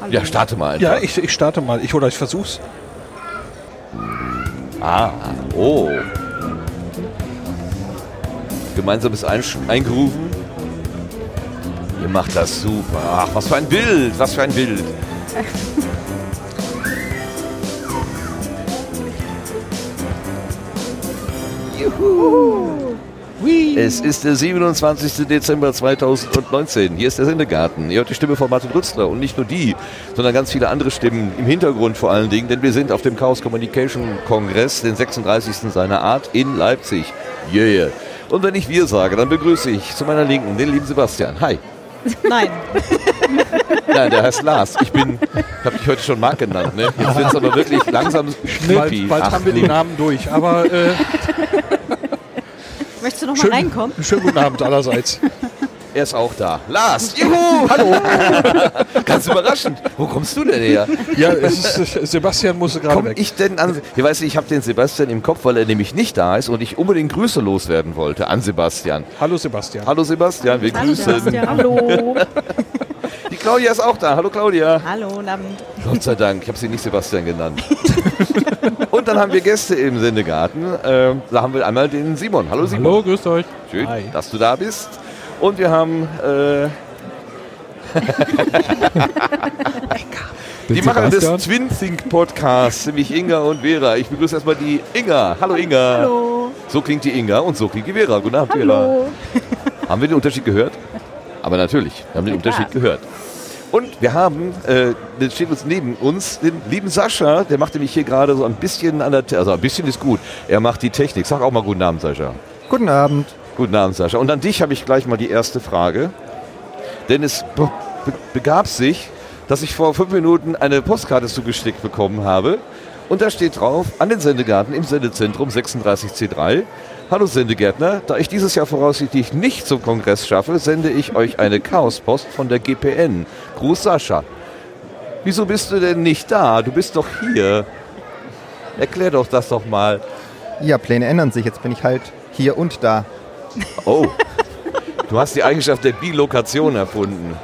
hallo. 0.00 0.12
Ja, 0.12 0.24
starte 0.24 0.56
mal 0.56 0.74
einfach. 0.74 0.82
Ja, 0.82 0.98
ich, 0.98 1.16
ich 1.18 1.32
starte 1.32 1.60
mal. 1.60 1.82
Ich 1.84 1.94
oder 1.94 2.08
ich 2.08 2.16
versuch's. 2.16 2.60
Ah, 4.80 5.10
oh. 5.56 5.88
Gemeinsames 8.74 9.22
Einsch 9.24 9.56
Eingerufen. 9.68 10.30
Ihr 12.00 12.08
macht 12.08 12.34
das 12.34 12.62
super. 12.62 13.00
Ach, 13.12 13.28
was 13.32 13.46
für 13.46 13.56
ein 13.56 13.66
Bild, 13.66 14.18
was 14.18 14.34
für 14.34 14.42
ein 14.42 14.52
Bild. 14.52 14.82
Juhu. 21.78 22.81
Es 23.76 24.00
ist 24.00 24.22
der 24.22 24.36
27. 24.36 25.26
Dezember 25.26 25.72
2019. 25.72 26.94
Hier 26.96 27.08
ist 27.08 27.18
der 27.18 27.24
Sendegarten. 27.24 27.90
Ihr 27.90 27.98
hört 27.98 28.10
die 28.10 28.14
Stimme 28.14 28.36
von 28.36 28.48
Martin 28.48 28.70
Rützler 28.70 29.08
und 29.08 29.18
nicht 29.18 29.36
nur 29.36 29.46
die, 29.46 29.74
sondern 30.14 30.32
ganz 30.32 30.52
viele 30.52 30.68
andere 30.68 30.92
Stimmen 30.92 31.32
im 31.38 31.46
Hintergrund 31.46 31.96
vor 31.96 32.12
allen 32.12 32.30
Dingen, 32.30 32.46
denn 32.46 32.62
wir 32.62 32.72
sind 32.72 32.92
auf 32.92 33.02
dem 33.02 33.16
Chaos 33.16 33.42
Communication 33.42 34.18
Kongress, 34.28 34.82
den 34.82 34.94
36. 34.94 35.72
seiner 35.72 36.02
Art 36.02 36.30
in 36.32 36.56
Leipzig. 36.56 37.12
Yeah. 37.52 37.88
Und 38.30 38.44
wenn 38.44 38.54
ich 38.54 38.68
wir 38.68 38.86
sage, 38.86 39.16
dann 39.16 39.28
begrüße 39.28 39.70
ich 39.70 39.96
zu 39.96 40.04
meiner 40.04 40.24
Linken 40.24 40.56
den 40.56 40.70
lieben 40.70 40.86
Sebastian. 40.86 41.40
Hi. 41.40 41.58
Nein. 42.28 42.48
Nein, 43.86 44.10
der 44.10 44.22
heißt 44.22 44.42
Lars. 44.42 44.76
Ich 44.80 44.92
bin, 44.92 45.18
ich 45.20 45.64
habe 45.64 45.78
dich 45.78 45.86
heute 45.86 46.02
schon 46.02 46.20
Marc 46.20 46.38
genannt. 46.38 46.76
Ne? 46.76 46.92
Jetzt 46.96 47.16
wird 47.16 47.26
es 47.26 47.34
aber 47.34 47.54
wirklich 47.54 47.84
langsam 47.90 48.26
creepy. 48.66 49.06
Bald, 49.06 49.08
bald 49.08 49.32
haben 49.32 49.44
wir 49.44 49.52
die 49.52 49.62
Namen 49.62 49.96
durch. 49.96 50.30
Aber 50.30 50.64
äh, 50.64 50.90
Möchtest 53.02 53.22
du 53.22 53.26
noch 53.26 53.36
mal 53.36 53.42
schön, 53.42 53.52
reinkommen? 53.52 53.92
schönen 54.02 54.22
guten 54.22 54.38
Abend 54.38 54.62
allerseits. 54.62 55.18
Er 55.94 56.04
ist 56.04 56.14
auch 56.14 56.32
da. 56.38 56.58
Lars, 56.68 57.14
juhu, 57.18 57.68
hallo. 57.68 57.94
Ganz 59.04 59.26
überraschend. 59.26 59.76
Wo 59.98 60.06
kommst 60.06 60.34
du 60.38 60.42
denn 60.44 60.62
her? 60.62 60.86
Ja, 61.18 61.32
es 61.32 61.76
ist, 61.76 62.10
Sebastian 62.10 62.56
musste 62.56 62.80
gerade 62.80 62.94
Komm 62.96 63.04
weg. 63.06 63.18
ich 63.18 63.34
denn 63.34 63.58
an? 63.58 63.78
Ich 63.94 64.02
weiß 64.02 64.20
nicht, 64.22 64.28
ich 64.32 64.36
habe 64.38 64.46
den 64.48 64.62
Sebastian 64.62 65.10
im 65.10 65.22
Kopf, 65.22 65.40
weil 65.44 65.58
er 65.58 65.66
nämlich 65.66 65.94
nicht 65.94 66.16
da 66.16 66.36
ist 66.38 66.48
und 66.48 66.62
ich 66.62 66.78
unbedingt 66.78 67.12
Grüße 67.12 67.40
loswerden 67.42 67.94
wollte 67.94 68.28
an 68.28 68.40
Sebastian. 68.40 69.04
Hallo 69.20 69.36
Sebastian. 69.36 69.84
Hallo 69.84 70.02
Sebastian, 70.02 70.62
wir 70.62 70.72
Hallo, 70.72 70.86
grüßen. 70.86 71.04
Sebastian. 71.04 71.46
Hallo. 71.46 72.16
Die 73.30 73.36
Claudia 73.36 73.72
ist 73.72 73.80
auch 73.80 73.98
da. 73.98 74.16
Hallo 74.16 74.30
Claudia. 74.30 74.80
Hallo, 74.82 75.08
guten 75.08 75.28
Abend. 75.28 75.62
Gott 75.84 76.02
sei 76.02 76.14
Dank, 76.14 76.42
ich 76.42 76.48
habe 76.48 76.56
sie 76.56 76.68
nicht 76.68 76.82
Sebastian 76.82 77.26
genannt. 77.26 77.62
und 78.90 79.08
dann 79.08 79.18
haben 79.18 79.32
wir 79.32 79.40
Gäste 79.40 79.74
im 79.74 79.98
Sendegarten. 80.00 80.64
Ähm, 80.84 81.22
da 81.30 81.42
haben 81.42 81.54
wir 81.54 81.66
einmal 81.66 81.88
den 81.88 82.16
Simon. 82.16 82.48
Hallo 82.50 82.66
Simon. 82.66 82.92
Hallo, 82.92 83.02
grüßt 83.02 83.26
euch. 83.26 83.44
Schön, 83.70 83.88
Hi. 83.88 84.04
dass 84.12 84.30
du 84.30 84.38
da 84.38 84.56
bist. 84.56 84.88
Und 85.40 85.58
wir 85.58 85.70
haben 85.70 86.08
äh, 86.22 86.68
die 90.68 90.82
Macher 90.82 91.10
des 91.10 91.44
Twin 91.44 91.68
Think 91.68 92.08
Podcasts, 92.08 92.86
nämlich 92.86 93.14
Inga 93.14 93.40
und 93.40 93.60
Vera. 93.60 93.96
Ich 93.96 94.08
begrüße 94.08 94.36
erstmal 94.36 94.56
die 94.56 94.80
Inga. 94.94 95.36
Hallo 95.40 95.54
Inga. 95.54 95.98
Hallo. 95.98 96.50
So 96.68 96.80
klingt 96.80 97.04
die 97.04 97.18
Inga 97.18 97.40
und 97.40 97.56
so 97.56 97.68
klingt 97.68 97.86
die 97.86 97.92
Vera. 97.92 98.18
Guten 98.18 98.36
Abend, 98.36 98.52
Vera. 98.52 98.78
Hallo. 98.78 99.08
Haben 99.88 100.00
wir 100.00 100.08
den 100.08 100.14
Unterschied 100.14 100.44
gehört? 100.44 100.72
Aber 101.42 101.56
natürlich, 101.56 101.92
wir 102.12 102.18
haben 102.18 102.26
den 102.26 102.36
Ja, 102.36 102.40
klar. 102.40 102.54
Unterschied 102.54 102.72
gehört. 102.72 103.00
Und 103.72 104.00
wir 104.02 104.12
haben, 104.12 104.54
äh, 104.66 104.92
das 105.18 105.34
steht 105.34 105.50
uns 105.50 105.64
neben 105.64 105.94
uns, 105.94 106.38
den 106.40 106.60
lieben 106.70 106.88
Sascha, 106.88 107.42
der 107.44 107.58
macht 107.58 107.74
nämlich 107.74 107.92
hier 107.94 108.04
gerade 108.04 108.36
so 108.36 108.44
ein 108.44 108.54
bisschen 108.54 109.00
an 109.02 109.12
der, 109.12 109.26
Te- 109.26 109.38
also 109.38 109.50
ein 109.50 109.60
bisschen 109.60 109.86
ist 109.88 109.98
gut, 109.98 110.20
er 110.46 110.60
macht 110.60 110.82
die 110.82 110.90
Technik. 110.90 111.26
Sag 111.26 111.40
auch 111.40 111.50
mal 111.50 111.62
guten 111.62 111.82
Abend, 111.82 112.02
Sascha. 112.02 112.34
Guten 112.68 112.88
Abend. 112.90 113.26
Guten 113.56 113.74
Abend, 113.74 113.96
Sascha. 113.96 114.18
Und 114.18 114.30
an 114.30 114.40
dich 114.40 114.60
habe 114.62 114.72
ich 114.74 114.84
gleich 114.84 115.06
mal 115.06 115.16
die 115.16 115.30
erste 115.30 115.58
Frage. 115.58 116.10
Denn 117.08 117.22
es 117.22 117.44
be 117.56 117.70
be 118.04 118.12
begab 118.34 118.66
sich, 118.68 119.08
dass 119.48 119.62
ich 119.62 119.74
vor 119.74 119.94
fünf 119.94 120.12
Minuten 120.12 120.54
eine 120.54 120.82
Postkarte 120.82 121.26
zugeschickt 121.26 121.82
bekommen 121.82 122.24
habe. 122.24 122.58
Und 123.08 123.20
da 123.22 123.30
steht 123.30 123.58
drauf, 123.60 123.86
an 123.98 124.08
den 124.08 124.20
Sendegarten 124.20 124.74
im 124.74 124.84
Sendezentrum 124.84 125.48
36C3. 125.48 126.62
Hallo 127.12 127.26
Sendegärtner, 127.26 128.00
da 128.06 128.16
ich 128.16 128.26
dieses 128.26 128.54
Jahr 128.54 128.64
voraussichtlich 128.64 129.34
nicht 129.34 129.66
zum 129.66 129.82
Kongress 129.82 130.26
schaffe, 130.26 130.58
sende 130.58 130.88
ich 130.88 131.14
euch 131.14 131.38
eine 131.38 131.60
Chaospost 131.60 132.26
von 132.26 132.48
der 132.48 132.58
GPN. 132.58 133.26
Gruß 133.58 133.82
Sascha. 133.82 134.24
Wieso 135.22 135.44
bist 135.44 135.70
du 135.70 135.78
denn 135.78 136.02
nicht 136.02 136.30
da? 136.30 136.62
Du 136.62 136.72
bist 136.72 136.96
doch 136.96 137.04
hier. 137.20 137.66
Erklär 138.78 139.10
doch 139.10 139.26
das 139.26 139.50
doch 139.50 139.66
mal. 139.66 140.00
Ja, 140.62 140.78
Pläne 140.78 141.04
ändern 141.04 141.30
sich. 141.32 141.44
Jetzt 141.44 141.62
bin 141.62 141.72
ich 141.72 141.84
halt 141.84 142.00
hier 142.30 142.56
und 142.56 142.82
da. 142.82 143.04
Oh, 143.84 144.06
du 145.10 145.18
hast 145.18 145.36
die 145.36 145.44
Eigenschaft 145.44 145.84
der 145.84 145.92
Bilokation 145.92 146.76
erfunden. 146.76 147.36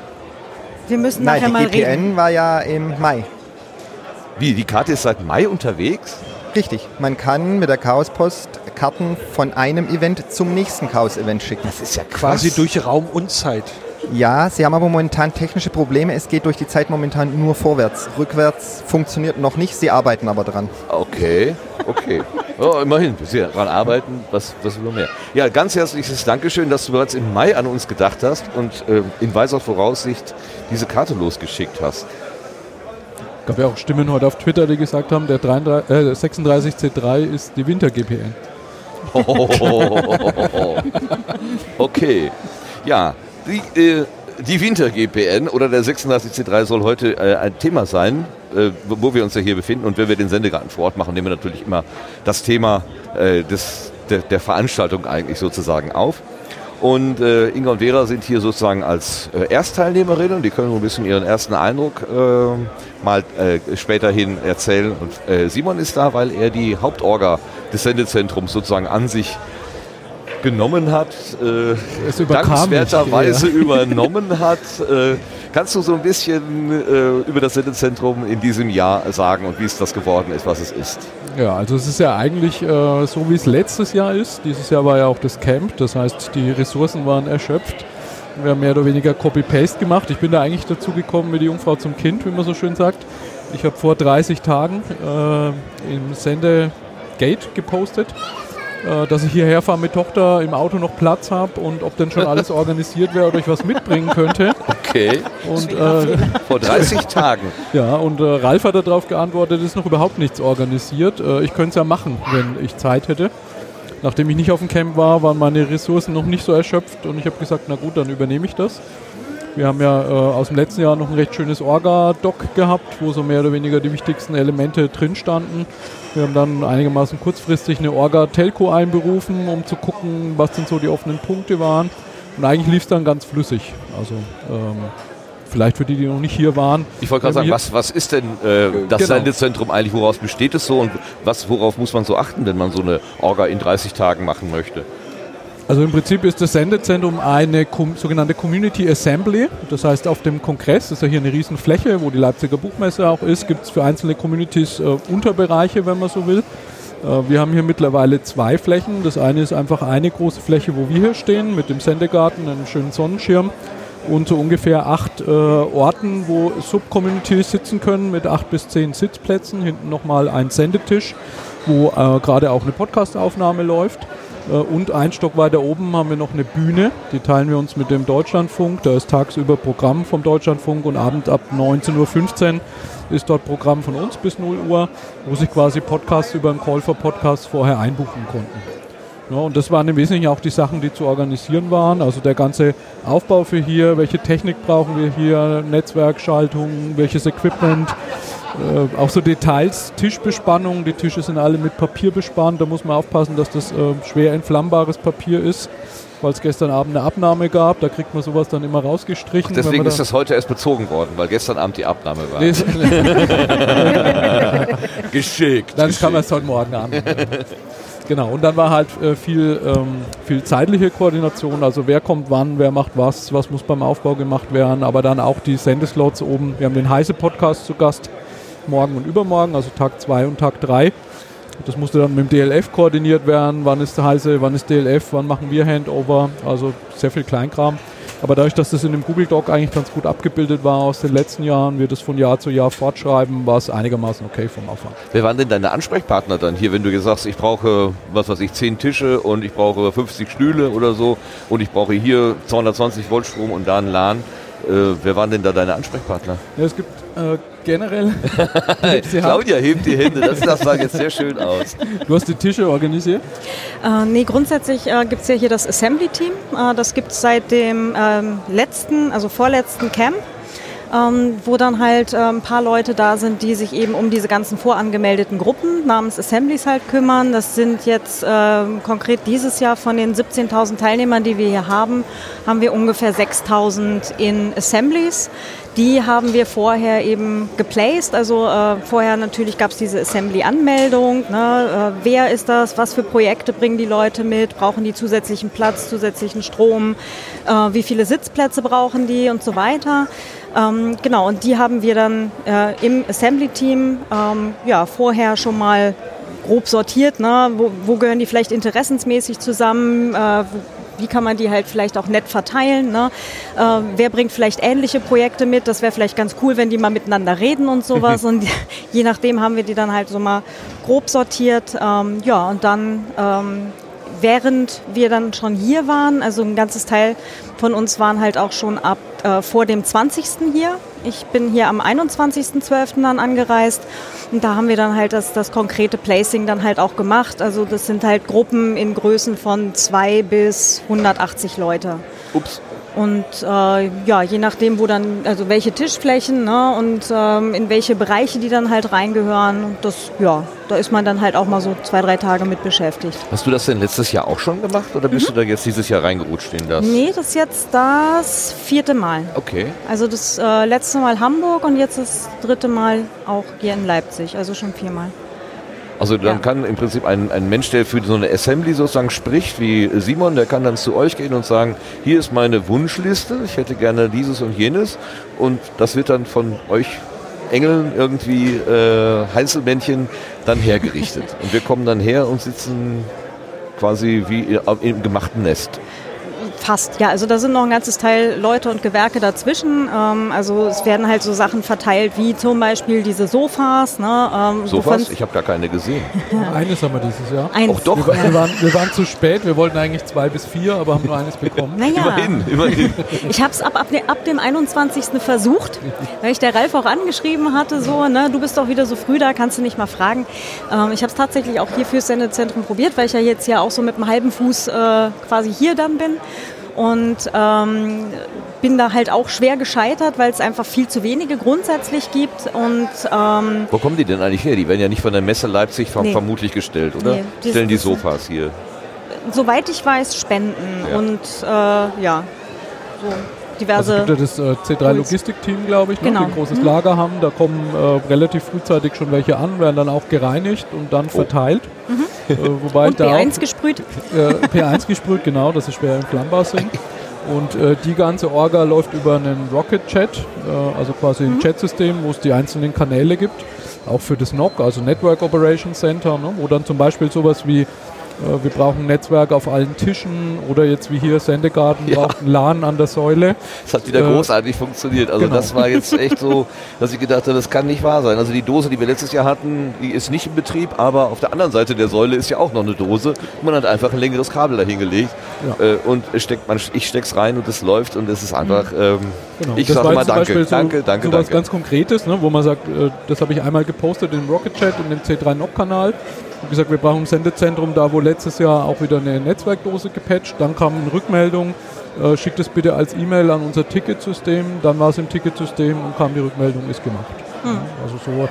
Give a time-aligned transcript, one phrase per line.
[0.89, 2.17] Wir müssen Nein, nachher die mal GPN reden.
[2.17, 3.23] war ja im Mai.
[4.39, 6.17] Wie, die Karte ist seit Mai unterwegs?
[6.57, 6.89] Richtig.
[6.99, 8.49] Man kann mit der Chaospost
[8.79, 11.63] Karten von einem Event zum nächsten Chaos-Event schicken.
[11.65, 13.65] Das ist ja Quasi durch Raum und Zeit.
[14.13, 16.15] Ja, sie haben aber momentan technische Probleme.
[16.15, 18.09] Es geht durch die Zeit momentan nur vorwärts.
[18.17, 19.75] Rückwärts funktioniert noch nicht.
[19.75, 20.69] Sie arbeiten aber dran.
[20.89, 21.55] Okay,
[21.87, 22.23] okay.
[22.61, 25.09] Oh, immerhin, wir daran arbeiten, was, was will mehr.
[25.33, 29.05] Ja, ganz herzliches Dankeschön, dass du bereits im Mai an uns gedacht hast und ähm,
[29.21, 30.35] in weiser Voraussicht
[30.69, 32.07] diese Karte losgeschickt hast.
[33.47, 37.53] gab ja auch Stimmen heute auf Twitter, die gesagt haben, der 33, äh, 36C3 ist
[37.55, 38.35] die Winter-GPN.
[41.79, 42.31] Okay,
[42.85, 43.15] ja,
[43.47, 44.05] die, äh,
[44.47, 49.35] die Winter-GPN oder der 36C3 soll heute äh, ein Thema sein, äh, wo wir uns
[49.35, 49.85] ja hier befinden.
[49.85, 51.85] Und wenn wir den Sendegarten vor Ort machen, nehmen wir natürlich immer
[52.25, 52.85] das Thema
[53.17, 56.23] äh, des, der, der Veranstaltung eigentlich sozusagen auf.
[56.81, 60.43] Und äh, Inga und Vera sind hier sozusagen als äh, Erstteilnehmerinnen.
[60.43, 64.93] Die können so ein bisschen ihren ersten Eindruck äh, mal äh, später hin erzählen.
[64.93, 67.41] Und äh, Simon ist da, weil er die Hauptorga
[67.73, 69.37] des Sendezentrums sozusagen an sich
[70.43, 71.09] genommen hat,
[71.43, 71.75] äh,
[72.25, 74.61] dankenswerterweise mich, übernommen hat.
[74.89, 75.17] Äh,
[75.53, 79.79] kannst du so ein bisschen über das Sendezentrum in diesem Jahr sagen und wie es
[79.79, 81.01] das geworden ist, was es ist?
[81.37, 84.41] Ja, also es ist ja eigentlich äh, so, wie es letztes Jahr ist.
[84.45, 87.85] Dieses Jahr war ja auch das Camp, das heißt, die Ressourcen waren erschöpft.
[88.43, 90.11] Wir haben mehr oder weniger Copy-Paste gemacht.
[90.11, 92.77] Ich bin da eigentlich dazu gekommen wie die Jungfrau zum Kind, wie man so schön
[92.77, 93.05] sagt.
[93.53, 95.49] Ich habe vor 30 Tagen äh,
[95.93, 98.09] im Sendegate gepostet,
[99.09, 102.27] dass ich hierher fahre mit Tochter, im Auto noch Platz habe und ob denn schon
[102.27, 104.53] alles organisiert wäre oder ich was mitbringen könnte.
[104.67, 106.17] Okay, Und äh,
[106.49, 107.43] vor 30 Tagen.
[107.73, 111.21] ja, und äh, Ralf hat darauf geantwortet, es ist noch überhaupt nichts organisiert.
[111.21, 113.31] Äh, ich könnte es ja machen, wenn ich Zeit hätte.
[114.03, 117.19] Nachdem ich nicht auf dem Camp war, waren meine Ressourcen noch nicht so erschöpft und
[117.19, 118.81] ich habe gesagt, na gut, dann übernehme ich das.
[119.57, 123.13] Wir haben ja äh, aus dem letzten Jahr noch ein recht schönes Orga-Doc gehabt, wo
[123.13, 125.67] so mehr oder weniger die wichtigsten Elemente drin standen.
[126.15, 130.89] Wir haben dann einigermaßen kurzfristig eine Orga-Telco einberufen, um zu gucken, was denn so die
[130.89, 131.91] offenen Punkte waren.
[132.37, 133.73] Und eigentlich lief es dann ganz flüssig.
[133.99, 134.15] Also
[134.51, 134.77] ähm,
[135.51, 136.87] vielleicht für die, die noch nicht hier waren.
[137.01, 139.15] Ich wollte gerade sagen, was, was ist denn äh, das Genau.
[139.15, 139.93] Sendezentrum eigentlich?
[139.93, 140.91] Woraus besteht es so und
[141.25, 144.51] was, worauf muss man so achten, wenn man so eine Orga in 30 Tagen machen
[144.51, 144.85] möchte?
[145.69, 147.67] Also im Prinzip ist das Sendezentrum eine
[147.97, 149.49] sogenannte Community Assembly.
[149.69, 153.07] Das heißt, auf dem Kongress, das ist ja hier eine Riesenfläche, wo die Leipziger Buchmesse
[153.07, 156.39] auch ist, gibt es für einzelne Communities äh, Unterbereiche, wenn man so will.
[156.39, 159.03] Äh, wir haben hier mittlerweile zwei Flächen.
[159.05, 162.67] Das eine ist einfach eine große Fläche, wo wir hier stehen, mit dem Sendegarten, einem
[162.67, 163.51] schönen Sonnenschirm
[164.09, 169.61] und so ungefähr acht äh, Orten, wo Subcommunities sitzen können mit acht bis zehn Sitzplätzen.
[169.61, 171.15] Hinten nochmal ein Sendetisch,
[171.67, 174.07] wo äh, gerade auch eine Podcastaufnahme läuft.
[174.49, 177.77] Äh, und ein Stock weiter oben haben wir noch eine Bühne, die teilen wir uns
[177.77, 178.83] mit dem Deutschlandfunk.
[178.83, 182.61] Da ist tagsüber Programm vom Deutschlandfunk und abend ab 19.15 Uhr
[183.11, 184.89] ist dort Programm von uns bis 0 Uhr,
[185.27, 188.79] wo sich quasi Podcasts über einen Call for Podcasts vorher einbuchen konnten.
[189.31, 192.01] Ja, und das waren im Wesentlichen auch die Sachen, die zu organisieren waren.
[192.01, 192.75] Also der ganze
[193.05, 197.95] Aufbau für hier, welche Technik brauchen wir hier, Netzwerkschaltung, welches Equipment,
[198.59, 200.85] äh, auch so Details, Tischbespannung.
[200.85, 202.61] Die Tische sind alle mit Papier bespannt.
[202.61, 205.69] Da muss man aufpassen, dass das äh, schwer entflammbares Papier ist,
[206.21, 207.81] weil es gestern Abend eine Abnahme gab.
[207.81, 209.51] Da kriegt man sowas dann immer rausgestrichen.
[209.53, 212.23] Ach, deswegen man ist da das heute erst bezogen worden, weil gestern Abend die Abnahme
[212.33, 212.41] war.
[215.13, 215.75] Geschickt.
[215.77, 216.91] Dann kann man es heute Morgen an.
[218.09, 222.59] genau, und dann war halt äh, viel, ähm, viel zeitliche Koordination, also wer kommt wann,
[222.59, 226.55] wer macht was, was muss beim Aufbau gemacht werden, aber dann auch die Sendeslots oben.
[226.59, 228.11] Wir haben den Heise Podcast zu Gast,
[228.69, 230.93] morgen und übermorgen, also Tag 2 und Tag 3.
[231.67, 235.27] Das musste dann mit dem DLF koordiniert werden, wann ist Heise, wann ist DLF, wann
[235.27, 237.79] machen wir Handover, also sehr viel Kleinkram.
[238.21, 241.13] Aber dadurch, dass das in dem Google Doc eigentlich ganz gut abgebildet war aus den
[241.13, 244.97] letzten Jahren, wir das von Jahr zu Jahr fortschreiben, war es einigermaßen okay vom Aufwand.
[245.13, 248.41] Wer waren denn deine Ansprechpartner dann hier, wenn du gesagt hast, ich brauche, was weiß
[248.41, 251.17] ich, 10 Tische und ich brauche 50 Stühle oder so
[251.49, 254.19] und ich brauche hier 220 Volt Strom und da ein LAN.
[254.69, 256.39] Äh, wer waren denn da deine Ansprechpartner?
[256.57, 258.15] Ja, es gibt äh, generell.
[259.11, 261.77] Claudia hebt die Hände, das, das sah jetzt sehr schön aus.
[262.07, 263.21] du hast die Tische organisiert?
[263.85, 266.33] Äh, nee, grundsätzlich äh, gibt es ja hier das Assembly-Team.
[266.57, 270.17] Äh, das gibt es seit dem ähm, letzten, also vorletzten Camp.
[270.91, 274.27] Ähm, wo dann halt äh, ein paar Leute da sind, die sich eben um diese
[274.27, 277.31] ganzen vorangemeldeten Gruppen namens Assemblies halt kümmern.
[277.31, 282.05] Das sind jetzt äh, konkret dieses Jahr von den 17.000 Teilnehmern, die wir hier haben,
[282.47, 285.29] haben wir ungefähr 6.000 in Assemblies.
[285.79, 288.13] Die haben wir vorher eben geplaced.
[288.13, 291.25] Also äh, vorher natürlich gab es diese Assembly-Anmeldung.
[291.31, 291.95] Ne?
[291.95, 292.77] Äh, wer ist das?
[292.77, 294.59] Was für Projekte bringen die Leute mit?
[294.59, 296.97] Brauchen die zusätzlichen Platz, zusätzlichen Strom?
[297.47, 300.09] Äh, wie viele Sitzplätze brauchen die und so weiter?
[300.57, 305.95] Ähm, genau, und die haben wir dann äh, im Assembly-Team ähm, ja, vorher schon mal
[306.45, 307.21] grob sortiert.
[307.21, 307.53] Ne?
[307.57, 310.13] Wo, wo gehören die vielleicht interessensmäßig zusammen?
[310.13, 310.61] Äh, wo,
[310.99, 312.93] wie kann man die halt vielleicht auch nett verteilen?
[312.93, 313.11] Ne?
[313.57, 315.69] Äh, wer bringt vielleicht ähnliche Projekte mit?
[315.69, 318.25] Das wäre vielleicht ganz cool, wenn die mal miteinander reden und sowas.
[318.27, 318.45] und
[318.93, 320.43] je nachdem haben wir die dann halt so mal
[320.85, 321.77] grob sortiert.
[321.81, 323.73] Ähm, ja, und dann ähm,
[324.21, 327.17] während wir dann schon hier waren, also ein ganzes Teil
[327.57, 330.53] von uns waren halt auch schon ab äh, vor dem 20.
[330.53, 330.79] hier.
[331.05, 333.03] Ich bin hier am 21.12.
[333.03, 333.83] dann angereist
[334.33, 337.41] und da haben wir dann halt das, das konkrete Placing dann halt auch gemacht.
[337.41, 342.01] Also das sind halt Gruppen in Größen von 2 bis 180 Leute.
[342.35, 342.61] Ups.
[342.95, 347.95] Und äh, ja, je nachdem, wo dann, also welche Tischflächen ne, und ähm, in welche
[347.95, 349.77] Bereiche die dann halt reingehören.
[349.83, 353.19] Das, ja, da ist man dann halt auch mal so zwei, drei Tage mit beschäftigt.
[353.31, 355.89] Hast du das denn letztes Jahr auch schon gemacht oder bist du da jetzt dieses
[355.89, 356.85] Jahr reingerutscht in das?
[356.85, 359.23] Nee, das ist jetzt das vierte Mal.
[359.35, 359.67] Okay.
[359.89, 364.37] Also das äh, letzte Mal Hamburg und jetzt das dritte Mal auch hier in Leipzig.
[364.37, 365.11] Also schon viermal.
[365.99, 366.39] Also dann Ja.
[366.39, 370.37] kann im Prinzip ein, ein Mensch, der für so eine Assembly sozusagen spricht, wie Simon,
[370.37, 371.75] der kann dann zu euch gehen und sagen,
[372.05, 374.99] hier ist meine Wunschliste, ich hätte gerne dieses und jenes
[375.39, 376.87] und das wird dann von euch
[377.51, 380.09] Engeln irgendwie äh, Heinzelmännchen
[380.45, 381.25] dann hergerichtet.
[381.43, 383.05] und wir kommen dann her und sitzen
[383.79, 385.81] quasi wie im gemachten Nest.
[386.59, 387.09] Fast, ja.
[387.09, 389.89] Also da sind noch ein ganzes Teil Leute und Gewerke dazwischen.
[389.95, 393.99] Ähm, also es werden halt so Sachen verteilt, wie zum Beispiel diese Sofas.
[393.99, 395.11] Ne, ähm, So wovon- was?
[395.11, 396.03] Ich habe gar keine gesehen.
[396.55, 397.51] Eines haben wir dieses Jahr.
[397.55, 398.07] Eins, Auch doch.
[398.07, 401.07] Wir, wir, waren, wir waren zu spät, wir wollten eigentlich zwei bis vier, aber haben
[401.07, 401.75] nur eines bekommen.
[401.77, 402.95] Naja, Immerhin, immerhin.
[403.29, 405.05] ich habe es ab, ab, ab dem 21.
[405.23, 405.79] versucht,
[406.23, 409.19] weil ich der Ralf auch angeschrieben hatte, so, ne, du bist doch wieder so früh
[409.19, 410.27] da, kannst du nicht mal fragen.
[410.71, 413.61] Ähm, ich habe es tatsächlich auch hier fürs Sendezentrum probiert, weil ich ja jetzt ja
[413.61, 414.73] auch so mit einem halben Fuß äh,
[415.29, 416.17] quasi hier dann bin.
[416.79, 418.05] Und ähm,
[418.63, 422.47] bin da halt auch schwer gescheitert, weil es einfach viel zu wenige grundsätzlich gibt.
[422.55, 424.55] Und ähm, Wo kommen die denn eigentlich her?
[424.55, 426.13] Die werden ja nicht von der Messe Leipzig ver Nee.
[426.13, 427.15] vermutlich gestellt, oder?
[427.17, 428.51] Nee, die- Stellen die Sofas hier.
[429.33, 430.97] soweit ich weiß, Spenden Ja.
[430.99, 432.23] und äh, ja,
[433.03, 433.13] so
[433.61, 433.95] diverse.
[433.95, 436.21] Also gibt ja das äh, C3 Logistikteam, glaube ich, ne, Genau.
[436.21, 436.65] die ein großes Mhm.
[436.65, 437.15] Lager haben.
[437.21, 441.63] Da kommen äh, relativ frühzeitig schon welche an, werden dann auch gereinigt und dann verteilt.
[442.29, 443.81] Äh, wobei Und da auch- B1 gesprüht.
[444.15, 446.67] äh, P1 gesprüht, genau, dass sie schwer entflammbar sind.
[447.35, 451.97] Und äh, die ganze Orga läuft über einen Rocket Chat, äh, also quasi ein Chatsystem,
[452.03, 453.45] wo es die einzelnen Kanäle gibt.
[453.87, 457.67] Auch für das NOC, also Network Operations Center, ne, wo dann zum Beispiel sowas wie
[458.43, 461.97] wir brauchen ein Netzwerk auf allen Tischen oder jetzt wie hier Sendegarten Ja.
[462.01, 463.37] braucht ein LAN an der Säule.
[463.65, 465.11] Das hat wieder Äh, großartig funktioniert.
[465.11, 465.37] Also genau.
[465.37, 466.47] das war jetzt echt so,
[466.81, 468.19] dass ich gedacht habe, das kann nicht wahr sein.
[468.19, 471.21] Also die Dose, die wir letztes Jahr hatten, die ist nicht in Betrieb, aber auf
[471.21, 473.15] der anderen Seite der Säule ist ja auch noch eine Dose.
[473.43, 475.11] Man hat einfach ein längeres Kabel dahin gelegt
[475.59, 475.65] Ja.
[475.65, 478.73] äh, und es steckt, man, ich steck's rein und es läuft und es ist einfach,
[478.77, 478.99] ähm,
[479.41, 479.53] Genau.
[479.57, 481.33] ich sage mal danke, so, danke, danke, so was danke.
[481.33, 484.75] ganz Konkretes, ne, wo man sagt, äh, das habe ich einmal gepostet im Rocket Chat
[484.81, 485.95] in dem C3 NOC-Kanal.
[486.43, 490.37] Und gesagt, wir brauchen ein Sendezentrum, da wo letztes Jahr auch wieder eine Netzwerkdose gepatcht.
[490.39, 491.55] Dann kam eine Rückmeldung,
[492.03, 494.45] äh, schickt es bitte als E-Mail an unser Ticketsystem.
[494.63, 497.07] Dann war es im Ticketsystem und kam die Rückmeldung, ist gemacht.
[497.45, 498.29] Ja, also so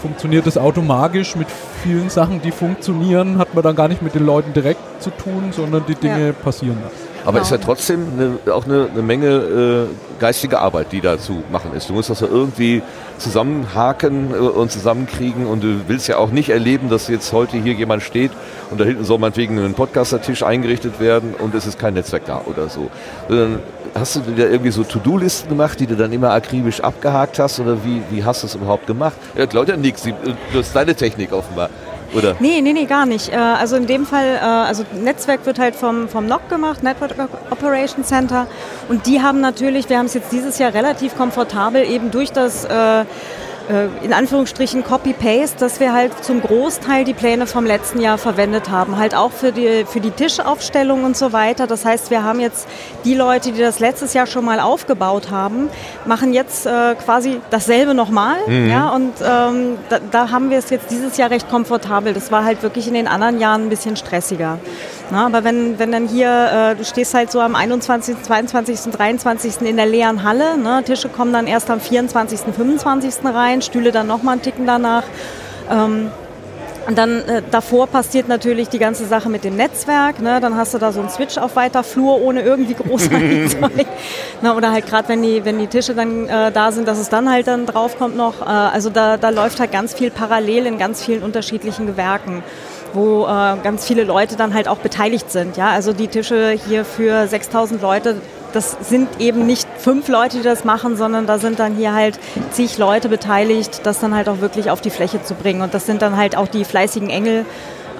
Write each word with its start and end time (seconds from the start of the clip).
funktioniert 0.00 0.46
es 0.46 0.56
automatisch 0.56 1.36
mit 1.36 1.48
vielen 1.82 2.08
Sachen, 2.08 2.40
die 2.40 2.50
funktionieren, 2.52 3.36
hat 3.36 3.54
man 3.54 3.62
dann 3.62 3.76
gar 3.76 3.88
nicht 3.88 4.00
mit 4.00 4.14
den 4.14 4.24
Leuten 4.24 4.52
direkt 4.54 4.80
zu 5.02 5.10
tun, 5.10 5.50
sondern 5.52 5.84
die 5.86 5.94
Dinge 5.94 6.28
Ja. 6.28 6.32
passieren. 6.32 6.78
Aber 7.22 7.32
Genau. 7.32 7.42
ist 7.42 7.50
ja 7.50 7.58
trotzdem 7.58 8.06
eine, 8.18 8.54
auch 8.54 8.64
eine, 8.64 8.88
eine 8.90 9.02
Menge 9.02 9.26
äh, 9.26 9.86
geistige 10.18 10.58
Arbeit, 10.58 10.86
die 10.92 11.02
da 11.02 11.18
zu 11.18 11.42
machen 11.52 11.72
ist. 11.76 11.90
Du 11.90 11.92
musst 11.92 12.08
das 12.08 12.20
ja 12.20 12.26
irgendwie 12.30 12.80
zusammenhaken 13.20 14.32
äh, 14.32 14.36
und 14.36 14.72
zusammenkriegen 14.72 15.46
und 15.46 15.62
du 15.62 15.88
willst 15.88 16.08
ja 16.08 16.16
auch 16.16 16.30
nicht 16.30 16.50
erleben, 16.50 16.88
dass 16.88 17.08
jetzt 17.08 17.32
heute 17.32 17.56
hier 17.56 17.74
jemand 17.74 18.02
steht 18.02 18.32
und 18.70 18.80
da 18.80 18.84
hinten 18.84 19.04
soll 19.04 19.18
meinetwegen 19.18 19.58
ein 19.58 19.74
Podcaster-Tisch 19.74 20.42
eingerichtet 20.42 21.00
werden 21.00 21.34
und 21.34 21.54
es 21.54 21.66
ist 21.66 21.78
kein 21.78 21.94
Netzwerk 21.94 22.24
da 22.26 22.42
oder 22.46 22.68
so. 22.68 22.90
Sondern 23.28 23.60
hast 23.94 24.16
du 24.16 24.20
dir 24.20 24.50
irgendwie 24.50 24.70
so 24.70 24.84
To-Do-Listen 24.84 25.48
gemacht, 25.48 25.78
die 25.80 25.86
du 25.86 25.96
dann 25.96 26.12
immer 26.12 26.30
akribisch 26.30 26.80
abgehakt 26.80 27.38
hast 27.38 27.60
oder 27.60 27.84
wie, 27.84 28.02
wie 28.10 28.24
hast 28.24 28.42
du 28.42 28.46
es 28.46 28.54
überhaupt 28.54 28.86
gemacht? 28.86 29.14
Ja, 29.36 29.46
glaubt 29.46 29.68
ja 29.68 29.76
nichts, 29.76 30.08
das 30.52 30.66
ist 30.66 30.76
deine 30.76 30.94
Technik 30.94 31.32
offenbar. 31.32 31.70
Oder? 32.14 32.36
Nee, 32.40 32.60
nee, 32.60 32.72
nee, 32.72 32.86
gar 32.86 33.06
nicht. 33.06 33.28
Äh, 33.32 33.36
Also 33.36 33.76
in 33.76 33.86
dem 33.86 34.06
Fall, 34.06 34.26
äh, 34.36 34.44
also 34.44 34.84
Netzwerk 34.92 35.46
wird 35.46 35.58
halt 35.58 35.76
vom, 35.76 36.08
vom 36.08 36.26
NOC 36.26 36.48
gemacht, 36.48 36.82
Network 36.82 37.12
Operation 37.50 38.04
Center. 38.04 38.46
Und 38.88 39.06
die 39.06 39.22
haben 39.22 39.40
natürlich, 39.40 39.88
wir 39.88 39.98
haben 39.98 40.06
es 40.06 40.14
jetzt 40.14 40.32
dieses 40.32 40.58
Jahr 40.58 40.74
relativ 40.74 41.16
komfortabel 41.16 41.82
eben 41.84 42.10
durch 42.10 42.32
das 42.32 42.64
äh, 42.64 43.04
in 44.02 44.12
Anführungsstrichen 44.12 44.84
Copy-Paste, 44.84 45.58
dass 45.58 45.80
wir 45.80 45.92
halt 45.92 46.24
zum 46.24 46.40
Großteil 46.40 47.04
die 47.04 47.14
Pläne 47.14 47.46
vom 47.46 47.64
letzten 47.64 48.00
Jahr 48.00 48.18
verwendet 48.18 48.70
haben. 48.70 48.96
Halt 48.96 49.14
auch 49.14 49.32
für 49.32 49.52
die, 49.52 49.84
für 49.86 50.00
die 50.00 50.10
Tischaufstellung 50.10 51.04
und 51.04 51.16
so 51.16 51.32
weiter. 51.32 51.66
Das 51.66 51.84
heißt, 51.84 52.10
wir 52.10 52.22
haben 52.22 52.40
jetzt 52.40 52.68
die 53.04 53.14
Leute, 53.14 53.52
die 53.52 53.60
das 53.60 53.78
letztes 53.78 54.14
Jahr 54.14 54.26
schon 54.26 54.44
mal 54.44 54.60
aufgebaut 54.60 55.30
haben, 55.30 55.68
machen 56.04 56.32
jetzt 56.32 56.66
äh, 56.66 56.94
quasi 56.96 57.40
dasselbe 57.50 57.94
nochmal. 57.94 58.38
Ja, 58.68 58.90
und 58.90 59.12
ähm, 59.22 59.78
da, 59.88 59.98
da 60.10 60.30
haben 60.30 60.50
wir 60.50 60.58
es 60.58 60.70
jetzt 60.70 60.90
dieses 60.90 61.16
Jahr 61.16 61.30
recht 61.30 61.48
komfortabel. 61.48 62.12
Das 62.12 62.32
war 62.32 62.44
halt 62.44 62.62
wirklich 62.62 62.88
in 62.88 62.94
den 62.94 63.06
anderen 63.08 63.40
Jahren 63.40 63.66
ein 63.66 63.68
bisschen 63.68 63.96
stressiger. 63.96 64.58
Na, 65.10 65.26
aber 65.26 65.44
wenn, 65.44 65.78
wenn 65.78 65.90
dann 65.92 66.06
hier, 66.06 66.72
äh, 66.72 66.76
du 66.76 66.84
stehst 66.84 67.14
halt 67.14 67.30
so 67.30 67.40
am 67.40 67.54
21., 67.54 68.22
22., 68.22 68.92
23. 68.92 69.62
in 69.62 69.76
der 69.76 69.86
leeren 69.86 70.22
Halle, 70.22 70.56
ne? 70.56 70.82
Tische 70.84 71.08
kommen 71.08 71.32
dann 71.32 71.46
erst 71.46 71.70
am 71.70 71.80
24., 71.80 72.40
25. 72.54 73.24
rein, 73.24 73.62
Stühle 73.62 73.92
dann 73.92 74.06
nochmal 74.06 74.34
einen 74.34 74.42
Ticken 74.42 74.66
danach. 74.66 75.04
Ähm, 75.70 76.10
und 76.86 76.96
dann 76.96 77.20
äh, 77.28 77.42
davor 77.50 77.86
passiert 77.86 78.28
natürlich 78.28 78.68
die 78.68 78.78
ganze 78.78 79.04
Sache 79.06 79.28
mit 79.28 79.44
dem 79.44 79.54
Netzwerk. 79.56 80.20
Ne? 80.20 80.40
Dann 80.40 80.56
hast 80.56 80.74
du 80.74 80.78
da 80.78 80.92
so 80.92 81.00
einen 81.00 81.10
Switch 81.10 81.38
auf 81.38 81.54
weiter 81.54 81.84
Flur 81.84 82.20
ohne 82.20 82.42
irgendwie 82.42 82.74
großartig 82.74 83.50
Zeug. 83.60 83.86
Na, 84.42 84.56
oder 84.56 84.72
halt 84.72 84.86
gerade 84.86 85.08
wenn 85.08 85.22
die, 85.22 85.44
wenn 85.44 85.58
die 85.58 85.66
Tische 85.66 85.94
dann 85.94 86.26
äh, 86.26 86.50
da 86.50 86.72
sind, 86.72 86.88
dass 86.88 86.98
es 86.98 87.08
dann 87.08 87.30
halt 87.30 87.46
dann 87.46 87.66
draufkommt 87.66 88.16
noch. 88.16 88.40
Äh, 88.42 88.44
also 88.46 88.90
da, 88.90 89.18
da 89.18 89.28
läuft 89.28 89.60
halt 89.60 89.72
ganz 89.72 89.94
viel 89.94 90.10
parallel 90.10 90.66
in 90.66 90.78
ganz 90.78 91.04
vielen 91.04 91.22
unterschiedlichen 91.22 91.86
Gewerken 91.86 92.42
wo 92.94 93.24
äh, 93.24 93.56
ganz 93.62 93.86
viele 93.86 94.04
Leute 94.04 94.36
dann 94.36 94.54
halt 94.54 94.68
auch 94.68 94.78
beteiligt 94.78 95.30
sind. 95.30 95.56
Ja? 95.56 95.70
Also 95.70 95.92
die 95.92 96.08
Tische 96.08 96.50
hier 96.50 96.84
für 96.84 97.26
6000 97.26 97.82
Leute, 97.82 98.16
das 98.52 98.76
sind 98.82 99.08
eben 99.20 99.46
nicht 99.46 99.68
fünf 99.78 100.08
Leute, 100.08 100.38
die 100.38 100.42
das 100.42 100.64
machen, 100.64 100.96
sondern 100.96 101.26
da 101.26 101.38
sind 101.38 101.58
dann 101.58 101.76
hier 101.76 101.94
halt 101.94 102.18
zig 102.50 102.78
Leute 102.78 103.08
beteiligt, 103.08 103.80
das 103.84 104.00
dann 104.00 104.14
halt 104.14 104.28
auch 104.28 104.40
wirklich 104.40 104.70
auf 104.70 104.80
die 104.80 104.90
Fläche 104.90 105.22
zu 105.22 105.34
bringen. 105.34 105.62
Und 105.62 105.74
das 105.74 105.86
sind 105.86 106.02
dann 106.02 106.16
halt 106.16 106.36
auch 106.36 106.48
die 106.48 106.64
fleißigen 106.64 107.10
Engel, 107.10 107.44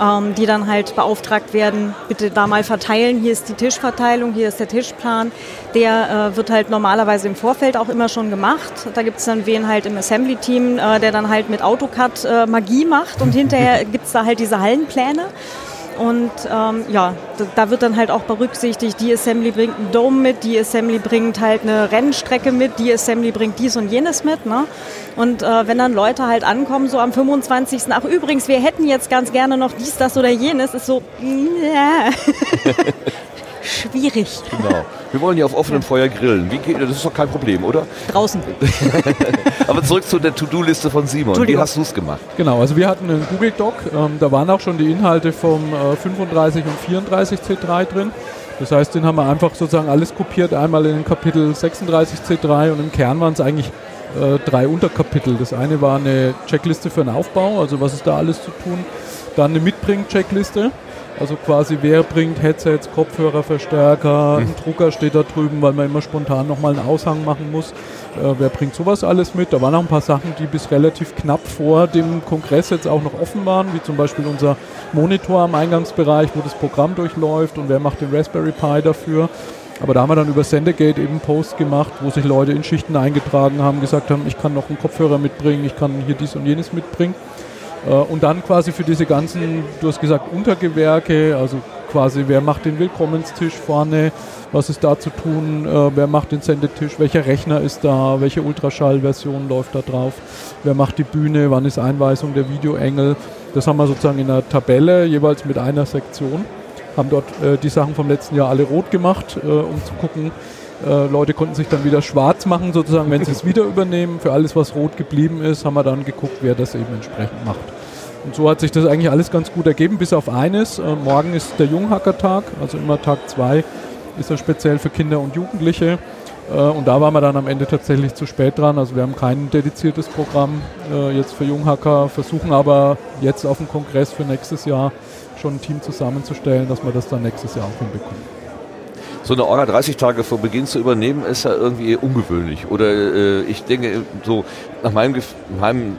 ähm, 0.01 0.35
die 0.35 0.47
dann 0.47 0.67
halt 0.67 0.97
beauftragt 0.97 1.53
werden, 1.53 1.95
bitte 2.09 2.31
da 2.31 2.47
mal 2.47 2.65
verteilen. 2.65 3.21
Hier 3.21 3.33
ist 3.33 3.49
die 3.49 3.55
Tischverteilung, 3.55 4.33
hier 4.33 4.49
ist 4.49 4.59
der 4.59 4.69
Tischplan. 4.69 5.31
Der 5.75 6.31
äh, 6.33 6.37
wird 6.37 6.51
halt 6.51 6.71
normalerweise 6.71 7.29
im 7.29 7.37
Vorfeld 7.37 7.77
auch 7.77 7.89
immer 7.89 8.09
schon 8.09 8.31
gemacht. 8.31 8.73
Da 8.95 9.03
gibt 9.03 9.19
es 9.19 9.27
dann 9.27 9.47
wen 9.47 9.69
halt 9.69 9.87
im 9.87 9.97
Assembly-Team, 9.97 10.79
äh, 10.79 11.01
der 11.01 11.13
dann 11.13 11.29
halt 11.29 11.51
mit 11.51 11.63
AutoCAD 11.63 12.25
äh, 12.25 12.47
Magie 12.47 12.85
macht 12.85 13.21
und 13.21 13.33
hinterher 13.35 13.85
gibt 13.85 14.07
es 14.07 14.13
da 14.13 14.25
halt 14.25 14.41
diese 14.41 14.61
Hallenpläne. 14.61 15.27
Und 16.01 16.31
ähm, 16.51 16.85
ja, 16.91 17.13
da, 17.57 17.69
wird 17.69 17.83
dann 17.83 17.95
halt 17.95 18.11
auch 18.11 18.23
berücksichtigt, 18.23 18.99
die 19.01 19.13
Assembly 19.13 19.51
bringt 19.51 19.77
einen 19.77 19.93
Dome 19.93 20.19
mit, 20.19 20.45
die 20.45 20.59
Assembly 20.59 20.99
bringt 20.99 21.41
halt 21.41 21.61
eine 21.61 21.93
Rennstrecke 21.93 22.53
mit, 22.53 22.79
die 22.79 22.91
Assembly 22.91 23.33
bringt 23.33 23.59
dies 23.59 23.77
und 23.77 23.93
jenes 23.93 24.25
mit. 24.25 24.47
Ne? 24.47 24.65
Und 25.17 25.43
äh, 25.43 25.67
wenn 25.67 25.77
dann 25.77 25.93
Leute 25.93 26.27
halt 26.27 26.43
ankommen, 26.43 26.89
so 26.89 26.99
am 26.99 27.13
25. 27.13 27.83
Ach 27.91 28.05
übrigens, 28.05 28.49
wir 28.49 28.59
hätten 28.63 28.89
jetzt 28.89 29.11
ganz 29.11 29.31
gerne 29.31 29.59
noch 29.59 29.73
dies, 29.73 29.99
das 29.99 30.17
oder 30.17 30.31
jenes, 30.31 30.73
ist 30.73 30.87
so, 30.87 31.03
ja. 31.21 32.09
schwierig. 33.71 34.41
Genau. 34.51 34.85
Wir 35.13 35.21
wollen 35.21 35.39
ja 35.39 35.45
auf 35.45 35.55
offenem 35.55 35.83
Feuer 35.83 36.09
grillen. 36.09 36.51
Wie 36.51 36.59
geht, 36.59 36.81
das 36.81 36.91
ist 36.91 37.05
doch 37.05 37.15
kein 37.15 37.29
Problem, 37.29 37.65
oder? 37.65 37.87
Draußen. 38.09 38.41
Aber 39.67 39.83
zurück 39.83 40.05
zu 40.07 40.19
der 40.19 40.35
To-Do-Liste 40.35 40.91
von 40.91 41.07
Simon. 41.07 41.47
Wie 41.47 41.57
hast 41.57 41.77
du 41.77 41.83
es 41.83 41.95
gemacht? 41.95 42.21
Genau, 42.37 42.61
also 42.61 42.77
wir 42.77 42.89
hatten 42.89 43.09
einen 43.09 43.27
Google 43.31 43.53
Doc, 43.57 43.75
ähm, 43.93 44.17
da 44.21 44.31
waren 44.31 44.49
auch 44.51 44.61
schon 44.61 44.79
die 44.79 44.91
Inhalte 44.91 45.33
vom 45.33 45.73
äh, 45.73 45.97
35 45.97 46.65
und 46.65 46.79
34 46.87 47.41
C3 47.41 47.85
drin. 47.85 48.13
Das 48.61 48.73
heißt, 48.73 48.95
den 48.95 49.05
haben 49.05 49.17
wir 49.17 49.27
einfach 49.27 49.55
sozusagen 49.55 49.89
alles 49.89 50.15
kopiert, 50.15 50.53
einmal 50.53 50.85
in 50.85 50.97
den 50.97 51.05
Kapitel 51.05 51.55
36 51.55 52.21
C3 52.21 52.73
und 52.73 52.81
im 52.81 52.93
Kern 52.93 53.19
waren 53.19 53.33
es 53.33 53.41
eigentlich 53.41 53.71
äh, 54.21 54.39
drei 54.45 54.69
Unterkapitel. 54.69 55.37
Das 55.37 55.53
eine 55.53 55.81
war 55.81 55.97
eine 55.97 56.35
Checkliste 56.47 56.91
für 56.91 57.05
den 57.05 57.15
Aufbau, 57.15 57.61
also 57.61 57.81
was 57.81 57.95
ist 57.95 58.07
da 58.07 58.17
alles 58.17 58.43
zu 58.45 58.51
tun. 58.63 58.85
Dann 59.37 59.53
eine 59.53 59.61
Mitbring-Checkliste, 59.61 60.73
also 61.19 61.37
quasi 61.37 61.79
wer 61.81 62.03
bringt 62.03 62.43
Headsets, 62.43 62.91
Kopfhörer, 62.95 63.43
Verstärker, 63.43 64.39
ein 64.39 64.55
Drucker 64.63 64.93
steht 64.93 65.15
da 65.15 65.23
drüben, 65.23 65.61
weil 65.61 65.73
man 65.73 65.87
immer 65.87 66.03
spontan 66.03 66.47
nochmal 66.47 66.79
einen 66.79 66.87
Aushang 66.87 67.25
machen 67.25 67.51
muss. 67.51 67.73
Äh, 68.17 68.35
wer 68.39 68.49
bringt 68.49 68.75
sowas 68.75 69.05
alles 69.05 69.35
mit? 69.35 69.53
Da 69.53 69.61
waren 69.61 69.75
auch 69.75 69.81
ein 69.81 69.87
paar 69.87 70.01
Sachen, 70.01 70.35
die 70.39 70.47
bis 70.47 70.71
relativ 70.71 71.15
knapp 71.17 71.47
vor 71.47 71.87
dem 71.87 72.25
Kongress 72.25 72.71
jetzt 72.71 72.87
auch 72.87 73.03
noch 73.03 73.21
offen 73.21 73.45
waren, 73.45 73.69
wie 73.75 73.83
zum 73.83 73.97
Beispiel 73.97 74.27
unser 74.27 74.57
Monitor 74.93 75.43
am 75.43 75.55
Eingangsbereich, 75.55 76.31
wo 76.35 76.41
das 76.41 76.55
Programm 76.55 76.95
durchläuft 76.95 77.59
und 77.59 77.69
wer 77.69 77.81
macht 77.81 78.01
den 78.01 78.15
Raspberry 78.15 78.53
Pi 78.53 78.83
dafür. 78.83 79.29
Aber 79.83 79.95
da 79.95 80.03
haben 80.03 80.11
wir 80.11 80.17
dann 80.17 80.29
über 80.29 80.45
Sendegate 80.45 81.01
eben 81.01 81.13
einen 81.13 81.21
Post 81.21 81.57
gemacht, 81.57 81.93
wo 82.01 82.11
sich 82.11 82.25
Leute 82.25 82.53
in 82.53 82.63
Schichten 82.63 82.97
eingetragen 82.97 83.63
haben, 83.63 83.81
gesagt 83.81 84.11
haben, 84.11 84.25
ich 84.27 84.39
kann 84.39 84.53
noch 84.53 84.69
einen 84.69 84.79
Kopfhörer 84.79 85.19
mitbringen, 85.19 85.65
ich 85.65 85.77
kann 85.77 86.03
hier 86.07 86.15
dies 86.15 86.37
und 86.37 86.45
jenes 86.45 86.73
mitbringen. 86.73 87.15
Äh, 87.89 87.93
Und 87.93 88.23
dann 88.23 88.43
quasi 88.45 88.73
für 88.73 88.85
diese 88.85 89.07
ganzen, 89.07 89.65
du 89.81 89.89
hast 89.89 90.01
gesagt, 90.01 90.33
Untergewerke, 90.33 91.37
also 91.37 91.57
quasi 91.91 92.25
wer 92.27 92.41
macht 92.41 92.65
den 92.65 92.79
Willkommenstisch 92.79 93.55
vorne, 93.55 94.13
was 94.53 94.71
ist 94.71 94.83
da 94.85 94.99
zu 94.99 95.11
tun, 95.11 95.67
äh, 95.67 95.97
wer 95.97 96.07
macht 96.07 96.33
den 96.33 96.41
Sendetisch, 96.41 96.99
welcher 96.99 97.27
Rechner 97.27 97.61
ist 97.61 97.85
da, 97.85 98.21
welche 98.21 98.43
Ultraschallversion 98.43 99.49
läuft 99.49 99.75
da 99.75 99.81
drauf, 99.81 100.15
wer 100.65 100.75
macht 100.75 100.99
die 100.99 101.05
Bühne, 101.05 101.51
wann 101.51 101.65
ist 101.65 101.79
Einweisung 101.79 102.35
der 102.35 102.49
Videoengel. 102.49 103.17
Das 103.55 103.67
haben 103.67 103.79
wir 103.79 103.87
sozusagen 103.87 104.19
in 104.19 104.31
einer 104.31 104.49
Tabelle, 104.49 105.05
jeweils 105.05 105.45
mit 105.45 105.59
einer 105.59 105.87
Sektion. 105.87 106.45
Haben 106.97 107.11
dort 107.11 107.25
äh, 107.43 107.57
die 107.57 107.69
Sachen 107.69 107.95
vom 107.95 108.09
letzten 108.09 108.37
Jahr 108.37 108.49
alle 108.49 108.65
rot 108.65 108.91
gemacht, 108.91 109.39
um 109.43 109.81
zu 109.85 109.95
gucken, 110.01 110.31
äh, 110.87 111.07
Leute 111.07 111.35
konnten 111.35 111.55
sich 111.55 111.69
dann 111.69 111.85
wieder 111.85 112.03
schwarz 112.03 112.47
machen, 112.47 112.73
sozusagen, 112.73 113.11
wenn 113.11 113.25
sie 113.25 113.33
es 113.33 113.45
wieder 113.45 113.63
übernehmen. 113.63 114.21
Für 114.21 114.33
alles, 114.33 114.57
was 114.57 114.75
rot 114.75 114.97
geblieben 114.97 115.43
ist, 115.43 115.65
haben 115.65 115.75
wir 115.75 115.83
dann 115.83 116.05
geguckt, 116.05 116.39
wer 116.41 116.55
das 116.55 116.75
eben 116.75 116.93
entsprechend 116.95 117.45
macht. 117.45 117.61
Und 118.25 118.35
so 118.35 118.51
hat 118.51 118.61
sich 118.61 118.71
das 118.71 118.87
eigentlich 118.87 119.11
alles 119.11 119.31
ganz 119.31 119.53
gut 119.53 119.67
ergeben, 119.67 119.99
bis 119.99 120.13
auf 120.13 120.29
eines. 120.29 120.79
Äh, 120.79 120.95
morgen 120.97 121.35
ist 121.35 121.59
der 121.59 121.67
Junghackertag, 121.67 122.45
also 122.61 122.79
immer 122.79 123.01
Tag 123.01 123.29
2 123.29 123.65
ist 124.19 124.31
er 124.31 124.37
speziell 124.37 124.79
für 124.79 124.91
Kinder 124.91 125.21
und 125.21 125.35
Jugendliche. 125.37 125.99
Äh, 126.51 126.55
und 126.55 126.87
da 126.87 127.01
waren 127.01 127.15
wir 127.15 127.21
dann 127.21 127.37
am 127.37 127.49
Ende 127.49 127.67
tatsächlich 127.67 128.15
zu 128.15 128.27
spät 128.27 128.59
dran. 128.59 128.79
Also 128.79 128.95
wir 128.95 129.03
haben 129.03 129.17
kein 129.17 129.51
dediziertes 129.51 130.09
Programm 130.09 130.61
äh, 130.93 131.17
jetzt 131.17 131.33
für 131.35 131.45
Junghacker, 131.45 132.09
versuchen 132.09 132.53
aber 132.53 132.97
jetzt 133.21 133.45
auf 133.45 133.59
dem 133.59 133.69
Kongress 133.69 134.13
für 134.13 134.25
nächstes 134.25 134.65
Jahr 134.65 134.93
schon 135.41 135.55
ein 135.55 135.61
Team 135.61 135.81
zusammenzustellen, 135.81 136.69
dass 136.69 136.85
wir 136.85 136.93
das 136.93 137.09
dann 137.09 137.23
nächstes 137.23 137.55
Jahr 137.55 137.65
auch 137.65 137.79
hinbekommen. 137.79 138.40
So 139.23 139.35
eine 139.35 139.45
Orga 139.45 139.67
30 139.67 139.97
Tage 139.97 140.25
vor 140.25 140.39
Beginn 140.39 140.67
zu 140.67 140.79
übernehmen, 140.79 141.25
ist 141.25 141.45
ja 141.45 141.53
irgendwie 141.53 141.97
ungewöhnlich. 141.97 142.71
Oder 142.71 142.87
äh, 142.87 143.43
ich 143.43 143.65
denke, 143.65 144.03
so 144.25 144.45
nach 144.83 144.93
meinem, 144.93 145.23
meinem 145.61 145.97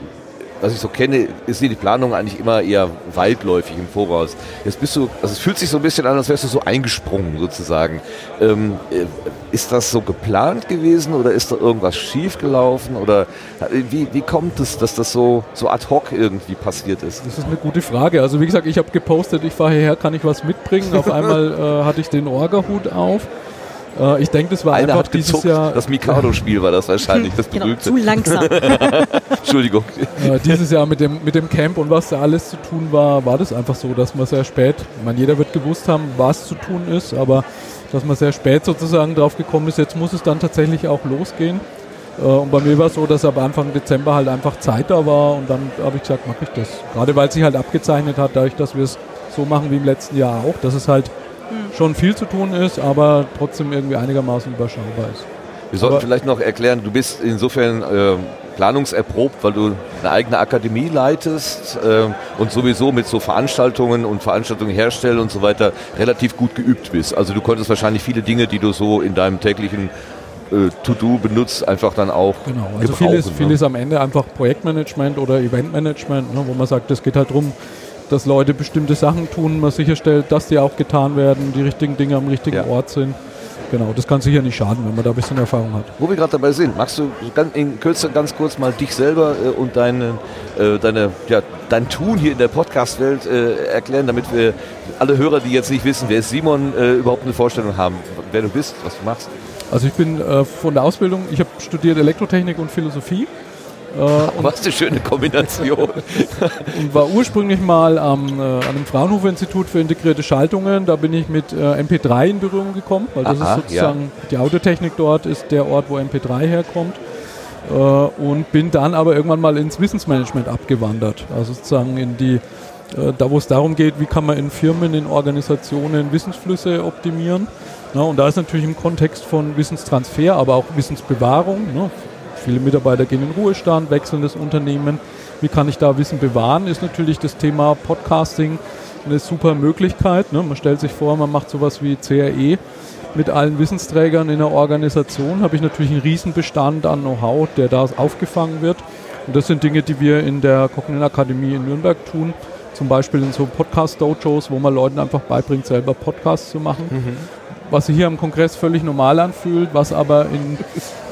was 0.62 0.72
ich 0.72 0.78
so 0.78 0.88
kenne, 0.88 1.28
ist 1.46 1.60
die 1.60 1.68
Planung 1.70 2.14
eigentlich 2.14 2.38
immer 2.38 2.62
eher 2.62 2.88
weitläufig 3.14 3.76
im 3.76 3.88
Voraus. 3.88 4.36
Jetzt 4.64 4.80
bist 4.80 4.94
du, 4.94 5.10
also 5.20 5.32
es 5.32 5.38
fühlt 5.38 5.58
sich 5.58 5.68
so 5.68 5.76
ein 5.78 5.82
bisschen 5.82 6.06
an, 6.06 6.16
als 6.16 6.28
wärst 6.28 6.44
du 6.44 6.48
so 6.48 6.60
eingesprungen 6.60 7.38
sozusagen. 7.38 8.00
Ähm, 8.40 8.76
äh, 8.90 9.04
ist 9.50 9.72
das 9.72 9.90
so 9.90 10.00
geplant 10.00 10.68
gewesen 10.68 11.14
oder 11.14 11.32
ist 11.32 11.50
da 11.50 11.56
irgendwas 11.56 11.96
schief 11.96 12.38
gelaufen? 12.38 12.96
Oder 12.96 13.22
äh, 13.60 13.82
wie, 13.90 14.06
wie 14.12 14.22
kommt 14.22 14.60
es, 14.60 14.78
dass 14.78 14.94
das 14.94 15.12
so, 15.12 15.42
so 15.52 15.68
ad 15.68 15.86
hoc 15.90 16.12
irgendwie 16.12 16.54
passiert 16.54 17.02
ist? 17.02 17.26
Das 17.26 17.38
ist 17.38 17.46
eine 17.46 17.56
gute 17.56 17.82
Frage. 17.82 18.22
Also 18.22 18.40
wie 18.40 18.46
gesagt, 18.46 18.66
ich 18.66 18.78
habe 18.78 18.90
gepostet, 18.92 19.42
ich 19.44 19.52
fahre 19.52 19.72
hierher, 19.72 19.96
kann 19.96 20.14
ich 20.14 20.24
was 20.24 20.44
mitbringen. 20.44 20.94
Auf 20.94 21.10
einmal 21.10 21.52
äh, 21.82 21.84
hatte 21.84 22.00
ich 22.00 22.08
den 22.08 22.28
Orga-Hut 22.28 22.92
auf. 22.92 23.26
Äh, 24.00 24.22
ich 24.22 24.30
denke, 24.30 24.50
das 24.50 24.64
war 24.64 24.74
Einer 24.74 24.94
einfach 24.94 25.04
hat 25.06 25.14
dieses 25.14 25.42
Jahr, 25.42 25.72
das 25.72 25.88
Mikado-Spiel 25.88 26.62
war 26.62 26.70
das 26.72 26.88
wahrscheinlich, 26.88 27.32
das 27.36 27.48
Genau, 27.50 27.66
berühmte. 27.66 27.82
zu 27.84 27.96
langsam. 27.96 28.44
Entschuldigung. 29.38 29.84
äh, 30.24 30.38
dieses 30.38 30.70
Jahr 30.70 30.86
mit 30.86 31.00
dem, 31.00 31.20
mit 31.24 31.34
dem 31.34 31.48
Camp 31.48 31.78
und 31.78 31.90
was 31.90 32.08
da 32.08 32.20
alles 32.20 32.50
zu 32.50 32.56
tun 32.56 32.88
war, 32.90 33.24
war 33.24 33.38
das 33.38 33.52
einfach 33.52 33.74
so, 33.74 33.88
dass 33.94 34.14
man 34.14 34.26
sehr 34.26 34.44
spät, 34.44 34.76
ich 34.98 35.04
meine, 35.04 35.18
jeder 35.18 35.36
wird 35.38 35.52
gewusst 35.52 35.88
haben, 35.88 36.04
was 36.16 36.46
zu 36.48 36.54
tun 36.54 36.88
ist, 36.88 37.14
aber 37.14 37.44
dass 37.92 38.04
man 38.04 38.16
sehr 38.16 38.32
spät 38.32 38.64
sozusagen 38.64 39.14
drauf 39.14 39.36
gekommen 39.36 39.68
ist, 39.68 39.78
jetzt 39.78 39.96
muss 39.96 40.12
es 40.12 40.22
dann 40.22 40.38
tatsächlich 40.40 40.88
auch 40.88 41.04
losgehen. 41.04 41.60
Äh, 42.18 42.24
und 42.24 42.50
bei 42.50 42.60
mir 42.60 42.78
war 42.78 42.86
es 42.86 42.94
so, 42.94 43.06
dass 43.06 43.24
ab 43.24 43.36
Anfang 43.38 43.72
Dezember 43.72 44.14
halt 44.14 44.28
einfach 44.28 44.58
Zeit 44.60 44.90
da 44.90 45.04
war 45.04 45.34
und 45.34 45.48
dann 45.50 45.70
habe 45.82 45.96
ich 45.96 46.02
gesagt, 46.02 46.26
mache 46.26 46.38
ich 46.42 46.48
das. 46.50 46.68
Gerade 46.94 47.14
weil 47.14 47.30
sich 47.30 47.42
halt 47.42 47.56
abgezeichnet 47.56 48.16
hat, 48.16 48.30
dadurch, 48.34 48.54
dass 48.54 48.74
wir 48.74 48.84
es 48.84 48.98
so 49.36 49.44
machen 49.44 49.70
wie 49.70 49.76
im 49.76 49.84
letzten 49.84 50.16
Jahr 50.18 50.42
auch, 50.44 50.54
dass 50.62 50.74
es 50.74 50.88
halt 50.88 51.10
schon 51.76 51.94
viel 51.94 52.14
zu 52.14 52.24
tun 52.26 52.52
ist, 52.52 52.78
aber 52.78 53.26
trotzdem 53.38 53.72
irgendwie 53.72 53.96
einigermaßen 53.96 54.52
überschaubar 54.54 55.06
ist. 55.12 55.24
Wir 55.70 55.78
sollten 55.78 55.94
Aber- 55.96 56.00
vielleicht 56.02 56.26
noch 56.26 56.40
erklären, 56.40 56.82
du 56.84 56.90
bist 56.90 57.20
insofern 57.22 57.82
ähm, 57.90 58.18
planungserprobt, 58.56 59.42
weil 59.42 59.52
du 59.52 59.72
eine 60.02 60.10
eigene 60.10 60.38
Akademie 60.38 60.88
leitest 60.92 61.78
ähm, 61.82 62.14
und 62.38 62.52
sowieso 62.52 62.92
mit 62.92 63.06
so 63.06 63.20
Veranstaltungen 63.20 64.04
und 64.04 64.22
Veranstaltungen 64.22 64.70
herstellen 64.72 65.18
und 65.18 65.30
so 65.30 65.40
weiter 65.40 65.72
relativ 65.98 66.36
gut 66.36 66.54
geübt 66.54 66.92
bist. 66.92 67.16
Also 67.16 67.32
du 67.32 67.40
konntest 67.40 67.70
wahrscheinlich 67.70 68.02
viele 68.02 68.20
Dinge, 68.20 68.46
die 68.46 68.58
du 68.58 68.72
so 68.72 69.00
in 69.00 69.14
deinem 69.14 69.40
täglichen 69.40 69.88
äh, 70.50 70.68
To-Do 70.82 71.16
benutzt, 71.16 71.66
einfach 71.66 71.94
dann 71.94 72.10
auch 72.10 72.34
Genau, 72.44 72.68
also 72.78 72.92
vieles, 72.92 73.26
ne? 73.26 73.32
vieles 73.38 73.62
am 73.62 73.74
Ende 73.74 73.98
einfach 74.00 74.24
Projektmanagement 74.36 75.16
oder 75.16 75.40
Eventmanagement, 75.40 76.34
ne, 76.34 76.44
wo 76.46 76.52
man 76.52 76.66
sagt, 76.66 76.90
es 76.90 77.02
geht 77.02 77.16
halt 77.16 77.30
darum, 77.30 77.52
dass 78.12 78.26
Leute 78.26 78.52
bestimmte 78.52 78.94
Sachen 78.94 79.30
tun, 79.30 79.58
man 79.58 79.70
sicherstellt, 79.70 80.26
dass 80.28 80.46
die 80.46 80.58
auch 80.58 80.76
getan 80.76 81.16
werden, 81.16 81.52
die 81.56 81.62
richtigen 81.62 81.96
Dinge 81.96 82.16
am 82.16 82.28
richtigen 82.28 82.56
Ja. 82.56 82.66
Ort 82.66 82.90
sind. 82.90 83.14
Genau, 83.70 83.94
das 83.96 84.06
kann 84.06 84.20
sicher 84.20 84.42
nicht 84.42 84.54
schaden, 84.54 84.84
wenn 84.84 84.94
man 84.94 85.02
da 85.02 85.10
ein 85.10 85.16
bisschen 85.16 85.38
Erfahrung 85.38 85.72
hat. 85.72 85.84
Wo 85.98 86.06
wir 86.06 86.14
gerade 86.14 86.32
dabei 86.32 86.52
sind, 86.52 86.76
magst 86.76 86.98
du 86.98 87.10
in 87.54 87.80
Kürze 87.80 88.10
ganz 88.10 88.36
kurz 88.36 88.58
mal 88.58 88.70
dich 88.70 88.94
selber 88.94 89.34
äh, 89.42 89.48
und 89.48 89.76
deine, 89.76 90.18
äh, 90.58 90.78
deine, 90.78 91.10
ja, 91.28 91.40
dein 91.70 91.88
Tun 91.88 92.18
hier 92.18 92.32
in 92.32 92.38
der 92.38 92.48
Podcast-Welt 92.48 93.24
äh, 93.24 93.64
erklären, 93.68 94.06
damit 94.06 94.30
wir 94.30 94.52
alle 94.98 95.16
Hörer, 95.16 95.40
die 95.40 95.52
jetzt 95.52 95.70
nicht 95.70 95.86
wissen, 95.86 96.04
wer 96.08 96.18
ist 96.18 96.28
Simon, 96.28 96.74
überhaupt 96.74 97.24
eine 97.24 97.32
Vorstellung 97.32 97.78
haben, 97.78 97.96
wer 98.30 98.42
du 98.42 98.50
bist, 98.50 98.74
was 98.84 98.98
du 98.98 99.04
machst. 99.06 99.30
Also 99.70 99.86
ich 99.86 99.94
bin 99.94 100.20
von 100.60 100.74
der 100.74 100.82
Ausbildung, 100.82 101.24
ich 101.30 101.40
habe 101.40 101.48
studiert 101.58 101.96
Elektrotechnik 101.96 102.58
und 102.58 102.70
Philosophie 102.70 103.26
äh, 103.96 104.42
Was 104.42 104.62
eine 104.62 104.72
schöne 104.72 105.00
Kombination. 105.00 105.90
und 106.78 106.94
war 106.94 107.08
ursprünglich 107.08 107.60
mal 107.60 107.98
am, 107.98 108.40
äh, 108.40 108.42
an 108.42 108.74
dem 108.74 108.86
Fraunhofer-Institut 108.86 109.68
für 109.68 109.80
integrierte 109.80 110.22
Schaltungen. 110.22 110.86
Da 110.86 110.96
bin 110.96 111.12
ich 111.12 111.28
mit 111.28 111.52
äh, 111.52 111.56
MP3 111.56 112.28
in 112.28 112.40
Berührung 112.40 112.74
gekommen, 112.74 113.08
weil 113.14 113.24
das 113.24 113.40
Aha, 113.40 113.54
ist 113.54 113.62
sozusagen 113.62 114.12
die 114.30 114.38
Autotechnik 114.38 114.92
dort 114.96 115.26
ist 115.26 115.50
der 115.50 115.66
Ort, 115.66 115.86
wo 115.88 115.98
MP3 115.98 116.40
herkommt. 116.40 116.94
Äh, 117.70 117.74
und 117.74 118.50
bin 118.52 118.70
dann 118.70 118.94
aber 118.94 119.14
irgendwann 119.14 119.40
mal 119.40 119.56
ins 119.56 119.78
Wissensmanagement 119.80 120.48
abgewandert. 120.48 121.24
Also 121.34 121.52
sozusagen 121.52 121.96
in 121.96 122.16
die, 122.16 122.40
äh, 122.96 123.12
da 123.16 123.30
wo 123.30 123.38
es 123.38 123.46
darum 123.46 123.76
geht, 123.76 123.94
wie 123.98 124.06
kann 124.06 124.26
man 124.26 124.38
in 124.38 124.50
Firmen, 124.50 124.94
in 124.94 125.06
Organisationen 125.06 126.12
Wissensflüsse 126.12 126.84
optimieren. 126.84 127.46
Na, 127.94 128.02
und 128.02 128.16
da 128.16 128.26
ist 128.26 128.36
natürlich 128.36 128.64
im 128.64 128.76
Kontext 128.76 129.24
von 129.24 129.56
Wissenstransfer, 129.56 130.34
aber 130.34 130.54
auch 130.54 130.64
Wissensbewahrung. 130.76 131.74
Ne? 131.74 131.90
Viele 132.44 132.60
Mitarbeiter 132.60 133.04
gehen 133.04 133.22
in 133.22 133.30
Ruhestand, 133.30 133.90
wechseln 133.90 134.22
das 134.22 134.34
Unternehmen. 134.34 134.98
Wie 135.40 135.48
kann 135.48 135.68
ich 135.68 135.78
da 135.78 135.96
Wissen 135.96 136.18
bewahren? 136.18 136.66
Ist 136.66 136.82
natürlich 136.82 137.18
das 137.18 137.36
Thema 137.36 137.74
Podcasting 137.74 138.58
eine 139.06 139.18
super 139.18 139.54
Möglichkeit. 139.54 140.32
Ne? 140.32 140.42
Man 140.42 140.56
stellt 140.56 140.80
sich 140.80 140.92
vor, 140.92 141.16
man 141.16 141.30
macht 141.30 141.50
sowas 141.50 141.82
wie 141.82 141.96
CRE 141.96 142.58
mit 143.14 143.30
allen 143.30 143.58
Wissensträgern 143.58 144.28
in 144.28 144.36
einer 144.36 144.50
Organisation. 144.50 145.42
Habe 145.42 145.56
ich 145.56 145.62
natürlich 145.62 145.92
einen 145.92 146.00
Riesenbestand 146.00 146.86
an 146.86 147.02
Know-how, 147.02 147.48
der 147.56 147.68
da 147.68 147.86
aufgefangen 147.96 148.62
wird. 148.62 148.78
Und 149.26 149.36
das 149.36 149.46
sind 149.46 149.62
Dinge, 149.62 149.82
die 149.82 150.00
wir 150.00 150.20
in 150.20 150.40
der 150.40 150.68
Cognition 150.68 151.02
Akademie 151.02 151.54
in 151.54 151.64
Nürnberg 151.64 151.96
tun. 152.10 152.34
Zum 152.74 152.88
Beispiel 152.88 153.22
in 153.22 153.32
so 153.32 153.46
Podcast-Dojos, 153.46 154.50
wo 154.50 154.58
man 154.58 154.74
Leuten 154.74 154.98
einfach 154.98 155.20
beibringt, 155.20 155.66
selber 155.66 155.94
Podcasts 155.94 156.50
zu 156.50 156.58
machen. 156.58 156.88
Was 157.72 157.86
sich 157.86 157.96
hier 157.96 158.06
am 158.06 158.18
Kongress 158.18 158.54
völlig 158.54 158.82
normal 158.82 159.18
anfühlt, 159.18 159.70
was 159.72 159.94
aber 159.94 160.26
in 160.26 160.58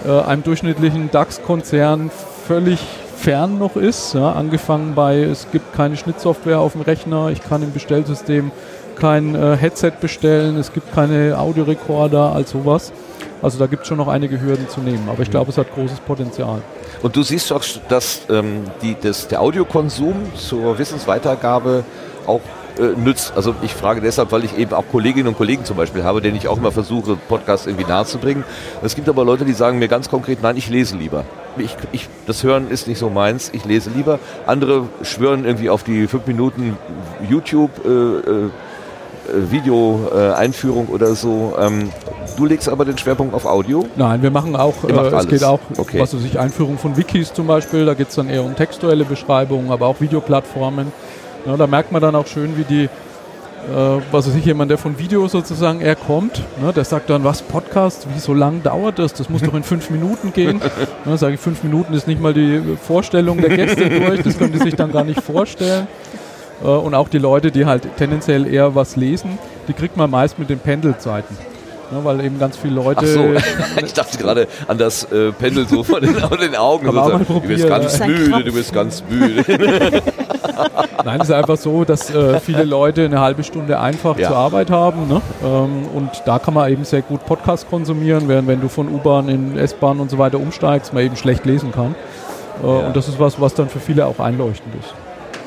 äh, 0.07 0.20
einem 0.20 0.42
durchschnittlichen 0.42 1.11
DAX-Konzern 1.11 2.11
völlig 2.46 2.79
fern 3.16 3.59
noch 3.59 3.77
ist. 3.77 4.12
Ja, 4.12 4.33
angefangen 4.33 4.94
bei, 4.94 5.20
es 5.23 5.51
gibt 5.51 5.73
keine 5.73 5.96
Schnittsoftware 5.96 6.59
auf 6.59 6.73
dem 6.73 6.83
Rechner, 6.83 7.31
ich 7.31 7.40
kann 7.42 7.62
im 7.62 7.73
Bestellsystem 7.73 8.51
kein 8.94 9.35
äh, 9.35 9.57
Headset 9.57 9.92
bestellen, 10.03 10.59
es 10.59 10.75
gibt 10.75 10.92
keine 10.92 11.38
Audiorekorder, 11.38 12.35
all 12.35 12.46
sowas. 12.46 12.92
Also 13.40 13.59
da 13.59 13.66
gibt 13.66 13.85
es 13.85 13.88
schon 13.88 13.96
noch 13.96 14.09
einige 14.09 14.38
Hürden 14.38 14.68
zu 14.68 14.83
nehmen, 14.83 15.09
aber 15.11 15.23
ich 15.23 15.31
glaube, 15.31 15.51
es 15.51 15.57
hat 15.57 15.75
großes 15.75 16.01
Potenzial. 16.01 16.61
Und 17.03 17.16
du 17.16 17.23
siehst 17.23 17.51
auch, 17.55 17.64
dass 17.88 18.27
ähm, 18.29 18.64
die, 18.83 18.99
das, 19.01 19.29
der 19.29 19.40
Audiokonsum 19.40 20.14
zur 20.35 20.79
Wissensweitergabe 20.79 21.85
auch 22.27 22.42
äh, 22.78 22.98
nützt. 22.98 23.33
Also 23.37 23.54
ich 23.62 23.72
frage 23.74 24.00
deshalb, 24.00 24.33
weil 24.33 24.44
ich 24.44 24.56
eben 24.56 24.72
auch 24.72 24.85
Kolleginnen 24.90 25.28
und 25.28 25.37
Kollegen 25.37 25.64
zum 25.64 25.76
Beispiel 25.76 26.04
habe, 26.04 26.20
denen 26.20 26.37
ich 26.37 26.48
auch 26.48 26.59
immer 26.59 26.72
versuche, 26.72 27.16
Podcasts 27.28 27.66
irgendwie 27.66 27.87
nahezubringen. 27.88 28.44
Es 28.83 28.94
gibt 28.94 29.09
aber 29.09 29.24
Leute, 29.24 29.44
die 29.44 29.52
sagen 29.52 29.78
mir 29.78 29.88
ganz 29.88 30.09
konkret, 30.09 30.42
nein, 30.42 30.56
ich 30.56 30.68
lese 30.70 30.96
lieber. 30.96 31.24
Ich, 31.56 31.76
ich, 31.92 32.09
das 32.26 32.42
Hören 32.44 32.70
ist 32.70 32.87
nicht 32.87 32.98
so 32.98 33.11
meins, 33.11 33.50
ich 33.52 33.64
lese 33.64 33.90
lieber. 33.90 34.18
Andere 34.46 34.85
schwören 35.02 35.44
irgendwie 35.44 35.70
auf 35.70 35.83
die 35.83 36.06
fünf 36.06 36.26
Minuten 36.26 36.76
YouTube 37.28 37.70
äh, 37.85 37.88
äh, 37.88 38.50
Video-Einführung 39.33 40.88
oder 40.88 41.14
so. 41.14 41.54
Ähm, 41.61 41.90
du 42.37 42.46
legst 42.46 42.68
aber 42.68 42.85
den 42.85 42.98
Schwerpunkt 42.98 43.35
auf 43.35 43.44
Audio. 43.46 43.87
Nein, 43.96 44.22
wir 44.22 44.30
machen 44.30 44.56
auch, 44.56 44.74
äh, 44.85 44.92
es 44.92 45.28
geht 45.28 45.44
auch, 45.44 45.61
Okay. 45.76 46.00
was 46.00 46.14
weiß 46.14 46.24
ich, 46.24 46.38
Einführung 46.38 46.78
von 46.78 46.96
Wikis 46.96 47.33
zum 47.33 47.46
Beispiel, 47.46 47.85
da 47.87 47.94
geht 47.94 48.09
es 48.09 48.14
dann 48.14 48.28
eher 48.28 48.44
um 48.44 48.56
textuelle 48.56 49.04
Beschreibungen, 49.04 49.70
aber 49.70 49.87
auch 49.87 50.00
Videoplattformen. 50.00 50.92
Ja, 51.46 51.57
da 51.57 51.66
merkt 51.66 51.92
man 51.92 52.03
dann 52.03 52.14
auch 52.14 52.26
schön, 52.26 52.57
wie 52.57 52.64
die, 52.64 52.85
äh, 52.85 52.88
was 54.11 54.29
weiß 54.29 54.35
ich, 54.35 54.44
jemand, 54.44 54.70
der 54.70 54.79
von 54.79 54.98
Video 54.98 55.26
sozusagen 55.29 55.81
eher 55.81 55.96
kommt, 55.96 56.42
ne, 56.62 56.72
der 56.72 56.85
sagt 56.85 57.09
dann, 57.11 57.24
was, 57.24 57.42
Podcast, 57.42 58.07
wie 58.14 58.18
so 58.18 58.35
lang 58.35 58.62
dauert 58.62 58.98
das? 58.98 59.14
Das 59.14 59.31
muss 59.31 59.42
doch 59.42 59.55
in 59.55 59.62
fünf 59.62 59.90
Minuten 59.90 60.33
gehen. 60.33 60.61
Ne, 61.07 61.16
sage 61.16 61.35
ich, 61.35 61.40
fünf 61.40 61.62
Minuten 61.62 61.94
ist 61.94 62.07
nicht 62.07 62.20
mal 62.20 62.35
die 62.35 62.61
Vorstellung 62.83 63.38
der 63.40 63.57
Gäste 63.57 63.88
durch, 63.88 64.22
das 64.22 64.37
können 64.37 64.53
die 64.53 64.59
sich 64.59 64.74
dann 64.74 64.92
gar 64.92 65.05
nicht 65.05 65.22
vorstellen. 65.22 65.87
Äh, 66.62 66.66
und 66.66 66.94
auch 66.94 67.09
die 67.09 67.18
Leute, 67.18 67.50
die 67.50 67.64
halt 67.64 67.96
tendenziell 67.96 68.46
eher 68.46 68.74
was 68.74 68.96
lesen, 68.96 69.38
die 69.66 69.72
kriegt 69.72 69.96
man 69.96 70.11
meist 70.11 70.38
mit 70.38 70.50
den 70.50 70.59
Pendelzeiten. 70.59 71.37
Ne, 71.92 71.98
weil 72.05 72.24
eben 72.24 72.38
ganz 72.38 72.57
viele 72.57 72.74
Leute 72.74 73.00
Ach 73.03 73.07
so, 73.07 73.24
ich 73.85 73.92
dachte 73.92 74.16
gerade 74.18 74.46
an 74.68 74.79
das 74.79 75.05
äh, 75.11 75.33
Pendel 75.33 75.66
so 75.66 75.83
von 75.83 76.00
den, 76.00 76.14
von 76.14 76.38
den 76.38 76.55
Augen. 76.55 76.87
Kann 76.87 76.94
man 76.94 77.05
So, 77.05 77.12
auch 77.14 77.18
mal 77.18 77.40
du 77.40 77.40
bist 77.40 77.66
ganz 77.68 77.98
ja. 77.98 78.07
Das 78.07 78.09
müde, 78.09 78.44
du 78.44 78.53
bist 78.53 78.72
ganz 78.72 79.03
müde. 79.09 79.44
Nein, 81.05 81.20
es 81.20 81.29
ist 81.29 81.35
einfach 81.35 81.57
so, 81.57 81.85
dass 81.85 82.11
äh, 82.14 82.38
viele 82.40 82.64
Leute 82.64 83.05
eine 83.05 83.20
halbe 83.20 83.42
Stunde 83.42 83.81
einfach 83.81 84.16
Ja. 84.18 84.29
zur 84.29 84.37
Arbeit 84.37 84.70
haben. 84.70 85.09
Ne? 85.09 85.20
Ähm, 85.42 85.87
und 85.94 86.11
da 86.26 86.38
kann 86.38 86.55
man 86.55 86.70
eben 86.70 86.85
sehr 86.85 87.03
gut 87.03 87.24
Podcast 87.26 87.68
konsumieren, 87.68 88.29
während 88.29 88.46
wenn 88.48 88.61
du 88.61 88.68
von 88.68 88.88
U-Bahn 88.88 89.29
in 89.29 89.57
S-Bahn 89.59 90.00
und 90.00 90.11
so 90.11 90.18
weiter 90.18 90.38
umsteigst, 90.38 90.92
man 90.92 91.05
eben 91.05 91.16
schlecht 91.16 91.44
lesen 91.46 91.72
kann. 91.72 91.94
Äh, 92.62 92.66
Ja. 92.66 92.87
Und 92.87 92.96
das 92.96 93.09
ist 93.09 93.18
was, 93.18 93.40
was 93.40 93.55
dann 93.55 93.68
für 93.68 93.81
viele 93.81 94.07
auch 94.07 94.18
einleuchtend 94.20 94.74
ist. 94.79 94.94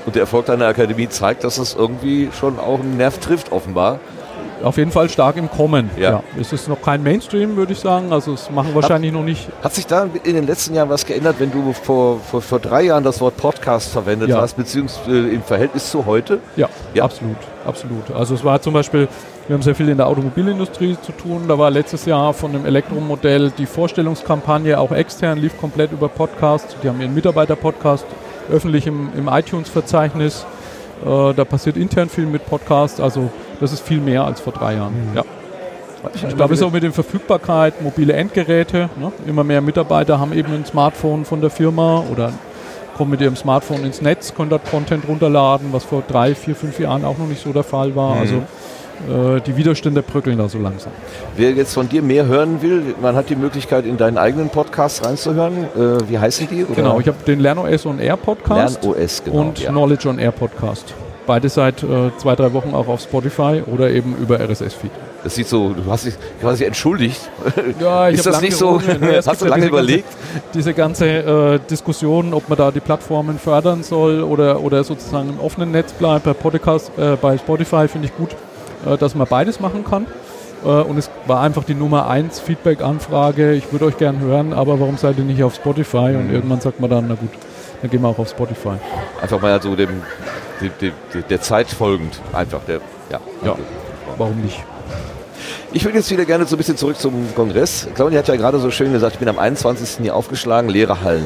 Und 0.05 0.15
der 0.15 0.23
Erfolg 0.23 0.47
deiner 0.47 0.65
Akademie 0.65 1.07
zeigt, 1.07 1.43
dass 1.45 1.57
es 1.57 1.75
irgendwie 1.75 2.29
schon 2.37 2.59
auch 2.59 2.79
einen 2.81 2.97
Nerv 2.97 3.19
trifft, 3.19 3.51
offenbar. 3.53 3.99
Auf 4.63 4.77
jeden 4.77 4.91
Fall 4.91 5.09
stark 5.09 5.35
im 5.37 5.49
Kommen. 5.51 5.89
Ja. 5.97 6.23
Es 6.39 6.53
ist 6.53 6.67
noch 6.69 6.81
kein 6.81 7.03
Mainstream, 7.03 7.55
würde 7.57 7.73
ich 7.73 7.79
sagen. 7.79 8.13
Also 8.13 8.33
es 8.33 8.49
machen 8.49 8.73
wahrscheinlich 8.73 9.11
noch 9.11 9.23
nicht. 9.23 9.47
Hat 9.61 9.73
sich 9.75 9.85
da 9.85 10.07
in 10.23 10.33
den 10.35 10.47
letzten 10.47 10.73
Jahren 10.73 10.89
was 10.89 11.05
geändert, 11.05 11.35
wenn 11.39 11.51
du 11.51 11.73
vor, 11.73 12.19
vor, 12.19 12.41
vor 12.41 12.59
drei 12.59 12.83
Jahren 12.83 13.03
das 13.03 13.19
Wort 13.21 13.35
Podcast 13.37 13.91
verwendet 13.91 14.29
Ja. 14.29 14.41
hast, 14.41 14.55
beziehungsweise 14.55 15.27
im 15.29 15.43
Verhältnis 15.43 15.89
zu 15.91 16.05
heute? 16.05 16.39
Ja, 16.55 16.69
Ja. 16.93 17.03
absolut, 17.03 17.35
absolut. 17.65 18.09
Also 18.15 18.35
es 18.35 18.43
war 18.43 18.61
zum 18.61 18.73
Beispiel, 18.73 19.07
wir 19.47 19.53
haben 19.55 19.61
sehr 19.63 19.75
viel 19.75 19.89
in 19.89 19.97
der 19.97 20.07
Automobilindustrie 20.07 20.95
zu 21.01 21.11
tun. 21.11 21.43
Da 21.49 21.57
war 21.59 21.69
letztes 21.69 22.05
Jahr 22.05 22.33
von 22.33 22.53
dem 22.53 22.65
Elektromodell 22.65 23.51
die 23.57 23.65
Vorstellungskampagne 23.65 24.79
auch 24.79 24.91
extern, 24.91 25.37
lief 25.39 25.57
komplett 25.59 25.91
über 25.91 26.07
Podcast. 26.07 26.77
Die 26.81 26.87
haben 26.87 27.01
ihren 27.01 27.13
Mitarbeiter-Podcast 27.13 28.05
öffentlich 28.51 28.87
im, 28.87 29.09
im 29.17 29.27
iTunes-Verzeichnis. 29.27 30.45
Äh, 31.03 31.33
da 31.33 31.45
passiert 31.45 31.77
intern 31.77 32.09
viel 32.09 32.25
mit 32.25 32.45
Podcasts, 32.45 32.99
also 32.99 33.29
das 33.59 33.73
ist 33.73 33.81
viel 33.81 33.99
mehr 33.99 34.23
als 34.23 34.39
vor 34.39 34.53
drei 34.53 34.75
Jahren. 34.75 34.93
Ja. 35.15 35.23
Ich 36.13 36.35
glaube, 36.35 36.53
es 36.53 36.59
ist 36.59 36.65
auch 36.65 36.71
mit 36.71 36.83
der 36.83 36.91
Verfügbarkeit, 36.91 37.81
mobile 37.81 38.11
Endgeräte. 38.13 38.89
Ne? 38.99 39.11
Immer 39.25 39.45
mehr 39.45 39.61
Mitarbeiter 39.61 40.19
haben 40.19 40.33
eben 40.33 40.53
ein 40.53 40.65
Smartphone 40.65 41.23
von 41.23 41.39
der 41.39 41.49
Firma 41.49 42.03
oder 42.11 42.33
kommen 42.97 43.11
mit 43.11 43.21
ihrem 43.21 43.37
Smartphone 43.37 43.85
ins 43.85 44.01
Netz, 44.01 44.33
können 44.35 44.49
dort 44.49 44.69
Content 44.69 45.07
runterladen, 45.07 45.69
was 45.71 45.85
vor 45.85 46.03
drei, 46.05 46.35
vier, 46.35 46.55
fünf 46.55 46.77
Jahren 46.79 47.05
auch 47.05 47.17
noch 47.17 47.27
nicht 47.27 47.41
so 47.41 47.53
der 47.53 47.63
Fall 47.63 47.95
war. 47.95 48.15
Mhm. 48.15 48.21
Also 48.21 48.43
die 49.45 49.57
Widerstände 49.57 50.01
bröckeln 50.01 50.37
da 50.37 50.47
so 50.47 50.59
langsam. 50.59 50.91
Wer 51.35 51.51
jetzt 51.51 51.73
von 51.73 51.89
dir 51.89 52.01
mehr 52.01 52.25
hören 52.25 52.61
will, 52.61 52.95
man 53.01 53.15
hat 53.15 53.29
die 53.29 53.35
Möglichkeit, 53.35 53.85
in 53.85 53.97
deinen 53.97 54.17
eigenen 54.17 54.49
Podcast 54.49 55.05
reinzuhören. 55.05 55.65
Äh, 55.75 56.09
wie 56.09 56.19
heißen 56.19 56.47
die? 56.49 56.63
Oder? 56.63 56.75
Genau, 56.75 56.99
ich 56.99 57.07
habe 57.07 57.17
den 57.25 57.39
LernOS 57.39 57.85
on 57.85 57.99
Air 57.99 58.17
Podcast 58.17 58.83
LernOS, 58.83 59.23
genau. 59.23 59.41
und 59.41 59.59
ja. 59.59 59.71
Knowledge 59.71 60.07
on 60.07 60.19
Air 60.19 60.31
Podcast. 60.31 60.93
Beide 61.25 61.49
seit 61.49 61.83
äh, 61.83 62.11
zwei, 62.17 62.35
drei 62.35 62.51
Wochen 62.53 62.73
auch 62.73 62.87
auf 62.87 63.01
Spotify 63.01 63.63
oder 63.65 63.89
eben 63.89 64.15
über 64.17 64.39
RSS-Feed. 64.39 64.91
Das 65.23 65.35
sieht 65.35 65.47
so, 65.47 65.69
du 65.69 65.89
hast 65.89 66.05
dich 66.05 66.15
quasi 66.41 66.65
entschuldigt. 66.65 67.19
Ja, 67.79 68.09
Ist 68.09 68.25
das 68.25 68.41
nicht 68.41 68.57
so? 68.57 68.81
Es 69.01 69.25
Hast 69.25 69.41
du 69.41 69.45
ja 69.45 69.51
lange 69.51 69.67
überlegt? 69.67 70.09
Ganze, 70.09 70.43
diese 70.53 70.73
ganze 70.73 71.05
äh, 71.07 71.59
Diskussion, 71.69 72.33
ob 72.33 72.49
man 72.49 72.57
da 72.57 72.71
die 72.71 72.81
Plattformen 72.81 73.39
fördern 73.39 73.83
soll 73.83 74.21
oder, 74.21 74.61
oder 74.61 74.83
sozusagen 74.83 75.29
im 75.29 75.39
offenen 75.39 75.71
Netz 75.71 75.93
bleibt. 75.93 76.25
Bei 76.25 76.33
Podcast, 76.33 76.91
äh, 76.97 77.15
bei 77.15 77.37
Spotify 77.37 77.87
finde 77.87 78.07
ich 78.07 78.17
gut, 78.17 78.35
äh, 78.85 78.97
dass 78.97 79.15
man 79.15 79.27
beides 79.27 79.59
machen 79.59 79.83
kann. 79.83 80.05
Äh, 80.63 80.67
und 80.67 80.97
es 80.97 81.09
war 81.27 81.41
einfach 81.41 81.63
die 81.63 81.75
Nummer 81.75 82.07
1 82.09 82.39
Feedback-Anfrage. 82.39 83.53
Ich 83.53 83.71
würde 83.71 83.85
euch 83.85 83.97
gern 83.97 84.19
hören, 84.19 84.53
aber 84.53 84.79
warum 84.79 84.97
seid 84.97 85.17
ihr 85.17 85.23
nicht 85.23 85.43
auf 85.43 85.55
Spotify? 85.55 86.15
Und 86.15 86.27
Mhm. 86.27 86.33
irgendwann 86.35 86.61
sagt 86.61 86.79
man 86.79 86.89
dann, 86.89 87.05
na 87.07 87.15
gut, 87.15 87.29
dann 87.81 87.91
gehen 87.91 88.01
wir 88.01 88.07
auch 88.09 88.19
auf 88.19 88.29
Spotify. 88.29 88.75
Einfach 89.21 89.41
mal 89.41 89.61
so 89.61 89.75
dem, 89.75 89.89
dem, 90.61 90.71
dem, 90.81 90.91
dem 91.13 91.23
der 91.29 91.41
Zeit 91.41 91.67
folgend. 91.69 92.19
Einfach 92.33 92.61
der, 92.67 92.79
ja. 93.11 93.19
Ja. 93.45 93.55
Warum 94.17 94.39
nicht? 94.41 94.63
Ich 95.73 95.83
würde 95.83 95.97
jetzt 95.97 96.11
wieder 96.11 96.25
gerne 96.25 96.45
so 96.45 96.55
ein 96.55 96.57
bisschen 96.57 96.77
zurück 96.77 96.99
zum 96.99 97.13
Kongress. 97.35 97.87
Claudia 97.95 98.19
hat 98.19 98.27
ja 98.27 98.35
gerade 98.35 98.59
so 98.59 98.69
schön 98.69 98.93
gesagt, 98.93 99.13
ich 99.13 99.19
bin 99.19 99.27
am 99.27 99.39
21. 99.39 99.97
hier 100.03 100.15
aufgeschlagen, 100.15 100.69
leere 100.69 101.01
Hallen 101.01 101.25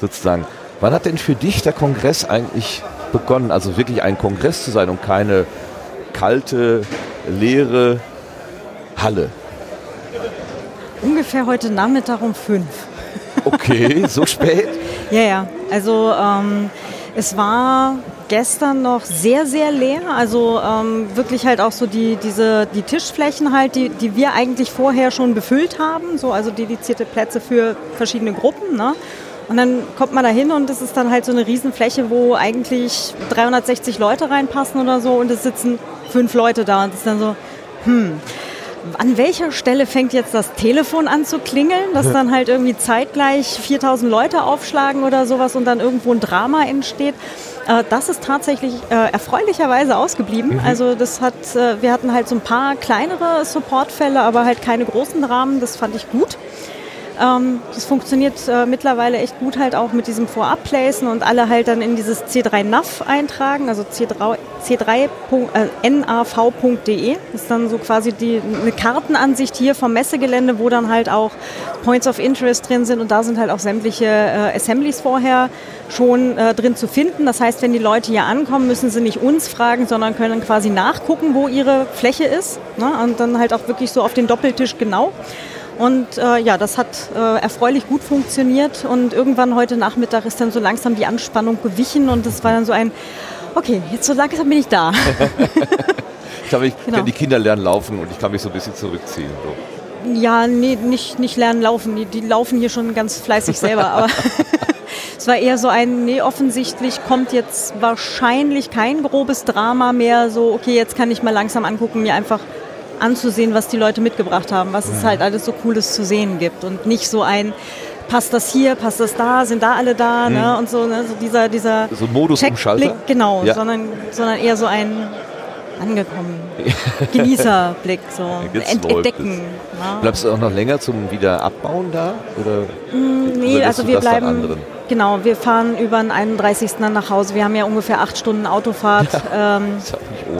sozusagen. 0.00 0.44
Wann 0.80 0.92
hat 0.92 1.06
denn 1.06 1.16
für 1.18 1.34
dich 1.36 1.62
der 1.62 1.72
Kongress 1.72 2.24
eigentlich 2.24 2.82
begonnen? 3.12 3.50
Also 3.52 3.76
wirklich 3.78 4.02
ein 4.02 4.18
Kongress 4.18 4.64
zu 4.64 4.72
sein 4.72 4.88
und 4.90 5.00
keine 5.02 5.46
kalte, 6.18 6.82
leere 7.28 8.00
Halle. 8.96 9.28
Ungefähr 11.02 11.46
heute 11.46 11.70
Nachmittag 11.70 12.22
um 12.22 12.34
fünf. 12.34 12.66
Okay, 13.44 14.04
so 14.08 14.24
spät? 14.24 14.68
Ja, 15.10 15.20
ja. 15.20 15.48
Also 15.70 16.12
ähm, 16.18 16.70
es 17.14 17.36
war 17.36 17.96
gestern 18.28 18.82
noch 18.82 19.02
sehr, 19.04 19.46
sehr 19.46 19.70
leer. 19.70 20.02
Also 20.16 20.58
ähm, 20.60 21.14
wirklich 21.14 21.46
halt 21.46 21.60
auch 21.60 21.72
so 21.72 21.86
die, 21.86 22.16
diese, 22.16 22.66
die 22.74 22.82
Tischflächen 22.82 23.52
halt, 23.52 23.74
die, 23.74 23.90
die 23.90 24.16
wir 24.16 24.32
eigentlich 24.32 24.70
vorher 24.70 25.10
schon 25.10 25.34
befüllt 25.34 25.78
haben. 25.78 26.18
So, 26.18 26.32
also 26.32 26.50
dedizierte 26.50 27.04
Plätze 27.04 27.40
für 27.40 27.76
verschiedene 27.96 28.32
Gruppen. 28.32 28.76
Ne? 28.76 28.94
Und 29.48 29.56
dann 29.56 29.82
kommt 29.96 30.12
man 30.12 30.24
da 30.24 30.30
hin 30.30 30.50
und 30.50 30.68
es 30.70 30.82
ist 30.82 30.96
dann 30.96 31.10
halt 31.10 31.24
so 31.24 31.32
eine 31.32 31.46
Riesenfläche, 31.46 32.10
wo 32.10 32.34
eigentlich 32.34 33.14
360 33.30 33.98
Leute 33.98 34.28
reinpassen 34.28 34.80
oder 34.80 35.00
so 35.00 35.12
und 35.12 35.30
es 35.30 35.42
sitzen 35.44 35.78
fünf 36.10 36.34
Leute 36.34 36.64
da 36.64 36.84
und 36.84 36.90
es 36.90 36.98
ist 37.00 37.06
dann 37.06 37.20
so, 37.20 37.36
hm, 37.84 38.20
an 38.98 39.16
welcher 39.16 39.52
Stelle 39.52 39.86
fängt 39.86 40.12
jetzt 40.12 40.32
das 40.34 40.52
Telefon 40.54 41.08
an 41.08 41.24
zu 41.24 41.38
klingeln, 41.38 41.92
dass 41.92 42.10
dann 42.12 42.30
halt 42.32 42.48
irgendwie 42.48 42.76
zeitgleich 42.76 43.46
4000 43.46 44.10
Leute 44.10 44.42
aufschlagen 44.44 45.02
oder 45.04 45.26
sowas 45.26 45.56
und 45.56 45.64
dann 45.64 45.80
irgendwo 45.80 46.12
ein 46.12 46.20
Drama 46.20 46.62
entsteht. 46.64 47.14
Äh, 47.68 47.82
Das 47.90 48.08
ist 48.08 48.22
tatsächlich 48.22 48.74
äh, 48.90 49.10
erfreulicherweise 49.12 49.96
ausgeblieben. 49.96 50.60
Also 50.64 50.94
das 50.94 51.20
hat, 51.20 51.34
äh, 51.56 51.82
wir 51.82 51.92
hatten 51.92 52.12
halt 52.12 52.28
so 52.28 52.36
ein 52.36 52.40
paar 52.40 52.76
kleinere 52.76 53.44
Supportfälle, 53.44 54.20
aber 54.20 54.44
halt 54.44 54.62
keine 54.62 54.84
großen 54.84 55.20
Dramen. 55.20 55.60
Das 55.60 55.76
fand 55.76 55.96
ich 55.96 56.08
gut. 56.10 56.38
Ähm, 57.20 57.60
das 57.74 57.84
funktioniert 57.84 58.34
äh, 58.48 58.64
mittlerweile 58.66 59.18
echt 59.18 59.38
gut 59.38 59.58
halt 59.58 59.74
auch 59.74 59.92
mit 59.92 60.06
diesem 60.06 60.28
Vorab-Placen 60.28 61.08
und 61.08 61.26
alle 61.26 61.48
halt 61.48 61.66
dann 61.68 61.80
in 61.82 61.96
dieses 61.96 62.24
C3NAV 62.24 63.06
eintragen, 63.06 63.68
also 63.68 63.82
C3, 63.82 64.38
C3.nav.de 64.64 67.16
ist 67.32 67.50
dann 67.50 67.70
so 67.70 67.78
quasi 67.78 68.12
die, 68.12 68.40
eine 68.62 68.70
Kartenansicht 68.72 69.56
hier 69.56 69.74
vom 69.74 69.92
Messegelände, 69.92 70.58
wo 70.58 70.68
dann 70.68 70.90
halt 70.90 71.08
auch 71.08 71.30
Points 71.84 72.06
of 72.06 72.18
Interest 72.18 72.68
drin 72.68 72.84
sind 72.84 73.00
und 73.00 73.10
da 73.10 73.22
sind 73.22 73.38
halt 73.38 73.50
auch 73.50 73.60
sämtliche 73.60 74.04
äh, 74.04 74.54
Assemblies 74.54 75.00
vorher 75.00 75.48
schon 75.88 76.36
äh, 76.36 76.52
drin 76.54 76.76
zu 76.76 76.86
finden. 76.88 77.24
Das 77.26 77.40
heißt, 77.40 77.62
wenn 77.62 77.72
die 77.72 77.78
Leute 77.78 78.10
hier 78.10 78.24
ankommen, 78.24 78.66
müssen 78.66 78.90
sie 78.90 79.00
nicht 79.00 79.22
uns 79.22 79.48
fragen, 79.48 79.86
sondern 79.86 80.16
können 80.16 80.42
quasi 80.42 80.68
nachgucken, 80.68 81.34
wo 81.34 81.48
ihre 81.48 81.86
Fläche 81.94 82.24
ist 82.24 82.58
ne? 82.76 82.92
und 83.02 83.18
dann 83.20 83.38
halt 83.38 83.54
auch 83.54 83.68
wirklich 83.68 83.90
so 83.90 84.02
auf 84.02 84.12
den 84.14 84.26
Doppeltisch 84.26 84.76
genau. 84.78 85.12
Und 85.78 86.18
äh, 86.18 86.38
ja, 86.38 86.56
das 86.58 86.78
hat 86.78 86.86
äh, 87.14 87.38
erfreulich 87.40 87.86
gut 87.88 88.02
funktioniert. 88.02 88.84
Und 88.84 89.12
irgendwann 89.12 89.54
heute 89.54 89.76
Nachmittag 89.76 90.24
ist 90.24 90.40
dann 90.40 90.50
so 90.52 90.60
langsam 90.60 90.96
die 90.96 91.06
Anspannung 91.06 91.58
gewichen 91.62 92.08
und 92.08 92.24
es 92.26 92.42
war 92.44 92.52
dann 92.52 92.64
so 92.64 92.72
ein, 92.72 92.90
okay, 93.54 93.82
jetzt 93.92 94.06
so 94.06 94.12
langsam 94.14 94.48
bin 94.48 94.58
ich 94.58 94.68
da. 94.68 94.92
Ich 96.42 96.50
glaube, 96.50 96.68
ich 96.68 96.74
Genau. 96.86 97.02
die 97.02 97.10
Kinder 97.10 97.40
lernen 97.40 97.64
laufen 97.64 97.98
und 97.98 98.08
ich 98.08 98.20
kann 98.20 98.30
mich 98.30 98.40
so 98.40 98.50
ein 98.50 98.52
bisschen 98.52 98.72
zurückziehen. 98.76 99.30
So. 99.42 100.12
Ja, 100.14 100.46
nee, 100.46 100.76
nicht, 100.76 101.18
nicht 101.18 101.36
lernen 101.36 101.60
laufen. 101.60 101.96
Die, 101.96 102.04
die 102.04 102.20
laufen 102.20 102.60
hier 102.60 102.68
schon 102.68 102.94
ganz 102.94 103.18
fleißig 103.18 103.58
selber. 103.58 103.84
Aber 103.90 104.06
es 105.18 105.26
war 105.26 105.34
eher 105.38 105.58
so 105.58 105.66
ein, 105.66 106.04
nee, 106.04 106.22
offensichtlich 106.22 107.00
kommt 107.08 107.32
jetzt 107.32 107.74
wahrscheinlich 107.80 108.70
kein 108.70 109.02
grobes 109.02 109.42
Drama 109.44 109.92
mehr. 109.92 110.30
So, 110.30 110.52
okay, 110.52 110.76
jetzt 110.76 110.94
kann 110.96 111.10
ich 111.10 111.24
mal 111.24 111.32
langsam 111.32 111.64
angucken, 111.64 112.02
mir 112.02 112.14
einfach 112.14 112.38
anzusehen, 113.00 113.54
was 113.54 113.68
die 113.68 113.76
Leute 113.76 114.00
mitgebracht 114.00 114.52
haben, 114.52 114.72
was 114.72 114.88
es 114.88 115.04
halt 115.04 115.20
alles 115.20 115.44
so 115.44 115.52
Cooles 115.52 115.92
zu 115.92 116.04
sehen 116.04 116.38
gibt. 116.38 116.64
Und 116.64 116.86
nicht 116.86 117.08
so 117.08 117.22
ein, 117.22 117.52
passt 118.08 118.32
das 118.32 118.52
hier, 118.52 118.74
passt 118.74 119.00
das 119.00 119.14
da, 119.14 119.44
sind 119.44 119.62
da 119.62 119.74
alle 119.74 119.94
da, 119.94 120.28
ne? 120.30 120.56
Und 120.58 120.68
so, 120.70 120.86
ne? 120.86 121.04
so 121.08 121.14
dieser, 121.20 121.48
dieser 121.48 121.88
So 121.92 122.04
ein 122.06 122.12
Modus-Umschalter? 122.12 122.94
Genau, 123.06 123.42
Ja. 123.44 123.54
sondern, 123.54 123.88
sondern 124.10 124.38
eher 124.38 124.56
so 124.56 124.66
ein 124.66 125.08
angekommen. 125.80 126.40
Genießerblick, 127.12 128.00
so 128.16 128.22
Ent 128.54 128.90
entdecken. 128.90 129.36
ne? 129.36 129.42
Bleibst 130.00 130.24
du 130.24 130.30
auch 130.32 130.38
noch 130.38 130.50
länger 130.52 130.80
zum 130.80 131.10
Wiederabbauen 131.10 131.92
da? 131.92 132.14
Oder, 132.40 132.62
Nee, 132.94 133.56
oder 133.56 133.66
lässt 133.66 133.80
also 133.80 133.86
wir 133.86 134.00
bleiben. 134.00 134.56
Genau, 134.88 135.18
wir 135.24 135.36
fahren 135.36 135.76
über 135.78 136.00
den 136.00 136.10
31. 136.10 136.72
dann 136.78 136.92
nach 136.92 137.10
Hause. 137.10 137.34
Wir 137.34 137.44
haben 137.44 137.56
ja 137.56 137.64
ungefähr 137.64 138.00
acht 138.00 138.16
Stunden 138.16 138.46
Autofahrt. 138.46 139.08
ähm, 139.34 139.76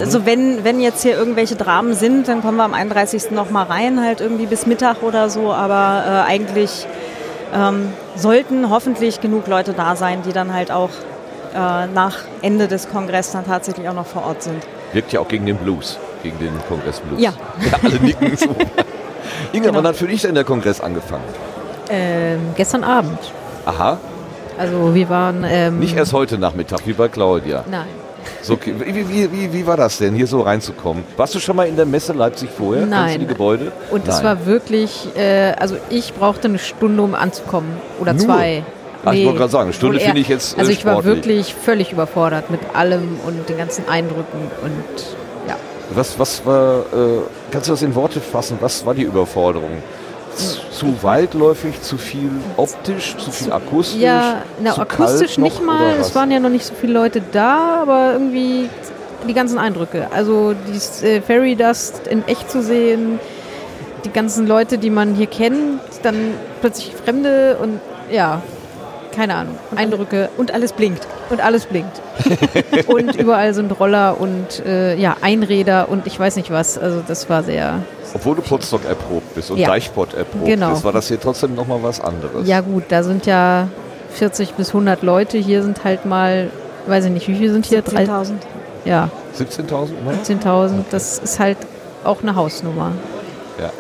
Also 0.01 0.27
wenn, 0.27 0.65
wenn 0.65 0.81
jetzt 0.81 1.03
hier 1.03 1.17
irgendwelche 1.17 1.57
Dramen 1.57 1.95
sind, 1.95 2.29
dann 2.29 2.43
kommen 2.43 2.57
wir 2.57 2.65
am 2.65 2.75
31. 2.75 3.31
noch 3.31 3.51
mal 3.51 3.65
rein, 3.65 4.01
halt 4.05 4.21
irgendwie 4.21 4.47
bis 4.47 4.67
Mittag 4.67 5.03
oder 5.03 5.29
so. 5.31 5.53
Aber 5.53 6.05
äh, 6.27 6.31
eigentlich 6.31 6.87
ähm, 7.55 7.89
sollten 8.17 8.71
hoffentlich 8.71 9.21
genug 9.21 9.47
Leute 9.47 9.73
da 9.73 9.97
sein, 9.97 10.23
die 10.27 10.33
dann 10.33 10.53
halt 10.53 10.71
auch 10.71 10.91
äh, 11.55 11.87
nach 11.87 12.19
Ende 12.43 12.69
des 12.69 12.89
Kongresses 12.89 13.33
dann 13.33 13.47
tatsächlich 13.47 13.89
auch 13.89 13.95
noch 13.95 14.07
vor 14.07 14.25
Ort 14.27 14.43
sind. 14.43 14.63
Wirkt 14.93 15.13
ja 15.13 15.21
auch 15.21 15.29
gegen 15.29 15.47
den 15.47 15.57
Blues, 15.57 15.99
gegen 16.23 16.39
den 16.39 16.53
Kongress 16.69 17.01
Blues. 17.01 17.21
Ja. 17.21 17.33
alle 17.83 17.97
nicken 18.01 18.37
so. 18.37 18.47
Inga, 19.53 19.67
Genau. 19.67 19.79
wann 19.79 19.87
hat 19.87 19.97
für 19.97 20.07
dich 20.07 20.23
denn 20.23 20.35
der 20.35 20.45
Kongress 20.45 20.81
angefangen? 20.81 21.25
Ähm, 21.89 22.41
gestern 22.57 22.85
Abend. 22.85 23.19
Aha, 23.65 23.99
Also 24.59 24.95
wir 24.95 25.09
waren. 25.09 25.45
Ähm, 25.49 25.79
nicht 25.81 25.97
erst 25.97 26.13
heute 26.13 26.39
Nachmittag, 26.39 26.81
wie 26.87 26.93
bei 26.93 27.09
Claudia. 27.09 27.65
Nein. 27.71 27.87
So, 28.43 28.59
wie, 28.65 29.09
wie, 29.09 29.33
wie, 29.33 29.53
wie 29.53 29.67
war 29.67 29.77
das 29.77 29.99
denn, 29.99 30.15
hier 30.15 30.27
so 30.27 30.41
reinzukommen? 30.41 31.05
Warst 31.17 31.35
du 31.35 31.41
schon 31.41 31.57
mal 31.57 31.67
in 31.67 31.77
der 31.77 31.87
Messe 31.87 32.13
Leipzig 32.13 32.51
vorher? 32.57 32.87
Nein. 32.87 33.21
die 33.21 33.27
Gebäude? 33.27 33.73
Und 33.91 34.07
es 34.09 34.23
war 34.23 34.47
wirklich, 34.47 35.09
äh, 35.17 35.53
also 35.59 35.77
ich 35.91 36.15
brauchte 36.15 36.49
eine 36.49 36.59
Stunde, 36.59 37.03
um 37.03 37.15
anzukommen. 37.15 37.71
Oder 38.01 38.13
Nur? 38.13 38.25
zwei. 38.27 38.65
Ah, 39.05 39.13
ich 39.13 39.25
wollte 39.25 39.39
gerade 39.39 39.53
sagen, 39.53 39.65
eine 39.65 39.73
Stunde 39.73 40.01
finde 40.01 40.21
ich 40.21 40.29
jetzt, 40.29 40.57
äh, 40.57 40.61
Also 40.61 40.73
ich 40.73 40.85
war 40.85 40.95
sportlich. 40.95 41.17
wirklich 41.17 41.55
völlig 41.55 41.93
überfordert 41.93 42.51
mit 42.51 42.61
allem 42.75 43.21
und 43.25 43.49
den 43.49 43.57
ganzen 43.57 43.89
Eindrücken 43.89 44.51
und 44.63 45.05
ja. 45.49 45.55
Was, 45.95 46.19
was 46.19 46.45
war, 46.45 46.81
äh, 46.81 47.21
kannst 47.53 47.69
du 47.69 47.73
das 47.73 47.83
in 47.83 47.95
Worte 47.95 48.21
fassen? 48.21 48.59
Was 48.61 48.85
war 48.85 48.95
die 48.95 49.03
Überforderung? 49.05 49.83
Zu 50.77 51.03
weitläufig, 51.03 51.81
zu 51.81 51.97
viel 51.97 52.31
optisch, 52.59 53.17
zu 53.17 53.31
viel 53.31 53.51
akustisch? 53.51 54.01
Ja, 54.01 54.43
na, 54.63 54.75
zu 54.75 54.83
akustisch 54.83 55.37
kalt 55.37 55.39
noch, 55.39 55.45
nicht 55.45 55.63
mal. 55.65 55.95
Es 55.99 56.15
waren 56.15 56.31
ja 56.31 56.39
noch 56.39 56.51
nicht 56.51 56.67
so 56.67 56.75
viele 56.79 56.93
Leute 56.93 57.23
da, 57.33 57.81
aber 57.83 58.13
irgendwie 58.13 58.69
die 59.27 59.33
ganzen 59.33 59.59
Eindrücke. 59.59 60.09
Also 60.13 60.55
dieses 60.69 61.03
äh, 61.03 61.23
Fairy 61.23 61.57
Dust 61.57 62.07
in 62.07 62.27
echt 62.29 62.51
zu 62.51 62.63
sehen, 62.63 63.19
die 64.05 64.11
ganzen 64.11 64.47
Leute, 64.47 64.77
die 64.77 64.91
man 64.91 65.15
hier 65.15 65.27
kennt, 65.27 65.81
dann 66.03 66.35
plötzlich 66.61 66.93
Fremde 66.95 67.57
und 67.61 67.81
ja, 68.11 68.43
keine 69.15 69.35
Ahnung, 69.35 69.59
Eindrücke 69.75 70.29
Und 70.37 70.53
alles 70.53 70.73
blinkt. 70.75 71.07
und 71.31 71.41
alles 71.43 71.65
blinkt. 71.65 72.03
und 72.87 73.17
überall 73.17 73.55
sind 73.55 73.71
Roller 73.81 74.21
und 74.21 74.65
äh, 74.67 74.95
ja, 74.97 75.17
Einräder 75.23 75.89
und 75.89 76.07
ich 76.07 76.21
weiß 76.21 76.37
nicht 76.37 76.51
was. 76.51 76.77
Also 76.77 77.03
das 77.07 77.31
war 77.31 77.43
sehr, 77.43 77.83
Obwohl 78.17 78.37
du 78.37 78.43
Potsdok 78.43 78.85
erprobt 78.87 79.35
bist 79.35 79.51
und 79.51 79.59
Ja. 79.59 79.69
Deichpot 79.69 80.15
erprobt 80.15 80.47
Genau. 80.47 80.71
bist, 80.71 80.85
war 80.85 80.93
das 80.93 81.09
hier 81.09 81.21
trotzdem 81.21 81.55
nochmal 81.55 81.79
was 81.83 82.01
anderes. 82.01 82.49
ja 82.49 82.61
gut, 82.63 82.85
da 82.89 83.03
sind 83.03 83.27
ja 83.27 83.69
40 84.15 84.55
bis 84.55 84.69
100 84.73 85.03
Leute. 85.03 85.37
Hier 85.37 85.63
sind 85.63 85.85
halt 85.85 86.07
mal, 86.07 86.49
weiß 86.87 87.05
ich 87.05 87.11
nicht, 87.11 87.29
wie 87.29 87.35
viele 87.37 87.53
sind 87.53 87.67
hier? 87.67 87.83
Drei- 87.83 88.05
10.000. 88.07 88.33
Ja, 88.87 89.11
17.000? 89.39 90.03
Ne? 90.05 90.15
17.000, 90.25 90.85
das 90.91 91.19
ist 91.19 91.39
halt 91.39 91.59
auch 92.05 92.23
eine 92.23 92.35
Hausnummer. 92.37 92.93
Ja. 93.61 93.71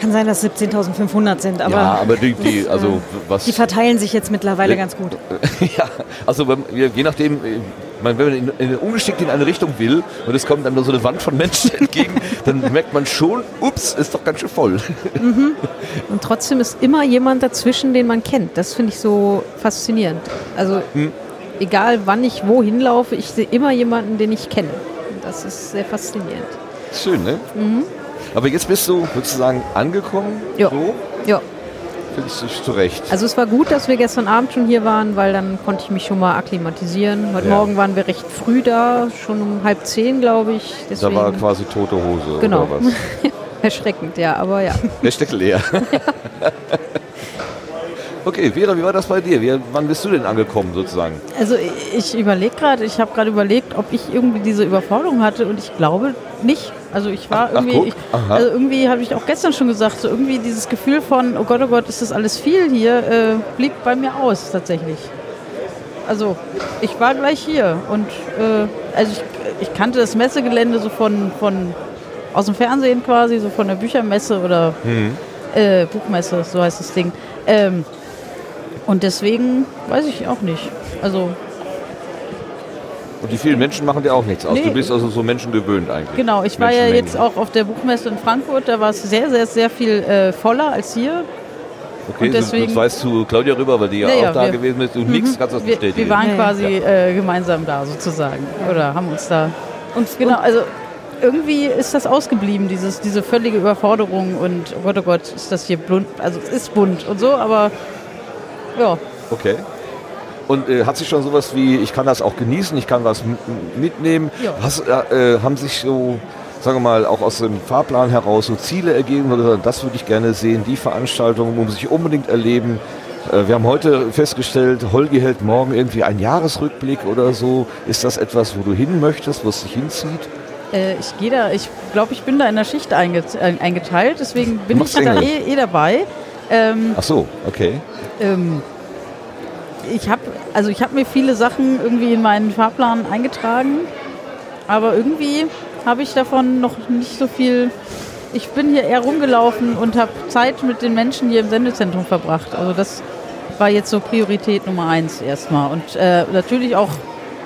Kann 0.00 0.12
sein, 0.12 0.26
dass 0.26 0.44
17.500 0.44 1.40
sind, 1.40 1.62
aber 1.62 1.74
ja, 1.74 1.98
aber 2.02 2.16
die, 2.16 2.34
die 2.34 2.68
also 2.70 3.00
was 3.28 3.46
die 3.46 3.52
verteilen 3.52 3.98
sich 3.98 4.12
jetzt 4.12 4.30
mittlerweile 4.30 4.74
Ja. 4.74 4.78
ganz 4.78 4.94
gut. 4.94 5.16
ja, 5.76 5.86
also 6.26 6.46
je 6.70 7.02
nachdem, 7.02 7.40
man, 8.02 8.18
wenn 8.18 8.46
man 8.46 8.76
ungeschickt 8.76 9.20
in 9.20 9.30
eine 9.30 9.46
Richtung 9.46 9.74
will 9.78 10.02
und 10.26 10.34
es 10.34 10.46
kommt 10.46 10.66
dann 10.66 10.74
nur 10.74 10.84
so 10.84 10.92
eine 10.92 11.02
Wand 11.02 11.22
von 11.22 11.36
Menschen 11.36 11.72
entgegen, 11.78 12.14
dann 12.44 12.72
merkt 12.72 12.92
man 12.92 13.06
schon, 13.06 13.42
ups, 13.60 13.94
ist 13.94 14.14
doch 14.14 14.24
ganz 14.24 14.40
schön 14.40 14.48
voll. 14.48 14.78
Und 16.08 16.22
trotzdem 16.22 16.60
ist 16.60 16.78
immer 16.80 17.02
jemand 17.04 17.42
dazwischen, 17.42 17.94
den 17.94 18.06
man 18.06 18.22
kennt. 18.22 18.56
Das 18.56 18.74
finde 18.74 18.92
ich 18.92 18.98
so 18.98 19.42
faszinierend. 19.56 20.20
Also 20.56 20.82
egal 21.60 22.00
wann 22.04 22.24
ich 22.24 22.46
wohin 22.46 22.80
laufe, 22.80 23.14
ich 23.14 23.26
sehe 23.26 23.48
immer 23.50 23.72
jemanden, 23.72 24.18
den 24.18 24.32
ich 24.32 24.48
kenne. 24.48 24.70
Das 25.22 25.44
ist 25.44 25.72
sehr 25.72 25.84
faszinierend. 25.84 26.46
Schön, 26.92 27.24
ne? 27.24 27.38
Aber 28.34 28.48
jetzt 28.48 28.68
bist 28.68 28.88
du, 28.88 29.08
würdest 29.14 29.34
du 29.34 29.38
sagen, 29.38 29.62
angekommen? 29.74 30.42
Ja. 30.56 30.70
So? 30.70 30.94
Ja, 31.26 31.40
Findest 32.16 32.42
du 32.42 32.46
dich 32.46 32.62
zurecht? 32.62 33.02
also 33.10 33.26
es 33.26 33.36
war 33.36 33.44
gut, 33.46 33.70
dass 33.70 33.88
wir 33.88 33.96
gestern 33.98 34.26
Abend 34.26 34.52
schon 34.54 34.66
hier 34.66 34.84
waren, 34.86 35.16
weil 35.16 35.34
dann 35.34 35.58
konnte 35.66 35.84
ich 35.84 35.90
mich 35.90 36.06
schon 36.06 36.18
mal 36.18 36.34
akklimatisieren. 36.38 37.34
Heute 37.34 37.46
Ja. 37.48 37.56
Morgen 37.56 37.76
waren 37.76 37.94
wir 37.94 38.08
recht 38.08 38.24
früh 38.26 38.62
da, 38.62 39.08
schon 39.24 39.42
um 39.42 39.60
halb 39.64 39.84
zehn, 39.86 40.22
glaube 40.22 40.52
ich. 40.54 40.70
da 40.72 40.76
Deswegen 40.88 41.14
war 41.14 41.30
quasi 41.32 41.64
tote 41.64 41.94
Hose 41.96 42.38
Genau. 42.40 42.62
oder 42.62 42.80
was? 42.80 42.92
erschreckend, 43.62 44.16
ja, 44.16 44.34
aber 44.36 44.62
ja. 44.62 44.72
Der 45.02 45.10
steckt 45.10 45.32
leer. 45.32 45.60
okay, 48.24 48.50
Vera, 48.50 48.74
wie 48.76 48.82
war 48.82 48.92
das 48.94 49.06
bei 49.06 49.20
dir? 49.20 49.40
Wie, 49.42 49.58
wann 49.72 49.86
bist 49.86 50.02
du 50.04 50.08
denn 50.08 50.24
angekommen 50.24 50.70
sozusagen? 50.72 51.20
Also 51.38 51.56
ich 51.96 52.16
überlege 52.16 52.56
gerade, 52.56 52.84
ich 52.84 52.98
habe 52.98 53.12
gerade 53.14 53.28
überlegt, 53.30 53.76
ob 53.76 53.92
ich 53.92 54.12
irgendwie 54.12 54.40
diese 54.40 54.64
Überforderung 54.64 55.22
hatte 55.22 55.46
und 55.46 55.58
ich 55.58 55.76
glaube 55.76 56.14
nicht. 56.42 56.72
Also 56.96 57.10
ich 57.10 57.30
war 57.30 57.50
Ach, 57.50 57.56
irgendwie, 57.56 57.76
guck. 57.76 57.86
ich, 57.88 57.94
also 58.30 58.48
irgendwie 58.48 58.88
habe 58.88 59.02
ich 59.02 59.14
auch 59.14 59.26
gestern 59.26 59.52
schon 59.52 59.68
gesagt, 59.68 60.00
so 60.00 60.08
irgendwie 60.08 60.38
dieses 60.38 60.66
Gefühl 60.66 61.02
von, 61.02 61.36
oh 61.36 61.44
Gott, 61.44 61.60
oh 61.62 61.66
Gott, 61.66 61.90
ist 61.90 62.00
das 62.00 62.10
alles 62.10 62.38
viel 62.38 62.70
hier, 62.70 62.96
äh, 63.00 63.34
blieb 63.58 63.72
bei 63.84 63.94
mir 63.94 64.16
aus 64.16 64.50
tatsächlich. 64.50 64.96
Also 66.08 66.36
ich 66.80 66.98
war 66.98 67.14
gleich 67.14 67.38
hier 67.38 67.76
und 67.90 68.06
äh, 68.38 68.66
also 68.96 69.12
ich, 69.12 69.68
ich 69.68 69.74
kannte 69.74 69.98
das 69.98 70.16
Messegelände 70.16 70.78
so 70.78 70.88
von, 70.88 71.32
von 71.38 71.74
aus 72.32 72.46
dem 72.46 72.54
Fernsehen 72.54 73.04
quasi, 73.04 73.40
so 73.40 73.50
von 73.50 73.68
der 73.68 73.74
Büchermesse 73.74 74.40
oder 74.40 74.72
äh, 75.54 75.84
Buchmesse, 75.84 76.44
so 76.50 76.62
heißt 76.62 76.80
das 76.80 76.94
Ding. 76.94 77.12
Ähm, 77.46 77.84
und 78.86 79.02
deswegen 79.02 79.66
weiß 79.90 80.06
ich 80.06 80.28
auch 80.28 80.40
nicht. 80.40 80.70
Also 81.02 81.28
Und 83.26 83.32
die 83.32 83.38
vielen 83.38 83.58
Menschen 83.58 83.84
machen 83.86 84.02
dir 84.04 84.14
auch 84.14 84.24
nichts 84.24 84.46
aus. 84.46 84.54
Nee. 84.54 84.62
Du 84.64 84.70
bist 84.70 84.90
also 84.90 85.08
so 85.08 85.22
Menschen 85.22 85.50
gewöhnt 85.50 85.90
eigentlich. 85.90 86.14
Genau, 86.14 86.44
ich 86.44 86.60
war 86.60 86.72
ja 86.72 86.86
jetzt 86.86 87.16
auch 87.18 87.36
auf 87.36 87.50
der 87.50 87.64
Buchmesse 87.64 88.08
in 88.08 88.18
Frankfurt, 88.18 88.68
da 88.68 88.78
war 88.78 88.90
es 88.90 89.02
sehr, 89.02 89.28
sehr, 89.30 89.46
sehr 89.46 89.68
viel 89.68 90.02
äh, 90.04 90.32
voller 90.32 90.72
als 90.72 90.94
hier. 90.94 91.24
Okay, 92.08 92.26
und 92.26 92.34
deswegen- 92.34 92.66
das 92.66 92.76
weißt 92.76 93.02
du 93.02 93.24
Claudia 93.24 93.54
rüber, 93.54 93.80
weil 93.80 93.88
die 93.88 93.98
ja, 94.00 94.08
Ja, 94.10 94.14
ja, 94.14 94.30
auch 94.30 94.34
da 94.34 94.44
wir- 94.44 94.52
gewesen 94.52 94.80
ist. 94.82 94.94
Du 94.94 95.00
nix 95.00 95.36
kannst 95.36 95.54
du 95.54 95.58
das 95.58 95.66
Wir, 95.66 95.74
bestätigen. 95.74 96.08
wir 96.08 96.14
waren 96.14 96.28
Ja, 96.28 96.34
ja. 96.36 96.36
quasi 96.36 96.64
äh, 96.64 97.14
gemeinsam 97.14 97.66
da 97.66 97.84
sozusagen 97.84 98.46
oder 98.70 98.94
haben 98.94 99.08
uns 99.08 99.26
da. 99.26 99.50
Und 99.96 100.06
genau, 100.16 100.38
also 100.38 100.60
irgendwie 101.20 101.64
ist 101.64 101.94
das 101.94 102.06
ausgeblieben, 102.06 102.68
dieses, 102.68 103.00
diese 103.00 103.22
völlige 103.24 103.56
Überforderung 103.58 104.36
und 104.36 104.72
oh 104.78 104.82
Gott, 104.84 104.98
oh 104.98 105.02
Gott, 105.02 105.22
ist 105.34 105.50
das 105.50 105.64
hier 105.66 105.78
bunt, 105.78 106.06
also 106.18 106.38
es 106.38 106.50
ist 106.50 106.74
bunt 106.74 107.08
und 107.08 107.18
so, 107.18 107.32
aber 107.32 107.70
ja, 108.78 108.96
Okay. 109.30 109.56
Und 110.48 110.68
äh, 110.68 110.84
hat 110.84 110.96
sich 110.96 111.08
schon 111.08 111.22
sowas 111.22 111.54
wie, 111.54 111.76
ich 111.76 111.92
kann 111.92 112.06
das 112.06 112.22
auch 112.22 112.36
genießen, 112.36 112.76
ich 112.78 112.86
kann 112.86 113.04
was 113.04 113.22
mitnehmen? 113.76 114.30
Hast, 114.60 114.84
äh, 114.86 115.34
äh, 115.34 115.40
haben 115.40 115.56
sich 115.56 115.80
so, 115.80 116.18
sagen 116.60 116.76
wir 116.76 116.80
mal, 116.80 117.06
auch 117.06 117.20
aus 117.20 117.38
dem 117.38 117.60
Fahrplan 117.60 118.10
heraus 118.10 118.46
so 118.46 118.54
Ziele 118.54 118.94
ergeben, 118.94 119.30
sagst, 119.42 119.66
das 119.66 119.82
würde 119.82 119.96
ich 119.96 120.06
gerne 120.06 120.34
sehen, 120.34 120.64
die 120.66 120.76
Veranstaltung 120.76 121.56
muss 121.56 121.76
ich 121.76 121.90
unbedingt 121.90 122.28
erleben. 122.28 122.78
Äh, 123.32 123.48
wir 123.48 123.56
haben 123.56 123.66
heute 123.66 124.12
festgestellt, 124.12 124.86
Holgi 124.92 125.20
hält 125.20 125.42
morgen 125.42 125.74
irgendwie 125.74 126.04
einen 126.04 126.20
Jahresrückblick 126.20 127.00
oder 127.06 127.32
so. 127.32 127.66
Ist 127.86 128.04
das 128.04 128.16
etwas, 128.16 128.56
wo 128.56 128.62
du 128.62 128.72
hin 128.72 129.00
möchtest, 129.00 129.44
wo 129.44 129.48
es 129.48 129.62
dich 129.62 129.72
hinzieht? 129.72 130.28
äh, 130.72 130.94
ich 130.94 131.16
gehe 131.18 131.30
da, 131.30 131.50
ich 131.50 131.68
glaube, 131.92 132.12
ich 132.12 132.22
bin 132.22 132.38
da 132.38 132.48
in 132.48 132.56
der 132.56 132.64
Schicht 132.64 132.92
einget 132.92 133.36
eingeteilt, 133.40 134.18
deswegen 134.20 134.58
bin 134.58 134.80
ich 134.82 134.92
da 134.92 135.20
eh, 135.20 135.52
eh 135.52 135.56
dabei. 135.56 136.06
Ähm, 136.50 136.94
Ach 136.96 137.02
so, 137.02 137.26
okay. 137.46 137.80
Ähm, 138.20 138.62
ich 139.94 140.08
habe 140.08 140.22
also 140.54 140.70
ich 140.70 140.82
habe 140.82 140.94
mir 140.94 141.04
viele 141.06 141.34
Sachen 141.34 141.80
irgendwie 141.82 142.12
in 142.12 142.22
meinen 142.22 142.50
Fahrplan 142.52 143.06
eingetragen, 143.10 143.80
aber 144.68 144.94
irgendwie 144.94 145.46
habe 145.84 146.02
ich 146.02 146.14
davon 146.14 146.60
noch 146.60 146.88
nicht 146.88 147.18
so 147.18 147.26
viel. 147.26 147.70
Ich 148.32 148.48
bin 148.48 148.70
hier 148.70 148.82
eher 148.82 149.00
rumgelaufen 149.00 149.76
und 149.76 149.96
habe 149.96 150.10
Zeit 150.28 150.62
mit 150.62 150.82
den 150.82 150.94
Menschen 150.94 151.30
hier 151.30 151.40
im 151.40 151.48
Sendezentrum 151.48 152.04
verbracht. 152.04 152.54
Also 152.54 152.72
das 152.72 153.02
war 153.58 153.68
jetzt 153.68 153.90
so 153.90 154.00
Priorität 154.00 154.66
Nummer 154.66 154.88
eins 154.88 155.20
erstmal 155.22 155.70
und 155.70 155.96
äh, 155.96 156.24
natürlich 156.32 156.76
auch 156.76 156.90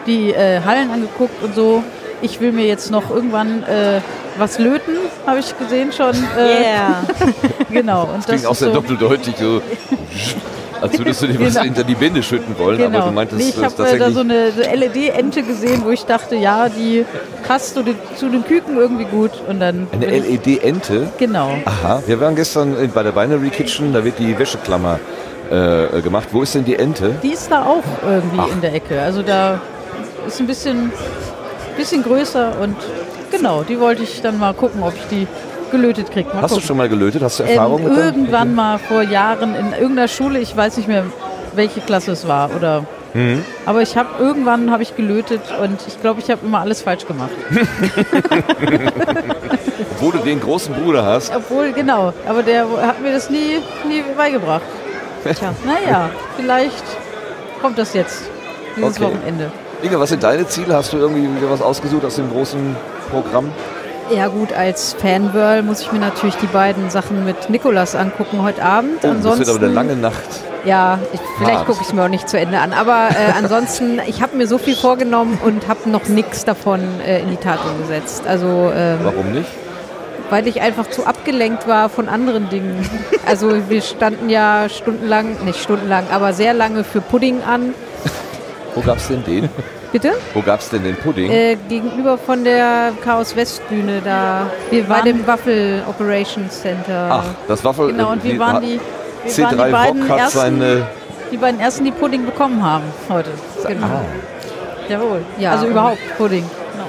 die 0.07 0.33
äh, 0.33 0.61
Hallen 0.65 0.91
angeguckt 0.91 1.43
und 1.43 1.55
so. 1.55 1.85
Ich 2.23 2.41
will 2.41 2.53
mir 2.53 2.67
jetzt 2.67 2.91
noch 2.91 3.11
irgendwann 3.11 3.63
äh, 3.63 4.01
was 4.39 4.59
löten, 4.59 4.97
habe 5.27 5.41
ich 5.41 5.57
gesehen 5.59 5.93
schon. 5.93 6.15
Äh, 6.39 6.63
Yeah. 6.63 7.03
Genau. 7.71 8.03
Und 8.05 8.19
Das 8.19 8.27
klingt 8.27 8.47
auch 8.47 8.55
sehr 8.55 8.69
so, 8.69 8.75
doppeldeutig, 8.75 9.37
so, 9.39 9.63
als 10.81 10.99
würdest 10.99 11.23
du 11.23 11.27
dir 11.27 11.41
was 11.41 11.53
Genau. 11.55 11.65
hinter 11.65 11.85
die 11.85 11.95
Binde 11.95 12.23
schütten 12.23 12.59
wollen, 12.59 12.83
aber 12.83 13.07
du 13.07 13.13
meintest 13.13 13.41
nee, 13.41 13.49
ich 13.51 13.55
das 13.55 13.79
habe 13.79 13.89
äh, 13.91 13.99
da 13.99 14.11
so 14.11 14.21
eine 14.21 14.53
so 14.53 14.61
LED-Ente 14.61 15.43
gesehen, 15.43 15.83
wo 15.85 15.91
ich 15.91 16.05
dachte, 16.05 16.37
ja, 16.37 16.69
die 16.69 17.05
passt 17.47 17.75
zu 17.75 17.83
den, 17.83 17.97
zu 18.17 18.29
den 18.29 18.45
Küken 18.45 18.77
irgendwie 18.77 19.05
gut. 19.05 19.33
Und 19.49 19.61
dann 19.61 19.87
eine 19.93 20.07
LED-Ente? 20.07 21.09
Genau. 21.19 21.51
Aha, 21.65 22.03
wir 22.07 22.21
waren 22.21 22.37
gestern 22.37 22.77
bei 22.95 23.03
der 23.03 23.13
Binary 23.13 23.51
Kitchen, 23.51 23.93
da 23.93 24.05
wird 24.05 24.19
die 24.19 24.39
Wäscheklammer 24.39 24.99
äh, 25.51 25.99
äh, 25.99 26.03
gemacht. 26.03 26.29
Wo 26.33 26.43
ist 26.43 26.55
denn 26.55 26.65
die 26.65 26.77
Ente? 26.77 27.15
Die 27.23 27.33
ist 27.33 27.51
da 27.51 27.65
auch 27.65 27.83
irgendwie 28.07 28.53
in 28.53 28.61
der 28.61 28.73
Ecke. 28.75 29.01
Also 29.01 29.23
da 29.23 29.61
ist 30.27 30.39
ein 30.41 30.47
bisschen, 30.47 30.93
bisschen 31.77 32.03
größer 32.03 32.53
und 32.63 32.77
genau, 33.33 33.63
die 33.63 33.81
wollte 33.81 34.03
ich 34.03 34.21
dann 34.23 34.39
mal 34.39 34.55
gucken, 34.55 34.83
ob 34.83 34.95
ich 34.95 35.07
die 35.11 35.27
gelötet 35.71 36.11
kriege. 36.11 36.29
Mal 36.29 36.43
Hast 36.43 36.51
du 36.51 36.55
gucken. 36.57 36.67
schon 36.69 36.77
mal 36.77 36.89
gelötet? 36.89 37.23
Hast 37.23 37.39
du 37.41 37.45
Erfahrung 37.45 37.81
ähm, 37.83 37.89
mit 37.89 37.97
der- 37.97 38.05
irgendwann 38.07 38.55
mal 38.55 38.79
vor 38.79 39.03
Jahren 39.03 39.55
in 39.55 39.73
irgendeiner 39.73 40.09
Schule, 40.09 40.39
ich 40.39 40.57
weiß 40.57 40.77
nicht 40.77 40.89
mehr, 40.89 41.05
welche 41.55 41.81
Klasse 41.81 42.13
es 42.13 42.27
war 42.29 42.51
oder 42.55 42.85
Mhm. 43.13 43.45
aber 43.67 43.83
ich 43.83 43.97
habe 43.97 44.09
irgendwann 44.21 44.71
habe 44.71 44.85
ich 44.85 44.95
gelötet 44.95 45.41
und 45.61 45.81
ich 45.89 46.01
glaube, 46.01 46.21
ich 46.21 46.31
habe 46.31 46.47
immer 46.47 46.61
alles 46.61 46.83
falsch 46.83 47.07
gemacht. 47.09 47.31
Obwohl 49.93 50.13
du 50.13 50.19
den 50.19 50.41
großen 50.41 50.75
Bruder 50.75 51.05
hast. 51.05 51.35
Obwohl, 51.35 51.73
genau, 51.73 52.13
aber 52.29 52.43
der 52.43 52.67
hat 52.83 53.01
mir 53.03 53.13
das 53.13 53.29
nie, 53.31 53.59
nie 53.89 54.03
beigebracht. 54.17 54.63
Tja. 55.25 55.53
Naja, 55.65 56.11
vielleicht 56.37 56.85
kommt 57.61 57.79
das 57.79 57.95
jetzt, 57.95 58.23
dieses 58.77 58.97
Okay. 58.97 59.05
Wochenende. 59.13 59.51
Inge, 59.83 59.99
was 59.99 60.11
sind 60.11 60.23
deine 60.23 60.47
Ziele? 60.47 60.75
Hast 60.75 60.93
du 60.93 60.99
irgendwie 60.99 61.27
was 61.49 61.63
ausgesucht 61.63 62.05
aus 62.05 62.17
dem 62.17 62.31
großen 62.31 62.77
Programm? 63.11 63.51
Ja 64.15 64.27
gut, 64.27 64.53
als 64.53 64.95
Fangirl 64.95 65.63
muss 65.63 65.83
ich 65.83 65.93
mir 65.93 66.01
natürlich 66.01 66.35
die 66.37 66.47
beiden 66.47 66.91
Sachen 66.91 67.25
mit 67.25 67.49
Nikolas 67.49 67.95
angucken 67.95 68.43
heute 68.43 68.63
Abend. 68.63 68.97
Oh, 68.97 69.01
das 69.03 69.11
ansonsten, 69.13 69.47
wird 69.47 69.57
aber 69.57 69.67
eine 69.67 69.75
lange 69.75 69.97
Nacht. 69.97 70.29
Ja, 70.65 70.99
ich, 71.13 71.21
vielleicht 71.39 71.59
Hart. 71.59 71.67
gucke 71.67 71.79
ich 71.81 71.89
es 71.89 71.93
mir 71.93 72.03
auch 72.05 72.09
nicht 72.09 72.29
zu 72.29 72.39
Ende 72.39 72.59
an. 72.59 72.73
Aber 72.73 73.09
äh, 73.11 73.33
ansonsten, 73.39 74.01
ich 74.07 74.21
habe 74.21 74.37
mir 74.37 74.47
so 74.47 74.59
viel 74.59 74.75
vorgenommen 74.75 75.39
und 75.45 75.69
habe 75.69 75.89
noch 75.89 76.09
nichts 76.09 76.45
davon 76.45 76.81
äh, 77.07 77.21
in 77.21 77.31
die 77.31 77.37
Tat 77.37 77.61
umgesetzt. 77.65 78.27
Also 78.27 78.73
ähm, 78.75 78.99
Warum 79.03 79.33
nicht? 79.33 79.49
weil 80.31 80.47
ich 80.47 80.61
einfach 80.61 80.89
zu 80.89 81.07
abgelenkt 81.07 81.67
war 81.67 81.89
von 81.89 82.09
anderen 82.09 82.49
Dingen. 82.49 82.89
Also 83.27 83.69
wir 83.69 83.83
standen 83.83 84.29
ja 84.31 84.69
stundenlang, 84.69 85.45
nicht 85.45 85.61
stundenlang, 85.61 86.05
aber 86.11 86.33
sehr 86.33 86.55
lange 86.55 86.85
für 86.85 87.01
Pudding 87.01 87.43
an. 87.43 87.75
Wo 88.75 88.81
gab's 88.81 89.09
denn 89.09 89.25
den? 89.25 89.49
Bitte? 89.93 90.13
Wo 90.35 90.41
gab's 90.43 90.69
denn 90.71 90.85
den 90.85 90.95
Pudding? 90.97 91.31
Äh, 91.31 91.57
gegenüber 91.69 92.17
von 92.17 92.45
der 92.45 92.93
Chaos 93.05 93.35
West 93.35 93.67
Bühne 93.69 94.01
da. 94.05 94.47
Wir 94.71 94.85
bei 94.85 94.89
waren- 94.97 95.05
dem 95.05 95.27
Waffel 95.27 95.83
Operations 95.89 96.61
Center. 96.63 97.09
Ach, 97.11 97.25
das 97.49 97.65
Waffel. 97.65 97.89
Genau, 97.89 98.13
und 98.13 98.23
wie 98.23 98.39
waren 98.39 98.63
die, 98.63 98.79
wie 99.25 99.29
C3 99.31 99.43
waren 99.43 99.57
die 99.67 99.73
beiden 99.73 100.09
hat 100.09 100.19
ersten, 100.19 100.39
seine. 100.39 100.87
die 101.33 101.37
beiden 101.37 101.61
ersten, 101.61 101.85
die 101.85 101.91
Pudding 101.91 102.25
bekommen 102.25 102.65
haben 102.65 102.85
heute? 103.09 103.31
genau. 103.67 104.01
Jawohl. 104.89 105.23
Ja, 105.39 105.53
also 105.53 105.67
überhaupt 105.67 105.99
Pudding. 106.19 106.45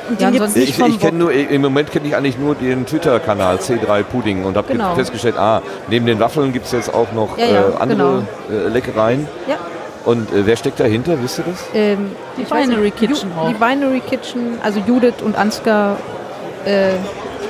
Und 0.10 0.20
Ja, 0.20 0.30
es 0.30 0.56
nicht 0.56 0.70
Ich, 0.70 0.80
ich 0.80 1.00
kenne 1.00 1.18
nur, 1.20 1.32
im 1.32 1.62
Moment 1.62 1.92
kenne 1.92 2.08
ich 2.08 2.16
eigentlich 2.16 2.38
nur 2.38 2.56
den 2.56 2.86
Twitter-Kanal 2.86 3.58
C3 3.58 4.04
Pudding 4.04 4.44
und 4.44 4.58
habe 4.58 4.68
Genau. 4.74 4.96
festgestellt, 4.96 5.38
ah, 5.38 5.62
neben 5.88 6.06
den 6.06 6.20
Waffeln 6.20 6.52
gibt 6.52 6.66
es 6.66 6.72
jetzt 6.72 6.94
auch 6.94 7.12
noch 7.14 7.38
Ja, 7.38 7.46
ja, 7.46 7.62
äh, 7.62 7.64
andere 7.80 8.24
äh, 8.52 8.68
Leckereien. 8.70 9.28
Ja. 9.48 9.56
Und 10.06 10.32
äh, 10.34 10.46
wer 10.46 10.56
steckt 10.56 10.80
dahinter, 10.80 11.14
wisst 11.22 11.40
ihr 11.40 11.46
das? 11.50 11.64
Ähm, 11.74 12.12
Die 12.38 12.42
ich 12.44 12.50
Binary 12.50 12.82
nicht, 12.82 12.98
Kitchen 12.98 13.30
Ju- 13.32 13.40
auch. 13.40 13.48
Die 13.50 13.54
Binary 13.54 14.00
Kitchen, 14.02 14.58
also 14.64 14.80
Judith 14.88 15.22
und 15.24 15.38
Ansgar 15.38 15.98
äh, 16.66 16.92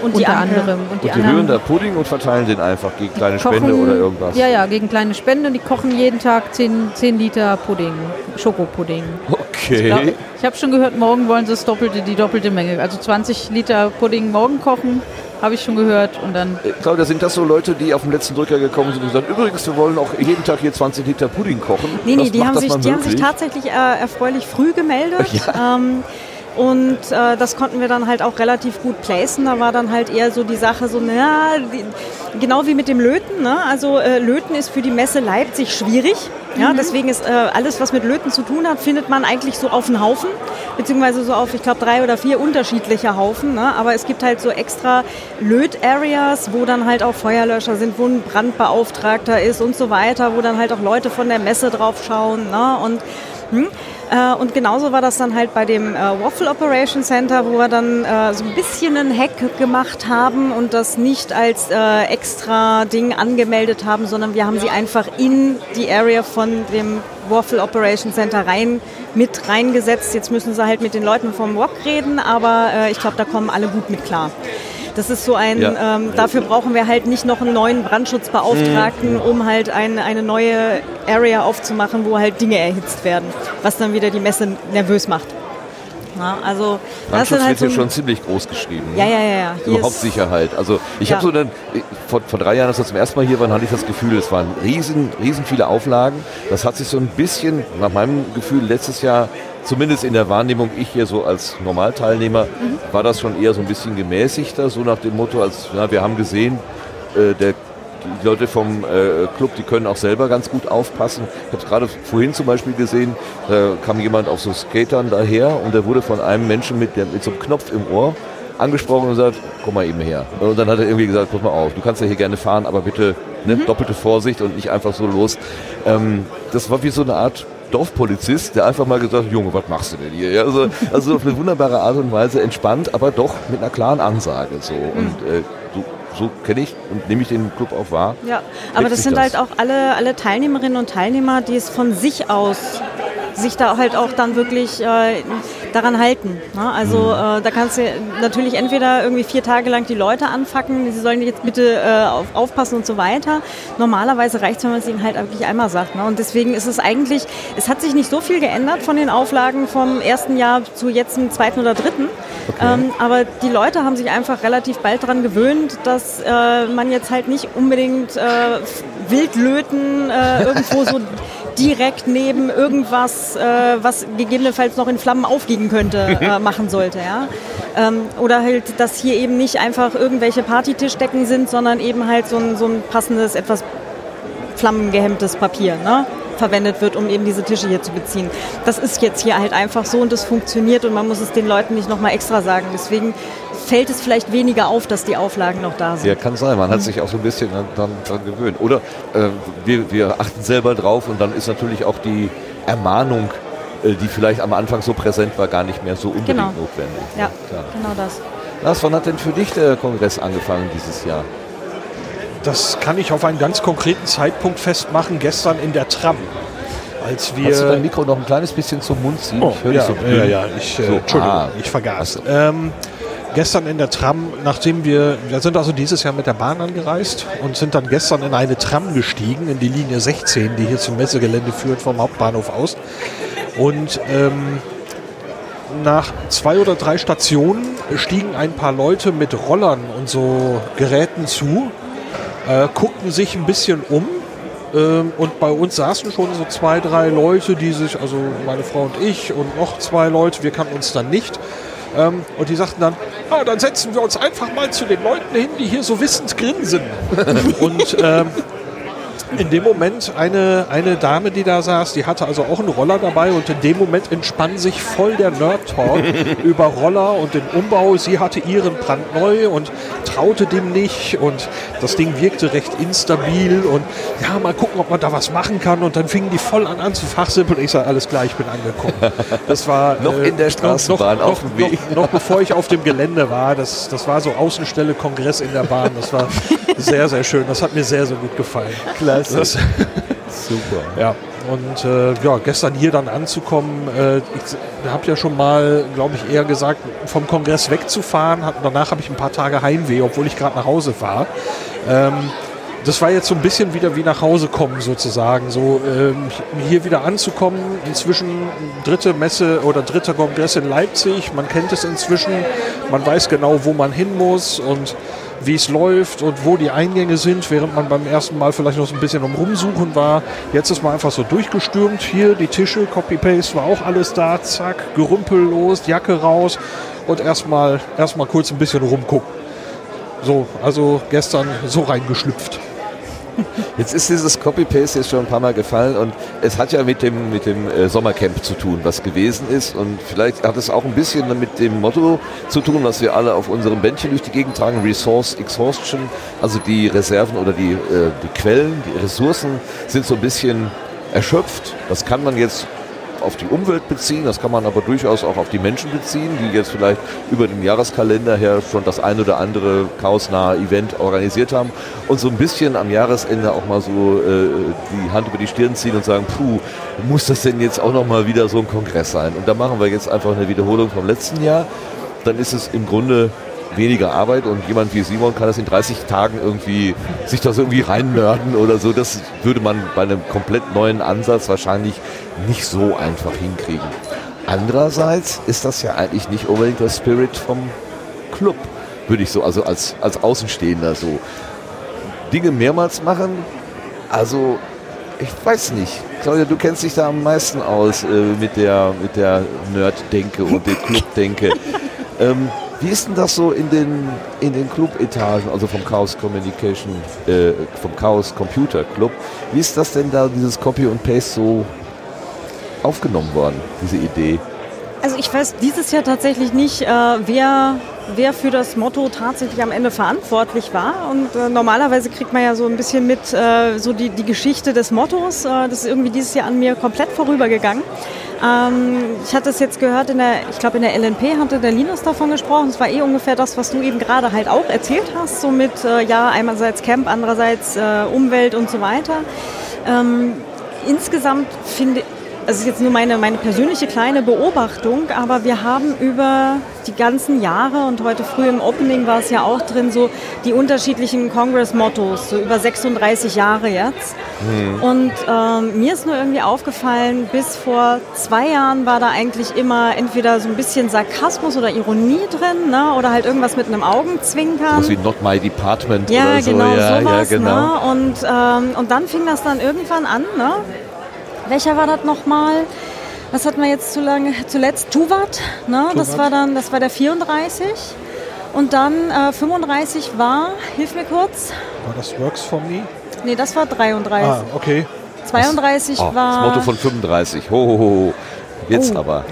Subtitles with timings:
[0.03, 0.79] Und die unter anderen- anderem.
[0.81, 3.75] Und Und die anderen rühren da Pudding und verteilen den einfach gegen kleine kochen- Spende
[3.75, 4.35] oder irgendwas.
[4.37, 5.47] Ja, ja, gegen kleine Spende.
[5.47, 7.93] Und die kochen jeden Tag 10, 10 Liter Pudding,
[8.37, 9.03] Schokopudding.
[9.29, 9.87] Okay.
[9.89, 9.99] Ja,
[10.37, 12.81] ich habe schon gehört, morgen wollen sie das doppelte, die doppelte Menge.
[12.81, 15.01] Also 20 Liter Pudding morgen kochen,
[15.41, 16.21] habe ich schon gehört.
[16.21, 19.01] Und dann Äh, Claudia, sind das so Leute, die auf den letzten Drücker gekommen sind
[19.01, 21.89] und gesagt, übrigens, wir wollen auch jeden Tag hier 20 Liter Pudding kochen?
[22.05, 25.27] Nee, nee, die haben, sich, die haben sich tatsächlich äh, erfreulich früh gemeldet.
[25.53, 26.03] Ähm,
[26.55, 29.45] und äh, das konnten wir dann halt auch relativ gut placen.
[29.45, 31.83] Da war dann halt eher so die Sache so, naja, die,
[32.39, 33.43] genau wie mit dem Löten.
[33.43, 33.63] Ne?
[33.65, 36.15] Also äh, Löten ist für die Messe Leipzig schwierig.
[36.57, 39.69] Ja, deswegen ist äh, alles, was mit Löten zu tun hat, findet man eigentlich so
[39.69, 40.29] auf einen Haufen,
[40.77, 43.55] beziehungsweise so auf, ich glaube, drei oder vier unterschiedliche Haufen.
[43.55, 43.73] Ne?
[43.75, 45.03] Aber es gibt halt so extra
[45.39, 50.41] Löt-Areas, wo dann halt auch Feuerlöscher sind, wo ein Brandbeauftragter ist und so weiter, wo
[50.41, 52.51] dann halt auch Leute von der Messe drauf schauen.
[52.51, 52.77] Ne?
[52.83, 53.01] Und
[53.51, 53.67] hm?
[54.39, 58.03] Und genauso war das dann halt bei dem äh, Waffle Operation Center, wo wir dann
[58.03, 63.85] äh, so ein bisschen einen Hack gemacht haben und das nicht als extra Ding angemeldet
[63.85, 68.81] haben, sondern wir haben sie einfach in die Area von dem Waffle Operation Center rein
[69.15, 70.13] mit reingesetzt.
[70.13, 73.49] Jetzt müssen sie halt mit den Leuten vom WOC reden, aber ich glaube, da kommen
[73.49, 74.31] alle gut mit klar.
[74.95, 75.95] Das ist so ein, Ja.
[75.95, 79.21] ähm, dafür brauchen wir halt nicht noch einen neuen Brandschutzbeauftragten, Mhm.
[79.21, 83.25] um halt eine, eine neue Area aufzumachen, wo halt Dinge erhitzt werden,
[83.63, 85.27] was dann wieder die Messe nervös macht.
[86.19, 86.77] Ja, also
[87.09, 88.83] das Brandschutz halt wird hier schon ziemlich groß geschrieben.
[88.97, 89.55] ja, ja, ja, ja.
[89.63, 90.49] Hier Überhaupt ist- Sicherheit.
[90.57, 91.15] Also ich Ja.
[91.15, 91.49] habe so dann,
[92.07, 94.17] vor, vor drei Jahren, als wir zum ersten Mal hier waren, hatte ich das Gefühl,
[94.17, 96.21] es waren riesen, riesen viele Auflagen.
[96.49, 99.29] Das hat sich so ein bisschen, nach meinem Gefühl, letztes Jahr,
[99.63, 102.77] zumindest in der Wahrnehmung, ich hier so als Normalteilnehmer, Mhm.
[102.91, 106.01] war das schon eher so ein bisschen gemäßigter, so nach dem Motto, als ja, wir
[106.01, 106.59] haben gesehen,
[107.15, 107.53] äh, der
[108.21, 111.23] die Leute vom äh, Club, die können auch selber ganz gut aufpassen.
[111.47, 113.15] Ich habe es gerade vorhin zum Beispiel gesehen,
[113.47, 117.05] da kam jemand auf so Skatern daher und der wurde von einem Menschen mit, der,
[117.05, 118.15] mit so einem Knopf im Ohr
[118.57, 120.25] angesprochen und gesagt, komm mal eben her.
[120.39, 122.65] Und dann hat er irgendwie gesagt, pass mal auf, du kannst ja hier gerne fahren,
[122.65, 123.13] aber bitte
[123.45, 125.37] ne, doppelte Vorsicht und nicht einfach so los.
[125.85, 129.67] Ähm, das war wie so eine Art Dorfpolizist, der einfach mal gesagt hat, Junge, was
[129.67, 130.43] machst du denn hier?
[130.43, 134.55] Also, also auf eine wunderbare Art und Weise entspannt, aber doch mit einer klaren Ansage.
[134.59, 134.73] So.
[134.73, 135.83] Und äh, so,
[136.17, 138.15] so kenne ich und nehme ich den Club auch wahr.
[138.27, 138.41] Ja,
[138.75, 139.23] aber das sind das?
[139.23, 142.81] halt auch alle, alle Teilnehmerinnen und Teilnehmer, die es von sich aus
[143.33, 145.23] sich da halt auch dann wirklich äh,
[145.73, 146.39] daran halten.
[146.53, 146.71] Ne?
[146.71, 147.39] Also Mhm.
[147.39, 147.81] äh, da kannst du
[148.21, 152.25] natürlich entweder irgendwie vier Tage lang die Leute anfacken, sie sollen jetzt bitte äh, auf,
[152.33, 153.41] aufpassen und so weiter.
[153.77, 155.95] Normalerweise reicht es, wenn man es ihnen halt wirklich einmal sagt.
[155.95, 156.03] Ne?
[156.05, 157.23] Und deswegen ist es eigentlich,
[157.57, 161.17] es hat sich nicht so viel geändert von den Auflagen vom ersten Jahr zu jetzt
[161.17, 162.07] im zweiten oder dritten.
[162.61, 167.09] Ähm, aber die Leute haben sich einfach relativ bald daran gewöhnt, dass äh, man jetzt
[167.11, 168.21] halt nicht unbedingt äh,
[169.09, 170.99] Wildlöten äh, irgendwo so
[171.57, 173.41] direkt neben irgendwas, äh,
[173.81, 176.99] was gegebenenfalls noch in Flammen aufgehen könnte, äh, machen sollte.
[176.99, 177.27] Ja?
[177.75, 182.37] Ähm, oder halt, dass hier eben nicht einfach irgendwelche Partytischdecken sind, sondern eben halt so
[182.37, 183.63] ein, so ein passendes, etwas
[184.55, 185.75] flammengehemmtes Papier.
[185.77, 186.05] Ne?
[186.41, 188.31] verwendet wird, um eben diese Tische hier zu beziehen.
[188.65, 191.47] Das ist jetzt hier halt einfach so und das funktioniert und man muss es den
[191.47, 192.65] Leuten nicht nochmal extra sagen.
[192.73, 193.13] Deswegen
[193.61, 196.07] fällt es vielleicht weniger auf, dass die Auflagen noch da sind.
[196.07, 196.57] Ja, kann sein.
[196.57, 198.57] Man hat sich auch so ein bisschen dann, dann dran gewöhnt.
[198.59, 198.77] Oder
[199.13, 199.29] äh,
[199.65, 202.29] wir, wir achten selber drauf und dann ist natürlich auch die
[202.65, 203.29] Ermahnung,
[203.83, 206.47] äh, die vielleicht am Anfang so präsent war, gar nicht mehr so unbedingt Genau.
[206.47, 207.01] notwendig.
[207.17, 207.63] Ja, Klar.
[207.73, 208.19] genau das.
[208.63, 211.23] Lars, wann hat denn für dich der Kongress angefangen dieses Jahr?
[212.43, 216.17] Das kann ich auf einen ganz konkreten Zeitpunkt festmachen, gestern in der Tram.
[217.05, 219.41] Als wir Kannst du dein Mikro noch ein kleines bisschen zum Mund ziehen?
[219.41, 221.49] Oh, ich höre ja, dich so ja, ja, ich, äh, So, Entschuldigung, ah.
[221.59, 222.13] ich vergaß.
[222.13, 222.21] So.
[222.27, 222.71] Ähm,
[223.33, 227.25] gestern in der Tram, nachdem wir, wir sind also dieses Jahr mit der Bahn angereist
[227.41, 230.97] und sind dann gestern in eine Tram gestiegen, in die Linie 16, die hier zum
[230.97, 232.77] Messegelände führt, vom Hauptbahnhof aus.
[233.57, 234.59] Und ähm,
[235.83, 237.63] nach zwei oder drei Stationen
[237.95, 241.71] stiegen ein paar Leute mit Rollern und so Geräten zu,
[242.47, 244.07] äh, guckten sich ein bisschen um.
[244.73, 248.83] Ähm, und bei uns saßen schon so zwei, drei Leute, die sich, also meine Frau
[248.83, 251.39] und ich und noch zwei Leute, wir kannten uns dann nicht.
[251.95, 252.95] Ähm, und die sagten dann,
[253.29, 256.37] ah, dann setzen wir uns einfach mal zu den Leuten hin, die hier so wissend
[256.37, 256.81] grinsen.
[257.59, 258.27] und ähm,
[259.37, 262.99] in dem Moment eine, eine Dame, die da saß, die hatte also auch einen Roller
[262.99, 266.03] dabei und in dem Moment entspann sich voll der Nerd-Talk
[266.43, 267.97] über Roller und den Umbau.
[267.97, 269.71] Sie hatte ihren brandneu und
[270.05, 271.47] traute dem nicht und
[271.79, 273.83] das Ding wirkte recht instabil und
[274.21, 276.79] ja, mal gucken, ob man da was machen kann und dann fingen die voll an,
[276.79, 278.93] an zu fachsimpeln und ich sage, alles klar, ich bin angekommen.
[279.47, 281.79] Das war Noch in der Straßenbahn auf dem Weg.
[281.89, 285.53] Noch, noch bevor ich auf dem Gelände war, das, das war so Außenstelle Kongress in
[285.53, 286.27] der Bahn, das war
[286.77, 288.73] sehr, sehr schön, das hat mir sehr, sehr gut gefallen.
[289.23, 289.59] Klasse.
[289.77, 290.81] Das, Super.
[290.99, 291.15] ja.
[291.49, 294.23] Und äh, ja, gestern hier dann anzukommen, äh, ich
[294.89, 298.45] habe ja schon mal, glaube ich, eher gesagt, vom Kongress wegzufahren.
[298.45, 301.25] Hab, danach habe ich ein paar Tage Heimweh, obwohl ich gerade nach Hause war.
[301.89, 302.13] Ähm,
[302.85, 305.51] das war jetzt so ein bisschen wieder wie nach Hause kommen sozusagen.
[305.51, 306.29] So ähm,
[306.67, 307.59] hier wieder anzukommen.
[307.85, 308.49] Inzwischen
[308.83, 311.33] dritte Messe oder dritter Kongress in Leipzig.
[311.33, 312.33] Man kennt es inzwischen.
[312.89, 314.95] Man weiß genau, wo man hin muss und
[315.45, 318.87] wie es läuft und wo die Eingänge sind, während man beim ersten Mal vielleicht noch
[318.87, 320.21] so ein bisschen am Rumsuchen war.
[320.53, 322.01] Jetzt ist man einfach so durchgestürmt.
[322.01, 324.41] Hier die Tische, Copy-Paste war auch alles da.
[324.41, 326.59] Zack, Gerümpel los, Jacke raus
[327.07, 329.29] und erstmal erstmal kurz ein bisschen rumgucken.
[330.23, 332.59] So, also gestern so reingeschlüpft.
[333.77, 337.01] Jetzt ist dieses Copy-Paste jetzt schon ein paar Mal gefallen und es hat ja mit
[337.01, 339.75] dem, mit dem äh, Sommercamp zu tun, was gewesen ist.
[339.75, 342.19] Und vielleicht hat es auch ein bisschen mit dem Motto
[342.49, 346.01] zu tun, was wir alle auf unserem Bändchen durch die Gegend tragen, Resource Exhaustion,
[346.41, 350.69] also die Reserven oder die, äh, die Quellen, die Ressourcen sind so ein bisschen
[351.13, 351.75] erschöpft.
[351.89, 352.67] Das kann man jetzt
[353.21, 356.55] auf die Umwelt beziehen, das kann man aber durchaus auch auf die Menschen beziehen, die
[356.55, 356.99] jetzt vielleicht
[357.31, 361.71] über den Jahreskalender her schon das ein oder andere chaosnahe Event organisiert haben
[362.07, 364.49] und so ein bisschen am Jahresende auch mal so äh,
[364.91, 366.59] die Hand über die Stirn ziehen und sagen, puh,
[367.07, 369.33] muss das denn jetzt auch nochmal wieder so ein Kongress sein?
[369.35, 371.65] Und da machen wir jetzt einfach eine Wiederholung vom letzten Jahr.
[372.23, 373.31] Dann ist es im Grunde
[373.75, 376.95] weniger Arbeit und jemand wie Simon kann das in 30 Tagen irgendwie
[377.25, 378.93] sich das irgendwie reinnörden oder so.
[378.93, 381.95] Das würde man bei einem komplett neuen Ansatz wahrscheinlich
[382.47, 383.87] nicht so einfach hinkriegen.
[384.47, 387.69] Andererseits ist das ja eigentlich nicht unbedingt der Spirit vom
[388.31, 388.55] Club,
[389.07, 391.19] würde ich so, also als, als Außenstehender so.
[392.33, 393.43] Dinge mehrmals machen,
[394.09, 394.57] also
[395.19, 395.93] ich weiß nicht.
[396.23, 398.07] Claudia, du kennst dich da am meisten aus äh,
[398.39, 399.43] mit der, mit der
[399.73, 401.51] Nerd-Denke und der Club-Denke.
[402.19, 402.49] ähm,
[402.81, 404.09] wie ist denn das so in den,
[404.39, 406.95] in den Club-Etagen, also vom Chaos Communication,
[407.27, 409.11] äh, vom Chaos Computer Club?
[409.53, 411.65] Wie ist das denn da, dieses Copy und Paste so
[412.83, 414.39] aufgenommen worden, diese Idee?
[415.03, 416.87] Also ich weiß dieses Jahr tatsächlich nicht, äh,
[417.25, 417.75] wer,
[418.15, 421.09] wer für das Motto tatsächlich am Ende verantwortlich war.
[421.11, 424.73] Und äh, normalerweise kriegt man ja so ein bisschen mit äh, so die, die Geschichte
[424.73, 425.45] des Mottos.
[425.45, 427.83] Äh, das ist irgendwie dieses Jahr an mir komplett vorübergegangen.
[428.43, 431.71] Ähm, ich hatte es jetzt gehört, in der, ich glaube in der LNP hatte der
[431.71, 432.69] Linus davon gesprochen.
[432.69, 435.41] Es war eh ungefähr das, was du eben gerade halt auch erzählt hast.
[435.41, 439.17] So mit, äh, ja, einerseits Camp, andererseits äh, Umwelt und so weiter.
[439.87, 440.33] Ähm,
[440.87, 442.03] insgesamt finde
[442.51, 447.41] das ist jetzt nur meine, meine persönliche kleine Beobachtung, aber wir haben über die ganzen
[447.41, 450.09] Jahre und heute früh im Opening war es ja auch drin, so
[450.43, 454.15] die unterschiedlichen Congress-Mottos, so über 36 Jahre jetzt.
[454.41, 454.83] Mhm.
[454.83, 459.95] Und ähm, mir ist nur irgendwie aufgefallen, bis vor zwei Jahren war da eigentlich immer
[459.95, 462.95] entweder so ein bisschen Sarkasmus oder Ironie drin, ne?
[462.97, 464.83] oder halt irgendwas mit einem Augenzwinkern.
[464.83, 466.51] So wie Not My Department ja, oder so.
[466.51, 467.55] Genau, ja, sowas, ja, genau.
[467.55, 467.79] Ne?
[467.91, 470.55] Und, ähm, und dann fing das dann irgendwann an, ne?
[471.51, 472.63] Welcher war das nochmal?
[473.31, 474.33] Was hatten wir jetzt zu lange?
[474.47, 475.87] Zuletzt Tuvat, ne?
[475.95, 477.65] Das war dann, das war der 34.
[478.53, 481.51] Und dann äh, 35 war, hilf mir kurz.
[481.85, 482.81] War das Works for Me?
[483.23, 484.27] Nee, das war 33.
[484.27, 484.85] Ah, okay.
[485.25, 486.41] 32 Oh, war.
[486.47, 487.49] das Motto von 35.
[487.51, 488.13] Ho, ho, ho.
[488.67, 488.99] Jetzt Oh.
[488.99, 489.23] aber.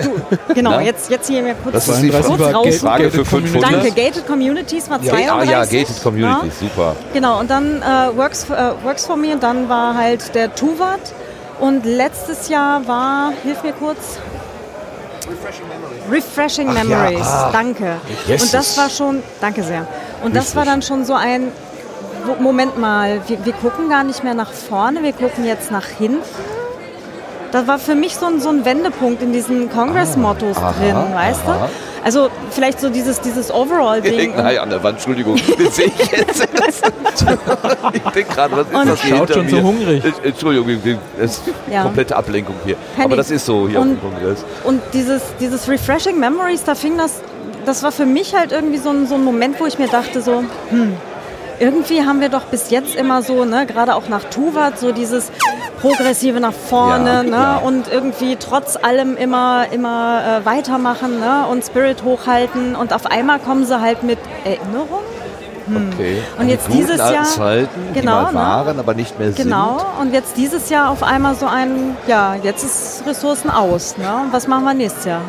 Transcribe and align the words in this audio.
Genau, 0.53 0.72
Na? 0.72 0.82
jetzt, 0.82 1.09
jetzt 1.09 1.28
hier 1.28 1.41
mir 1.41 1.55
kurz, 1.55 1.74
Das 1.74 1.88
ist 1.88 2.01
die 2.01 2.09
kurz 2.09 2.28
raus. 2.53 2.78
Frage 2.78 3.11
für 3.11 3.24
Gated 3.24 3.30
Community. 3.30 3.59
500. 3.59 3.63
Danke, 3.74 3.91
Gated 3.91 4.28
Communities 4.28 4.89
war 4.89 4.99
Ja, 5.01 5.13
32. 5.13 5.32
ah, 5.32 5.51
ja, 5.51 5.65
Gated 5.65 6.03
Communities, 6.03 6.59
super. 6.59 6.95
Genau, 7.13 7.39
und 7.39 7.49
dann 7.49 7.82
äh, 7.82 8.17
Works, 8.17 8.45
äh, 8.49 8.72
Works 8.84 9.05
for 9.05 9.17
Me 9.17 9.34
und 9.34 9.43
dann 9.43 9.67
war 9.70 9.95
halt 9.95 10.34
der 10.36 10.53
Tuvat. 10.55 10.99
Und 11.60 11.86
letztes 11.86 12.49
Jahr 12.49 12.88
war, 12.88 13.32
hilf 13.43 13.64
mir 13.64 13.74
kurz. 13.74 14.18
Refreshing 16.10 16.74
Memories, 16.74 17.28
ah. 17.28 17.49
danke. 17.51 17.97
Yes. 18.28 18.43
Und 18.43 18.53
das 18.53 18.78
war 18.78 18.89
schon, 18.89 19.22
danke 19.41 19.64
sehr. 19.64 19.86
Und 20.24 20.36
das 20.36 20.55
war 20.55 20.66
dann 20.66 20.82
schon 20.82 21.05
so 21.05 21.14
ein, 21.14 21.51
Moment 22.39 22.78
mal, 22.78 23.22
wir, 23.28 23.45
wir 23.45 23.53
gucken 23.53 23.89
gar 23.89 24.03
nicht 24.03 24.24
mehr 24.24 24.34
nach 24.34 24.51
vorne, 24.51 25.03
wir 25.03 25.14
gucken 25.14 25.45
jetzt 25.45 25.72
nach 25.72 25.86
hinten. 25.86 26.24
Das 27.51 27.68
war 27.68 27.80
für 27.80 27.95
mich 27.95 28.16
so 28.16 28.28
ein, 28.28 28.39
so 28.39 28.49
ein 28.49 28.66
Wendepunkt 28.66 29.22
in 29.22 29.34
diesen 29.34 29.70
Congress-Mottos 29.72 30.57
aha, 30.57 30.74
drin, 30.74 30.95
weißt 31.14 31.41
aha. 31.47 31.68
du? 31.68 31.89
Also 32.04 32.30
vielleicht 32.52 32.80
so 32.80 32.89
dieses, 32.89 33.20
dieses 33.22 33.52
Overall-Ding. 33.54 34.34
Nein, 34.38 34.58
an 34.60 34.70
der 34.70 34.82
Wand, 34.84 34.95
Entschuldigung, 34.97 35.36
den 35.60 35.72
sehe 35.72 35.88
ich 35.88 36.12
jetzt. 36.12 36.47
ich 37.93 38.02
denke 38.14 38.34
gerade, 38.34 38.56
was 38.58 38.68
ist 38.68 38.76
Und- 38.76 38.89
das 38.89 39.02
hier 39.04 39.18
Schaut 39.18 39.34
schon 39.34 39.50
so 39.50 39.56
mir? 39.58 39.64
hungrig. 39.64 40.04
Äh, 40.24 40.28
Entschuldigung, 40.30 40.97
das 41.18 41.32
ist 41.32 41.43
Ja. 41.72 41.84
komplette 41.84 42.16
Ablenkung 42.16 42.56
hier. 42.66 42.76
Kenn 42.95 43.06
Aber 43.06 43.16
das 43.16 43.32
ist 43.32 43.45
so 43.45 43.68
hier 43.68 43.80
Und- 43.80 43.93
auf 43.95 44.02
dem 44.02 44.12
Kongress. 44.14 44.45
Und 44.64 44.82
dieses, 44.93 45.22
dieses 45.39 45.68
Refreshing 45.68 46.20
Memories, 46.20 46.64
da 46.64 46.76
fing 46.76 46.97
das, 46.97 47.22
das 47.66 47.84
war 47.84 47.91
für 47.91 48.06
mich 48.06 48.34
halt 48.36 48.52
irgendwie 48.52 48.78
so 48.78 48.89
ein, 48.89 49.08
so 49.08 49.16
ein 49.16 49.24
Moment, 49.24 49.60
wo 49.60 49.66
ich 49.66 49.78
mir 49.80 49.88
dachte 49.88 50.22
so, 50.22 50.43
hm, 50.70 50.93
irgendwie 51.60 52.04
haben 52.04 52.22
wir 52.22 52.30
doch 52.30 52.43
bis 52.45 52.70
jetzt 52.70 52.95
immer 52.95 53.22
so, 53.22 53.43
ne, 53.43 53.66
gerade 53.66 53.93
auch 53.95 54.08
nach 54.08 54.24
Tuvat, 54.26 54.80
so 54.80 54.93
dieses 54.93 55.30
progressive 55.82 56.40
nach 56.40 56.54
vorne, 56.54 57.10
Ja, 57.14 57.24
ne, 57.24 57.32
ja. 57.32 57.58
und 57.58 57.92
irgendwie 57.92 58.36
trotz 58.38 58.78
allem 58.82 59.16
immer, 59.18 59.66
immer 59.72 60.40
äh, 60.42 60.46
weitermachen, 60.46 61.20
ne, 61.20 61.46
und 61.50 61.64
Spirit 61.66 62.04
hochhalten 62.04 62.76
und 62.76 62.94
auf 62.94 63.06
einmal 63.06 63.40
kommen 63.40 63.66
sie 63.66 63.80
halt 63.80 64.04
mit 64.04 64.20
Erinnerung. 64.44 65.00
Okay. 65.94 66.24
Und 66.40 66.48
Die 66.48 66.52
jetzt 66.52 66.66
guten 66.66 66.80
dieses 66.80 66.98
Jahr- 66.98 67.24
Zeiten, 67.26 67.70
die 67.94 68.00
Genau, 68.00 68.24
mal 68.24 68.32
ne? 68.34 68.40
waren, 68.40 68.80
aber 68.80 68.96
nicht 68.96 69.20
mehr 69.20 69.30
Genau, 69.32 69.78
sind. 69.78 69.88
und 70.08 70.14
jetzt 70.16 70.36
dieses 70.36 70.70
Jahr 70.70 70.90
auf 70.90 71.04
einmal 71.04 71.36
so 71.36 71.46
ein, 71.46 71.96
ja, 72.08 72.36
jetzt 72.42 72.64
ist 72.64 73.04
Ressourcen 73.06 73.52
aus, 73.52 73.96
ne? 73.98 74.10
Was 74.32 74.48
machen 74.48 74.64
wir 74.64 74.74
nächstes 74.74 75.06
Jahr? 75.06 75.22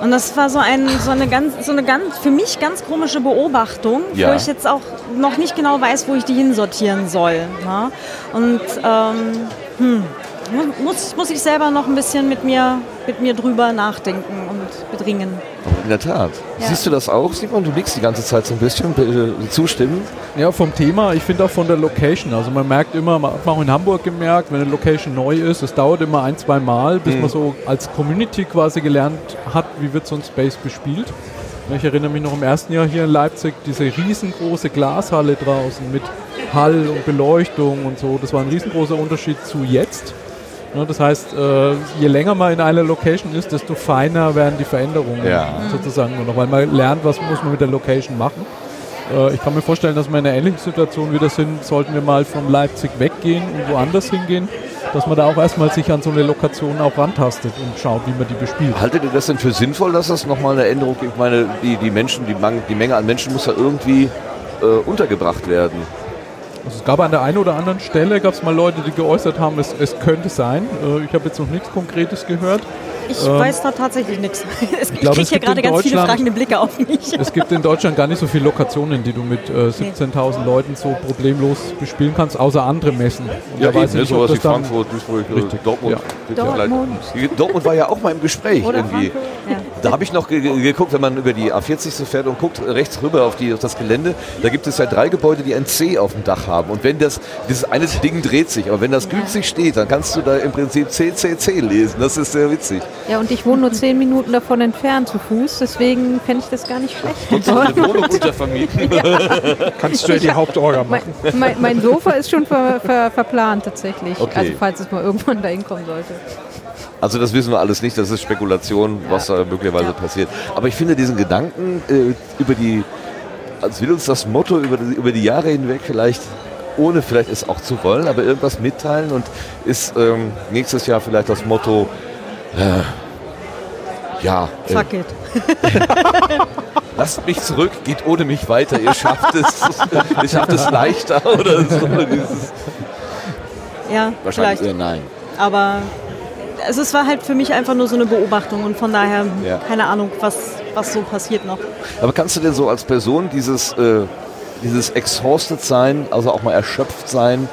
Und 0.00 0.12
das 0.12 0.36
war 0.36 0.50
so, 0.50 0.58
ein, 0.60 0.88
so, 1.04 1.10
eine 1.10 1.26
ganz, 1.26 1.66
so 1.66 1.72
eine 1.72 1.82
ganz, 1.82 2.16
für 2.18 2.30
mich 2.30 2.60
ganz 2.60 2.84
komische 2.84 3.20
Beobachtung, 3.20 4.02
Ja. 4.14 4.30
wo 4.30 4.34
ich 4.36 4.46
jetzt 4.46 4.68
auch 4.68 4.82
noch 5.16 5.36
nicht 5.36 5.56
genau 5.56 5.80
weiß, 5.80 6.06
wo 6.06 6.14
ich 6.14 6.24
die 6.24 6.34
hinsortieren 6.34 7.08
soll. 7.08 7.32
Ne? 7.64 7.90
Und 8.34 8.60
ähm, 8.84 9.32
hm, 9.78 10.02
Mu- 10.52 10.84
Muss, 10.84 11.16
muss 11.16 11.30
ich 11.30 11.40
selber 11.40 11.70
noch 11.72 11.86
ein 11.88 11.94
bisschen 11.96 12.28
mit 12.28 12.44
mir, 12.44 12.78
mit 13.06 13.20
mir 13.20 13.34
drüber 13.34 13.72
nachdenken 13.72 14.48
und 14.48 14.90
bedringen. 14.96 15.28
In 15.82 15.88
der 15.88 15.98
Tat. 15.98 16.30
Ja. 16.60 16.68
Siehst 16.68 16.86
du 16.86 16.90
das 16.90 17.08
auch, 17.08 17.32
Simon? 17.32 17.64
Du 17.64 17.70
nickst 17.72 17.96
die 17.96 18.00
ganze 18.00 18.24
Zeit 18.24 18.46
so 18.46 18.54
ein 18.54 18.58
bisschen. 18.60 18.92
Äh, 19.42 19.48
Zustimmen? 19.50 20.02
Ja, 20.36 20.52
vom 20.52 20.72
Thema, 20.72 21.14
ich 21.14 21.22
finde 21.24 21.44
auch 21.44 21.50
von 21.50 21.66
der 21.66 21.76
Location. 21.76 22.32
Also 22.32 22.52
man 22.52 22.66
merkt 22.68 22.94
immer, 22.94 23.18
man 23.18 23.32
hat 23.32 23.44
man 23.44 23.56
auch 23.56 23.60
in 23.62 23.70
Hamburg 23.70 24.04
gemerkt, 24.04 24.52
wenn 24.52 24.60
eine 24.60 24.70
Location 24.70 25.14
neu 25.16 25.34
ist, 25.34 25.62
es 25.62 25.74
dauert 25.74 26.00
immer 26.00 26.22
ein, 26.22 26.36
zwei 26.38 26.60
Mal, 26.60 27.00
bis 27.00 27.16
man 27.16 27.28
so 27.28 27.54
als 27.66 27.90
Community 27.92 28.44
quasi 28.44 28.80
gelernt 28.80 29.18
hat, 29.52 29.66
wie 29.80 29.92
wird 29.92 30.06
so 30.06 30.14
ein 30.14 30.22
Space 30.22 30.54
bespielt. 30.56 31.06
Ich 31.74 31.82
erinnere 31.82 32.10
mich 32.12 32.22
noch 32.22 32.32
im 32.32 32.44
ersten 32.44 32.72
Jahr 32.72 32.86
hier 32.86 33.02
in 33.04 33.10
Leipzig, 33.10 33.52
diese 33.66 33.82
riesengroße 33.84 34.70
Glashalle 34.70 35.34
draußen 35.34 35.90
mit 35.90 36.02
Hall 36.54 36.88
und 36.88 37.04
Beleuchtung 37.06 37.84
und 37.86 37.98
so. 37.98 38.18
Das 38.20 38.32
war 38.32 38.40
ein 38.42 38.48
riesengroßer 38.48 38.94
Unterschied 38.98 39.36
zu 39.46 39.58
jetzt. 39.64 40.14
Ne, 40.74 40.84
das 40.86 41.00
heißt, 41.00 41.32
äh, 41.34 41.72
je 42.00 42.08
länger 42.08 42.34
man 42.34 42.52
in 42.52 42.60
einer 42.60 42.82
Location 42.82 43.34
ist, 43.34 43.52
desto 43.52 43.74
feiner 43.74 44.34
werden 44.34 44.56
die 44.58 44.64
Veränderungen 44.64 45.24
Ja. 45.26 45.60
sozusagen 45.70 46.16
nur 46.16 46.24
noch, 46.26 46.36
weil 46.36 46.46
man 46.48 46.74
lernt, 46.74 47.04
was 47.04 47.20
muss 47.30 47.42
man 47.42 47.52
mit 47.52 47.60
der 47.60 47.68
Location 47.68 48.18
machen. 48.18 48.44
Äh, 49.14 49.34
ich 49.34 49.42
kann 49.42 49.54
mir 49.54 49.62
vorstellen, 49.62 49.94
dass 49.94 50.10
wir 50.10 50.18
in 50.18 50.26
einer 50.26 50.36
ähnlichen 50.36 50.58
Situation 50.58 51.12
wieder 51.12 51.28
sind, 51.28 51.64
sollten 51.64 51.94
wir 51.94 52.00
mal 52.02 52.24
von 52.24 52.50
Leipzig 52.50 52.90
weggehen 52.98 53.42
und 53.44 53.72
woanders 53.72 54.10
hingehen, 54.10 54.48
dass 54.92 55.06
man 55.06 55.16
da 55.16 55.26
auch 55.26 55.36
erstmal 55.36 55.70
sich 55.70 55.90
an 55.92 56.02
so 56.02 56.10
eine 56.10 56.22
Lokation 56.22 56.80
auch 56.80 56.96
rantastet 56.98 57.52
und 57.58 57.78
schaut, 57.78 58.02
wie 58.06 58.12
man 58.18 58.26
die 58.28 58.34
bespielt. 58.34 58.74
Haltet 58.80 59.04
ihr 59.04 59.10
das 59.14 59.26
denn 59.26 59.38
für 59.38 59.52
sinnvoll, 59.52 59.92
dass 59.92 60.08
das 60.08 60.26
nochmal 60.26 60.54
eine 60.54 60.66
Änderung 60.66 60.96
gibt? 61.00 61.12
Ich 61.12 61.18
meine, 61.18 61.46
die, 61.62 61.76
die 61.76 61.90
Menschen, 61.90 62.26
die, 62.26 62.34
die 62.68 62.74
Menge 62.74 62.96
an 62.96 63.06
Menschen 63.06 63.32
muss 63.32 63.46
ja 63.46 63.52
irgendwie 63.56 64.10
äh, 64.60 64.64
untergebracht 64.84 65.48
werden. 65.48 65.80
Also 66.66 66.78
es 66.78 66.84
gab 66.84 66.98
an 66.98 67.12
der 67.12 67.22
einen 67.22 67.38
oder 67.38 67.54
anderen 67.54 67.78
Stelle, 67.78 68.20
gab 68.20 68.34
es 68.34 68.42
mal 68.42 68.52
Leute, 68.52 68.82
die 68.84 68.90
geäußert 68.90 69.38
haben, 69.38 69.56
es, 69.60 69.72
es 69.78 69.96
könnte 70.00 70.28
sein. 70.28 70.66
Äh, 70.82 71.04
ich 71.04 71.14
habe 71.14 71.26
jetzt 71.26 71.38
noch 71.38 71.48
nichts 71.48 71.70
Konkretes 71.70 72.26
gehört. 72.26 72.60
Ich 73.08 73.24
Ähm, 73.26 73.38
weiß 73.38 73.62
da 73.62 73.72
tatsächlich 73.72 74.18
nichts. 74.18 74.44
Ich, 74.96 75.00
kriege 75.00 75.22
hier 75.28 75.38
gerade 75.40 75.62
ganz 75.62 75.82
viele 75.82 75.98
fragende 76.04 76.30
Blicke 76.30 76.58
auf 76.58 76.78
mich. 76.78 77.18
Es 77.18 77.32
gibt 77.32 77.50
in 77.52 77.62
Deutschland 77.62 77.96
gar 77.96 78.06
nicht 78.06 78.18
so 78.18 78.26
viele 78.26 78.44
Lokationen, 78.44 79.02
die 79.02 79.12
du 79.12 79.22
mit 79.22 79.48
äh, 79.48 79.68
17.000 79.68 80.44
Leuten 80.44 80.74
so 80.76 80.96
problemlos 81.06 81.58
bespielen 81.78 82.12
kannst, 82.16 82.38
außer 82.38 82.62
andere 82.62 82.92
Messen. 82.92 83.28
Und 83.54 83.62
da 83.62 83.74
weiß 83.74 83.90
ich 83.90 83.94
ne, 83.94 84.00
nicht, 84.02 84.12
ob 84.12 84.18
sowas 84.28 84.32
wie 84.32 84.40
Frankfurt, 84.40 84.92
Duisburg, 84.92 85.24
äh, 85.30 85.34
Richtig, 85.34 85.60
Dortmund. 85.62 85.96
ja. 85.96 86.34
Ja 86.36 86.44
Dortmund. 86.56 86.98
Dortmund 87.36 87.64
war 87.64 87.74
ja 87.74 87.88
auch 87.88 88.00
mal 88.00 88.12
im 88.12 88.20
Gespräch 88.20 88.64
Oder 88.64 88.78
irgendwie. 88.78 89.06
Ja. 89.48 89.56
Da 89.82 89.90
habe 89.92 90.02
ich 90.04 90.12
noch 90.12 90.28
ge 90.28 90.40
ge- 90.40 90.60
geguckt, 90.60 90.92
wenn 90.92 91.00
man 91.00 91.16
über 91.16 91.32
die 91.32 91.52
A40 91.52 91.90
so 91.90 92.04
fährt 92.04 92.26
und 92.26 92.38
guckt 92.38 92.60
rechts 92.66 93.00
rüber 93.02 93.24
auf, 93.24 93.36
die, 93.36 93.52
auf 93.52 93.60
das 93.60 93.78
Gelände, 93.78 94.14
da 94.42 94.48
gibt 94.48 94.66
es 94.66 94.78
ja 94.78 94.86
drei 94.86 95.08
Gebäude, 95.08 95.42
die 95.42 95.54
ein 95.54 95.66
C 95.66 95.98
auf 95.98 96.12
dem 96.12 96.24
Dach 96.24 96.46
haben. 96.46 96.70
Und 96.70 96.82
wenn 96.84 96.98
das, 96.98 97.20
dieses 97.48 97.64
eine 97.64 97.86
Ding 97.86 98.22
dreht 98.22 98.50
sich, 98.50 98.68
aber 98.68 98.80
wenn 98.80 98.90
das 98.92 99.08
günstig 99.08 99.46
steht, 99.46 99.76
dann 99.76 99.86
kannst 99.88 100.16
du 100.16 100.22
da 100.22 100.36
im 100.36 100.50
Prinzip 100.52 100.90
CCC 100.90 101.60
lesen. 101.60 101.96
Das 102.00 102.16
ist 102.16 102.32
sehr 102.32 102.50
witzig. 102.50 102.82
Ja, 103.08 103.20
und 103.20 103.30
ich 103.30 103.46
wohne 103.46 103.62
nur 103.62 103.72
zehn 103.72 103.98
Minuten 103.98 104.32
davon 104.32 104.60
entfernt 104.60 105.08
zu 105.08 105.18
Fuß, 105.18 105.60
deswegen 105.60 106.20
fände 106.26 106.42
ich 106.42 106.50
das 106.50 106.66
gar 106.68 106.80
nicht 106.80 106.98
schlecht. 106.98 107.16
Kannst 107.30 107.48
du 107.48 107.56
eine 107.56 107.76
Wohnung 107.76 108.04
untervermieten? 108.04 108.90
Kannst 109.78 110.08
du 110.08 110.12
ja 110.12 110.18
die 110.18 110.32
Hauptorga 110.32 110.84
Mein, 110.84 111.02
machen. 111.22 111.38
mein, 111.38 111.56
mein 111.60 111.80
Sofa 111.80 112.10
ist 112.12 112.30
schon 112.30 112.46
ver, 112.46 112.80
ver, 112.80 113.10
verplant 113.12 113.64
tatsächlich. 113.64 114.20
Okay. 114.20 114.38
Also 114.38 114.52
falls 114.58 114.80
es 114.80 114.90
mal 114.90 115.04
irgendwann 115.04 115.40
dahin 115.40 115.64
kommen 115.64 115.86
sollte. 115.86 116.14
Also 117.00 117.18
das 117.18 117.32
wissen 117.32 117.52
wir 117.52 117.60
alles 117.60 117.82
nicht, 117.82 117.96
das 117.98 118.10
ist 118.10 118.22
Spekulation, 118.22 119.00
was 119.10 119.26
da 119.26 119.44
möglicherweise 119.44 119.92
passiert. 119.92 120.28
Aber 120.54 120.66
ich 120.68 120.74
finde 120.74 120.96
diesen 120.96 121.16
Gedanken 121.16 121.82
äh, 121.88 122.14
über 122.42 122.54
die, 122.54 122.82
als 123.60 123.80
will 123.80 123.92
uns 123.92 124.06
das 124.06 124.26
Motto 124.26 124.58
über 124.58 124.76
die, 124.78 124.94
über 124.94 125.12
die 125.12 125.22
Jahre 125.22 125.50
hinweg 125.50 125.82
vielleicht, 125.84 126.22
ohne 126.76 127.02
vielleicht 127.02 127.30
es 127.30 127.48
auch 127.48 127.60
zu 127.60 127.78
wollen, 127.84 128.08
aber 128.08 128.22
irgendwas 128.22 128.60
mitteilen 128.60 129.10
und 129.12 129.24
ist 129.66 129.94
ähm, 129.96 130.32
nächstes 130.50 130.86
Jahr 130.86 131.00
vielleicht 131.00 131.28
das 131.28 131.44
Motto, 131.44 131.88
äh, 132.56 134.22
ja, 134.24 134.48
äh, 134.68 134.72
Fuck 134.72 134.92
it. 134.92 135.06
lasst 136.96 137.26
mich 137.26 137.40
zurück, 137.42 137.70
geht 137.84 138.06
ohne 138.06 138.24
mich 138.24 138.48
weiter, 138.48 138.80
ihr 138.80 138.94
schafft 138.94 139.34
es, 139.34 139.60
ihr 140.22 140.28
schafft 140.28 140.52
es 140.52 140.70
leichter 140.70 141.20
oder 141.26 141.60
so. 141.64 141.86
Ja, 143.92 144.12
Wahrscheinlich 144.24 144.58
vielleicht. 144.58 144.62
eher 144.62 144.74
nein. 144.74 145.02
Aber 145.38 145.76
also 146.66 146.80
es 146.82 146.94
war 146.94 147.06
halt 147.06 147.22
für 147.22 147.34
mich 147.34 147.52
einfach 147.52 147.74
nur 147.74 147.86
so 147.86 147.94
eine 147.96 148.06
Beobachtung 148.06 148.64
und 148.64 148.76
von 148.78 148.92
daher 148.92 149.26
Ja. 149.46 149.58
keine 149.68 149.86
Ahnung, 149.86 150.10
was, 150.20 150.36
was 150.74 150.92
so 150.92 151.02
passiert 151.02 151.44
noch. 151.44 151.58
Aber 152.00 152.12
kannst 152.12 152.36
du 152.36 152.40
denn 152.40 152.54
so 152.54 152.68
als 152.68 152.84
Person 152.84 153.28
dieses, 153.32 153.72
äh, 153.74 154.00
dieses 154.62 154.90
exhausted 154.90 155.60
sein, 155.62 156.06
also 156.10 156.32
auch 156.32 156.42
mal 156.42 156.52
erschöpft 156.52 157.08
sein, 157.08 157.48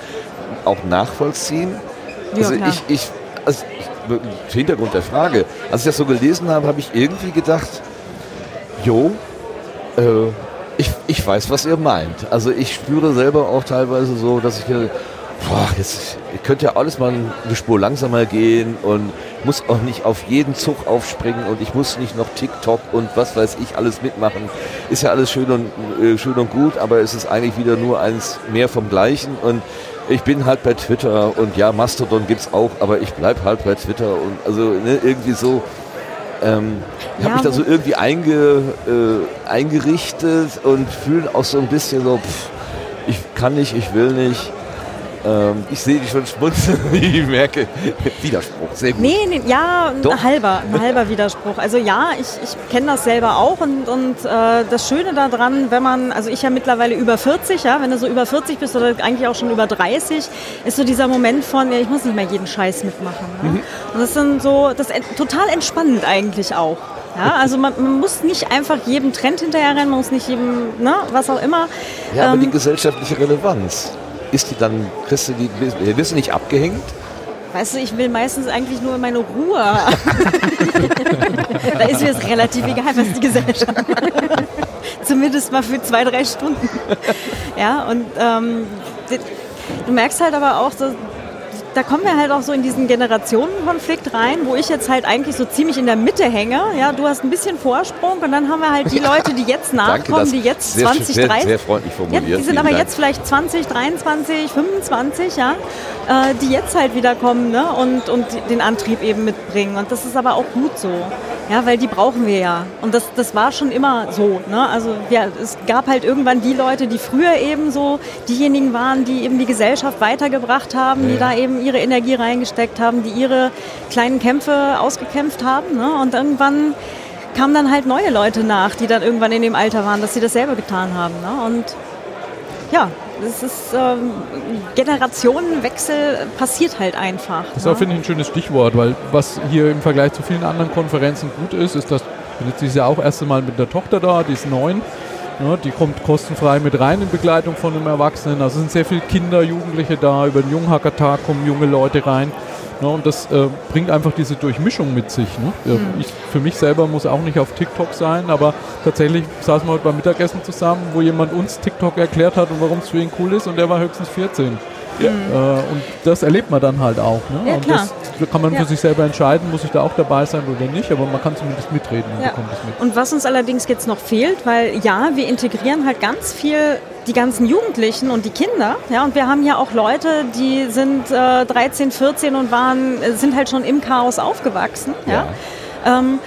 auch 0.66 0.78
nachvollziehen? 0.90 1.76
Ja, 2.34 2.38
also 2.44 2.56
klar. 2.56 2.70
ich, 2.70 2.82
ich, 2.88 3.08
also 3.46 3.64
ich, 3.78 3.86
Hintergrund 4.50 4.94
der 4.94 5.02
Frage, 5.02 5.46
als 5.72 5.82
ich 5.82 5.86
das 5.86 5.98
so 5.98 6.06
gelesen 6.06 6.50
habe, 6.50 6.68
habe 6.68 6.80
ich 6.80 6.92
irgendwie 6.94 7.32
gedacht, 7.32 7.70
jo, 8.84 9.12
äh, 9.98 10.32
ich, 10.78 10.92
ich 11.08 11.26
weiß, 11.26 11.50
was 11.50 11.66
ihr 11.66 11.78
meint. 11.78 12.32
Also 12.32 12.52
ich 12.52 12.74
spüre 12.74 13.14
selber 13.14 13.50
auch 13.50 13.64
teilweise 13.64 14.16
so, 14.16 14.40
dass 14.40 14.60
ich 14.60 14.66
hier, 14.66 14.90
boah, 15.48 15.68
jetzt 15.78 16.18
könnte 16.44 16.66
ja 16.66 16.76
alles 16.76 17.00
mal 17.00 17.14
eine 17.46 17.56
Spur 17.56 17.80
langsamer 17.80 18.26
gehen 18.26 18.76
und 18.82 19.12
muss 19.44 19.64
auch 19.68 19.82
nicht 19.82 20.06
auf 20.06 20.24
jeden 20.28 20.56
Zug 20.56 20.88
aufspringen 20.88 21.46
und 21.46 21.62
ich 21.62 21.74
muss 21.74 21.98
nicht 22.00 22.18
noch 22.18 22.28
TikTok 22.36 22.80
und 22.92 23.10
was 23.16 23.36
weiß 23.36 23.58
ich 23.62 23.78
alles 23.78 24.02
mitmachen. 24.02 24.50
Ist 24.90 25.04
ja 25.04 25.12
alles 25.12 25.32
schön 25.32 25.46
und, 25.52 25.72
äh, 26.02 26.18
schön 26.18 26.34
und 26.34 26.50
gut, 26.50 26.78
aber 26.78 27.00
es 27.00 27.14
ist 27.14 27.28
eigentlich 27.28 27.58
wieder 27.58 27.76
nur 27.76 28.00
eins 28.00 28.40
mehr 28.52 28.70
vom 28.70 28.90
Gleichen 28.90 29.36
und 29.42 29.62
ich 30.10 30.22
bin 30.24 30.46
halt 30.46 30.64
bei 30.64 30.74
Twitter 30.74 31.38
und 31.38 31.56
ja, 31.58 31.72
Mastodon 31.72 32.28
gibt's 32.28 32.50
auch, 32.54 32.72
aber 32.80 33.00
ich 33.00 33.14
bleib 33.14 33.44
halt 33.44 33.64
bei 33.64 33.76
Twitter 33.76 34.14
und 34.14 34.38
also 34.46 34.72
ne, 34.72 35.00
irgendwie 35.04 35.34
so, 35.34 35.62
ähm, 36.44 36.84
ich 37.20 37.26
habe 37.26 37.30
Ja, 37.30 37.34
mich 37.36 37.44
da 37.44 37.52
so 37.52 37.64
irgendwie 37.64 37.96
einge, 37.96 38.62
äh, 38.88 39.50
eingerichtet 39.50 40.60
und 40.64 40.90
fühle 40.90 41.34
auch 41.34 41.46
so 41.46 41.60
ein 41.60 41.68
bisschen 41.68 42.04
so, 42.04 42.18
pff, 42.18 42.50
ich 43.08 43.20
kann 43.36 43.56
nicht, 43.56 43.76
ich 43.76 43.94
will 43.94 44.12
nicht. 44.12 44.52
Ähm, 45.26 45.64
ich 45.72 45.80
sehe 45.80 46.00
dich 46.00 46.10
schon 46.10 46.26
schmunzeln, 46.26 46.80
ich 46.94 47.26
merke 47.26 47.68
Widerspruch, 48.22 48.68
sehr 48.74 48.92
gut. 48.92 49.02
Nee, 49.02 49.26
nee 49.28 49.42
ja, 49.48 49.94
Doch. 50.02 50.12
ein 50.12 50.24
halber, 50.24 50.62
ein 50.72 50.82
halber 50.82 51.08
Widerspruch. 51.08 51.58
Also 51.58 51.78
ja, 51.78 52.10
ich, 52.20 52.28
ich 52.44 52.70
kenne 52.70 52.88
das 52.88 53.06
selber 53.06 53.38
auch 53.38 53.62
und, 53.62 53.88
und 53.88 54.26
äh, 54.26 54.66
das 54.70 54.90
Schöne 54.90 55.14
daran, 55.14 55.72
wenn 55.72 55.82
man, 55.82 56.12
also 56.12 56.30
ich 56.30 56.42
ja 56.42 56.50
mittlerweile 56.50 56.96
über 56.96 57.18
40, 57.18 57.64
ja, 57.64 57.82
wenn 57.82 57.92
du 57.92 57.98
so 57.98 58.08
über 58.08 58.26
40 58.26 58.60
bist 58.60 58.76
oder 58.76 58.96
eigentlich 59.02 59.28
auch 59.28 59.36
schon 59.36 59.50
über 59.50 59.66
30, 59.66 60.28
ist 60.66 60.76
so 60.76 60.84
dieser 60.84 61.08
Moment 61.08 61.46
von, 61.46 61.72
ja, 61.72 61.80
ich 61.80 61.90
muss 61.90 62.04
nicht 62.04 62.16
mehr 62.16 62.28
jeden 62.30 62.48
Scheiß 62.48 62.84
mitmachen. 62.84 63.26
Ne? 63.42 63.50
Mhm. 63.50 63.56
Und 63.94 64.00
das 64.02 64.10
ist 64.10 64.18
dann 64.18 64.40
so, 64.42 64.72
das 64.76 64.90
ist 64.90 65.16
total 65.18 65.48
entspannend 65.50 66.06
eigentlich 66.06 66.54
auch. 66.54 66.78
Ja, 67.16 67.36
also 67.40 67.58
man, 67.58 67.74
man 67.78 68.00
muss 68.00 68.24
nicht 68.24 68.52
einfach 68.52 68.78
jedem 68.88 69.14
Trend 69.14 69.40
hinterherrennen, 69.40 69.90
man 69.90 70.00
muss 70.00 70.12
nicht 70.12 70.28
jedem, 70.28 70.80
ne, 70.80 70.96
was 71.12 71.30
auch 71.30 71.42
immer. 71.42 71.68
Ja, 72.16 72.26
aber 72.26 72.34
Ähm, 72.34 72.42
die 72.42 72.50
gesellschaftliche 72.50 73.20
Relevanz, 73.20 73.92
ist 74.34 74.52
die 74.52 74.56
dann, 74.56 74.92
kriegst 75.08 75.30
du 75.30 75.34
die, 75.34 75.50
wirst 75.98 76.12
du 76.12 76.16
nicht 76.16 76.34
abgehängt? 76.34 76.84
Weißt 77.54 77.76
du, 77.76 77.80
ich 77.80 77.96
will 77.96 78.10
meistens 78.10 78.48
eigentlich 78.48 78.82
nur 78.82 78.98
meine 78.98 79.20
Ruhe. 79.20 79.64
da 81.74 81.86
ist 81.86 82.02
mir 82.02 82.10
es 82.10 82.28
relativ 82.28 82.66
egal, 82.66 82.96
was 82.96 83.14
die 83.14 83.20
Gesellschaft 83.20 83.88
macht. 83.88 84.12
Zumindest 85.04 85.52
mal 85.52 85.62
für 85.62 85.80
zwei, 85.84 86.04
drei 86.04 86.26
Stunden. 86.26 86.68
Ja, 87.56 87.84
und 87.84 88.06
ähm, 88.20 88.66
du 89.86 89.92
merkst 89.92 90.20
halt 90.20 90.34
aber 90.34 90.62
auch, 90.62 90.72
so, 90.72 90.96
da 91.74 91.84
kommen 91.84 92.04
wir 92.04 92.18
halt 92.18 92.32
auch 92.32 92.42
so 92.42 92.52
in 92.52 92.62
diesen 92.62 92.88
Generationenkonflikt 92.88 94.14
rein, 94.14 94.40
wo 94.46 94.56
ich 94.56 94.70
jetzt 94.70 94.90
halt 94.90 95.06
eigentlich 95.06 95.36
so 95.36 95.46
ziemlich 95.46 95.78
in 95.78 95.86
der 95.86 95.96
Mitte 95.96 96.24
hänge. 96.26 96.62
Ja, 96.80 96.92
du 96.92 97.08
hast 97.08 97.24
ein 97.24 97.30
bisschen 97.30 97.58
Vorsprung 97.58 98.20
und 98.20 98.32
dann 98.32 98.50
haben 98.50 98.60
wir 98.62 98.72
halt 98.72 98.92
die 98.92 99.00
Leute, 99.14 99.34
die 99.34 99.44
jetzt 99.44 99.74
nachkommen, 99.74 100.20
das 100.20 100.32
die 100.32 100.40
jetzt 100.40 100.74
sehr, 100.74 100.88
20, 100.88 101.16
sehr, 101.16 101.28
30, 101.28 101.44
sehr 101.46 101.60
freundlich 101.60 101.94
ja, 101.94 101.98
formuliert. 101.98 102.40
die 102.40 102.44
sind 102.44 102.58
aber 102.58 102.70
Dank. 102.70 102.80
jetzt 102.80 102.96
vielleicht 102.96 103.26
20, 103.26 103.68
23, 103.68 104.52
25, 104.52 105.36
ja, 105.38 105.52
äh, 105.52 106.34
die 106.42 106.52
jetzt 106.52 106.76
halt 106.76 106.96
wieder 106.96 107.16
kommen 107.16 107.52
ne? 107.52 107.72
und, 107.74 108.10
und 108.10 108.26
den 108.50 108.62
Antrieb 108.62 109.02
eben 109.02 109.24
mitbringen. 109.24 109.78
Und 109.78 109.92
das 109.92 110.06
ist 110.06 110.16
aber 110.16 110.36
auch 110.36 110.46
gut 110.54 110.78
so, 110.78 110.90
ja, 111.50 111.66
weil 111.66 111.78
die 111.78 111.88
brauchen 111.88 112.26
wir 112.26 112.40
ja. 112.40 112.66
Und 112.82 112.94
das, 112.94 113.04
das 113.16 113.36
war 113.36 113.52
schon 113.52 113.72
immer 113.72 114.12
so. 114.12 114.42
Ne? 114.50 114.68
Also 114.70 114.96
ja, 115.10 115.26
es 115.42 115.58
gab 115.68 115.88
halt 115.88 116.04
irgendwann 116.04 116.42
die 116.42 116.54
Leute, 116.54 116.88
die 116.88 116.98
früher 116.98 117.36
eben 117.36 117.72
so 117.72 118.00
diejenigen 118.30 118.74
waren, 118.74 119.06
die 119.06 119.24
eben 119.24 119.38
die 119.38 119.46
Gesellschaft 119.46 120.00
weitergebracht 120.00 120.74
haben, 120.76 121.08
die 121.08 121.18
da 121.18 121.36
eben 121.36 121.64
ihre 121.64 121.80
Energie 121.80 122.16
reingesteckt 122.16 122.80
haben, 122.80 123.04
die 123.04 123.10
ihre 123.10 123.52
kleinen 123.90 124.20
Kämpfe 124.20 124.80
ausgekämpft 124.80 125.44
haben. 125.44 125.76
Ne? 125.76 125.94
Und 126.02 126.14
irgendwann 126.14 126.74
kamen 127.36 127.54
dann 127.54 127.72
halt 127.72 127.86
neue 127.86 128.10
Leute 128.10 128.44
nach, 128.44 128.76
die 128.76 128.88
dann 128.88 129.02
irgendwann 129.02 129.32
in 129.32 129.42
dem 129.42 129.56
Alter 129.56 129.86
waren, 129.86 130.02
dass 130.02 130.14
sie 130.14 130.22
dasselbe 130.22 130.56
getan 130.56 130.94
haben. 130.94 131.16
Ne? 131.22 131.46
Und 131.46 131.66
ja, 132.74 132.90
das 133.22 133.44
ist 133.44 133.74
ähm, 133.76 134.12
Generationenwechsel 134.74 136.26
passiert 136.40 136.80
halt 136.80 136.96
einfach. 136.96 137.46
Das 137.50 137.58
ist 137.58 137.66
ne? 137.66 137.72
auch, 137.72 137.78
finde 137.78 137.94
ich, 137.94 138.02
ein 138.02 138.04
schönes 138.04 138.28
Stichwort, 138.28 138.76
weil 138.76 138.96
was 139.12 139.40
hier 139.52 139.70
im 139.70 139.82
Vergleich 139.82 140.14
zu 140.14 140.24
vielen 140.24 140.44
anderen 140.44 140.72
Konferenzen 140.72 141.30
gut 141.40 141.54
ist, 141.54 141.76
ist, 141.76 141.92
dass 141.92 142.02
ich 142.02 142.38
bin 142.40 142.48
jetzt 142.48 142.62
dieses 142.62 142.76
Jahr 142.76 142.88
auch 142.88 142.98
erst 142.98 143.22
einmal 143.22 143.44
mit 143.44 143.60
der 143.60 143.70
Tochter 143.70 144.00
da, 144.00 144.24
die 144.24 144.34
ist 144.34 144.50
neun. 144.50 144.82
Ja, 145.40 145.56
die 145.58 145.72
kommt 145.72 146.04
kostenfrei 146.04 146.60
mit 146.60 146.80
rein 146.80 147.02
in 147.02 147.10
Begleitung 147.10 147.56
von 147.56 147.76
einem 147.76 147.88
Erwachsenen. 147.88 148.42
Also 148.42 148.56
es 148.56 148.62
sind 148.62 148.72
sehr 148.72 148.86
viele 148.86 149.02
Kinder, 149.02 149.42
Jugendliche 149.42 149.98
da. 149.98 150.26
Über 150.26 150.42
den 150.42 150.52
Junghackertag 150.52 151.26
kommen 151.26 151.46
junge 151.46 151.66
Leute 151.66 152.06
rein. 152.06 152.32
Ne, 152.84 152.90
und 152.90 153.06
das 153.06 153.28
äh, 153.32 153.48
bringt 153.72 153.90
einfach 153.90 154.12
diese 154.12 154.36
Durchmischung 154.36 154.94
mit 154.94 155.10
sich. 155.10 155.28
Ne? 155.40 155.54
Ja, 155.64 155.80
ich, 156.00 156.08
für 156.34 156.40
mich 156.42 156.56
selber 156.56 156.86
muss 156.86 157.06
auch 157.06 157.22
nicht 157.22 157.40
auf 157.40 157.54
TikTok 157.54 157.94
sein, 157.94 158.30
aber 158.30 158.54
tatsächlich 158.84 159.24
saßen 159.40 159.66
wir 159.68 159.74
heute 159.74 159.86
beim 159.86 159.96
Mittagessen 159.96 160.44
zusammen, 160.44 160.82
wo 160.94 161.00
jemand 161.02 161.32
uns 161.32 161.60
TikTok 161.62 161.98
erklärt 161.98 162.36
hat 162.36 162.52
und 162.52 162.60
warum 162.60 162.80
es 162.80 162.90
für 162.90 163.00
ihn 163.00 163.10
cool 163.20 163.32
ist 163.34 163.48
und 163.48 163.58
der 163.58 163.70
war 163.70 163.80
höchstens 163.80 164.10
14. 164.10 164.58
Äh, 165.00 165.06
und 165.08 165.82
das 166.04 166.22
erlebt 166.24 166.52
man 166.52 166.60
dann 166.62 166.80
halt 166.80 167.00
auch. 167.00 167.22
Ne? 167.30 167.50
Ja, 167.50 167.56
und 167.56 167.70
das 167.70 167.94
da 168.20 168.26
kann 168.28 168.42
man 168.42 168.54
Ja. 168.54 168.60
für 168.60 168.66
sich 168.66 168.80
selber 168.80 169.04
entscheiden, 169.06 169.50
muss 169.50 169.64
ich 169.64 169.72
da 169.72 169.82
auch 169.82 169.94
dabei 169.98 170.26
sein 170.26 170.44
oder 170.46 170.70
nicht, 170.72 170.92
aber 170.92 171.06
man 171.06 171.22
kann 171.22 171.36
zumindest 171.38 171.72
mitreden 171.72 172.06
und 172.18 172.22
Ja. 172.22 172.30
bekommt 172.30 172.50
es 172.52 172.60
mit. 172.66 172.80
Und 172.82 172.96
was 172.98 173.12
uns 173.14 173.26
allerdings 173.26 173.66
jetzt 173.68 173.88
noch 173.88 173.98
fehlt, 173.98 174.46
weil 174.46 174.78
ja, 174.84 175.10
wir 175.16 175.28
integrieren 175.28 175.86
halt 175.86 176.00
ganz 176.02 176.34
viel 176.34 176.58
die 177.08 177.14
ganzen 177.14 177.46
Jugendlichen 177.46 178.12
und 178.12 178.26
die 178.26 178.30
Kinder, 178.30 178.78
ja, 178.90 179.04
und 179.04 179.16
wir 179.16 179.28
haben 179.28 179.46
ja 179.46 179.58
auch 179.58 179.74
Leute, 179.74 180.26
die 180.36 180.66
sind 180.70 181.12
äh, 181.12 181.46
13, 181.46 181.92
14 181.92 182.36
und 182.36 182.52
waren, 182.52 183.02
äh, 183.02 183.14
sind 183.14 183.36
halt 183.36 183.50
schon 183.50 183.64
im 183.64 183.82
Chaos 183.82 184.20
aufgewachsen, 184.20 184.94
ja. 185.06 185.28
Ähm, 185.86 186.20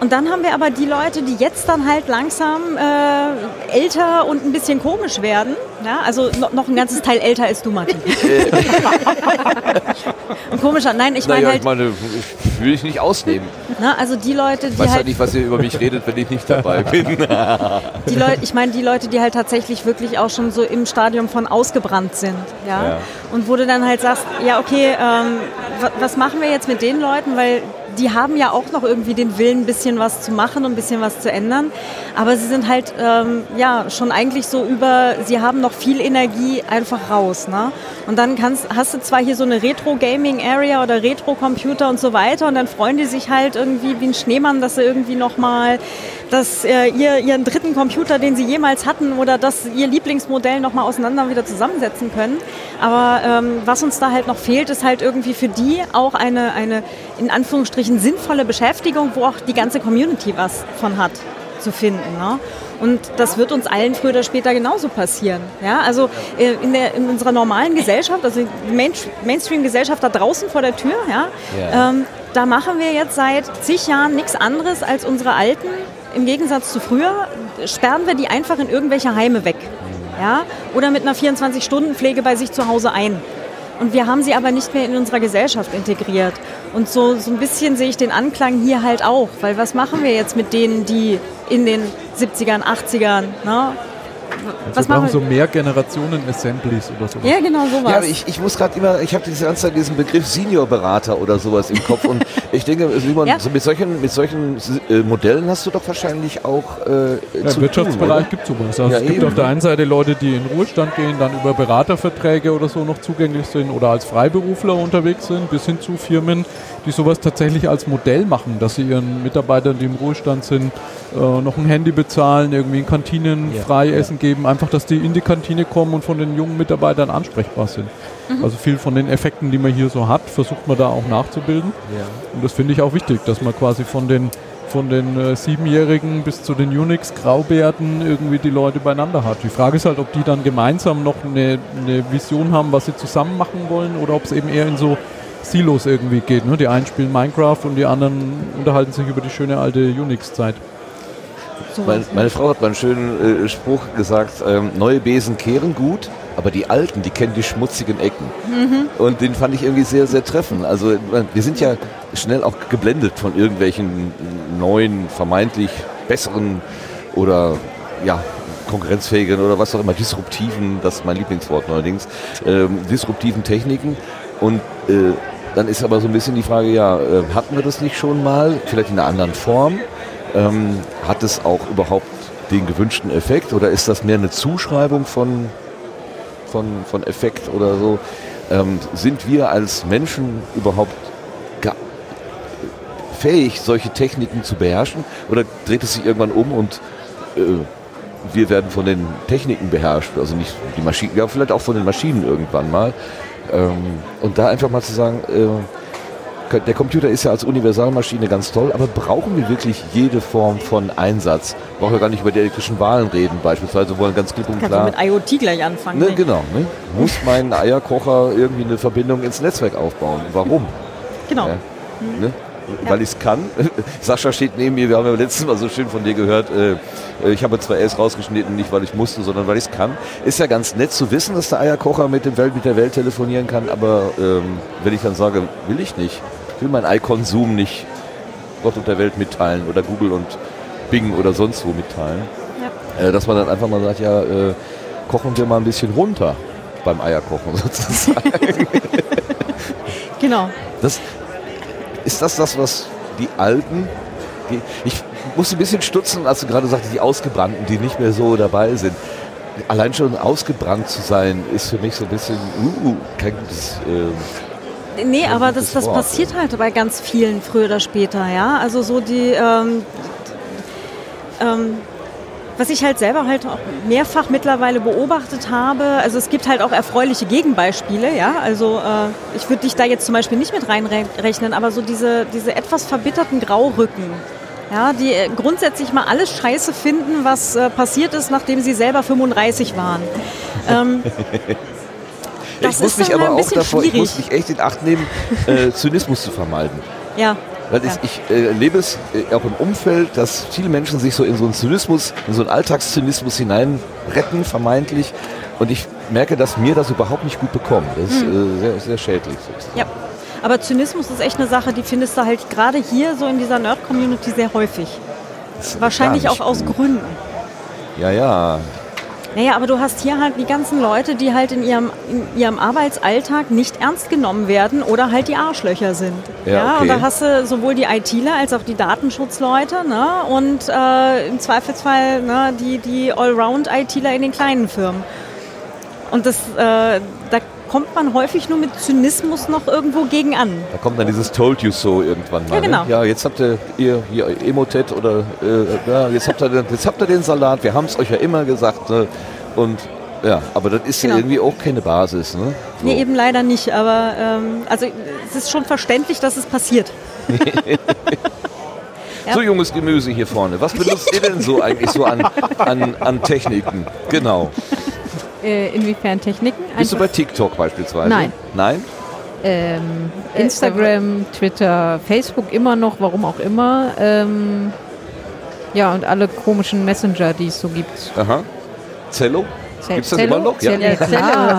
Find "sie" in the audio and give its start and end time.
32.36-32.46, 35.24-35.40, 44.74-44.82, 48.36-48.44, 84.22-84.34, 118.76-118.82, 142.86-142.96, 288.60-288.74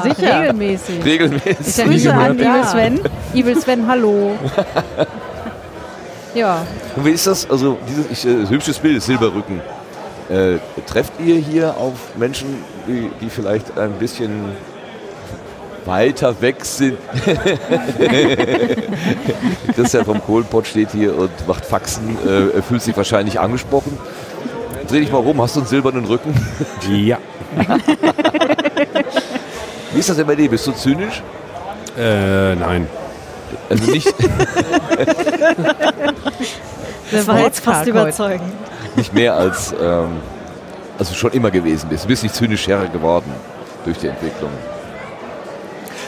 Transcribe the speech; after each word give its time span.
Zello, 0.02 0.14
sicher. 0.16 0.40
regelmäßig. 0.42 1.04
Regelmäßig. 1.06 1.86
Grüße 1.86 2.14
an 2.14 2.38
Ja. 2.38 2.54
Evil 2.54 2.64
Sven. 2.66 3.00
Evil 3.34 3.58
Sven, 3.60 3.88
hallo. 3.88 4.32
ja, 6.36 6.66
Und 6.96 7.06
wie 7.06 7.12
ist 7.12 7.28
das? 7.28 7.50
Also 7.50 7.78
dieses 7.88 8.06
ich, 8.12 8.26
äh, 8.26 8.48
hübsches 8.48 8.80
Bild, 8.80 9.02
Silberrücken. 9.02 9.62
Äh, 10.30 10.58
trefft 10.88 11.14
ihr 11.20 11.36
hier 11.36 11.76
auf 11.78 11.94
Menschen, 12.16 12.64
die, 12.88 13.10
die 13.22 13.30
vielleicht 13.30 13.78
ein 13.78 13.92
bisschen 13.94 14.32
weiter 15.86 16.40
weg 16.42 16.64
sind? 16.64 16.98
Christian 19.76 20.06
vom 20.06 20.24
Kohlenpott 20.24 20.68
steht 20.68 20.92
hier 20.92 21.18
und 21.18 21.32
macht 21.48 21.66
Faxen, 21.66 22.18
äh, 22.28 22.50
er 22.56 22.64
fühlt 22.64 22.82
sich 22.82 22.96
wahrscheinlich 22.96 23.40
angesprochen. 23.40 23.98
Dreh 24.88 25.00
dich 25.00 25.12
mal 25.12 25.20
rum, 25.20 25.42
hast 25.42 25.56
du 25.56 25.62
einen 25.62 25.70
silbernen 25.70 26.06
Rücken? 26.06 26.34
Ja. 26.90 27.18
Wie 29.94 30.00
ist 30.00 30.10
das 30.10 30.18
denn 30.18 30.28
bei 30.28 30.36
dir? 30.36 30.50
Bist 30.50 30.68
du 30.68 30.72
zynisch? 30.74 31.22
Äh, 31.98 32.56
nein. 32.56 32.88
Also 33.70 33.92
nicht, 33.92 34.08
Das 37.12 37.28
war 37.28 37.40
jetzt 37.42 37.60
fast 37.60 37.86
überzeugend. 37.88 38.54
nicht 38.96 39.14
mehr 39.14 39.36
als 39.36 39.74
ähm, 39.82 40.08
also 41.02 41.16
schon 41.16 41.32
immer 41.32 41.50
gewesen 41.50 41.90
bist. 41.90 42.04
Du 42.04 42.10
bist 42.10 42.22
nicht 42.22 42.36
zynisch 42.36 42.68
herre 42.68 42.88
geworden 42.88 43.32
durch 43.86 43.98
die 43.98 44.08
Entwicklung. 44.08 44.52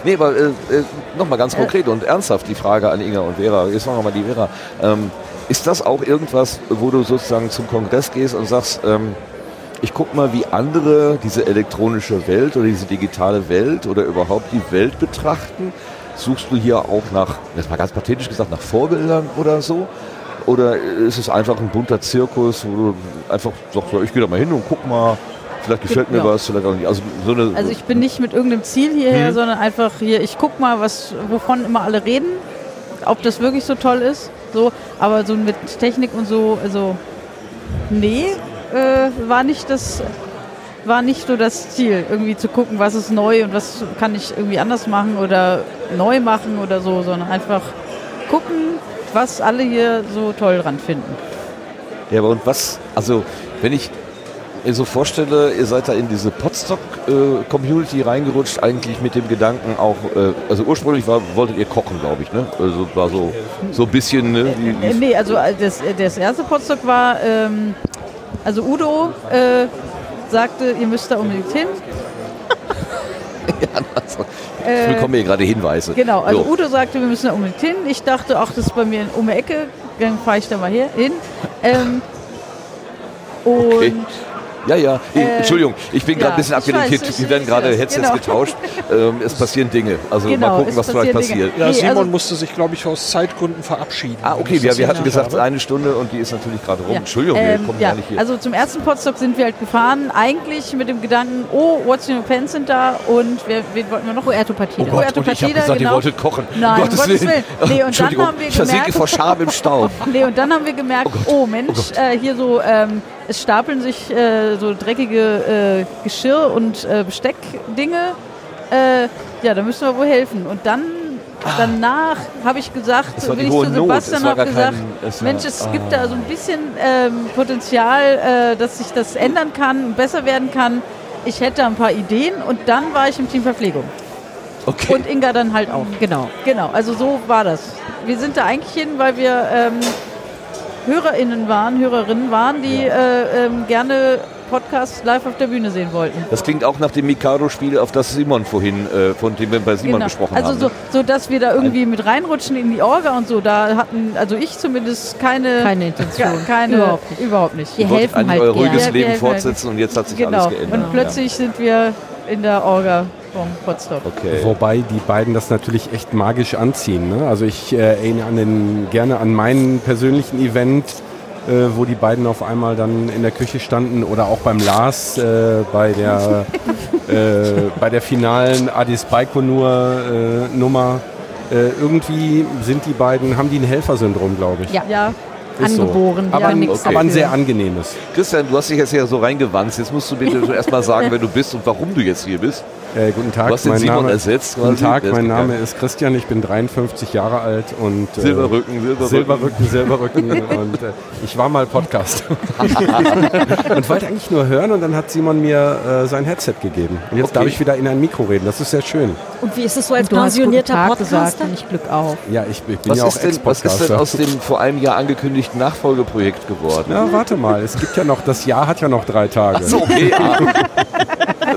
Nee, 0.03 0.13
aber 0.13 0.35
äh, 0.35 0.45
äh, 0.49 0.83
nochmal 1.17 1.39
ganz 1.39 1.55
konkret 1.55 1.87
und 1.87 2.03
ernsthaft 2.03 2.47
die 2.47 2.53
Frage 2.53 2.91
an 2.91 3.01
Inga 3.01 3.21
und 3.21 3.37
Vera. 3.37 3.67
Jetzt 3.69 3.87
machen 3.87 3.97
wir 3.97 4.03
mal 4.03 4.11
die 4.11 4.23
Vera. 4.23 4.49
Ähm, 4.83 5.09
ist 5.49 5.65
das 5.65 5.83
auch 5.83 6.03
irgendwas, 6.03 6.59
wo 6.69 6.91
du 6.91 7.01
sozusagen 7.01 7.49
zum 7.49 7.67
Kongress 7.67 8.11
gehst 8.11 8.35
und 8.35 8.47
sagst, 8.47 8.81
ähm, 8.85 9.15
ich 9.81 9.95
guck 9.95 10.13
mal, 10.13 10.31
wie 10.31 10.45
andere 10.45 11.17
diese 11.23 11.47
elektronische 11.47 12.27
Welt 12.27 12.55
oder 12.55 12.65
diese 12.67 12.85
digitale 12.85 13.49
Welt 13.49 13.87
oder 13.87 14.03
überhaupt 14.03 14.51
die 14.51 14.61
Welt 14.69 14.99
betrachten? 14.99 15.73
Suchst 16.15 16.51
du 16.51 16.55
hier 16.55 16.77
auch 16.77 17.03
nach, 17.11 17.37
das 17.55 17.67
mal 17.67 17.77
ganz 17.77 17.91
pathetisch 17.91 18.29
gesagt, 18.29 18.51
nach 18.51 18.61
Vorbildern 18.61 19.27
oder 19.37 19.63
so? 19.63 19.87
Oder 20.45 20.75
ist 20.77 21.17
es 21.17 21.29
einfach 21.29 21.57
ein 21.59 21.69
bunter 21.69 22.01
Zirkus, 22.01 22.65
wo 22.65 22.75
du 22.75 22.95
einfach 23.29 23.51
sagst, 23.73 23.93
ich 24.03 24.13
gehe 24.13 24.21
da 24.21 24.27
mal 24.27 24.39
hin 24.39 24.51
und 24.51 24.63
guck 24.67 24.85
mal, 24.87 25.17
vielleicht 25.61 25.81
gefällt 25.83 26.11
mir 26.11 26.17
Ja. 26.17 26.25
was, 26.25 26.45
vielleicht 26.45 26.65
auch 26.65 26.73
nicht. 26.75 26.85
Also, 26.87 27.01
so 27.25 27.31
eine, 27.33 27.51
Also 27.55 27.71
ich 27.71 27.83
bin 27.85 27.99
nicht 27.99 28.19
mit 28.19 28.33
irgendeinem 28.33 28.63
Ziel 28.63 28.91
hierher, 28.93 29.31
Mhm. 29.31 29.35
sondern 29.35 29.57
einfach 29.59 29.91
hier, 29.99 30.21
ich 30.21 30.37
guck 30.37 30.59
mal, 30.59 30.79
was, 30.81 31.13
wovon 31.29 31.63
immer 31.65 31.81
alle 31.81 32.03
reden, 32.03 32.27
ob 33.05 33.21
das 33.21 33.39
wirklich 33.39 33.63
so 33.63 33.75
toll 33.75 33.99
ist. 34.01 34.29
So, 34.53 34.71
aber 34.99 35.25
so 35.25 35.35
mit 35.35 35.55
Technik 35.79 36.11
und 36.13 36.27
so, 36.27 36.57
also 36.61 36.95
nee, 37.89 38.25
äh, 38.73 39.09
war 39.29 39.43
nicht 39.43 39.69
das 39.69 40.01
war 40.85 41.01
nicht 41.01 41.27
so 41.27 41.37
das 41.37 41.69
Ziel, 41.69 42.03
irgendwie 42.09 42.35
zu 42.35 42.49
gucken, 42.49 42.77
was 42.77 42.93
ist 42.93 43.09
neu 43.09 43.45
und 43.45 43.53
was 43.53 43.85
kann 44.01 44.15
ich 44.15 44.33
irgendwie 44.35 44.59
anders 44.59 44.85
machen 44.85 45.17
oder 45.17 45.61
neu 45.97 46.19
machen 46.19 46.59
oder 46.61 46.81
so, 46.81 47.01
sondern 47.03 47.29
einfach 47.31 47.61
gucken, 48.29 48.55
was 49.13 49.41
alle 49.41 49.63
hier 49.63 50.03
so 50.13 50.33
toll 50.33 50.59
dran 50.59 50.79
finden. 50.79 51.15
Ja, 52.11 52.19
aber 52.19 52.29
und 52.29 52.45
was, 52.45 52.79
also 52.95 53.23
wenn 53.61 53.73
ich 53.73 53.89
mir 54.63 54.73
so 54.73 54.85
vorstelle, 54.85 55.53
ihr 55.53 55.65
seid 55.65 55.87
da 55.87 55.93
in 55.93 56.07
diese 56.07 56.31
Podstock-Community 56.31 58.01
reingerutscht, 58.01 58.63
eigentlich 58.63 59.01
mit 59.01 59.15
dem 59.15 59.27
Gedanken 59.27 59.75
auch, 59.77 59.95
äh, 60.15 60.33
also 60.49 60.63
ursprünglich 60.63 61.05
war, 61.07 61.21
wolltet 61.35 61.57
ihr 61.57 61.65
kochen, 61.65 61.99
glaube 61.99 62.23
ich, 62.23 62.31
ne? 62.31 62.45
Also 62.59 62.87
war 62.95 63.09
so, 63.09 63.33
so 63.71 63.83
ein 63.83 63.89
bisschen, 63.89 64.31
ne? 64.31 64.53
Wie, 64.57 64.69
Äh, 64.69 64.93
wie, 64.93 64.99
nee, 64.99 65.15
also 65.15 65.35
äh, 65.35 65.53
das, 65.59 65.81
äh, 65.81 65.93
das 65.97 66.17
erste 66.17 66.43
Potsdok 66.43 66.85
war, 66.85 67.17
ähm, 67.21 67.75
also 68.45 68.63
Udo 68.63 69.09
äh, 69.29 69.65
sagte, 70.29 70.75
ihr 70.79 70.87
müsst 70.87 71.11
da 71.11 71.17
unbedingt 71.17 71.51
hin. 71.51 71.67
Äh, 74.65 74.81
ich 74.89 74.95
bekomme 74.95 75.17
hier 75.17 75.25
gerade 75.25 75.43
Hinweise. 75.43 75.93
Genau, 75.93 76.21
also 76.21 76.43
so. 76.43 76.49
Udo 76.49 76.67
sagte, 76.67 76.99
wir 76.99 77.07
müssen 77.07 77.27
da 77.27 77.33
unbedingt 77.33 77.59
hin. 77.61 77.75
Ich 77.87 78.03
dachte, 78.03 78.37
ach, 78.39 78.49
das 78.55 78.67
ist 78.67 78.75
bei 78.75 78.85
mir 78.85 79.01
in- 79.01 79.09
um 79.15 79.27
die 79.27 79.33
Ecke, 79.33 79.67
dann 79.99 80.17
fahre 80.23 80.37
ich 80.39 80.47
da 80.47 80.57
mal 80.57 80.71
her, 80.71 80.89
hin. 80.95 81.13
Ähm, 81.61 82.01
und 83.45 83.73
Okay. 83.73 83.93
Ja, 84.67 84.75
ja, 84.75 84.99
ich, 85.13 85.21
Äh, 85.21 85.37
Entschuldigung, 85.37 85.73
ich 85.91 86.03
bin 86.05 86.15
gerade 86.17 86.29
ja, 86.29 86.35
ein 86.35 86.37
bisschen 86.37 86.55
abgelenkt. 86.55 87.19
Wir 87.19 87.29
werden 87.29 87.45
gerade 87.45 87.67
Headsets 87.75 87.95
genau. 87.95 88.13
getauscht. 88.13 88.55
Ähm, 88.91 89.21
es 89.23 89.33
passieren 89.33 89.69
Dinge. 89.69 89.97
Also 90.09 90.29
Genau, 90.29 90.47
mal 90.49 90.57
gucken, 90.59 90.75
was 90.77 90.89
vielleicht 90.89 91.07
Dinge. 91.09 91.13
passiert. 91.19 91.51
Ja, 91.57 91.67
Nee, 91.67 91.73
Simon 91.73 91.97
also- 91.97 92.09
musste 92.09 92.35
sich, 92.35 92.53
glaube 92.55 92.73
ich, 92.75 92.85
aus 92.85 93.09
Zeitgründen 93.11 93.61
verabschieden. 93.63 94.17
Ah, 94.21 94.35
okay, 94.39 94.55
ich 94.55 94.63
wir, 94.63 94.77
wir 94.77 94.87
hatten 94.87 95.03
gesagt 95.03 95.31
habe. 95.33 95.41
eine 95.41 95.59
Stunde 95.59 95.95
und 95.95 96.11
die 96.11 96.17
ist 96.19 96.31
natürlich 96.31 96.63
gerade 96.63 96.81
rum. 96.83 96.91
Ja. 96.91 96.97
Entschuldigung, 96.99 97.39
wir 97.39 97.47
Ähm, 97.47 97.65
kommen 97.65 97.79
ja, 97.79 97.89
gar 97.89 97.95
nicht 97.95 98.09
hier. 98.09 98.19
Also 98.19 98.37
zum 98.37 98.53
ersten 98.53 98.81
Potsdok 98.81 99.17
sind 99.17 99.37
wir 99.37 99.45
halt 99.45 99.59
gefahren, 99.59 100.11
eigentlich 100.13 100.73
mit 100.73 100.87
dem 100.87 101.01
Gedanken, 101.01 101.45
oh, 101.51 101.79
What's 101.85 102.07
Your 102.09 102.21
Pants 102.21 102.53
sind 102.53 102.69
da 102.69 102.99
und 103.07 103.39
wen 103.47 103.63
wollten 103.91 104.05
wir 104.07 104.13
noch? 104.13 104.23
Puerto 104.23 104.53
Partida. 104.53 104.87
Oh 104.89 104.95
Gott, 104.95 105.17
und 105.17 105.27
ich 105.27 105.43
habe 105.43 105.53
gesagt, 105.53 105.69
ihr 105.71 105.75
genau. 105.75 105.95
wolltet 105.95 106.17
kochen. 106.17 106.47
Nein, 106.59 106.81
um 106.83 106.89
Gottes 106.89 107.07
Willen. 107.21 107.21
Nee, 107.29 107.73
und 107.73 107.79
dann 107.79 107.87
Entschuldigung, 107.87 108.27
haben 108.27 108.39
wir 108.39 108.47
ich 108.47 108.55
versinke 108.55 108.81
gemerkt- 108.85 108.97
vor 108.97 109.07
Scham 109.07 109.41
im 109.41 109.49
Staub. 109.51 109.91
Nee, 110.13 110.23
und 110.23 110.37
dann 110.37 110.53
haben 110.53 110.65
wir 110.65 110.73
gemerkt, 110.73 111.09
oh, 111.25 111.45
Mensch, 111.45 111.91
äh, 111.95 112.17
hier 112.17 112.35
so, 112.35 112.61
ähm, 112.61 113.01
es 113.27 113.41
stapeln 113.41 113.81
sich 113.81 114.09
äh, 114.11 114.55
so 114.57 114.73
dreckige 114.73 115.85
äh, 116.03 116.07
Geschirr- 116.07 116.51
und 116.53 116.83
äh, 116.85 117.03
Besteckdinge. 117.03 118.11
Äh, 118.71 119.07
ja, 119.45 119.53
da 119.53 119.61
müssen 119.61 119.87
wir 119.87 119.95
wohl 119.97 120.07
helfen. 120.07 120.45
Und 120.47 120.65
dann, 120.65 120.83
danach 121.57 122.17
habe 122.43 122.59
ich 122.59 122.73
gesagt, 122.73 123.15
bin 123.27 123.39
ich 123.39 123.51
zu. 123.51 123.65
Sebastian 123.73 124.23
habe 124.25 124.45
gesagt, 124.45 124.73
kein- 124.73 125.09
es 125.09 125.21
war- 125.21 125.31
Mensch, 125.31 125.45
es 125.45 125.61
ah. 125.61 125.71
gibt 125.71 125.91
da 125.91 126.07
so 126.07 126.13
ein 126.15 126.23
bisschen 126.23 126.59
ähm, 126.79 127.29
Potenzial, 127.35 128.01
äh, 128.53 128.55
dass 128.55 128.79
sich 128.79 128.87
das 128.93 129.15
ändern 129.15 129.53
kann, 129.53 129.93
besser 129.93 130.25
werden 130.25 130.51
kann. 130.51 130.81
Ich 131.25 131.39
hätte 131.39 131.65
ein 131.65 131.75
paar 131.75 131.91
Ideen 131.91 132.35
und 132.47 132.59
dann 132.67 132.93
war 132.93 133.07
ich 133.07 133.19
im 133.19 133.29
Team 133.29 133.43
Verpflegung. 133.43 133.85
Okay. 134.65 134.93
Und 134.93 135.09
Inga 135.09 135.33
dann 135.33 135.53
halt 135.53 135.69
auch. 135.69 135.85
Genau. 135.99 136.29
Genau, 136.45 136.69
also 136.71 136.93
so 136.93 137.19
war 137.27 137.43
das. 137.43 137.61
Wir 138.05 138.17
sind 138.17 138.37
da 138.37 138.45
eigentlich 138.45 138.73
hin, 138.73 138.97
weil 138.97 139.17
wir 139.17 139.47
ähm, 139.53 139.79
HörerInnen 140.85 141.47
waren, 141.47 141.79
Hörerinnen 141.79 142.31
waren, 142.31 142.61
die 142.61 142.83
äh, 142.85 143.45
ähm, 143.45 143.65
gerne 143.67 144.19
Podcasts 144.49 145.03
live 145.03 145.25
auf 145.25 145.37
der 145.37 145.47
Bühne 145.47 145.71
sehen 145.71 145.89
wollten. 145.93 146.25
Das 146.29 146.43
klingt 146.43 146.63
auch 146.63 146.77
nach 146.77 146.91
dem 146.91 147.07
Mikado-Spiel, 147.07 147.79
auf 147.79 147.91
das 147.91 148.13
Simon 148.13 148.45
vorhin, 148.45 148.85
äh, 148.85 149.13
von 149.15 149.35
dem 149.35 149.51
wir 149.51 149.59
bei 149.59 149.75
Simon 149.75 149.93
Genau. 149.93 150.05
gesprochen 150.05 150.35
also 150.35 150.49
haben. 150.49 150.59
so, 150.59 150.69
so, 150.91 151.03
dass 151.03 151.29
wir 151.29 151.39
da 151.39 151.53
irgendwie 151.55 151.85
mit 151.87 152.05
reinrutschen 152.05 152.55
in 152.55 152.71
die 152.71 152.81
Orga 152.81 153.17
und 153.17 153.27
so, 153.27 153.39
da 153.41 153.75
hatten, 153.77 154.13
also 154.15 154.35
ich 154.35 154.57
zumindest 154.59 155.19
keine, 155.19 155.61
Keine 155.63 155.87
Intention. 155.87 156.33
Ke- 156.39 156.45
keine 156.45 156.75
Überhaupt 156.75 157.09
nicht. 157.09 157.21
Überhaupt 157.21 157.55
nicht. 157.55 157.77
Wir 157.77 157.87
helfen 157.87 158.15
eigentlich 158.15 158.29
halt 158.29 158.41
euer 158.41 158.53
gerne. 158.53 158.67
ruhiges 158.67 158.85
Ja, 158.87 158.93
wir 158.93 158.99
Leben 158.99 159.11
halt. 159.11 159.19
fortsetzen 159.19 159.69
und 159.69 159.77
jetzt 159.79 159.97
hat 159.97 160.09
sich 160.09 160.17
Genau. 160.17 160.37
alles 160.45 160.49
geändert. 160.49 160.79
Und 160.79 160.91
plötzlich 160.91 161.33
sind 161.33 161.57
wir 161.57 161.93
in 162.29 162.43
der 162.43 162.63
Orga 162.63 163.05
vom 163.33 163.47
Potsdam. 163.65 164.01
Okay. 164.05 164.43
Wobei 164.43 164.77
die 164.77 164.99
beiden 165.05 165.33
das 165.33 165.49
natürlich 165.49 165.91
echt 165.91 166.13
magisch 166.13 166.53
anziehen. 166.53 167.09
Ne? 167.09 167.27
Also 167.27 167.45
ich 167.45 167.73
äh, 167.73 167.77
erinnere 167.77 168.27
an 168.27 168.35
den, 168.35 168.87
gerne 168.91 169.17
an 169.17 169.33
meinen 169.33 169.79
persönlichen 169.79 170.39
Event, 170.39 170.85
äh, 171.47 171.75
wo 171.75 171.85
die 171.85 171.95
beiden 171.95 172.27
auf 172.27 172.43
einmal 172.43 172.75
dann 172.75 173.09
in 173.09 173.21
der 173.21 173.31
Küche 173.31 173.59
standen 173.59 174.03
oder 174.03 174.27
auch 174.27 174.39
beim 174.39 174.59
Lars 174.59 175.17
äh, 175.17 175.63
bei 175.73 175.91
der 175.91 176.45
äh, 177.07 177.69
bei 177.79 177.89
der 177.89 178.01
finalen 178.01 178.69
Adis 178.69 179.03
Baikonur 179.05 180.47
äh, 180.51 180.57
Nummer. 180.57 181.01
Äh, 181.51 181.69
irgendwie 181.81 182.45
sind 182.61 182.85
die 182.85 182.93
beiden, 182.93 183.35
haben 183.35 183.49
die 183.49 183.57
ein 183.57 183.65
Helfersyndrom, 183.65 184.37
glaube 184.37 184.63
ich. 184.63 184.71
Ja. 184.71 184.83
Ja, 184.89 185.13
Ist 185.59 185.79
Angeboren. 185.79 186.29
So. 186.29 186.35
Aber, 186.35 186.41
ja, 186.41 186.47
ein, 186.47 186.59
nix 186.59 186.85
aber 186.85 186.99
ein 186.99 187.09
sehr 187.09 187.31
angenehmes. 187.31 187.95
Christian, 188.15 188.45
du 188.49 188.57
hast 188.57 188.69
dich 188.69 188.77
jetzt 188.77 188.93
ja 188.93 189.05
so 189.05 189.17
reingewandt. 189.17 189.77
Jetzt 189.77 189.93
musst 189.93 190.09
du 190.09 190.15
bitte 190.15 190.41
erst 190.53 190.71
mal 190.71 190.81
sagen, 190.81 191.07
wer 191.11 191.19
du 191.19 191.27
bist 191.27 191.53
und 191.53 191.65
warum 191.65 191.93
du 191.93 192.01
jetzt 192.01 192.25
hier 192.25 192.39
bist. 192.39 192.63
Äh, 192.95 193.11
guten 193.11 193.31
Tag, 193.31 193.47
Du 193.47 193.53
hast 193.55 193.65
den 193.65 193.71
mein 193.71 193.79
Simon 193.81 193.95
Name, 193.97 194.11
ersetzt. 194.11 194.55
Guten. 194.55 194.75
Tag, 194.77 195.03
mein 195.11 195.25
Name 195.27 195.55
ist 195.55 195.79
Christian, 195.79 196.13
ich 196.13 196.27
bin 196.27 196.41
53 196.43 197.11
Jahre 197.13 197.39
alt 197.39 197.65
und 197.79 198.07
äh, 198.17 198.21
Silberrücken, 198.21 198.81
Silberrücken. 198.81 199.07
Silberrücken, 199.67 199.67
Silberrücken 199.69 200.31
und 200.31 200.75
äh, 200.75 200.91
ich 201.23 201.35
war 201.35 201.49
mal 201.49 201.65
Podcast 201.65 202.23
und 202.59 203.89
wollte 203.89 204.05
eigentlich 204.07 204.29
nur 204.29 204.45
hören 204.45 204.71
und 204.73 204.81
dann 204.81 204.95
hat 204.95 205.09
Simon 205.09 205.41
mir 205.41 206.03
äh, 206.03 206.07
sein 206.07 206.23
Headset 206.25 206.53
gegeben 206.61 206.99
und 207.09 207.17
jetzt 207.17 207.29
Okay. 207.29 207.39
darf 207.39 207.47
ich 207.47 207.59
wieder 207.59 207.75
in 207.75 207.87
ein 207.87 207.99
Mikro 207.99 208.23
reden. 208.23 208.45
Das 208.45 208.61
ist 208.61 208.69
sehr 208.69 208.81
schön. 208.83 209.15
Und 209.41 209.57
wie 209.57 209.63
ist 209.63 209.75
es 209.75 209.87
so 209.87 209.95
als 209.95 210.07
Du 210.09 210.15
hast 210.17 210.33
guten 210.35 210.51
pensionierter 210.51 210.73
Tag 210.73 210.89
Podcaster? 210.89 211.27
gesagt 211.45 211.53
ich 211.55 211.69
Glück 211.69 211.89
auf. 211.91 212.17
Ja, 212.29 212.43
ich, 212.43 212.61
ich 212.67 212.77
bin 212.77 212.91
Was 212.91 212.97
ja 212.99 213.03
auch 213.05 213.15
ist, 213.15 213.23
denn, 213.23 213.39
was 213.43 213.61
ist 213.63 213.89
denn 213.89 213.97
aus 213.97 214.11
dem 214.11 214.27
vor 214.39 214.61
einem 214.61 214.77
Jahr 214.77 214.97
angekündigten 214.97 215.57
Nachfolgeprojekt 215.59 216.47
geworden? 216.47 216.91
Ja, 216.91 217.11
warte 217.11 217.37
mal, 217.37 217.63
es 217.63 217.75
gibt 217.79 217.97
ja 217.97 218.03
noch, 218.03 218.21
das 218.23 218.45
Jahr 218.45 218.67
hat 218.67 218.81
ja 218.81 218.87
noch 218.87 219.05
drei 219.05 219.27
Tage. 219.29 219.63
So, 219.63 219.81
okay. 219.81 220.11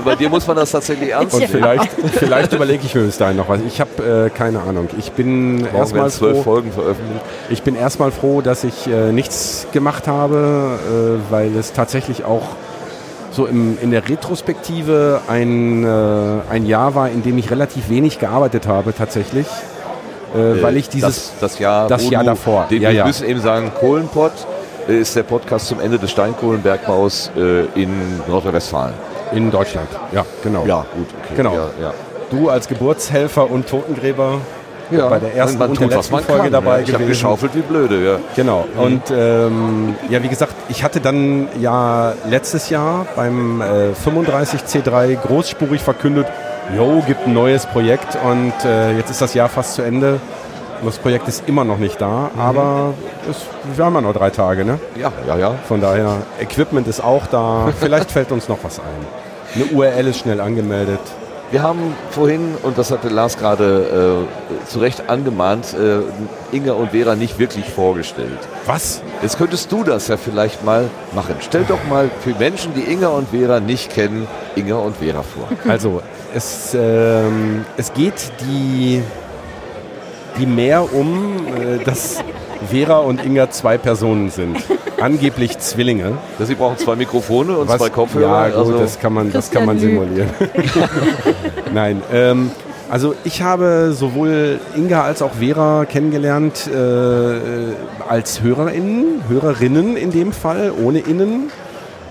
Bei 0.07 0.15
dir 0.15 0.29
muss 0.29 0.47
man 0.47 0.55
das 0.55 0.71
tatsächlich 0.71 1.11
ernst 1.11 1.33
Und 1.33 1.41
nehmen. 1.41 1.51
vielleicht, 1.51 1.91
vielleicht 2.17 2.53
überlege 2.53 2.83
ich 2.85 2.95
mir 2.95 3.01
bis 3.01 3.17
dahin 3.17 3.37
noch 3.37 3.49
was. 3.49 3.59
Ich 3.67 3.81
habe 3.81 4.27
äh, 4.27 4.29
keine 4.29 4.61
Ahnung. 4.61 4.87
Ich 4.97 5.11
bin 5.11 5.57
Morgen 5.57 5.75
erstmal 5.75 6.09
zwölf 6.09 6.37
froh, 6.37 6.43
Folgen 6.43 6.71
veröffentlicht. 6.71 7.21
Ich 7.49 7.61
bin 7.63 7.75
erstmal 7.75 8.11
froh, 8.11 8.41
dass 8.41 8.63
ich 8.63 8.87
äh, 8.87 9.11
nichts 9.11 9.67
gemacht 9.73 10.07
habe, 10.07 10.79
äh, 11.27 11.31
weil 11.31 11.55
es 11.55 11.73
tatsächlich 11.73 12.23
auch 12.23 12.43
so 13.31 13.45
im, 13.45 13.77
in 13.81 13.91
der 13.91 14.07
Retrospektive 14.07 15.21
ein, 15.27 15.83
äh, 15.83 15.87
ein 16.49 16.65
Jahr 16.65 16.95
war, 16.95 17.09
in 17.09 17.21
dem 17.21 17.37
ich 17.37 17.51
relativ 17.51 17.89
wenig 17.89 18.19
gearbeitet 18.19 18.67
habe 18.67 18.93
tatsächlich. 18.95 19.47
Äh, 20.35 20.61
weil 20.61 20.77
ich 20.77 20.89
dieses... 20.89 21.31
das, 21.39 21.53
das 21.53 21.59
Jahr, 21.59 21.87
das 21.87 22.09
Jahr 22.09 22.23
davor. 22.23 22.67
Den, 22.69 22.81
Ja, 22.81 22.89
wir 22.89 22.95
ja. 22.97 23.05
müssen 23.05 23.27
eben 23.27 23.41
sagen, 23.41 23.71
Kohlenpott 23.79 24.33
äh, 24.87 24.97
ist 24.99 25.15
der 25.15 25.23
Podcast 25.23 25.67
zum 25.67 25.79
Ende 25.79 25.99
des 25.99 26.11
Steinkohlenbergbaus 26.11 27.31
äh, 27.35 27.65
in 27.81 27.91
Nordrhein-Westfalen. 28.27 28.93
In 29.31 29.51
Deutschland, 29.51 29.87
ja, 30.11 30.25
genau. 30.43 30.65
Ja, 30.65 30.85
gut, 30.95 31.07
okay. 31.23 31.33
Genau. 31.35 31.53
Ja, 31.53 31.69
ja. 31.81 31.93
Du 32.29 32.49
als 32.49 32.67
Geburtshelfer 32.67 33.49
und 33.49 33.69
Totengräber 33.69 34.39
Ja, 34.91 35.07
bei 35.07 35.19
der 35.19 35.33
ersten 35.35 35.57
man 35.59 35.69
und 35.69 35.79
der 35.79 35.87
letzten 35.87 36.19
Folge 36.19 36.43
kann, 36.43 36.51
dabei 36.51 36.79
ja. 36.79 36.83
Ich 36.83 36.93
habe 36.93 37.05
geschaufelt 37.05 37.55
wie 37.55 37.61
blöde, 37.61 38.03
ja. 38.05 38.19
Genau. 38.35 38.65
Und 38.77 39.03
ähm, 39.11 39.95
ja, 40.09 40.21
wie 40.23 40.27
gesagt, 40.27 40.53
ich 40.69 40.83
hatte 40.83 40.99
dann 40.99 41.47
ja 41.59 42.13
letztes 42.29 42.69
Jahr 42.69 43.05
beim 43.15 43.61
äh, 43.61 43.91
35C3 44.05 45.15
großspurig 45.15 45.81
verkündet, 45.81 46.27
jo, 46.75 47.01
gibt 47.05 47.27
ein 47.27 47.33
neues 47.33 47.65
Projekt 47.65 48.17
und 48.29 48.53
äh, 48.65 48.97
jetzt 48.97 49.09
ist 49.09 49.21
das 49.21 49.33
Jahr 49.33 49.49
fast 49.49 49.75
zu 49.75 49.81
Ende. 49.81 50.19
Das 50.83 50.97
Projekt 50.99 51.27
ist 51.27 51.43
immer 51.47 51.63
noch 51.63 51.77
nicht 51.77 51.99
da, 51.99 52.29
aber 52.37 52.93
es, 53.29 53.45
wir 53.75 53.85
haben 53.85 53.95
ja 53.95 54.01
noch 54.01 54.13
drei 54.13 54.29
Tage, 54.29 54.63
ne? 54.63 54.79
Ja, 54.95 55.11
ja, 55.27 55.37
ja. 55.37 55.55
Von 55.67 55.81
daher, 55.81 56.17
Equipment 56.39 56.87
ist 56.87 57.03
auch 57.03 57.27
da. 57.27 57.69
Vielleicht 57.79 58.11
fällt 58.11 58.31
uns 58.31 58.47
noch 58.47 58.59
was 58.63 58.79
ein. 58.79 58.85
Eine 59.55 59.65
URL 59.65 60.07
ist 60.07 60.19
schnell 60.19 60.39
angemeldet. 60.39 60.99
Wir 61.49 61.63
haben 61.63 61.95
vorhin, 62.11 62.55
und 62.61 62.77
das 62.77 62.91
hatte 62.91 63.07
Lars 63.07 63.37
gerade 63.37 64.25
äh, 64.65 64.67
zu 64.67 64.79
Recht 64.79 65.09
angemahnt, 65.09 65.73
äh, 65.73 66.01
Inga 66.53 66.73
und 66.73 66.91
Vera 66.91 67.15
nicht 67.15 67.39
wirklich 67.39 67.69
vorgestellt. 67.69 68.39
Was? 68.65 69.01
Jetzt 69.21 69.37
könntest 69.37 69.71
du 69.71 69.85
das 69.85 70.09
ja 70.09 70.17
vielleicht 70.17 70.65
mal 70.65 70.89
machen. 71.15 71.35
Stell 71.39 71.63
doch 71.63 71.79
mal 71.89 72.09
für 72.19 72.31
Menschen, 72.37 72.73
die 72.73 72.81
Inga 72.91 73.07
und 73.07 73.29
Vera 73.29 73.61
nicht 73.61 73.93
kennen, 73.93 74.27
Inga 74.57 74.75
und 74.75 74.97
Vera 74.97 75.23
vor. 75.23 75.47
Also, 75.69 76.01
es, 76.35 76.73
ähm, 76.73 77.63
es 77.77 77.93
geht 77.93 78.29
die, 78.41 79.01
die 80.39 80.45
mehr 80.45 80.93
um, 80.93 81.35
äh, 81.47 81.83
dass 81.83 82.23
Vera 82.69 82.97
und 82.99 83.23
Inga 83.25 83.49
zwei 83.49 83.77
Personen 83.77 84.29
sind. 84.29 84.57
Angeblich 84.99 85.57
Zwillinge. 85.59 86.13
Sie 86.39 86.55
brauchen 86.55 86.77
zwei 86.77 86.95
Mikrofone 86.95 87.57
und 87.57 87.67
Was- 87.67 87.77
zwei 87.77 87.89
Kopfhörer. 87.89 88.47
Ja, 88.47 88.49
gut, 88.49 88.57
also, 88.57 88.79
das 88.79 88.99
kann 88.99 89.13
man, 89.13 89.31
das 89.31 89.51
kann 89.51 89.65
man 89.65 89.77
simulieren. 89.79 90.29
Nein, 91.73 92.01
ähm, 92.11 92.51
also 92.89 93.13
ich 93.23 93.41
habe 93.41 93.91
sowohl 93.93 94.59
Inga 94.75 95.03
als 95.03 95.21
auch 95.21 95.33
Vera 95.33 95.85
kennengelernt 95.85 96.67
äh, 96.73 96.77
äh, 97.37 97.39
als 98.07 98.41
HörerInnen, 98.41 99.23
Hörerinnen 99.29 99.97
in 99.97 100.11
dem 100.11 100.31
Fall, 100.31 100.71
ohne 100.83 100.99
Innen. 100.99 101.51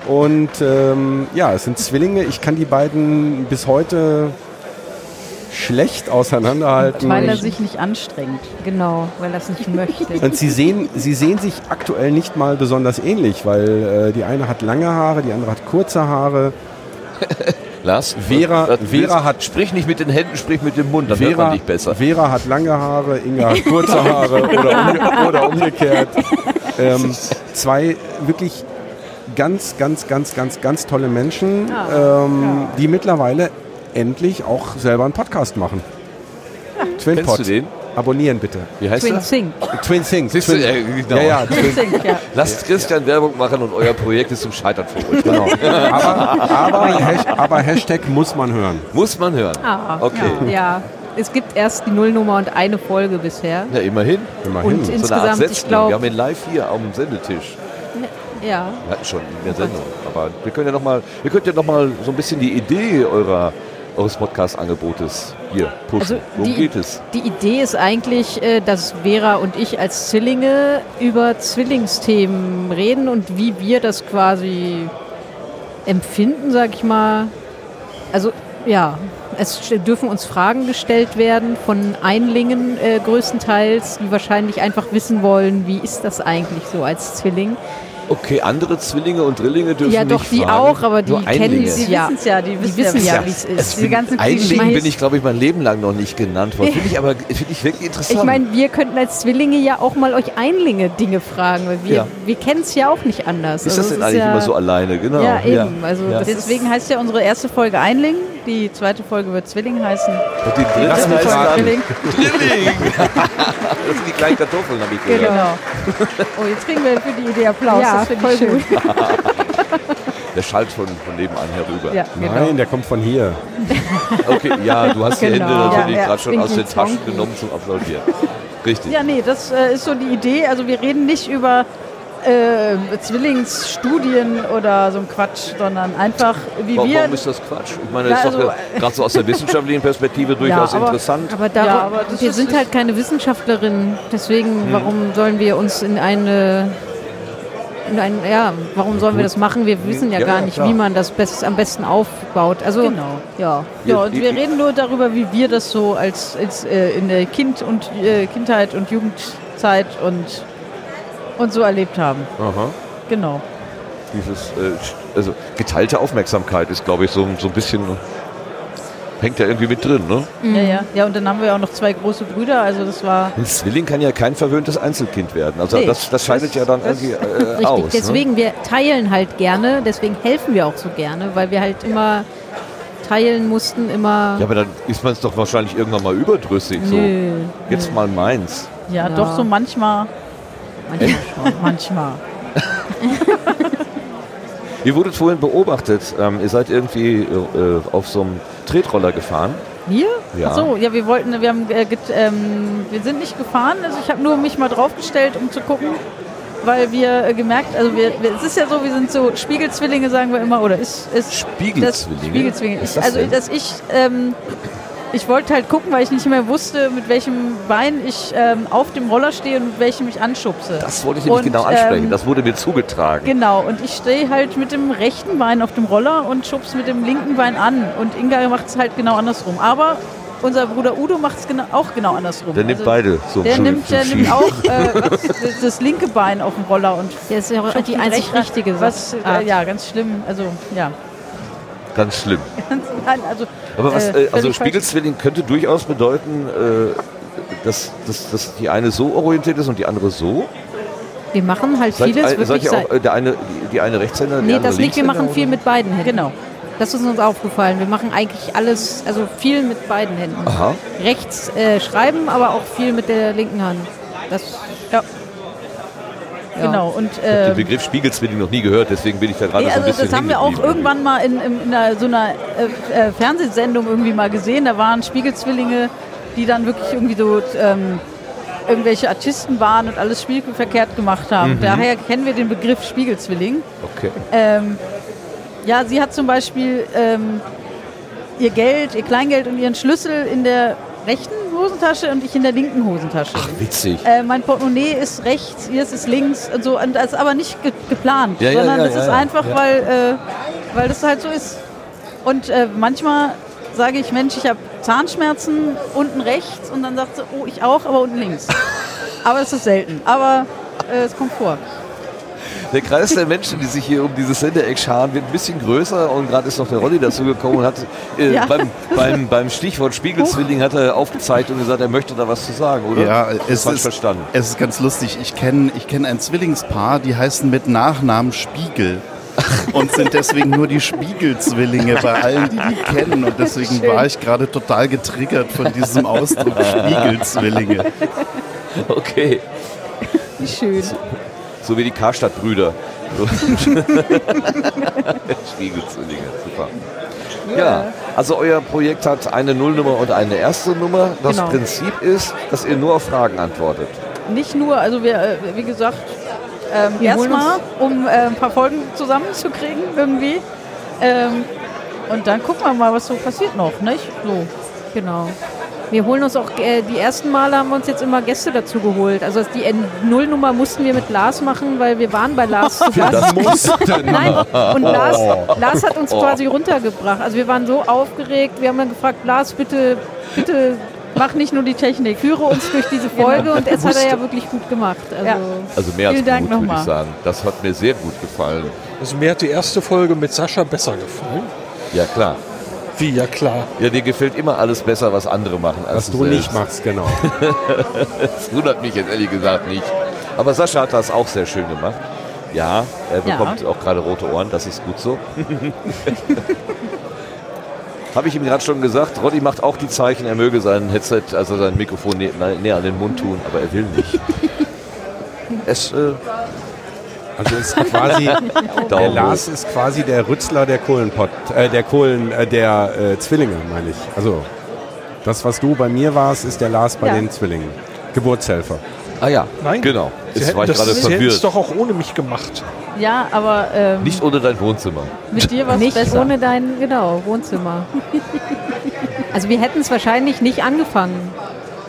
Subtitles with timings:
[0.06, 2.22] Und ähm, ja, es sind Zwillinge.
[2.24, 4.28] Ich kann die beiden bis heute
[5.56, 7.08] schlecht auseinanderhalten.
[7.08, 8.40] Weil er Ich- sich nicht anstrengt.
[8.64, 10.04] Genau, weil er es nicht möchte.
[10.20, 14.48] und sie sehen, sie sehen sich aktuell nicht mal besonders ähnlich, weil äh, die eine
[14.48, 16.52] hat lange Haare, die andere hat kurze Haare.
[17.82, 21.18] Lars, Vera- was Vera hat- Sprich nicht mit den Händen, sprich mit dem Mund, dann
[21.20, 21.94] hört man dich besser.
[21.94, 26.08] Vera hat lange Haare, Inga hat kurze Haare oder, umge oder umgekehrt.
[26.78, 27.14] Ähm,
[27.54, 27.96] zwei
[28.26, 28.64] wirklich
[29.36, 33.50] ganz, ganz, ganz, ganz, ganz tolle Menschen, ähm, die mittlerweile
[33.96, 35.80] endlich auch selber einen Podcast machen.
[36.98, 37.66] Twin Kennst du den?
[37.96, 38.58] Abonnieren bitte.
[38.78, 39.20] Wie heißt Twin?
[39.20, 39.52] Sync.
[39.82, 40.32] Twin Things.
[40.32, 41.16] Siehst du, Twin, äh, genau.
[41.16, 42.20] ja, ja, Twin Sync, ja.
[42.34, 45.24] Lasst Christian Werbung machen und euer Projekt ist zum Scheitern verurteilt.
[45.60, 45.90] genau.
[45.92, 48.80] Aber, aber, aber Hashtag muss man hören.
[48.92, 49.56] Muss man hören.
[49.64, 50.50] Ah, Okay.
[50.52, 50.82] Ja,
[51.16, 53.64] es gibt erst die Nullnummer und eine Folge bisher.
[53.72, 54.18] Ja, immerhin.
[54.44, 54.80] Immerhin.
[54.80, 55.70] Und So eine Art insgesamt, ich Setzung.
[55.70, 57.56] Wir haben glaube, ihn live hier am Sendetisch.
[58.42, 59.82] ja, Wir hatten schon in der Sendung.
[60.14, 62.52] Aber wir können ja noch mal, ihr könnt ja noch mal so ein bisschen die
[62.52, 63.54] Idee eurer,
[63.96, 66.16] eures Podcast-Angebotes hier pushen.
[66.16, 67.00] Also Worum die- geht es?
[67.14, 73.36] die Idee ist eigentlich, äh, dass Vera und ich als Zwillinge über Zwillingsthemen reden und
[73.38, 74.88] wie wir das quasi
[75.86, 77.28] empfinden, sag ich mal.
[78.12, 78.32] Also
[78.66, 78.98] ja,
[79.38, 85.66] es dürfen uns Fragen gestellt werden von Einlingen äh, größtenteils, die wahrscheinlich einfach wissen wollen,
[85.66, 87.56] wie ist das eigentlich so als Zwilling.
[88.08, 90.50] Okay, andere Zwillinge und Drillinge dürfen ja, doch, nicht die fragen.
[90.50, 92.10] auch, aber die kennen sie Die ja.
[92.24, 93.76] ja, die wissen, wissen ja, ja, wie es ist.
[93.76, 96.72] Diese ganzen Einlingen bin ich, glaube ich, mein Leben lang noch nicht genannt worden.
[96.72, 98.18] Finde ich aber finde ich wirklich interessant.
[98.18, 101.94] Ich meine, wir könnten als Zwillinge ja auch mal euch Einlinge Dinge fragen, weil wir,
[101.96, 102.06] Ja.
[102.24, 103.66] wir kennen es ja auch nicht anders.
[103.66, 104.98] ist Also das es denn eigentlich ja, immer so alleine?
[104.98, 105.22] Genau.
[105.22, 105.82] Ja, eben.
[105.82, 106.22] Also Ja.
[106.22, 108.14] Deswegen heißt ja unsere erste Folge Einling
[108.46, 110.14] Die zweite Folge wird Zwilling heißen.
[110.14, 111.82] Und die dritte Lass mich heißt dann Zwilling.
[112.14, 112.66] Drilling.
[112.96, 115.32] das sind die kleinen Kartoffeln, habe ich gehört.
[115.32, 116.28] Genau.
[116.40, 117.82] Oh, jetzt kriegen wir für die Idee Applaus.
[117.82, 118.64] Ja, das finde voll ich schön.
[120.36, 121.94] Der schallt von, von nebenan herüber.
[121.94, 122.34] Ja, genau.
[122.34, 123.32] Nein, der kommt von hier.
[124.28, 125.46] Okay, ja, du hast die Genau.
[125.48, 128.02] Hände natürlich Ja, gerade schon aus den Taschen genommen zum Applaudieren.
[128.66, 128.92] Richtig.
[128.92, 130.46] Ja, nee, das äh, ist so die Idee.
[130.46, 131.64] Also wir reden nicht über
[132.26, 136.34] äh, Zwillingsstudien oder so ein Quatsch, sondern einfach,
[136.66, 136.98] wie Warum, wir...
[137.00, 137.72] warum ist das Quatsch?
[137.84, 140.86] Ich meine, Ja, das ist also, doch gerade so aus der wissenschaftlichen Perspektive durchaus aber-
[140.86, 141.32] interessant.
[141.32, 145.56] Aber, darum, Ja, aber das wir ist- sind halt keine Wissenschaftlerinnen, deswegen warum sollen wir
[145.56, 146.68] uns in eine,
[147.90, 149.64] in ein, ja, warum sollen wir das machen?
[149.64, 150.68] Wir wissen ja, Ja, gar ja, nicht, klar.
[150.68, 152.58] wie man das best, am besten aufbaut.
[152.64, 153.20] Also Genau.
[153.38, 157.08] ja, Ja, und wir reden nur darüber, wie wir das so als, als äh, in
[157.08, 160.24] der kind und, äh, Kindheit und Jugendzeit und,
[161.38, 162.26] und so erlebt haben.
[162.38, 162.68] Aha.
[163.08, 163.40] Genau.
[164.14, 164.72] Dieses, äh,
[165.16, 167.82] also geteilte Aufmerksamkeit ist, glaube ich, so, so ein bisschen,
[169.20, 170.24] hängt ja irgendwie mit drin, ne?
[170.42, 170.80] Ja, ja.
[170.94, 173.32] Ja, und dann haben wir auch noch zwei große Brüder, also das war...
[173.36, 175.60] Ein Zwilling kann ja kein verwöhntes Einzelkind werden.
[175.60, 177.66] Also Nee, das, das scheidet das- ja dann irgendwie äh, richtig.
[177.66, 177.80] aus.
[177.84, 177.88] Ne?
[177.94, 182.24] deswegen, wir teilen halt gerne, deswegen helfen wir auch so gerne, weil wir halt immer
[183.08, 184.36] teilen mussten, immer.
[184.38, 186.80] Ja, aber dann ist man es doch wahrscheinlich irgendwann mal überdrüssig.
[186.84, 187.30] So, Nö,
[187.70, 188.68] jetzt mal meins.
[188.90, 189.14] Ja, Ja.
[189.16, 190.06] doch so manchmal.
[190.88, 191.62] Manchmal schon.
[191.62, 192.12] Manchmal.
[194.86, 196.14] Ihr wurdet vorhin beobachtet.
[196.16, 199.52] Ähm, ihr seid irgendwie äh, auf so einem Tretroller gefahren.
[199.88, 200.06] Wir?
[200.38, 200.50] Ja.
[200.50, 203.78] Ach so, ja, wir wollten, wir haben, äh, ähm, wir sind nicht gefahren.
[203.84, 205.88] Also ich habe nur mich mal draufgestellt, um zu gucken,
[206.64, 210.08] weil wir äh, gemerkt, also wir, wir, es ist ja so, wir sind so Spiegelzwillinge,
[210.08, 211.86] sagen wir immer, oder ist, ist Spiegelzwillinge?
[211.86, 212.80] Das, Spiegelzwillinge.
[212.80, 214.34] Ist das also, dass ich, ähm,
[215.12, 218.92] ich wollte halt gucken, weil ich nicht mehr wusste, mit welchem Bein ich ähm, auf
[218.92, 220.78] dem Roller stehe und mit welchem ich anschubse.
[220.80, 222.04] Das wollte ich nämlich Und, genau ansprechen.
[222.04, 223.24] ähm, das wurde mir zugetragen.
[223.24, 226.86] Genau, und ich stehe halt mit dem rechten Bein auf dem Roller und schubs mit
[226.86, 227.84] dem linken Bein an.
[227.98, 229.58] Und Inga macht es halt genau andersrum.
[229.58, 229.96] Aber
[230.42, 232.52] unser Bruder Udo macht es genau, auch genau andersrum.
[232.54, 236.42] Der nimmt Also, beide so Der nimmt, der nimmt auch äh, das, das linke Bein
[236.42, 239.22] auf dem Roller und Das ist ja auch die einzig richtige was, Sache.
[239.40, 240.22] äh, Ja, ganz schlimm.
[240.28, 240.42] Also,
[240.76, 240.90] ja.
[241.96, 242.38] Ganz schlimm.
[243.06, 243.46] Nein, also,
[243.78, 244.52] Aber was, äh, äh, also.
[244.52, 249.86] Spiegelzwilling könnte durchaus bedeuten, äh, dass, dass, dass die eine so orientiert ist und die
[249.86, 250.46] andere so.
[251.32, 252.64] Wir machen halt Seid, vieles seid wirklich.
[252.64, 254.96] ihr sei- auch äh, der eine, die, die eine Rechtshänder, nee, das nicht.
[254.96, 256.10] Wir machen viel mit beiden Händen.
[256.10, 256.32] Genau.
[256.78, 257.78] Das ist uns aufgefallen.
[257.78, 260.46] Wir machen eigentlich alles, also viel mit beiden Händen.
[260.46, 260.74] Aha.
[261.02, 263.80] Rechts äh, schreiben, aber auch viel mit der linken Hand.
[264.28, 264.42] Das,
[264.92, 265.02] Ja.
[266.58, 266.66] Ja.
[266.66, 266.88] Genau.
[266.88, 269.64] Und, Ich habe äh, den Begriff Spiegelzwilling noch nie gehört, deswegen bin ich da gerade
[269.64, 271.96] Nee, so ein also bisschen das haben wir auch irgendwann mal in, in, in einer,
[271.96, 274.64] so einer äh, äh, Fernsehsendung irgendwie mal gesehen.
[274.64, 275.90] Da waren Spiegelzwillinge,
[276.36, 278.00] die dann wirklich irgendwie so ähm,
[278.68, 281.58] irgendwelche Artisten waren und alles spiegelverkehrt gemacht haben.
[281.60, 283.62] Daher kennen wir den Begriff Spiegelzwilling.
[283.82, 284.10] Okay.
[284.32, 284.78] Ähm,
[285.64, 287.40] ja, sie hat zum Beispiel ähm,
[288.38, 290.76] ihr Geld, ihr Kleingeld und ihren Schlüssel in der
[291.06, 293.32] rechten Hosentasche und ich in der linken Hosentasche.
[293.34, 293.98] Ach, witzig.
[294.04, 296.80] Äh, mein Portemonnaie ist rechts, ihr ist links und so.
[296.80, 299.14] Und das ist aber nicht ge geplant, Ja, sondern ja, das ja, ist ja.
[299.14, 299.44] einfach.
[299.54, 301.58] Weil, äh, weil das halt so ist.
[302.24, 303.34] Und äh, manchmal
[303.74, 307.84] sage ich, Mensch, ich habe Zahnschmerzen unten rechts und dann sagt sie, oh, ich auch,
[307.84, 308.46] aber unten links.
[309.24, 310.00] aber es ist selten.
[310.04, 310.46] Aber
[310.92, 311.58] äh, es kommt vor.
[312.72, 316.10] Der Kreis der Menschen, die sich hier um dieses Sendeeck scharen, wird ein bisschen größer
[316.10, 317.74] und gerade ist noch der Rolli dazugekommen und hat
[318.18, 318.46] äh, Ja.
[318.46, 322.52] beim, beim, beim Stichwort Spiegelzwilling hat er aufgezeigt und gesagt, er möchte da was zu
[322.52, 323.04] sagen, oder?
[323.04, 324.22] Ja, es Falsch ist, verstanden.
[324.32, 325.18] es ist ganz lustig.
[325.22, 329.00] Ich kenne ich kenn ein Zwillingspaar, die heißen mit Nachnamen Spiegel.
[329.74, 333.22] Und sind deswegen nur die Spiegelzwillinge bei allen, die die kennen.
[333.22, 333.88] Und deswegen Schön.
[333.90, 337.84] war ich gerade total getriggert von diesem Ausdruck Spiegelzwillinge.
[338.88, 339.40] Okay,
[340.38, 340.82] Wie schön.
[341.66, 342.72] So wie die Karstadt-Brüder.
[345.54, 346.68] Spiegelzwillinge, super.
[347.56, 351.10] Ja, also euer Projekt hat eine Nullnummer und eine erste Nummer.
[351.22, 351.48] Das Genau.
[351.48, 353.88] Prinzip ist, dass ihr nur auf Fragen antwortet.
[354.32, 355.98] Nicht nur, also wir, äh, wie gesagt,
[356.74, 360.40] ähm, erstmal, um äh, ein paar Folgen zusammenzukriegen irgendwie.
[361.00, 361.44] Ähm,
[362.08, 364.04] und dann gucken wir mal, was so passiert noch, nicht?
[364.24, 364.46] So.
[364.94, 365.28] Genau.
[365.90, 368.80] Wir holen uns auch, äh, die ersten Male haben wir uns jetzt immer Gäste dazu
[368.80, 369.22] geholt.
[369.22, 369.62] Also die
[370.04, 373.34] Nullnummer mussten wir mit Lars machen, weil wir waren bei Lars zu Gast.
[374.04, 374.34] Nein,
[374.74, 375.18] und Lars,
[375.58, 377.20] Lars hat uns quasi runtergebracht.
[377.20, 379.96] Also wir waren so aufgeregt, wir haben dann gefragt, Lars, bitte,
[380.34, 380.76] bitte
[381.14, 384.20] mach nicht nur die Technik, führe uns durch diese Folge und das hat er ja
[384.20, 384.98] wirklich gut gemacht.
[385.12, 385.36] Also, Ja.
[385.74, 386.84] Also mehr als Dank gut, würde ich nochmal.
[386.84, 387.08] sagen.
[387.24, 388.64] Das hat mir sehr gut gefallen.
[389.00, 391.42] Also mir hat die erste Folge mit Sascha besser gefallen.
[391.92, 392.36] Ja, klar.
[392.98, 393.64] Wie, ja klar.
[393.78, 396.54] Ja, dir gefällt immer alles besser, was andere machen, als Was du nicht selbst.
[396.54, 397.06] machst, genau.
[398.20, 399.82] Das wundert mich jetzt ehrlich gesagt nicht.
[400.38, 401.94] Aber Sascha hat das auch sehr schön gemacht.
[402.54, 403.36] Ja, er Ja.
[403.36, 405.18] bekommt auch gerade rote Ohren, das ist gut so.
[408.14, 411.22] Habe ich ihm gerade schon gesagt, Roddy macht auch die Zeichen, er möge sein Headset,
[411.34, 412.30] also sein Mikrofon nä
[412.62, 414.18] näher an den Mund tun, aber er will nicht.
[415.66, 416.12] es, äh,
[417.38, 418.30] Also ist quasi,
[418.90, 423.56] der Lars ist quasi der Rützler der Kohlenpott, äh, der Kohlen, äh, der äh, Zwillinge,
[423.70, 423.96] meine ich.
[424.16, 424.42] Also
[425.24, 427.14] das, was du bei mir warst, ist der Lars bei Ja.
[427.14, 427.68] den Zwillingen.
[428.14, 428.78] Geburtshelfer.
[429.20, 429.80] Ah ja, Nein.
[429.82, 430.10] genau.
[430.34, 431.44] Sie Jetzt hätten war ich das- gerade Sie hätten es verwirrt.
[431.44, 432.62] doch auch ohne mich gemacht.
[432.98, 435.02] Ja, aber ähm, Nicht ohne dein Wohnzimmer.
[435.32, 436.20] mit dir war es besser.
[436.22, 437.84] ohne dein, genau, Wohnzimmer.
[439.32, 441.30] also wir hätten es wahrscheinlich nicht angefangen.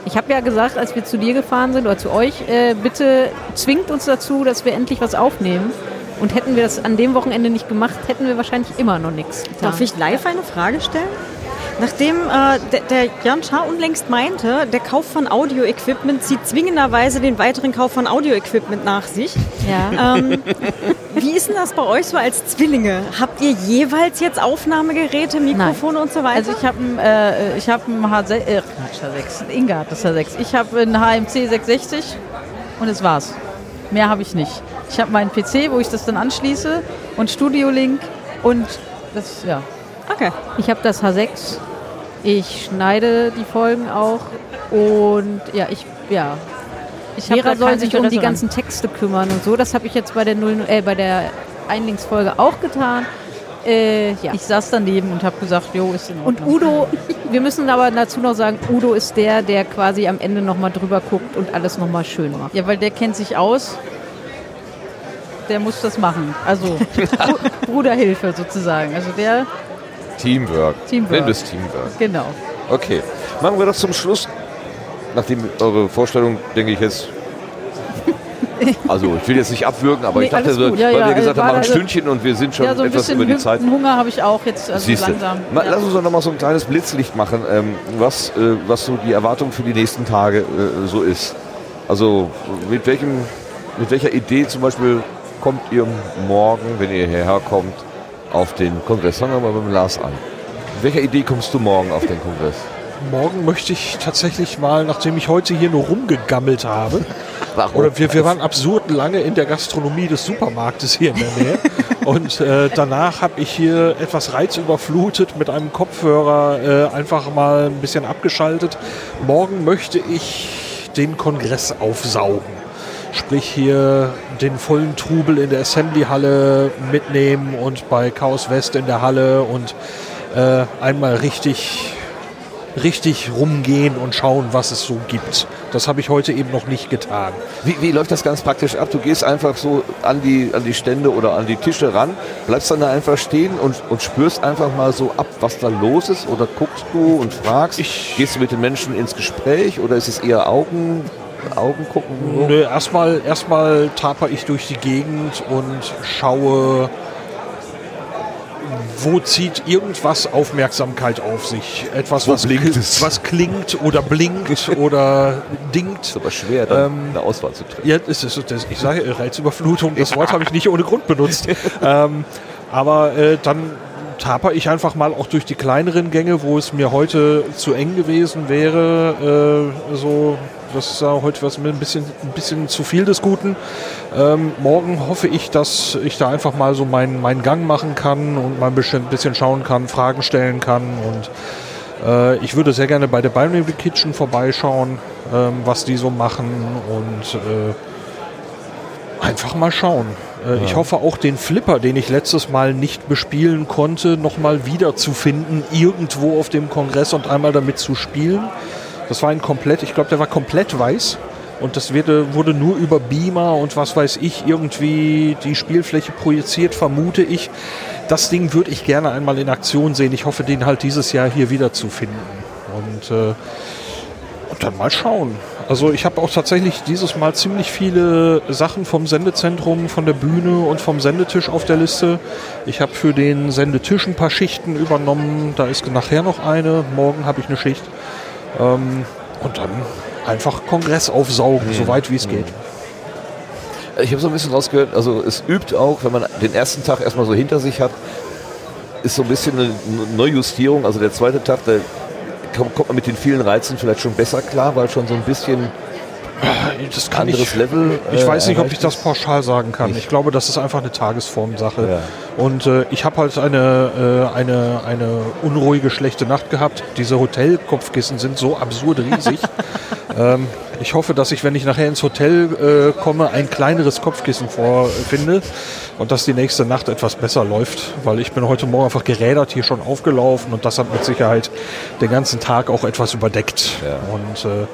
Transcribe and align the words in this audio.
Ich 0.08 0.16
habe 0.16 0.32
ja 0.32 0.40
gesagt, 0.40 0.78
als 0.78 0.96
wir 0.96 1.04
zu 1.04 1.18
dir 1.18 1.34
gefahren 1.34 1.74
sind 1.74 1.86
oder 1.86 1.98
zu 1.98 2.10
euch, 2.10 2.48
äh, 2.48 2.76
bitte 2.82 3.30
zwingt 3.56 3.92
uns 3.92 4.06
dazu, 4.06 4.46
dass 4.46 4.64
wir 4.64 4.72
endlich 4.72 5.02
was 5.02 5.16
aufnehmen. 5.16 5.74
Und 6.22 6.34
hätten 6.34 6.56
wir 6.56 6.64
das 6.64 6.84
an 6.84 6.96
dem 6.96 7.14
Wochenende 7.14 7.50
nicht 7.50 7.68
gemacht, 7.68 7.94
hätten 8.08 8.26
wir 8.26 8.38
wahrscheinlich 8.38 8.80
immer 8.80 9.00
noch 9.00 9.12
nichts. 9.12 9.44
Darf 9.60 9.82
ich 9.82 9.98
live 9.98 10.26
eine 10.26 10.44
Frage 10.44 10.80
stellen? 10.80 11.10
Nachdem 11.80 12.16
äh, 12.16 12.60
der, 12.72 12.80
der 12.90 13.10
Jan 13.24 13.44
Schaar 13.44 13.68
unlängst 13.68 14.10
meinte, 14.10 14.66
der 14.66 14.80
Kauf 14.80 15.06
von 15.06 15.28
Audio-Equipment 15.28 16.24
zieht 16.24 16.46
zwingenderweise 16.48 17.22
den 17.22 17.38
weiteren 17.38 17.72
Kauf 17.72 17.94
von 17.94 18.08
Audio-Equipment 18.08 18.84
nach 18.84 19.04
sich. 19.04 19.36
Ja. 19.70 20.16
Ähm, 20.16 20.42
wie 21.16 21.32
ist 21.32 21.50
denn 21.50 21.56
das 21.56 21.74
bei 21.74 21.84
euch 21.84 22.08
so 22.08 22.18
als 22.18 22.46
Zwillinge? 22.48 23.04
Habt 23.20 23.42
ihr 23.42 23.52
jeweils 23.52 24.20
jetzt 24.20 24.42
Aufnahmegeräte, 24.42 25.40
Mikrofone 25.40 26.00
und 26.00 26.12
so 26.12 26.24
weiter? 26.24 26.38
Also 26.38 26.52
ich 26.58 26.66
habe 26.66 26.80
ein, 26.80 26.98
äh, 26.98 27.58
ich 27.58 27.70
hab 27.70 27.88
ein 27.88 28.04
H6, 28.04 28.32
äh, 28.34 28.62
Quatsch, 28.62 29.04
H6, 29.04 29.50
Inga 29.52 29.80
hat 29.80 29.92
das 29.92 30.04
H6. 30.04 30.40
Ich 30.40 30.56
habe 30.56 30.80
ein 30.80 31.00
HMC 31.00 31.48
660 31.48 32.18
und 32.80 32.88
das 32.88 33.04
war's. 33.04 33.36
Mehr 33.92 34.10
habe 34.10 34.24
ich 34.24 34.34
nicht. 34.34 34.64
Ich 34.90 35.00
habe 35.00 35.12
meinen 35.12 35.32
PC, 35.32 35.70
wo 35.72 35.80
ich 35.80 35.90
das 35.90 36.06
dann 36.06 36.18
anschließe 36.18 36.82
und 37.18 37.30
Studio 37.30 37.70
Link 37.70 38.02
und 38.42 38.66
das, 39.14 39.44
ja. 39.46 39.62
okay. 40.12 40.32
Ich 40.58 40.70
habe 40.70 40.80
das 40.82 41.04
H6. 41.04 41.60
Ich 42.24 42.66
schneide 42.66 43.32
die 43.32 43.46
Folgen 43.46 43.90
auch. 43.90 44.20
Und 44.72 45.42
ja, 45.54 45.68
ich, 45.70 45.86
ja. 46.10 46.38
Ich 47.16 47.26
Vera 47.26 47.56
soll 47.56 47.80
sich 47.80 47.96
um 47.98 48.10
die 48.10 48.20
ganzen 48.20 48.50
Texte 48.50 48.88
kümmern 48.88 49.30
und 49.30 49.44
so. 49.44 49.56
Das 49.56 49.74
habe 49.74 49.88
ich 49.88 49.94
jetzt 49.94 50.14
bei 50.14 50.24
der, 50.24 50.36
0, 50.36 50.66
äh, 50.68 50.82
bei 50.82 50.94
der 50.96 51.30
Einlingsfolge 51.68 52.34
auch 52.38 52.60
getan. 52.62 53.06
Äh, 53.66 54.12
ja. 54.22 54.34
Ich 54.34 54.44
saß 54.44 54.70
daneben 54.70 55.12
und 55.12 55.24
habe 55.24 55.36
gesagt, 55.40 55.74
jo, 55.74 55.92
ist 55.94 56.10
in 56.10 56.20
Und 56.22 56.40
Ordnung. 56.42 56.56
Udo, 56.56 56.88
wir 57.32 57.42
müssen 57.42 57.70
aber 57.70 57.92
dazu 57.92 58.20
noch 58.20 58.34
sagen, 58.36 58.60
Udo 58.72 58.94
ist 58.94 59.18
der, 59.18 59.42
der 59.42 59.66
quasi 59.66 60.08
am 60.08 60.20
Ende 60.20 60.42
nochmal 60.42 60.72
drüber 60.72 61.02
guckt 61.10 61.36
und 61.36 61.54
alles 61.54 61.78
nochmal 61.78 62.06
schön 62.06 62.32
macht. 62.38 62.54
Ja, 62.54 62.66
weil 62.68 62.78
der 62.78 62.92
kennt 62.92 63.16
sich 63.16 63.36
aus. 63.36 63.78
Der 65.50 65.60
muss 65.60 65.82
das 65.82 65.98
machen. 65.98 66.36
Also 66.46 66.68
Bru- 66.96 67.40
Bruderhilfe 67.66 68.34
sozusagen. 68.36 68.94
Also 68.96 69.10
der, 69.18 69.46
Teamwork. 70.18 70.76
Teamwork. 70.88 71.12
Wir 71.26 71.28
es 71.28 71.44
Teamwork. 71.44 71.98
genau. 72.00 72.26
Okay. 72.70 73.02
Machen 73.42 73.60
wir 73.60 73.66
das 73.66 73.78
zum 73.80 73.94
Schluss. 73.94 74.28
Nachdem 75.16 75.44
eure 75.60 75.88
Vorstellung, 75.90 76.38
denke 76.56 76.72
ich 76.74 76.80
jetzt. 76.80 77.08
Also, 78.88 79.16
ich 79.22 79.28
will 79.28 79.36
jetzt 79.38 79.52
nicht 79.52 79.68
abwürgen, 79.68 80.04
aber 80.04 80.20
Nee, 80.20 80.26
ich 80.26 80.32
dachte, 80.32 80.52
so. 80.52 80.70
Ja, 80.74 80.88
weil 80.88 81.00
ja, 81.00 81.08
wir 81.10 81.14
gesagt 81.14 81.38
war 81.38 81.46
haben, 81.46 81.52
ein 81.52 81.58
also- 81.60 81.74
Stündchen 81.74 82.08
und 82.08 82.24
wir 82.24 82.36
sind 82.36 82.56
schon 82.56 82.66
Ja, 82.66 82.74
so 82.76 82.84
etwas 82.86 83.08
über 83.10 83.24
die 83.26 83.38
Zeit. 83.38 83.62
Hunger 83.62 83.96
habe 83.96 84.10
ich 84.10 84.24
auch 84.24 84.42
jetzt 84.46 84.72
also 84.72 84.84
Siehste. 84.84 85.12
langsam. 85.12 85.38
Ma, 85.54 85.64
ja. 85.64 85.72
Lass 85.72 85.84
uns 85.84 85.94
doch 85.94 86.02
noch 86.02 86.10
mal 86.10 86.22
so 86.24 86.32
ein 86.32 86.40
kleines 86.40 86.66
Blitzlicht 86.66 87.16
machen, 87.16 87.42
ähm, 87.52 87.76
was, 88.00 88.30
äh, 88.32 88.56
was 88.68 88.86
so 88.86 88.98
die 89.06 89.14
Erwartung 89.14 89.52
für 89.52 89.62
die 89.62 89.74
nächsten 89.76 90.06
Tage 90.06 90.40
äh, 90.40 90.88
so 90.88 91.04
ist. 91.04 91.36
Also 91.88 92.32
mit, 92.70 92.88
welchem, 92.88 93.20
mit 93.78 93.92
welcher 93.92 94.12
Idee 94.12 94.48
zum 94.48 94.62
Beispiel 94.62 95.04
kommt 95.40 95.62
ihr 95.72 95.86
morgen, 96.28 96.66
wenn 96.80 96.90
ihr 96.90 97.06
hierher 97.08 97.40
kommt, 97.48 97.74
auf 98.34 98.54
den 98.54 98.84
Kongress? 98.86 99.20
Fangen 99.20 99.34
wir 99.34 99.40
mal 99.40 99.52
mit 99.52 99.64
dem 99.64 99.74
Lars 99.74 99.98
an. 99.98 100.12
Mit 100.76 100.84
welcher 100.84 101.02
Idee 101.02 101.24
kommst 101.24 101.54
du 101.54 101.60
morgen 101.60 101.92
auf 101.92 102.06
den 102.06 102.20
Kongress? 102.22 102.56
Morgen 103.12 103.46
möchte 103.46 103.74
ich 103.74 103.98
tatsächlich 104.00 104.58
mal, 104.58 104.84
nachdem 104.84 105.18
ich 105.18 105.28
heute 105.28 105.54
hier 105.54 105.70
nur 105.70 105.86
rumgegammelt 105.86 106.66
habe, 106.66 107.06
Warum? 107.56 107.76
oder 107.76 107.98
wir, 107.98 108.14
wir 108.14 108.26
waren 108.26 108.42
absurd 108.42 108.90
lange 108.90 109.22
in 109.22 109.36
der 109.36 109.46
Gastronomie 109.46 110.08
des 110.08 110.26
Supermarktes 110.26 110.98
hier 110.98 111.12
in 111.12 111.18
der 111.18 111.32
Nähe. 111.38 111.60
Und 112.06 112.40
äh, 112.40 112.70
danach 112.74 113.22
habe 113.22 113.42
ich 113.42 113.52
hier 113.52 113.96
etwas 114.00 114.34
reizüberflutet 114.34 115.38
mit 115.38 115.50
einem 115.50 115.74
Kopfhörer 115.74 116.90
äh, 116.92 116.96
einfach 116.96 117.34
mal 117.34 117.66
ein 117.66 117.82
bisschen 117.82 118.06
abgeschaltet. 118.06 118.78
Morgen 119.26 119.64
möchte 119.66 120.00
ich 120.00 120.90
den 120.96 121.18
Kongress 121.18 121.76
aufsaugen. 121.80 122.57
Sprich 123.18 123.46
hier 123.46 124.10
den 124.42 124.58
vollen 124.58 124.96
Trubel 124.96 125.40
in 125.40 125.50
der 125.50 125.62
Assembly-Halle 125.62 126.72
mitnehmen 126.92 127.56
und 127.56 127.90
bei 127.90 128.10
Chaos 128.12 128.50
West 128.50 128.76
in 128.76 128.86
der 128.86 129.02
Halle 129.02 129.42
und 129.42 129.74
äh, 130.36 130.64
einmal 130.82 131.16
richtig 131.16 131.94
richtig 132.84 133.32
rumgehen 133.36 133.96
und 133.98 134.14
schauen, 134.14 134.50
was 134.52 134.70
es 134.70 134.84
so 134.84 134.98
gibt. 135.08 135.48
Das 135.72 135.88
habe 135.88 136.00
ich 136.00 136.10
heute 136.10 136.32
eben 136.32 136.52
noch 136.52 136.68
nicht 136.68 136.92
getan. 136.92 137.34
Wie, 137.64 137.76
wie 137.82 137.92
läuft 137.92 138.12
das 138.12 138.24
ganz 138.24 138.44
praktisch 138.44 138.76
ab? 138.76 138.90
Du 138.92 139.00
gehst 139.00 139.24
einfach 139.24 139.58
so 139.58 139.84
an 140.04 140.22
die, 140.22 140.52
an 140.54 140.64
die 140.64 140.76
Stände 140.76 141.12
oder 141.12 141.34
an 141.34 141.48
die 141.48 141.56
Tische 141.56 141.96
ran, 141.96 142.12
bleibst 142.46 142.70
dann 142.70 142.82
da 142.82 142.92
einfach 142.92 143.18
stehen 143.18 143.58
und, 143.60 143.82
und 143.90 144.04
spürst 144.04 144.44
einfach 144.44 144.70
mal 144.78 144.94
so 144.94 145.10
ab, 145.18 145.26
was 145.40 145.58
da 145.58 145.70
los 145.70 146.10
ist? 146.10 146.28
Oder 146.30 146.48
guckst 146.60 146.86
du 146.94 147.16
und 147.20 147.34
fragst? 147.34 147.80
Ich- 147.80 148.14
Gehst 148.16 148.36
du 148.36 148.40
mit 148.40 148.52
den 148.52 148.62
Menschen 148.62 148.96
ins 148.96 149.16
Gespräch 149.16 149.80
oder 149.80 149.96
ist 149.96 150.08
es 150.08 150.20
eher 150.20 150.48
Augen, 150.48 151.04
Augen 151.56 151.86
gucken? 151.92 152.16
So? 152.36 152.48
Nö, 152.48 152.62
erstmal, 152.64 153.22
erstmal 153.26 153.90
taper 153.96 154.30
ich 154.30 154.46
durch 154.46 154.68
die 154.68 154.78
Gegend 154.78 155.44
und 155.50 155.94
schaue, 156.04 156.90
wo 159.00 159.20
zieht 159.20 159.64
irgendwas 159.68 160.32
Aufmerksamkeit 160.32 161.20
auf 161.22 161.46
sich. 161.48 161.86
Etwas, 161.96 162.28
Wo 162.28 162.34
was, 162.34 162.46
blinkt 162.48 162.66
kl- 162.76 162.80
es? 162.80 163.02
was 163.02 163.22
klingt 163.24 163.78
oder 163.84 164.02
blinkt 164.02 164.70
oder 164.78 165.42
dingt. 165.74 166.02
ist 166.02 166.16
aber 166.18 166.32
schwer, 166.32 166.66
dann 166.66 166.86
Ähm, 166.86 167.00
eine 167.12 167.22
Auswahl 167.22 167.54
zu 167.54 167.64
treffen. 167.64 167.88
Ja, 167.88 167.98
es 168.08 168.24
ist, 168.24 168.52
das, 168.52 168.66
ich 168.70 168.80
sage 168.80 169.18
Reizüberflutung, 169.18 169.96
das 169.96 170.16
Wort 170.16 170.32
habe 170.34 170.44
ich 170.44 170.52
nicht 170.52 170.68
ohne 170.68 170.84
Grund 170.84 171.06
benutzt. 171.08 171.48
ähm, 171.84 172.26
aber 172.72 173.16
äh, 173.16 173.38
dann 173.42 173.72
taper 174.18 174.52
ich 174.54 174.68
einfach 174.68 174.96
mal 174.96 175.14
auch 175.14 175.28
durch 175.28 175.46
die 175.46 175.54
kleineren 175.56 176.10
Gänge, 176.10 176.42
wo 176.42 176.58
es 176.58 176.74
mir 176.74 176.92
heute 176.92 177.44
zu 177.56 177.74
eng 177.74 177.96
gewesen 177.96 178.50
wäre. 178.50 179.72
Äh, 179.94 179.96
so, 179.96 180.38
das 180.74 180.92
ist 180.92 181.02
ja 181.02 181.22
heute 181.22 181.42
was 181.42 181.58
mit 181.58 181.74
ein 181.74 181.80
bisschen, 181.80 182.04
ein 182.24 182.32
bisschen 182.32 182.68
zu 182.68 182.84
viel 182.84 183.06
des 183.06 183.22
Guten. 183.22 183.56
Ähm, 184.16 184.52
morgen 184.60 185.08
hoffe 185.08 185.28
ich, 185.28 185.50
dass 185.50 185.98
ich 186.04 186.18
da 186.18 186.30
einfach 186.30 186.54
mal 186.54 186.74
so 186.76 186.86
meinen, 186.86 187.22
meinen 187.22 187.44
Gang 187.44 187.66
machen 187.66 187.96
kann 187.96 188.38
und 188.38 188.60
mal 188.60 188.68
ein 188.68 188.76
bisschen, 188.76 189.04
bisschen 189.06 189.36
schauen 189.36 189.64
kann, 189.64 189.88
Fragen 189.88 190.22
stellen 190.22 190.60
kann 190.60 190.84
und 190.84 191.30
äh, 192.06 192.38
ich 192.38 192.56
würde 192.56 192.74
sehr 192.74 192.88
gerne 192.88 193.08
bei 193.08 193.22
der 193.22 193.30
Binary 193.30 193.74
Kitchen 193.74 194.14
vorbeischauen, 194.14 195.00
ähm, 195.34 195.62
was 195.66 195.86
die 195.86 195.98
so 195.98 196.10
machen 196.10 196.50
und 196.90 197.36
äh, 197.36 197.74
einfach 199.26 199.56
mal 199.56 199.72
schauen. 199.72 200.06
Äh, 200.46 200.64
Ich 200.66 200.76
hoffe 200.76 200.98
auch 200.98 201.18
den 201.18 201.38
Flipper, 201.38 201.80
den 201.80 201.96
ich 201.96 202.10
letztes 202.10 202.50
Mal 202.50 202.74
nicht 202.74 203.08
bespielen 203.10 203.68
konnte, 203.68 204.18
nochmal 204.18 204.66
wiederzufinden, 204.66 205.64
irgendwo 205.72 206.40
auf 206.40 206.50
dem 206.50 206.70
Kongress 206.70 207.14
und 207.14 207.28
einmal 207.30 207.52
damit 207.52 207.80
zu 207.80 207.96
spielen. 207.96 208.44
Das 209.10 209.24
war 209.24 209.30
ein 209.30 209.42
komplett, 209.42 209.84
ich 209.84 209.94
glaube, 209.94 210.10
der 210.10 210.20
war 210.20 210.28
komplett 210.28 210.78
weiß. 210.78 211.18
Und 211.60 211.76
das 211.76 211.94
wurde, 211.94 212.34
wurde 212.36 212.54
nur 212.54 212.78
über 212.78 213.00
Beamer 213.00 213.56
und 213.56 213.76
was 213.76 213.96
weiß 213.96 214.20
ich 214.22 214.44
irgendwie 214.46 215.36
die 215.44 215.56
Spielfläche 215.56 216.12
projiziert, 216.12 216.76
vermute 216.76 217.24
ich. 217.24 217.50
Das 218.10 218.30
Ding 218.30 218.54
würde 218.54 218.70
ich 218.70 218.86
gerne 218.86 219.12
einmal 219.12 219.40
in 219.40 219.50
Aktion 219.50 219.96
sehen. 219.96 220.14
Ich 220.14 220.26
hoffe, 220.26 220.44
den 220.44 220.66
halt 220.66 220.84
dieses 220.84 221.12
Jahr 221.14 221.30
hier 221.30 221.50
wieder 221.50 221.74
zu 221.74 221.90
finden. 221.90 222.16
Und, 222.76 223.10
äh, 223.10 223.34
und 224.52 224.64
dann 224.64 224.78
mal 224.78 224.92
schauen. 224.92 225.36
Also 225.68 225.92
ich 225.92 226.06
habe 226.06 226.22
auch 226.22 226.30
tatsächlich 226.30 226.84
dieses 226.84 227.18
Mal 227.18 227.34
ziemlich 227.34 227.72
viele 227.72 228.42
Sachen 228.48 228.86
vom 228.86 229.08
Sendezentrum, 229.08 229.90
von 229.90 230.06
der 230.06 230.14
Bühne 230.14 230.60
und 230.60 230.80
vom 230.80 231.02
Sendetisch 231.02 231.50
auf 231.50 231.66
der 231.66 231.76
Liste. 231.76 232.20
Ich 232.66 232.80
habe 232.82 232.94
für 232.94 233.14
den 233.14 233.52
Sendetisch 233.52 234.08
ein 234.08 234.16
paar 234.16 234.30
Schichten 234.30 234.76
übernommen. 234.78 235.54
Da 235.58 235.66
ist 235.66 235.92
nachher 235.92 236.24
noch 236.24 236.40
eine. 236.40 236.86
Morgen 236.96 237.26
habe 237.26 237.42
ich 237.42 237.48
eine 237.48 237.58
Schicht. 237.58 237.84
Ähm, 238.60 239.06
und 239.42 239.58
dann 239.58 239.70
einfach 240.26 240.66
Kongress 240.68 241.10
aufsaugen, 241.10 241.74
soweit 241.74 242.10
wie 242.12 242.16
es 242.16 242.28
geht. 242.28 242.46
Ich 244.02 244.12
habe 244.12 244.22
so 244.22 244.28
ein 244.28 244.34
bisschen 244.34 244.52
rausgehört, 244.52 244.94
also 244.94 245.24
es 245.24 245.44
übt 245.48 245.76
auch, 245.76 246.04
wenn 246.04 246.12
man 246.12 246.26
den 246.42 246.54
ersten 246.54 246.84
Tag 246.84 247.02
erstmal 247.02 247.26
so 247.26 247.34
hinter 247.34 247.60
sich 247.60 247.82
hat, 247.82 247.92
ist 249.04 249.16
so 249.16 249.24
ein 249.24 249.28
bisschen 249.28 249.58
eine 249.58 249.72
Neujustierung. 250.16 250.86
Also 250.86 251.00
der 251.00 251.12
zweite 251.12 251.44
Tag, 251.44 251.60
da 251.66 251.78
kommt 252.56 252.90
man 252.90 252.96
mit 252.96 253.08
den 253.08 253.16
vielen 253.16 253.42
Reizen 253.42 253.78
vielleicht 253.78 254.02
schon 254.02 254.14
besser 254.14 254.42
klar, 254.42 254.76
weil 254.76 254.90
schon 254.90 255.08
so 255.08 255.14
ein 255.14 255.22
bisschen 255.22 255.72
Das 256.94 257.10
kann 257.10 257.22
Anderes 257.22 257.42
ich, 257.42 257.56
Level. 257.56 258.00
ich 258.12 258.22
äh, 258.22 258.28
weiß 258.28 258.48
nicht, 258.48 258.60
ob 258.60 258.72
ich 258.72 258.80
das 258.80 258.96
pauschal 258.96 259.44
sagen 259.44 259.72
kann. 259.72 259.92
Nicht. 259.92 260.00
Ich 260.00 260.08
glaube, 260.08 260.32
das 260.32 260.50
ist 260.50 260.58
einfach 260.58 260.80
eine 260.80 260.92
Tagesformsache. 260.92 261.88
Ja. 261.90 262.44
Und 262.44 262.66
äh, 262.66 262.86
ich 262.92 263.06
habe 263.06 263.18
halt 263.18 263.38
eine, 263.38 264.30
äh, 264.34 264.36
eine, 264.36 264.82
eine 264.86 265.22
unruhige, 265.42 265.90
schlechte 265.90 266.26
Nacht 266.26 266.50
gehabt. 266.50 266.84
Diese 266.98 267.20
Hotelkopfkissen 267.20 268.20
sind 268.20 268.38
so 268.38 268.58
absurd 268.58 269.00
riesig. 269.00 269.40
ähm, 270.18 270.48
ich 270.80 270.94
hoffe, 270.94 271.14
dass 271.14 271.32
ich, 271.32 271.44
wenn 271.44 271.56
ich 271.56 271.66
nachher 271.66 271.88
ins 271.88 272.04
Hotel 272.04 272.94
äh, 272.96 273.02
komme, 273.02 273.32
ein 273.32 273.50
kleineres 273.50 274.02
Kopfkissen 274.02 274.48
vorfinde 274.48 275.42
und 275.98 276.12
dass 276.12 276.26
die 276.26 276.34
nächste 276.34 276.66
Nacht 276.66 276.88
etwas 276.90 277.16
besser 277.16 277.44
läuft, 277.44 277.94
weil 278.04 278.20
ich 278.20 278.32
bin 278.32 278.48
heute 278.48 278.68
Morgen 278.68 278.86
einfach 278.86 279.04
gerädert 279.04 279.52
hier 279.54 279.64
schon 279.64 279.82
aufgelaufen 279.82 280.54
und 280.54 280.66
das 280.66 280.78
hat 280.78 280.92
mit 280.94 281.04
Sicherheit 281.04 281.50
den 282.02 282.12
ganzen 282.12 282.40
Tag 282.40 282.70
auch 282.70 282.84
etwas 282.84 283.16
überdeckt. 283.16 283.72
Und 284.12 284.46
äh, 284.46 284.68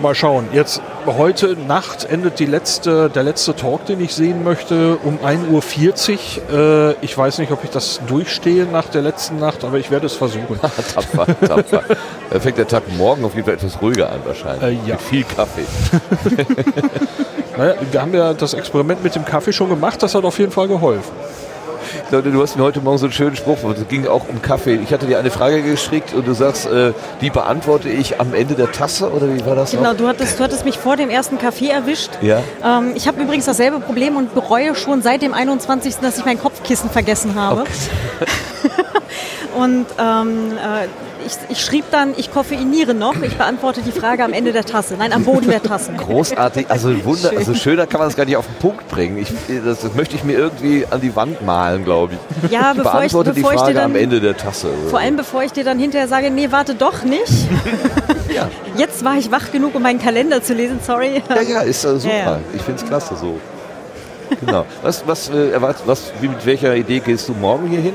Mal 0.00 0.14
schauen. 0.14 0.48
Jetzt 0.52 0.80
heute 1.06 1.56
Nacht 1.56 2.04
endet 2.04 2.38
die 2.38 2.46
letzte, 2.46 3.10
der 3.10 3.22
letzte 3.22 3.56
Talk, 3.56 3.86
den 3.86 4.00
ich 4.00 4.14
sehen 4.14 4.44
möchte, 4.44 4.96
um 5.02 5.18
1.40 5.18 6.18
Uhr. 6.52 6.90
Äh, 6.90 7.04
ich 7.04 7.16
weiß 7.16 7.38
nicht, 7.38 7.50
ob 7.50 7.64
ich 7.64 7.70
das 7.70 8.00
durchstehe 8.06 8.64
nach 8.66 8.86
der 8.86 9.02
letzten 9.02 9.38
Nacht, 9.38 9.64
aber 9.64 9.78
ich 9.78 9.90
werde 9.90 10.06
es 10.06 10.14
versuchen. 10.14 10.60
tapfer, 10.94 11.26
tapfer. 11.40 11.82
Da 12.30 12.40
fängt 12.40 12.58
der 12.58 12.68
Tag 12.68 12.82
morgen 12.96 13.24
auf 13.24 13.34
jeden 13.34 13.46
Fall 13.46 13.54
etwas 13.54 13.80
ruhiger 13.80 14.12
an 14.12 14.20
wahrscheinlich. 14.24 14.78
Äh, 14.78 14.88
ja. 14.88 14.94
Mit 14.94 15.00
viel 15.00 15.24
Kaffee. 15.24 15.64
Naja, 17.58 17.74
wir 17.90 18.00
haben 18.00 18.14
ja 18.14 18.34
das 18.34 18.54
Experiment 18.54 19.02
mit 19.02 19.16
dem 19.16 19.24
Kaffee 19.24 19.52
schon 19.52 19.68
gemacht, 19.68 20.00
das 20.00 20.14
hat 20.14 20.22
auf 20.22 20.38
jeden 20.38 20.52
Fall 20.52 20.68
geholfen. 20.68 21.10
Leute, 22.10 22.30
du 22.30 22.42
hast 22.42 22.56
mir 22.56 22.62
heute 22.62 22.80
Morgen 22.80 22.98
so 22.98 23.06
einen 23.06 23.12
schönen 23.12 23.36
Spruch, 23.36 23.58
es 23.64 23.88
ging 23.88 24.06
auch 24.06 24.28
um 24.28 24.42
Kaffee. 24.42 24.74
Ich 24.76 24.92
hatte 24.92 25.06
dir 25.06 25.18
eine 25.18 25.30
Frage 25.30 25.62
geschickt 25.62 26.14
und 26.14 26.26
du 26.26 26.32
sagst, 26.32 26.66
äh, 26.66 26.92
die 27.20 27.30
beantworte 27.30 27.88
ich 27.88 28.20
am 28.20 28.34
Ende 28.34 28.54
der 28.54 28.72
Tasse 28.72 29.10
oder 29.10 29.32
wie 29.34 29.44
war 29.44 29.54
das 29.54 29.72
Genau, 29.72 29.94
du 29.94 30.06
hattest, 30.06 30.38
du 30.38 30.44
hattest 30.44 30.64
mich 30.64 30.78
vor 30.78 30.96
dem 30.96 31.10
ersten 31.10 31.38
Kaffee 31.38 31.68
erwischt. 31.68 32.10
Ja. 32.20 32.42
Ähm, 32.64 32.92
ich 32.94 33.06
habe 33.08 33.20
übrigens 33.22 33.44
dasselbe 33.46 33.80
Problem 33.80 34.16
und 34.16 34.34
bereue 34.34 34.74
schon 34.74 35.02
seit 35.02 35.22
dem 35.22 35.34
21., 35.34 35.96
dass 35.96 36.18
ich 36.18 36.24
mein 36.24 36.38
Kopfkissen 36.38 36.90
vergessen 36.90 37.34
habe. 37.34 37.64
und 39.56 39.86
ähm, 39.98 40.52
äh, 40.52 40.86
ich, 41.26 41.36
ich 41.50 41.64
schrieb 41.64 41.84
dann, 41.90 42.14
ich 42.16 42.30
koffeiniere 42.30 42.94
noch. 42.94 43.20
Ich 43.22 43.36
beantworte 43.36 43.82
die 43.82 43.92
Frage 43.92 44.24
am 44.24 44.32
Ende 44.32 44.52
der 44.52 44.64
Tasse. 44.64 44.94
Nein, 44.98 45.12
am 45.12 45.24
Boden 45.24 45.48
der 45.48 45.62
Tasse. 45.62 45.92
Großartig, 45.92 46.66
also 46.68 46.88
Wunder, 47.04 47.30
Schön. 47.30 47.38
also 47.38 47.54
schöner 47.54 47.86
kann 47.86 48.00
man 48.00 48.08
es 48.08 48.16
gar 48.16 48.24
nicht 48.24 48.36
auf 48.36 48.46
den 48.46 48.56
Punkt 48.56 48.88
bringen. 48.88 49.18
Ich, 49.18 49.32
das, 49.64 49.80
das 49.80 49.94
möchte 49.94 50.16
ich 50.16 50.24
mir 50.24 50.34
irgendwie 50.38 50.86
an 50.90 51.00
die 51.00 51.14
Wand 51.16 51.44
malen, 51.44 51.84
glaube 51.84 52.14
ich. 52.42 52.50
Ja, 52.50 52.72
ich 52.72 52.78
bevor 52.78 52.92
ich, 52.92 53.12
beantworte 53.12 53.32
bevor 53.32 53.50
die 53.50 53.54
ich 53.54 53.60
Frage 53.60 53.72
dir 53.74 53.80
dann, 53.80 53.90
am 53.90 53.96
Ende 53.96 54.20
der 54.20 54.36
Tasse. 54.36 54.68
vor 54.90 54.98
allem 54.98 55.16
bevor 55.16 55.42
ich 55.42 55.52
dir 55.52 55.64
dann 55.64 55.78
hinterher 55.78 56.08
sage, 56.08 56.30
nee, 56.30 56.48
warte 56.50 56.74
doch 56.74 57.02
nicht. 57.04 57.32
Ja. 58.34 58.50
Jetzt 58.76 59.04
war 59.04 59.16
ich 59.16 59.30
wach 59.30 59.50
genug, 59.50 59.74
um 59.74 59.82
meinen 59.82 59.98
Kalender 59.98 60.42
zu 60.42 60.52
lesen, 60.52 60.80
sorry. 60.86 61.22
Ja, 61.30 61.40
ja, 61.40 61.60
ist 61.62 61.82
äh, 61.82 61.98
super. 61.98 62.14
Ja. 62.14 62.38
Ich 62.54 62.60
finde 62.60 62.82
es 62.82 62.86
klasse 62.86 63.16
so. 63.16 63.40
Genau. 64.40 64.66
Was, 64.82 65.06
was, 65.06 65.30
äh, 65.30 65.60
was, 65.60 66.12
wie, 66.20 66.28
mit 66.28 66.44
welcher 66.44 66.76
Idee 66.76 67.00
gehst 67.00 67.28
du 67.28 67.32
morgen 67.32 67.68
hier 67.68 67.80
hin? 67.80 67.94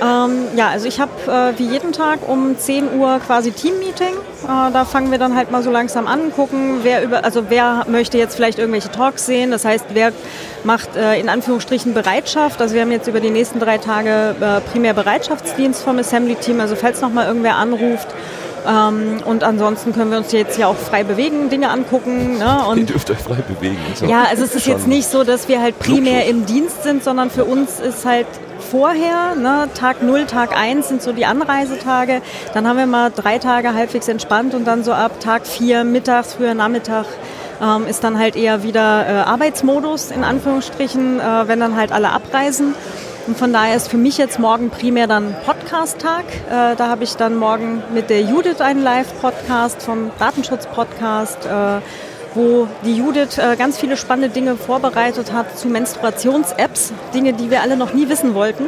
Ähm, 0.00 0.48
ja, 0.56 0.68
also 0.68 0.86
ich 0.86 1.00
habe 1.00 1.10
äh, 1.26 1.58
wie 1.58 1.68
jeden 1.68 1.92
Tag 1.92 2.28
um 2.28 2.58
10 2.58 2.98
Uhr 2.98 3.18
quasi 3.24 3.50
Team-Meeting. 3.50 4.14
Äh, 4.44 4.72
da 4.72 4.84
fangen 4.84 5.10
wir 5.10 5.18
dann 5.18 5.34
halt 5.34 5.50
mal 5.50 5.62
so 5.62 5.70
langsam 5.70 6.06
an, 6.06 6.32
gucken, 6.32 6.80
wer 6.82 7.02
über, 7.02 7.24
also 7.24 7.44
wer 7.48 7.86
möchte 7.88 8.18
jetzt 8.18 8.36
vielleicht 8.36 8.58
irgendwelche 8.58 8.90
Talks 8.90 9.24
sehen. 9.24 9.50
Das 9.50 9.64
heißt, 9.64 9.86
wer 9.94 10.12
macht 10.64 10.96
äh, 10.96 11.18
in 11.18 11.28
Anführungsstrichen 11.28 11.94
Bereitschaft. 11.94 12.60
Also 12.60 12.74
wir 12.74 12.82
haben 12.82 12.92
jetzt 12.92 13.08
über 13.08 13.20
die 13.20 13.30
nächsten 13.30 13.58
drei 13.58 13.78
Tage 13.78 14.34
äh, 14.38 14.60
primär 14.70 14.92
Bereitschaftsdienst 14.92 15.82
vom 15.82 15.98
Assembly-Team. 15.98 16.60
Also 16.60 16.76
falls 16.76 17.00
noch 17.00 17.10
mal 17.10 17.26
irgendwer 17.26 17.56
anruft. 17.56 18.08
Ähm, 18.66 19.18
und 19.24 19.44
ansonsten 19.44 19.94
können 19.94 20.10
wir 20.10 20.18
uns 20.18 20.32
jetzt 20.32 20.58
ja 20.58 20.66
auch 20.66 20.76
frei 20.76 21.04
bewegen, 21.04 21.48
Dinge 21.48 21.70
angucken. 21.70 22.38
Ne? 22.38 22.58
Ihr 22.62 22.68
Und 22.68 22.90
dürft 22.90 23.10
euch 23.10 23.18
frei 23.18 23.42
bewegen. 23.48 23.78
So. 23.94 24.06
ja, 24.06 24.24
also 24.28 24.44
es 24.44 24.54
ist 24.54 24.66
jetzt 24.66 24.86
nicht 24.86 25.08
so, 25.08 25.24
dass 25.24 25.48
wir 25.48 25.62
halt 25.62 25.78
primär 25.78 26.26
im 26.26 26.44
Dienst 26.44 26.82
sind, 26.82 27.02
sondern 27.02 27.30
für 27.30 27.44
uns 27.44 27.80
ist 27.80 28.04
halt 28.04 28.26
vorher, 28.70 29.34
ne, 29.34 29.68
Tag 29.74 30.02
0, 30.02 30.26
Tag 30.26 30.56
1 30.56 30.88
sind 30.88 31.02
so 31.02 31.12
die 31.12 31.26
Anreisetage. 31.26 32.22
Dann 32.54 32.66
haben 32.66 32.78
wir 32.78 32.86
mal 32.86 33.10
drei 33.10 33.38
Tage 33.38 33.74
halbwegs 33.74 34.08
entspannt 34.08 34.54
und 34.54 34.64
dann 34.66 34.84
so 34.84 34.92
ab 34.92 35.20
Tag 35.20 35.46
4 35.46 35.84
mittags, 35.84 36.34
früher 36.34 36.54
Nachmittag 36.54 37.06
ähm, 37.62 37.86
ist 37.86 38.04
dann 38.04 38.18
halt 38.18 38.36
eher 38.36 38.62
wieder 38.62 39.06
äh, 39.06 39.12
Arbeitsmodus 39.22 40.10
in 40.10 40.24
Anführungsstrichen, 40.24 41.20
äh, 41.20 41.48
wenn 41.48 41.60
dann 41.60 41.76
halt 41.76 41.92
alle 41.92 42.10
abreisen. 42.10 42.74
Und 43.26 43.36
von 43.36 43.52
daher 43.52 43.74
ist 43.74 43.88
für 43.88 43.96
mich 43.96 44.18
jetzt 44.18 44.38
morgen 44.38 44.70
primär 44.70 45.08
dann 45.08 45.34
Podcast-Tag. 45.44 46.24
Äh, 46.48 46.76
da 46.76 46.88
habe 46.88 47.02
ich 47.02 47.16
dann 47.16 47.34
morgen 47.34 47.82
mit 47.92 48.08
der 48.08 48.22
Judith 48.22 48.60
einen 48.60 48.82
Live-Podcast 48.82 49.82
vom 49.82 50.12
Datenschutz-Podcast, 50.18 51.44
äh, 51.44 51.80
wo 52.36 52.68
die 52.84 52.96
Judith 52.96 53.38
äh, 53.38 53.56
ganz 53.56 53.78
viele 53.78 53.96
spannende 53.96 54.28
Dinge 54.28 54.56
vorbereitet 54.56 55.32
hat 55.32 55.58
zu 55.58 55.68
Menstruations-Apps. 55.68 56.92
Dinge, 57.14 57.32
die 57.32 57.50
wir 57.50 57.62
alle 57.62 57.76
noch 57.76 57.92
nie 57.92 58.08
wissen 58.08 58.34
wollten. 58.34 58.64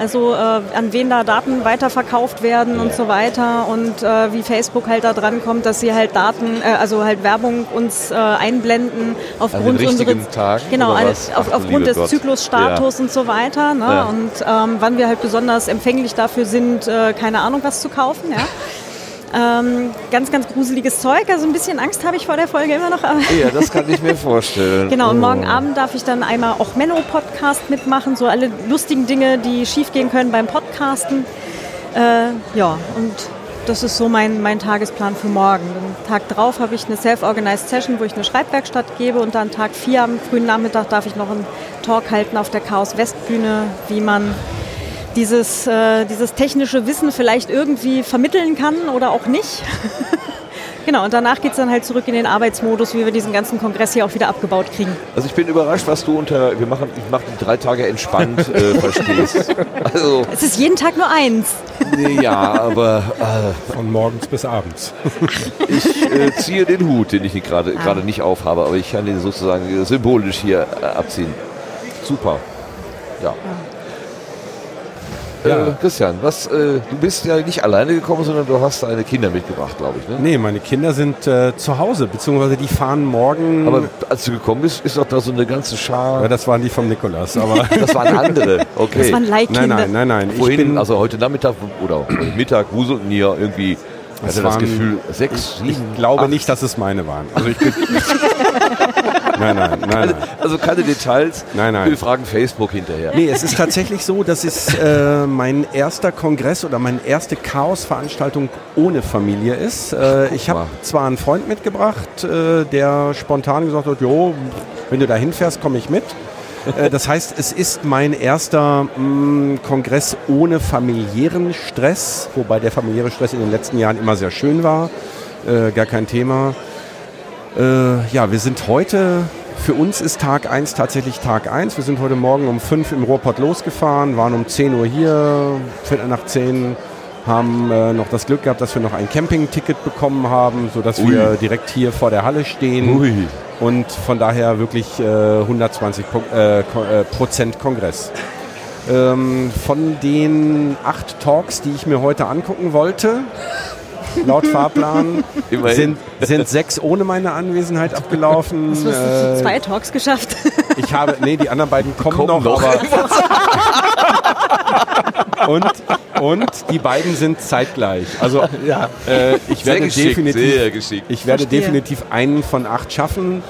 Also 0.00 0.32
äh, 0.32 0.36
an 0.36 0.92
wen 0.92 1.10
da 1.10 1.24
Daten 1.24 1.62
weiterverkauft 1.62 2.42
werden 2.42 2.80
und 2.80 2.94
so 2.94 3.06
weiter 3.06 3.68
und 3.68 4.02
äh, 4.02 4.32
wie 4.32 4.42
Facebook 4.42 4.88
halt 4.88 5.04
da 5.04 5.12
dran 5.12 5.44
kommt, 5.44 5.66
dass 5.66 5.80
sie 5.80 5.92
halt 5.92 6.16
Daten, 6.16 6.62
äh, 6.62 6.74
also 6.80 7.04
halt 7.04 7.22
Werbung 7.22 7.66
uns 7.66 8.10
äh, 8.10 8.14
einblenden 8.14 9.14
aufgrund 9.38 9.78
richtigen 9.78 10.12
unseres 10.12 10.30
Tagen 10.30 10.64
genau 10.70 10.92
auf, 10.94 11.30
Ach, 11.34 11.52
aufgrund 11.52 11.86
des 11.86 11.98
Gott. 11.98 12.08
Zyklusstatus 12.08 12.98
und 12.98 13.12
so 13.12 13.26
weiter. 13.26 13.74
Ne? 13.74 13.84
Ja. 13.84 14.04
Und 14.04 14.30
ähm, 14.40 14.76
wann 14.80 14.96
wir 14.96 15.06
halt 15.06 15.20
besonders 15.20 15.68
empfänglich 15.68 16.14
dafür 16.14 16.46
sind, 16.46 16.88
äh, 16.88 17.12
keine 17.12 17.40
Ahnung 17.40 17.60
was 17.62 17.82
zu 17.82 17.90
kaufen. 17.90 18.30
Ja? 18.30 18.38
Ähm, 19.32 19.90
ganz, 20.10 20.32
ganz 20.32 20.48
gruseliges 20.48 21.00
Zeug. 21.00 21.30
Also 21.30 21.46
ein 21.46 21.52
bisschen 21.52 21.78
Angst 21.78 22.04
habe 22.04 22.16
ich 22.16 22.26
vor 22.26 22.36
der 22.36 22.48
Folge 22.48 22.74
immer 22.74 22.90
noch. 22.90 23.02
Ja, 23.02 23.50
das 23.54 23.70
kann 23.70 23.88
ich 23.88 24.02
mir 24.02 24.16
vorstellen. 24.16 24.88
Genau, 24.88 25.10
und 25.10 25.18
Oh. 25.18 25.20
morgen 25.20 25.46
Abend 25.46 25.76
darf 25.76 25.94
ich 25.94 26.02
dann 26.02 26.22
einmal 26.22 26.54
auch 26.58 26.74
Menno-Podcast 26.74 27.70
mitmachen, 27.70 28.16
so 28.16 28.26
alle 28.26 28.50
lustigen 28.68 29.06
Dinge, 29.06 29.38
die 29.38 29.66
schiefgehen 29.66 30.10
können 30.10 30.32
beim 30.32 30.46
Podcasten. 30.48 31.24
Äh, 31.94 32.58
ja, 32.58 32.76
und 32.96 33.12
das 33.66 33.82
ist 33.84 33.96
so 33.98 34.08
mein, 34.08 34.42
mein 34.42 34.58
Tagesplan 34.58 35.14
für 35.14 35.28
morgen. 35.28 35.62
Den 35.64 36.08
Tag 36.08 36.26
drauf 36.28 36.58
habe 36.58 36.74
ich 36.74 36.86
eine 36.86 36.96
Self-Organized 36.96 37.68
Session, 37.68 38.00
wo 38.00 38.04
ich 38.04 38.14
eine 38.14 38.24
Schreibwerkstatt 38.24 38.86
gebe 38.98 39.20
und 39.20 39.34
dann 39.36 39.50
Tag 39.52 39.72
4 39.76 40.02
am 40.02 40.18
frühen 40.18 40.46
Nachmittag 40.46 40.88
darf 40.88 41.06
ich 41.06 41.14
noch 41.14 41.30
einen 41.30 41.46
Talk 41.84 42.10
halten 42.10 42.36
auf 42.36 42.50
der 42.50 42.62
Chaos 42.62 42.96
Westbühne, 42.96 43.64
wie 43.88 44.00
man 44.00 44.34
dieses, 45.20 45.66
äh, 45.66 46.06
dieses 46.06 46.32
technische 46.32 46.86
Wissen 46.86 47.12
vielleicht 47.12 47.50
irgendwie 47.50 48.02
vermitteln 48.02 48.56
kann 48.56 48.88
oder 48.88 49.10
auch 49.10 49.26
nicht. 49.26 49.62
genau, 50.86 51.04
und 51.04 51.12
danach 51.12 51.42
geht 51.42 51.50
es 51.50 51.58
dann 51.58 51.68
halt 51.68 51.84
zurück 51.84 52.04
in 52.06 52.14
den 52.14 52.24
Arbeitsmodus, 52.24 52.94
wie 52.94 53.04
wir 53.04 53.12
diesen 53.12 53.30
ganzen 53.30 53.60
Kongress 53.60 53.92
hier 53.92 54.06
auch 54.06 54.14
wieder 54.14 54.28
abgebaut 54.28 54.72
kriegen. 54.74 54.96
Also 55.14 55.28
ich 55.28 55.34
bin 55.34 55.46
überrascht, 55.46 55.86
was 55.86 56.06
du 56.06 56.18
unter, 56.18 56.58
wir 56.58 56.66
machen, 56.66 56.88
ich 56.96 57.10
mache 57.10 57.24
die 57.30 57.44
drei 57.44 57.58
Tage 57.58 57.86
entspannt, 57.86 58.48
äh, 58.48 58.74
verstehst. 58.80 59.54
Also, 59.92 60.22
Es 60.32 60.42
ist 60.42 60.58
jeden 60.58 60.76
Tag 60.76 60.96
nur 60.96 61.08
eins. 61.10 61.48
nee, 61.98 62.22
ja, 62.22 62.58
aber 62.58 63.02
äh, 63.20 63.74
Von 63.74 63.92
morgens 63.92 64.26
bis 64.26 64.46
abends. 64.46 64.94
ich 65.68 66.10
äh, 66.10 66.32
ziehe 66.38 66.64
den 66.64 66.88
Hut, 66.88 67.12
den 67.12 67.24
ich 67.24 67.34
gerade 67.42 67.74
gerade 67.74 68.00
nicht 68.00 68.22
aufhabe, 68.22 68.64
aber 68.64 68.76
ich 68.76 68.92
kann 68.92 69.04
den 69.04 69.20
sozusagen 69.20 69.84
symbolisch 69.84 70.38
hier 70.38 70.66
äh, 70.80 70.86
abziehen. 70.86 71.34
Super. 72.04 72.38
Ja. 73.22 73.34
Ja. 73.34 73.69
Äh, 75.44 75.72
Christian, 75.80 76.16
was, 76.22 76.46
äh, 76.48 76.80
du 76.90 76.96
bist 77.00 77.24
ja 77.24 77.36
nicht 77.38 77.62
alleine 77.64 77.94
gekommen, 77.94 78.24
sondern 78.24 78.46
du 78.46 78.60
hast 78.60 78.82
deine 78.82 79.04
Kinder 79.04 79.30
mitgebracht, 79.30 79.76
glaube 79.78 79.98
ich. 80.00 80.08
Ne? 80.08 80.16
Nee, 80.20 80.38
meine 80.38 80.60
Kinder 80.60 80.92
sind 80.92 81.26
äh, 81.26 81.56
zu 81.56 81.78
Hause, 81.78 82.06
beziehungsweise 82.06 82.56
die 82.56 82.68
fahren 82.68 83.04
morgen. 83.04 83.66
Aber 83.66 83.84
als 84.08 84.24
du 84.24 84.32
gekommen 84.32 84.62
bist, 84.62 84.84
ist 84.84 84.96
doch 84.96 85.06
da 85.06 85.20
so 85.20 85.32
eine 85.32 85.46
ganze 85.46 85.76
Schar. 85.76 86.22
ja, 86.22 86.28
das 86.28 86.46
waren 86.46 86.62
die 86.62 86.68
vom 86.68 86.88
Nikolas. 86.88 87.36
Aber 87.36 87.64
Das 87.80 87.94
waren 87.94 88.16
andere. 88.16 88.66
Okay. 88.76 88.98
Das 88.98 89.12
waren 89.12 89.24
Leihkinder. 89.24 89.66
nein, 89.66 89.92
nein, 89.92 89.92
nein, 89.92 90.08
nein. 90.08 90.30
Ich 90.32 90.38
Vorhin, 90.38 90.56
bin, 90.58 90.78
also 90.78 90.98
heute 90.98 91.16
Nachmittag 91.18 91.54
oder 91.84 92.06
heute 92.06 92.22
Mittag 92.36 92.66
wuselten 92.72 93.08
hier 93.10 93.34
irgendwie, 93.40 93.72
ich 93.72 93.78
Das 94.26 94.36
hatte 94.36 94.42
das 94.42 94.58
Gefühl, 94.58 94.98
sechs, 95.12 95.60
ich 95.64 95.76
sieben, 95.76 95.94
glaube 95.96 96.24
acht. 96.24 96.30
nicht, 96.30 96.48
dass 96.48 96.62
es 96.62 96.76
meine 96.76 97.06
waren. 97.06 97.26
Also 97.34 97.48
ich 97.48 97.56
bin. 97.56 97.72
nein, 99.40 99.56
nein, 99.56 99.80
nein, 99.80 99.90
nein. 99.90 100.14
Also 100.38 100.58
keine 100.58 100.82
Details. 100.82 101.44
Nein, 101.54 101.72
nein. 101.72 101.90
Wir 101.90 101.96
fragen 101.96 102.24
Facebook 102.24 102.72
hinterher. 102.72 103.12
Nee, 103.14 103.28
es 103.28 103.42
ist 103.42 103.56
tatsächlich 103.56 104.04
so, 104.04 104.22
dass 104.22 104.44
es 104.44 104.74
äh, 104.74 105.26
mein 105.26 105.66
erster 105.72 106.12
Kongress 106.12 106.64
oder 106.64 106.78
meine 106.78 107.00
erste 107.04 107.36
Chaos-Veranstaltung 107.36 108.48
ohne 108.76 109.02
Familie 109.02 109.54
ist. 109.54 109.92
Äh, 109.92 110.34
ich 110.34 110.48
habe 110.50 110.66
zwar 110.82 111.06
einen 111.06 111.16
Freund 111.16 111.48
mitgebracht, 111.48 112.24
äh, 112.24 112.64
der 112.64 113.14
spontan 113.14 113.64
gesagt 113.66 113.86
hat, 113.86 114.00
jo, 114.00 114.34
wenn 114.90 115.00
du 115.00 115.06
da 115.06 115.16
hinfährst, 115.16 115.60
komme 115.60 115.78
ich 115.78 115.90
mit. 115.90 116.04
Äh, 116.76 116.90
das 116.90 117.08
heißt, 117.08 117.34
es 117.38 117.52
ist 117.52 117.84
mein 117.84 118.12
erster 118.12 118.86
mh, 118.96 119.58
Kongress 119.66 120.16
ohne 120.28 120.60
familiären 120.60 121.54
Stress, 121.54 122.28
wobei 122.34 122.60
der 122.60 122.70
familiäre 122.70 123.10
Stress 123.10 123.32
in 123.32 123.40
den 123.40 123.50
letzten 123.50 123.78
Jahren 123.78 123.98
immer 123.98 124.16
sehr 124.16 124.30
schön 124.30 124.62
war. 124.62 124.90
Äh, 125.46 125.72
gar 125.72 125.86
kein 125.86 126.06
Thema. 126.06 126.54
Äh, 127.58 128.06
ja, 128.12 128.30
wir 128.30 128.38
sind 128.38 128.68
heute, 128.68 129.24
für 129.58 129.74
uns 129.74 130.00
ist 130.00 130.20
Tag 130.20 130.50
1 130.50 130.74
tatsächlich 130.74 131.18
Tag 131.18 131.50
1. 131.50 131.76
Wir 131.76 131.84
sind 131.84 131.98
heute 131.98 132.14
Morgen 132.14 132.46
um 132.48 132.60
5 132.60 132.92
im 132.92 133.02
Ruhrpott 133.02 133.38
losgefahren, 133.38 134.16
waren 134.16 134.34
um 134.34 134.46
10 134.46 134.74
Uhr 134.74 134.86
hier, 134.86 135.60
Viertel 135.82 136.06
nach 136.08 136.24
10 136.24 136.76
haben 137.26 137.70
äh, 137.70 137.92
noch 137.92 138.08
das 138.08 138.24
Glück 138.24 138.44
gehabt, 138.44 138.60
dass 138.60 138.74
wir 138.74 138.80
noch 138.80 138.94
ein 138.94 139.08
Campingticket 139.08 139.84
bekommen 139.84 140.28
haben, 140.30 140.70
sodass 140.72 140.98
Ui. 141.00 141.10
wir 141.10 141.36
direkt 141.40 141.68
hier 141.68 141.92
vor 141.92 142.10
der 142.10 142.24
Halle 142.24 142.44
stehen. 142.44 142.98
Ui. 142.98 143.12
Und 143.60 143.90
von 143.92 144.18
daher 144.18 144.58
wirklich 144.58 144.98
äh, 144.98 145.40
120 145.40 146.06
Pro 146.10 146.22
äh, 146.34 146.60
äh, 146.60 146.64
Prozent 147.04 147.58
Kongress. 147.58 148.10
Ähm, 148.90 149.50
von 149.66 150.00
den 150.00 150.76
acht 150.82 151.20
Talks, 151.20 151.60
die 151.60 151.72
ich 151.72 151.86
mir 151.86 152.00
heute 152.00 152.26
angucken 152.26 152.72
wollte, 152.72 153.20
laut 154.26 154.46
Fahrplan, 154.46 155.24
sind, 155.74 155.98
sind 156.20 156.48
sechs 156.48 156.80
ohne 156.80 157.04
meine 157.04 157.32
Anwesenheit 157.32 157.94
abgelaufen. 157.94 158.70
Hast 158.72 158.84
du 158.84 158.88
Äh, 158.90 159.40
zwei 159.42 159.58
Talks 159.58 159.92
geschafft? 159.92 160.36
ich 160.76 160.92
habe, 160.94 161.16
nee, 161.20 161.36
die 161.36 161.48
anderen 161.48 161.70
beiden 161.70 161.96
kommen, 161.96 162.16
Kommen 162.16 162.28
noch, 162.28 162.42
noch. 162.44 162.62
aber. 162.62 162.80
und, 165.48 165.64
und 166.20 166.50
die 166.70 166.78
beiden 166.78 167.14
sind 167.16 167.40
zeitgleich. 167.40 168.06
Also 168.20 168.44
Ja. 168.66 168.88
äh, 169.08 169.36
ich 169.48 169.64
Sehr 169.64 169.74
werde 169.74 169.86
geschickt, 169.86 170.10
definitiv, 170.10 170.54
sehr 170.54 170.70
geschickt. 170.70 171.06
ich 171.08 171.26
werde 171.26 171.42
Verstehe. 171.42 171.60
definitiv 171.60 172.04
einen 172.10 172.42
von 172.42 172.66
acht 172.66 172.92
schaffen. 172.92 173.42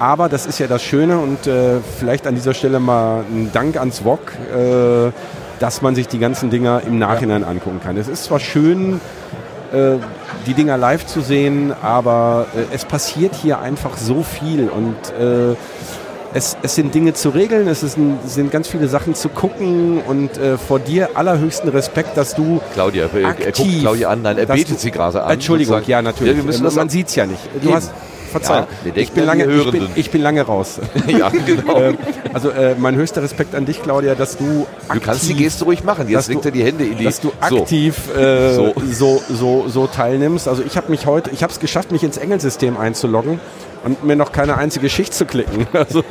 Aber 0.00 0.28
das 0.28 0.46
ist 0.46 0.60
ja 0.60 0.68
das 0.68 0.82
Schöne 0.84 1.18
und 1.18 1.48
äh, 1.48 1.80
vielleicht 1.98 2.28
an 2.28 2.36
dieser 2.36 2.54
Stelle 2.54 2.78
mal 2.78 3.24
ein 3.28 3.50
Dank 3.52 3.76
ans 3.76 3.98
VOG, 4.04 4.20
äh, 4.54 5.10
dass 5.58 5.82
man 5.82 5.96
sich 5.96 6.06
die 6.06 6.20
ganzen 6.20 6.50
Dinger 6.50 6.82
im 6.86 7.00
Nachhinein 7.00 7.42
angucken 7.42 7.80
kann. 7.82 7.96
Es 7.96 8.06
ist 8.06 8.22
zwar 8.24 8.38
schön, 8.38 9.00
die 10.46 10.54
Dinger 10.54 10.76
live 10.78 11.04
zu 11.06 11.20
sehen, 11.20 11.72
aber 11.82 12.46
äh, 12.56 12.74
es 12.74 12.84
passiert 12.84 13.34
hier 13.34 13.58
einfach 13.60 13.96
so 13.96 14.22
viel 14.22 14.68
und 14.68 14.96
äh, 15.20 15.54
es, 16.34 16.56
es 16.62 16.74
sind 16.74 16.94
Dinge 16.94 17.14
zu 17.14 17.30
regeln, 17.30 17.68
es 17.68 17.82
ein, 17.96 18.18
es 18.24 18.34
sind 18.34 18.50
ganz 18.50 18.68
viele 18.68 18.86
Sachen 18.88 19.14
zu 19.14 19.30
gucken 19.30 20.00
und 20.06 20.36
äh, 20.36 20.58
vor 20.58 20.78
dir 20.78 21.10
allerhöchsten 21.14 21.70
Respekt, 21.70 22.16
dass 22.18 22.34
du 22.34 22.60
Claudia, 22.74 23.06
er, 23.12 23.20
er 23.20 23.32
guckt 23.34 23.46
aktiv, 23.48 23.80
Claudia 23.80 24.10
an, 24.10 24.22
nein, 24.22 24.36
er 24.36 24.46
betet 24.46 24.70
du- 24.70 24.74
sie 24.78 24.90
gerade 24.90 25.22
an. 25.22 25.32
Entschuldigung, 25.32 25.80
ja 25.86 26.02
natürlich. 26.02 26.36
Ja, 26.36 26.68
Äh, 26.68 26.72
Man 26.74 26.88
sieht 26.90 27.08
es 27.08 27.14
ja 27.14 27.24
nicht. 27.26 27.40
Du 27.62 27.68
Eben. 27.68 27.76
hast, 27.76 27.92
verzeih, 28.28 28.66
Ja, 28.84 28.92
ich, 28.94 29.12
bin 29.12 29.24
lange, 29.24 29.44
ich, 29.44 29.70
bin, 29.70 29.88
ich 29.94 30.10
bin 30.10 30.22
lange 30.22 30.42
raus. 30.42 30.78
ja, 31.06 31.28
genau. 31.30 31.76
Ähm, 31.78 31.98
also 32.32 32.50
äh, 32.50 32.74
mein 32.78 32.96
höchster 32.96 33.22
Respekt 33.22 33.54
an 33.54 33.64
dich, 33.64 33.82
Claudia, 33.82 34.14
dass 34.14 34.36
du 34.36 34.66
Du 34.92 35.00
kannst 35.00 35.24
die 35.28 35.32
aktiv- 35.32 35.38
Geste 35.38 35.64
ruhig 35.64 35.84
machen. 35.84 36.08
Jetzt 36.08 36.16
dass 36.16 36.28
legt 36.28 36.44
du- 36.44 36.48
er 36.48 36.52
die 36.52 36.64
Hände 36.64 36.84
in 36.84 36.98
die... 36.98 37.04
dass 37.04 37.20
du 37.20 37.28
so. 37.48 37.58
aktiv 37.60 38.14
äh, 38.16 38.54
So. 38.54 38.72
so. 38.90 39.22
So, 39.28 39.64
so, 39.68 39.86
teilnimmst. 39.86 40.48
Also 40.48 40.62
ich 40.66 40.76
habe 40.76 40.90
mich 40.90 41.06
heute, 41.06 41.30
ich 41.30 41.42
habe 41.42 41.52
es 41.52 41.60
geschafft, 41.60 41.92
mich 41.92 42.02
ins 42.04 42.16
Engelsystem 42.16 42.76
einzuloggen 42.76 43.40
und 43.84 44.02
mir 44.04 44.16
noch 44.16 44.32
keine 44.32 44.56
einzige 44.58 44.88
Schicht 44.90 45.14
zu 45.14 45.24
klicken. 45.24 45.66
Also 45.72 46.02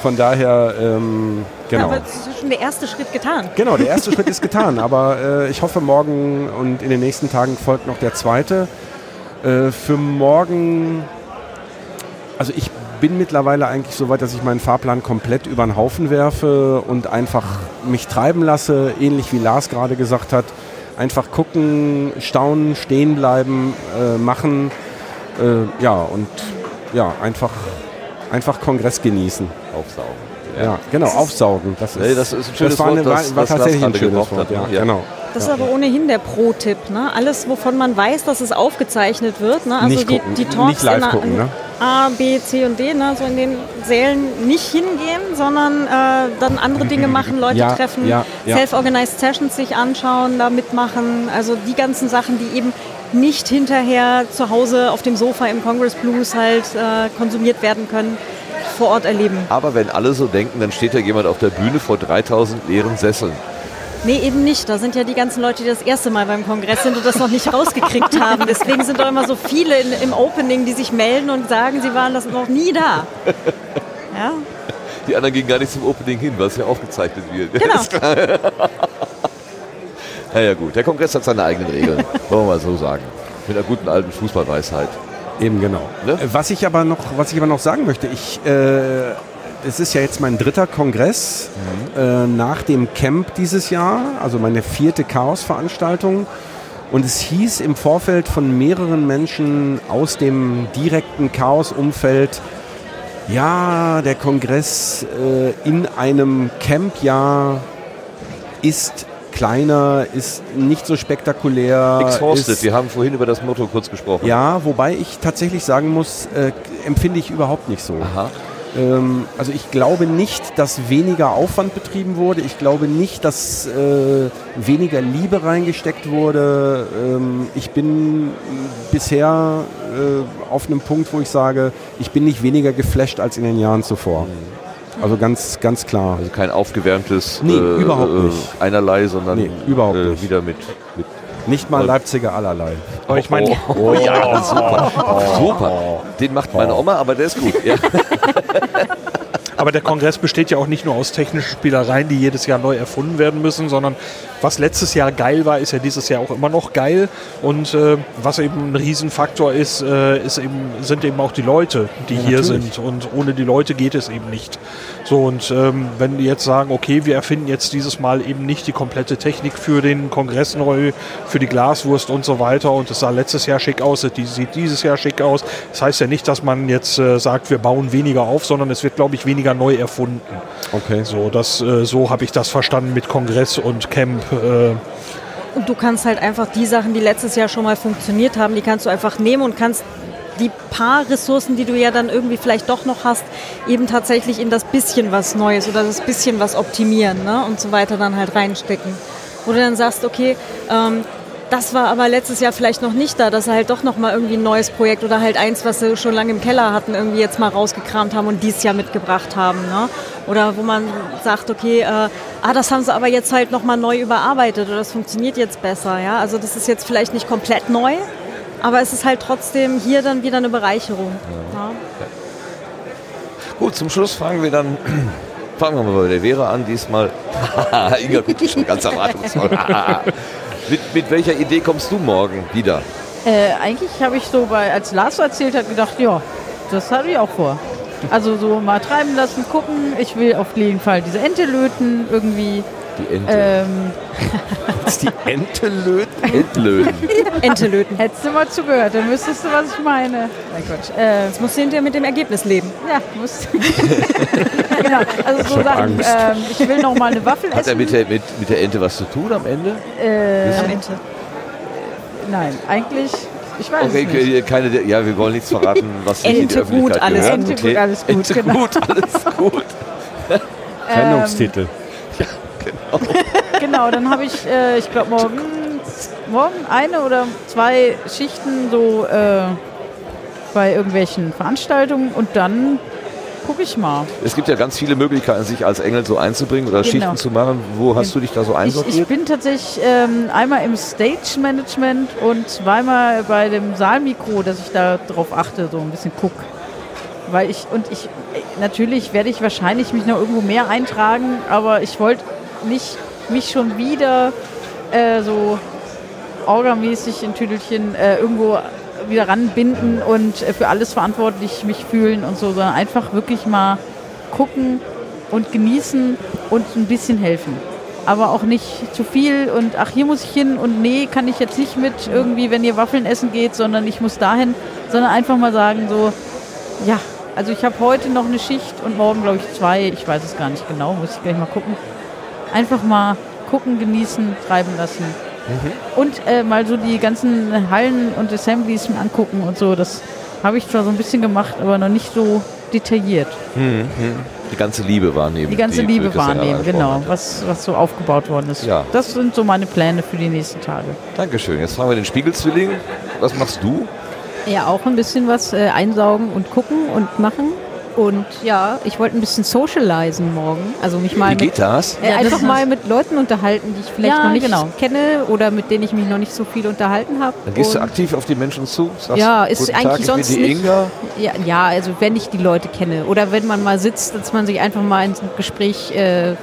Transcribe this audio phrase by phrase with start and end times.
[0.00, 1.84] von daher, ähm, genau.
[1.84, 3.48] Aber es ist schon der erste Schritt getan.
[3.54, 5.16] Genau, der erste Schritt ist getan, aber
[5.46, 8.66] äh, ich hoffe, morgen und in den nächsten Tagen folgt noch der zweite.
[9.44, 11.04] Äh, für morgen,
[12.42, 16.10] also ich bin mittlerweile eigentlich so weit, dass ich meinen Fahrplan komplett über den Haufen
[16.10, 17.44] werfe und einfach
[17.86, 20.44] mich treiben lasse, ähnlich wie Lars gerade gesagt hat.
[20.98, 24.72] Einfach gucken, staunen, stehen bleiben, äh, machen.
[25.40, 26.26] Äh, ja, und
[26.92, 27.50] ja, einfach,
[28.32, 29.46] einfach Kongress genießen.
[29.78, 30.10] Aufsaugen.
[30.60, 31.76] Ja, genau, aufsaugen.
[31.78, 34.16] Das ist, Nee, das ist ein schönes war, eine, Wort, das- war, tatsächlich ein schönes
[34.16, 34.32] Wort.
[34.32, 34.66] hat, Ja?
[34.68, 34.80] Ja.
[34.80, 35.02] genau.
[35.32, 36.90] Das ist aber ohnehin der Pro-Tipp.
[36.90, 37.10] Ne?
[37.14, 39.64] Alles, wovon man weiß, dass es aufgezeichnet wird.
[39.64, 39.76] Ne?
[39.76, 41.48] Also Nicht die, gucken, die Talks nicht live gucken, ne?
[41.82, 43.16] A, B, C und D, ne?
[43.18, 48.06] so in den Sälen nicht hingehen, sondern äh, dann andere Dinge machen, Leute Ja, treffen,
[48.06, 48.56] ja, ja.
[48.56, 51.28] Self-Organized Sessions sich anschauen, da mitmachen.
[51.34, 52.72] Also die ganzen Sachen, die eben
[53.12, 58.16] nicht hinterher zu Hause auf dem Sofa im Congress Blues halt äh, konsumiert werden können,
[58.78, 59.36] vor Ort erleben.
[59.48, 62.96] Aber wenn alle so denken, dann steht da jemand auf der Bühne vor 3000 leeren
[62.96, 63.32] Sesseln.
[64.04, 64.68] Nee, eben nicht.
[64.68, 67.18] Da sind ja die ganzen Leute, die das erste Mal beim Kongress sind und das
[67.18, 68.44] noch nicht rausgekriegt haben.
[68.48, 71.94] Deswegen sind doch immer so viele in, im Opening, die sich melden und sagen, sie
[71.94, 73.06] waren das noch nie da.
[74.14, 74.32] Ja,
[75.08, 77.50] Die anderen gehen gar nicht zum Opening hin, was ja aufgezeichnet wird.
[77.62, 77.76] genau.
[77.80, 78.14] Ist klar.
[80.34, 83.02] Ja, ja gut, der Kongress hat seine eigenen Regeln, wollen wir mal so sagen.
[83.48, 84.88] Mit einer guten alten Fußballweisheit.
[85.40, 85.88] Eben genau.
[86.04, 86.12] Ne?
[86.12, 89.12] Äh, Was ich aber noch, was ich aber noch sagen möchte, ich, äh,
[89.66, 91.50] es ist ja jetzt mein dritter Kongress
[91.96, 96.26] äh, nach dem Camp dieses Jahr, also meine vierte Chaos-Veranstaltung.
[96.90, 102.40] Und es hieß im Vorfeld von mehreren Menschen aus dem direkten Chaos-Umfeld,
[103.28, 107.60] ja, der Kongress äh, in einem Campjahr
[108.62, 112.00] ist kleiner, ist nicht so spektakulär.
[112.02, 114.26] Exhausted, wir haben vorhin über das Motto kurz gesprochen.
[114.26, 116.52] ja, wobei ich tatsächlich sagen muss, äh,
[116.84, 117.94] empfinde ich überhaupt nicht so.
[118.02, 118.28] Aha.
[118.76, 122.40] Ähm, also ich glaube nicht, dass weniger Aufwand betrieben wurde.
[122.40, 126.86] Ich glaube nicht, dass äh, weniger Liebe reingesteckt wurde.
[126.96, 128.30] Ähm, ich bin
[128.90, 133.44] bisher äh, auf einem Punkt, wo ich sage, ich bin nicht weniger geflasht als in
[133.44, 134.26] den Jahren zuvor.
[135.02, 136.16] Also ganz, ganz klar.
[136.18, 138.36] Also kein aufgewärmtes Nee, überhaupt nicht.
[138.60, 140.22] einerlei, sondern Nee, überhaupt äh, nicht.
[140.22, 140.56] wieder mit,
[140.96, 141.06] mit
[141.46, 142.74] Nicht mal Leipziger allerlei.
[143.08, 144.92] Aber ich meine, oh, oh, ja, super.
[145.38, 145.72] super.
[146.20, 147.54] Den macht meine Oma, aber der ist gut.
[147.64, 147.74] Ja.
[149.62, 152.74] Aber der Kongress besteht ja auch nicht nur aus technischen Spielereien, die jedes Jahr neu
[152.74, 153.94] erfunden werden müssen, sondern
[154.40, 157.08] was letztes Jahr geil war, ist ja dieses Jahr auch immer noch geil.
[157.42, 161.88] Und äh, was eben ein Riesenfaktor ist, äh, ist eben, sind eben auch die Leute,
[162.08, 162.74] die hier natürlich.
[162.74, 162.78] sind.
[162.80, 164.58] Und ohne die Leute geht es eben nicht.
[165.12, 168.66] So, und ähm, wenn die jetzt sagen, okay, wir erfinden jetzt dieses Mal eben nicht
[168.66, 170.92] die komplette Technik für den Kongress neu,
[171.26, 174.54] für die Glaswurst und so weiter, und es sah letztes Jahr schick aus, es sieht
[174.54, 175.44] dieses Jahr schick aus.
[175.70, 178.82] Das heißt ja nicht, dass man jetzt äh, sagt, wir bauen weniger auf, sondern es
[178.84, 180.22] wird, glaube ich, weniger neu erfunden.
[180.72, 181.04] Okay.
[181.04, 184.22] So, das, äh, so habe ich das verstanden mit Kongress und Camp.
[184.32, 184.70] Äh,
[185.58, 188.62] Und du kannst halt einfach die Sachen, die letztes Jahr schon mal funktioniert haben, die
[188.62, 190.11] kannst du einfach nehmen und kannst die
[190.72, 193.24] paar Ressourcen, die du ja dann irgendwie vielleicht doch noch hast,
[193.68, 197.44] eben tatsächlich in das bisschen was Neues oder das bisschen was optimieren ne?
[197.46, 198.92] und so weiter dann halt reinstecken.
[199.44, 200.36] Wo du dann sagst, okay,
[200.70, 201.04] ähm,
[201.52, 204.38] das war aber letztes Jahr vielleicht noch nicht da, dass sie halt doch nochmal irgendwie
[204.38, 207.38] ein neues Projekt oder halt eins, was sie schon lange im Keller hatten, irgendwie jetzt
[207.38, 209.60] mal rausgekramt haben und dieses Jahr mitgebracht haben.
[209.66, 209.90] Ne?
[210.26, 210.84] Oder wo man
[211.22, 214.92] sagt, okay, äh, ah, das haben sie aber jetzt halt nochmal neu überarbeitet oder das
[214.92, 215.98] funktioniert jetzt besser.
[215.98, 216.20] Ja?
[216.20, 217.96] Also das ist jetzt vielleicht nicht komplett neu,
[218.62, 221.12] aber es ist halt trotzdem hier dann wieder eine Bereicherung.
[221.54, 221.70] Ja.
[223.58, 224.76] Gut, zum Schluss fragen wir dann,
[225.58, 227.10] fangen wir mal bei der Vera an, diesmal.
[228.00, 229.50] Inga guckt schon ganz erwartungsvoll.
[230.68, 232.82] mit, mit welcher Idee kommst du morgen wieder?
[233.24, 236.20] Äh, eigentlich habe ich so bei, als Lars erzählt hat, gedacht, ja,
[236.70, 237.58] das habe ich auch vor.
[238.10, 239.92] Also so mal treiben lassen, gucken.
[239.98, 242.64] Ich will auf jeden Fall diese Ente löten irgendwie.
[243.08, 243.32] Die Ente.
[243.32, 243.90] Ähm,
[245.02, 246.24] die Ente löten?
[246.34, 246.94] Entlöten.
[247.42, 247.96] Ente löten.
[247.96, 250.28] hättest du mal zugehört, dann wüsstest du, was ich meine.
[250.52, 250.96] Mein Gott.
[250.98, 252.70] Äh, Jetzt musst du hinterher mit dem Ergebnis leben.
[252.88, 253.46] ja, muss.
[254.82, 255.98] genau, also so hab Sachen.
[256.00, 257.78] Ähm, ich will noch mal eine Waffel Hat er essen.
[257.78, 259.74] mit der, mit, mit der Ente was zu tun am Ende?
[260.02, 260.92] äh, Am Ente.
[262.30, 263.10] nein, eigentlich.
[263.58, 264.28] Ich weiß Okay, es nicht.
[264.28, 267.34] okay, keine, ja, wir wollen nichts verraten, was nicht in die Öffentlichkeit gut, alles gehört.
[267.38, 267.68] Ente Okay.
[267.68, 268.54] gut, alles gut, Ente genau.
[268.54, 269.64] gut, alles gut.
[270.92, 271.66] Sendungstitel.
[273.60, 275.38] Genau, dann habe ich, äh, ich glaube, morgen,
[276.30, 279.42] morgen eine oder zwei Schichten so äh,
[280.54, 282.78] bei irgendwelchen Veranstaltungen und dann
[283.46, 284.04] gucke ich mal.
[284.24, 286.90] Es gibt ja ganz viele Möglichkeiten, sich als Engel so einzubringen oder Genau.
[286.92, 287.60] Schichten zu machen.
[287.76, 289.08] Wo hast du dich da so Ich, ich einsortiert?
[289.08, 294.98] bin tatsächlich ähm, einmal im Stage Management und zweimal bei dem Saalmikro, dass ich da
[295.08, 296.32] drauf achte, so ein bisschen guck.
[297.30, 298.08] Weil ich, und ich,
[298.60, 302.22] natürlich werde ich wahrscheinlich mich noch irgendwo mehr eintragen, aber ich wollte
[302.64, 302.98] nicht
[303.28, 304.32] mich schon wieder
[304.90, 305.58] äh, so
[306.46, 308.58] orgamäßig in Tüdelchen äh, irgendwo
[309.08, 313.78] wieder ranbinden und äh, für alles verantwortlich mich fühlen und so, sondern einfach wirklich mal
[314.30, 314.80] gucken
[315.30, 316.16] und genießen
[316.50, 317.56] und ein bisschen helfen.
[318.04, 321.38] Aber auch nicht zu viel und ach, hier muss ich hin und nee, kann ich
[321.38, 324.54] jetzt nicht mit irgendwie, wenn ihr Waffeln essen geht, sondern ich muss dahin,
[324.90, 326.12] sondern einfach mal sagen so,
[326.84, 326.98] ja,
[327.36, 330.36] also ich habe heute noch eine Schicht und morgen glaube ich zwei, ich weiß es
[330.36, 331.76] gar nicht genau, muss ich gleich mal gucken.
[332.52, 333.16] Einfach mal
[333.50, 335.04] gucken, genießen, treiben lassen.
[335.96, 340.00] Und äh, mal so die ganzen Hallen und Assemblies angucken und so, das
[340.42, 342.42] habe ich zwar so ein bisschen gemacht, aber noch nicht so
[342.72, 343.28] detailliert.
[343.56, 345.50] Die ganze Liebe wahrnehmen.
[345.50, 348.64] Die ganze Liebe Christian wahrnehmen, genau, was, was so aufgebaut worden ist.
[348.64, 348.84] Ja.
[348.92, 350.86] Das sind so meine Pläne für die nächsten Tage.
[351.16, 351.58] Dankeschön.
[351.58, 352.70] Jetzt fragen wir den Spiegelzwilling.
[353.20, 353.86] Was machst du?
[354.46, 357.52] Ja, auch ein bisschen was äh, einsaugen und gucken und machen.
[357.96, 360.74] Und ja, ich wollte ein bisschen socialisen morgen.
[360.82, 361.98] Also mich mal Wie mit, geht das?
[362.02, 364.44] äh, Ja, das einfach ist- mal mit Leuten unterhalten, die ich vielleicht Ja, noch nicht
[364.46, 364.68] genau.
[364.78, 367.34] kenne oder mit denen ich mich noch nicht so viel unterhalten habe.
[367.44, 368.90] Dann gehst du Und- aktiv auf die Menschen zu?
[368.98, 370.86] Sagst, Ja, ist guten eigentlich Tag, ich sonst bin die nicht- Inga.
[371.18, 374.46] Ja, ja, also wenn ich die Leute kenne oder wenn man mal sitzt, dass man
[374.46, 376.34] sich einfach mal ins Gespräch äh,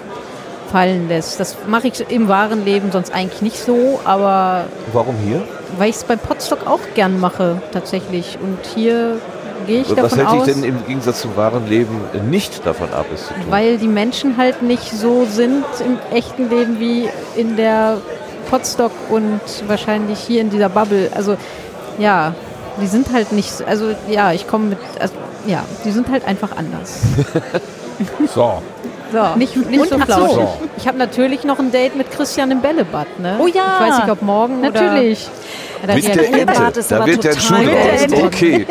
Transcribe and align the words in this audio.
fallen 0.72 1.08
lässt. 1.10 1.40
Das 1.40 1.56
mache 1.68 1.88
ich 1.88 2.06
im 2.12 2.28
wahren 2.28 2.64
Leben 2.64 2.92
sonst 2.92 3.12
eigentlich 3.12 3.42
nicht 3.42 3.58
so, 3.58 4.00
aber 4.06 4.66
Warum 4.94 5.16
hier? 5.26 5.42
weil 5.80 5.90
ich 5.90 5.96
es 5.96 6.04
beim 6.04 6.20
Potstock 6.20 6.68
auch 6.68 6.80
gern 6.94 7.20
mache 7.20 7.60
tatsächlich. 7.72 8.38
Und 8.40 8.60
hier 8.76 9.18
gehe 9.70 9.82
ich 9.82 9.90
Und 9.90 9.98
was 10.02 10.12
davon 10.12 10.18
hält 10.28 10.40
aus, 10.42 10.46
dich 10.46 10.54
denn 10.56 10.64
im 10.66 10.86
Gegensatz 10.86 11.22
zum 11.22 11.36
wahren 11.38 11.68
Leben 11.70 11.96
nicht 12.30 12.66
davon 12.66 12.92
ab, 12.94 13.06
es 13.14 13.28
zu 13.28 13.34
tun? 13.34 13.44
weil 13.50 13.78
die 13.78 13.88
Menschen 13.88 14.36
halt 14.38 14.62
nicht 14.62 14.92
so 14.92 15.26
sind 15.26 15.64
im 15.86 15.98
echten 16.16 16.50
Leben 16.50 16.80
wie 16.80 17.08
in 17.36 17.56
der 17.56 17.98
Potstock 18.50 18.92
und 19.10 19.40
wahrscheinlich 19.68 20.20
hier 20.20 20.42
in 20.42 20.50
dieser 20.50 20.70
Bubble. 20.70 21.10
Also 21.16 21.38
ja, 22.00 22.34
die 22.82 22.88
sind 22.88 23.12
halt 23.14 23.32
nicht, 23.32 23.52
so- 23.52 23.64
also 23.66 23.92
ja, 24.10 24.32
ich 24.34 24.48
komme 24.48 24.66
mit, 24.70 24.78
also, 25.00 25.14
ja, 25.46 25.64
die 25.86 25.92
sind 25.92 26.10
halt 26.10 26.26
einfach 26.26 26.50
anders. 26.58 27.00
So. 28.34 28.62
So. 29.12 29.36
Nicht, 29.38 29.56
nicht 29.56 29.80
Und 29.80 29.90
so 29.90 29.98
flauschig. 30.00 30.36
so, 30.36 30.54
ich 30.78 30.88
habe 30.88 30.98
natürlich 30.98 31.44
noch 31.44 31.58
ein 31.60 31.72
Date 31.72 31.96
mit 31.96 32.12
Christian 32.12 32.52
im 32.52 32.62
Bällebad, 32.62 33.08
ne? 33.20 33.38
Oh 33.42 33.48
ja. 33.48 33.80
Ich 33.82 33.88
weiß 33.90 33.98
nicht, 34.02 34.10
ob 34.12 34.22
morgen 34.22 34.62
Natürlich. 34.62 35.28
oder... 35.84 35.96
Mit 35.96 36.04
der 36.08 36.34
Ente. 36.34 36.80
ist 36.80 36.92
Da 36.92 36.98
aber 36.98 37.06
wird 37.08 37.24
der 37.24 37.40
Schuh 37.40 37.54
raus. 37.56 38.24
Okay. 38.26 38.68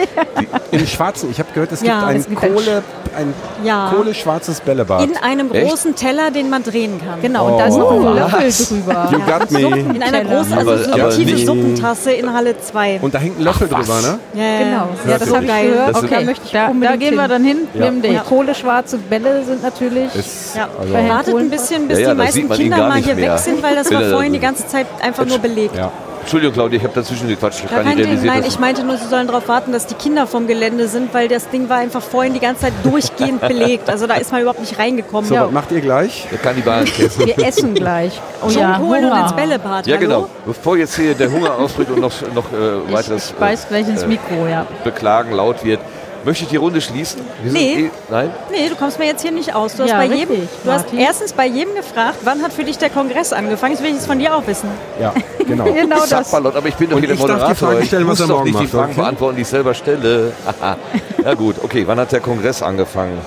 In 0.70 0.86
Schwarzen, 0.86 1.31
ich 1.31 1.39
habe 1.39 1.48
gehört, 1.55 1.73
es 1.73 1.81
gibt 1.81 1.90
Ja, 1.90 2.12
gibt 2.12 2.28
ein- 2.28 2.36
Kohle, 2.55 2.82
ein 3.16 3.32
Ja. 3.64 3.93
kohleschwarzes 3.94 4.60
Bällebad. 4.60 5.02
In 5.05 5.16
einem 5.16 5.51
Echt? 5.52 5.68
großen 5.68 5.94
Teller, 5.94 6.30
den 6.30 6.51
man 6.51 6.62
drehen 6.62 7.01
kann. 7.01 7.20
Genau, 7.20 7.52
und 7.52 7.59
da 7.59 7.66
ist 7.66 7.76
noch 7.76 7.90
ein 7.93 8.06
Oh, 8.06 8.12
Löffel 8.14 8.51
drüber. 8.66 9.09
You 9.12 9.18
got 9.20 9.51
me. 9.51 9.78
In 9.94 10.02
einer 10.02 10.24
großen, 10.24 10.52
also 10.59 10.76
so 10.76 10.93
aber 10.93 11.05
eine 11.05 11.14
tiefe 11.14 11.35
nicht- 11.35 11.47
Suppentasse 11.47 12.12
in 12.12 12.32
Halle 12.32 12.59
2. 12.60 12.98
Und 13.02 13.14
da 13.14 13.18
hängt 13.18 13.39
ein 13.39 13.44
Löffel 13.44 13.68
drüber, 13.68 14.01
ne? 14.01 14.18
Ja, 14.35 14.43
ja, 14.43 14.59
Genau, 14.59 14.89
ja, 15.09 15.18
das 15.18 15.32
habe 15.32 15.44
ich 15.44 15.48
geil. 15.51 15.70
gehört. 15.70 15.89
Das 15.90 16.02
Okay, 16.02 16.14
da 16.18 16.20
möchte 16.24 16.44
ich 16.47 16.52
Da, 16.52 16.70
da 16.80 16.97
gehen 16.97 17.14
wir 17.14 17.28
dann 17.28 17.44
hin 17.44 17.59
Ja. 17.74 17.90
Date. 17.90 18.10
Und 18.10 18.24
kohleschwarze 18.26 18.98
Bälle 18.98 19.44
sind 19.44 19.62
natürlich... 19.62 20.14
Ist, 20.14 20.56
Ja. 20.56 20.68
also, 20.78 20.94
Wartet 21.09 21.36
ein 21.36 21.51
bisschen, 21.51 21.89
bis 21.89 21.98
Ja, 21.98 22.05
ja, 22.09 22.10
die 22.12 22.16
meisten 22.18 22.48
Kinder 22.51 22.89
mal 22.89 22.97
hier 22.98 23.14
mehr. 23.14 23.32
weg 23.32 23.39
sind, 23.39 23.62
weil 23.62 23.74
das 23.76 23.90
war 23.93 24.02
vorhin 24.05 24.32
die 24.32 24.39
ganze 24.40 24.66
Zeit 24.66 24.86
einfach 25.02 25.24
nur 25.26 25.39
belegt. 25.39 25.76
ja. 25.76 25.90
Entschuldigung, 26.29 26.53
Claudia, 26.53 26.77
ich 26.77 26.85
habe 26.85 26.95
dazwischen 26.95 27.27
gequatscht. 27.27 27.65
Ich 27.65 27.71
Gar 27.71 27.85
gar 27.85 27.95
nicht 27.95 28.23
Nein, 28.23 28.45
ich 28.47 28.59
meinte 28.59 28.85
nur, 28.85 28.99
sie 28.99 29.07
sollen 29.07 29.27
darauf 29.27 29.49
warten, 29.49 29.73
dass 29.73 29.87
die 29.87 29.95
Kinder 29.95 30.27
vom 30.27 30.47
Gelände 30.47 30.87
sind, 30.87 31.15
weil 31.15 31.27
das 31.27 31.49
Ding 31.49 31.71
war 31.71 31.79
einfach 31.79 32.03
vorhin 32.03 32.35
die 32.35 32.39
ganze 32.39 32.61
Zeit 32.65 32.75
durchgehend 32.83 33.41
belegt. 33.49 33.89
Also 33.89 34.07
da 34.07 34.17
ist 34.17 34.31
man 34.31 34.43
überhaupt 34.43 34.61
nicht 34.61 34.79
reingekommen. 34.79 35.27
So, 35.27 35.37
was 35.37 35.51
macht 35.51 35.73
ihr 35.73 35.81
gleich? 35.81 36.27
der 36.31 36.39
Kannibalen-Käse. 36.39 37.25
Wir 37.25 37.39
essen 37.39 37.73
gleich. 37.73 38.21
Oh 38.41 38.49
Schon 38.51 38.63
ja, 38.63 38.79
holen 38.79 39.05
und 39.07 39.11
Hunger. 39.11 39.23
ins 39.25 39.33
Bällebad. 39.33 39.87
Ja, 39.89 39.97
hallo? 39.97 40.07
genau. 40.07 40.29
Bevor 40.47 40.77
jetzt 40.77 40.95
hier 40.95 41.15
der 41.15 41.29
Hunger 41.33 41.55
ausbricht 41.55 41.91
und 41.91 42.01
noch, 42.01 42.13
noch 42.33 42.53
äh, 42.53 42.79
Ich, 42.87 42.93
weiteres 42.93 43.31
ich 43.31 43.35
beiß 43.35 43.67
gleich 43.69 43.89
ins 43.89 44.05
äh, 44.05 44.07
Mikro, 44.07 44.47
ja. 44.49 44.65
Beklagen 44.85 45.33
laut 45.33 45.65
wird, 45.65 45.81
möchte 46.29 46.45
ich 46.45 46.51
die 46.51 46.57
Runde 46.57 46.81
schließen? 46.81 47.21
Wir 47.43 47.53
Nee. 47.53 47.73
Eh, 47.87 47.91
nein? 48.11 48.31
Nee, 48.51 48.69
du 48.69 48.77
kommst 48.77 48.99
mir 48.99 49.07
jetzt 49.07 49.23
hier 49.23 49.33
nicht 49.33 49.55
aus. 49.55 49.75
Du 49.75 49.83
hast, 49.83 49.91
Ja, 49.91 49.97
bei 49.97 50.09
richtig, 50.09 50.29
jedem, 50.29 50.49
du 50.63 50.71
hast 50.71 50.87
erstens 50.97 51.33
bei 51.33 51.47
jedem 51.47 51.75
gefragt, 51.75 52.19
wann 52.23 52.43
hat 52.43 52.53
für 52.53 52.65
dich 52.65 52.77
der 52.79 52.91
Kongress 52.91 53.33
angefangen? 53.33 53.75
Das 53.75 53.83
will 53.83 53.89
ich 53.91 53.97
jetzt 53.97 54.07
von 54.07 54.19
dir 54.19 54.35
auch 54.37 54.47
wissen. 54.47 54.69
Ja, 55.01 55.15
genau. 55.47 55.65
Genau 55.79 55.97
ich 55.97 56.03
sag 56.05 56.19
das. 56.21 56.33
mal 56.33 56.43
laut, 56.43 56.57
aber 56.57 56.69
ich 56.69 56.75
bin 56.75 56.91
doch 56.91 56.97
Und 56.97 57.03
hier 57.03 57.15
der 57.15 57.17
ich 57.17 57.25
darf 57.25 57.59
die 57.59 57.65
Moderator. 57.65 57.85
Stellen, 57.87 58.03
ich 58.03 58.09
was 58.09 58.19
muss 58.19 58.21
er 58.21 58.27
doch 58.27 58.37
morgen 58.37 58.51
nicht 58.51 58.61
die 58.61 58.67
Fragen 58.67 58.93
okay? 58.93 59.01
beantworten, 59.01 59.37
die 59.37 59.43
ich 59.43 59.49
selber 59.49 59.75
stelle. 59.75 60.33
Na 61.25 61.35
gut, 61.35 61.57
okay, 61.63 61.85
wann 61.87 61.99
hat 61.99 62.13
der 62.13 62.21
Kongress 62.21 62.63
angefangen? 62.63 63.19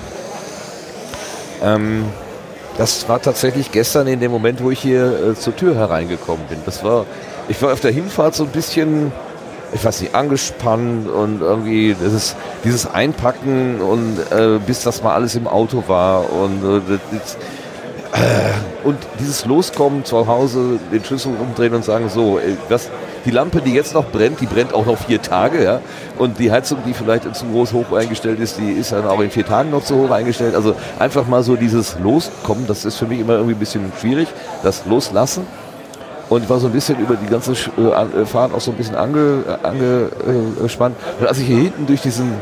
Ähm, 1.62 2.04
das 2.78 3.08
war 3.08 3.20
tatsächlich 3.20 3.72
gestern 3.72 4.06
in 4.06 4.20
dem 4.20 4.30
Moment, 4.30 4.62
wo 4.62 4.70
ich 4.70 4.80
hier 4.80 5.30
äh, 5.30 5.34
zur 5.34 5.54
Tür 5.56 5.74
hereingekommen 5.74 6.46
bin. 6.48 6.58
Das 6.64 6.82
war, 6.84 7.04
ich 7.48 7.60
war 7.62 7.72
auf 7.72 7.80
der 7.80 7.90
Hinfahrt 7.92 8.34
so 8.34 8.44
ein 8.44 8.50
bisschen, 8.50 9.12
ich 9.72 9.84
weiß 9.84 10.02
nicht, 10.02 10.14
angespannt 10.14 11.08
und 11.08 11.40
irgendwie 11.40 11.96
das 12.00 12.12
ist 12.12 12.36
dieses 12.64 12.86
Einpacken 12.86 13.80
und 13.80 14.18
äh, 14.30 14.58
bis 14.66 14.82
das 14.82 15.02
mal 15.02 15.14
alles 15.14 15.34
im 15.34 15.46
Auto 15.46 15.84
war 15.86 16.32
und 16.32 16.64
äh, 16.64 16.98
das, 17.12 17.36
Äh, 18.12 18.86
und 18.86 18.98
dieses 19.20 19.46
Loskommen 19.46 20.04
zu 20.04 20.26
Hause, 20.26 20.78
den 20.92 21.02
Schlüssel 21.02 21.32
umdrehen 21.40 21.72
und 21.72 21.82
sagen, 21.82 22.10
so, 22.10 22.38
das, 22.68 22.90
die 23.24 23.30
Lampe, 23.30 23.62
die 23.62 23.72
jetzt 23.72 23.94
noch 23.94 24.04
brennt, 24.04 24.42
die 24.42 24.46
brennt 24.46 24.74
auch 24.74 24.84
noch 24.84 24.98
vier 24.98 25.22
Tage, 25.22 25.64
ja. 25.64 25.80
Und 26.18 26.38
die 26.38 26.52
Heizung, 26.52 26.80
die 26.86 26.92
vielleicht 26.92 27.34
zu 27.34 27.46
groß 27.46 27.72
hoch 27.72 27.90
eingestellt 27.92 28.38
ist, 28.38 28.58
die 28.58 28.72
ist 28.72 28.92
dann 28.92 29.06
auch 29.06 29.20
in 29.20 29.30
vier 29.30 29.46
Tagen 29.46 29.70
noch 29.70 29.82
zu 29.82 29.96
hoch 29.96 30.10
eingestellt. 30.10 30.54
Also 30.54 30.74
einfach 30.98 31.26
mal 31.26 31.42
so 31.42 31.56
dieses 31.56 31.96
Loskommen, 32.00 32.66
das 32.66 32.84
ist 32.84 32.96
für 32.96 33.06
mich 33.06 33.18
immer 33.18 33.34
irgendwie 33.34 33.54
ein 33.54 33.58
bisschen 33.58 33.90
schwierig, 33.98 34.28
das 34.62 34.84
Loslassen. 34.84 35.46
Und 36.32 36.48
war 36.48 36.58
so 36.58 36.66
ein 36.68 36.72
bisschen 36.72 36.98
über 36.98 37.14
die 37.16 37.26
ganze 37.26 37.52
äh, 37.52 38.22
äh, 38.22 38.24
Fahrt 38.24 38.54
auch 38.54 38.60
so 38.60 38.70
ein 38.70 38.76
bisschen 38.78 38.96
ange, 38.96 39.44
äh, 39.46 39.66
angespannt. 39.66 40.96
Und 41.20 41.26
als 41.26 41.38
ich 41.38 41.46
hier 41.46 41.58
hinten 41.58 41.86
durch 41.86 42.00
diesen 42.00 42.32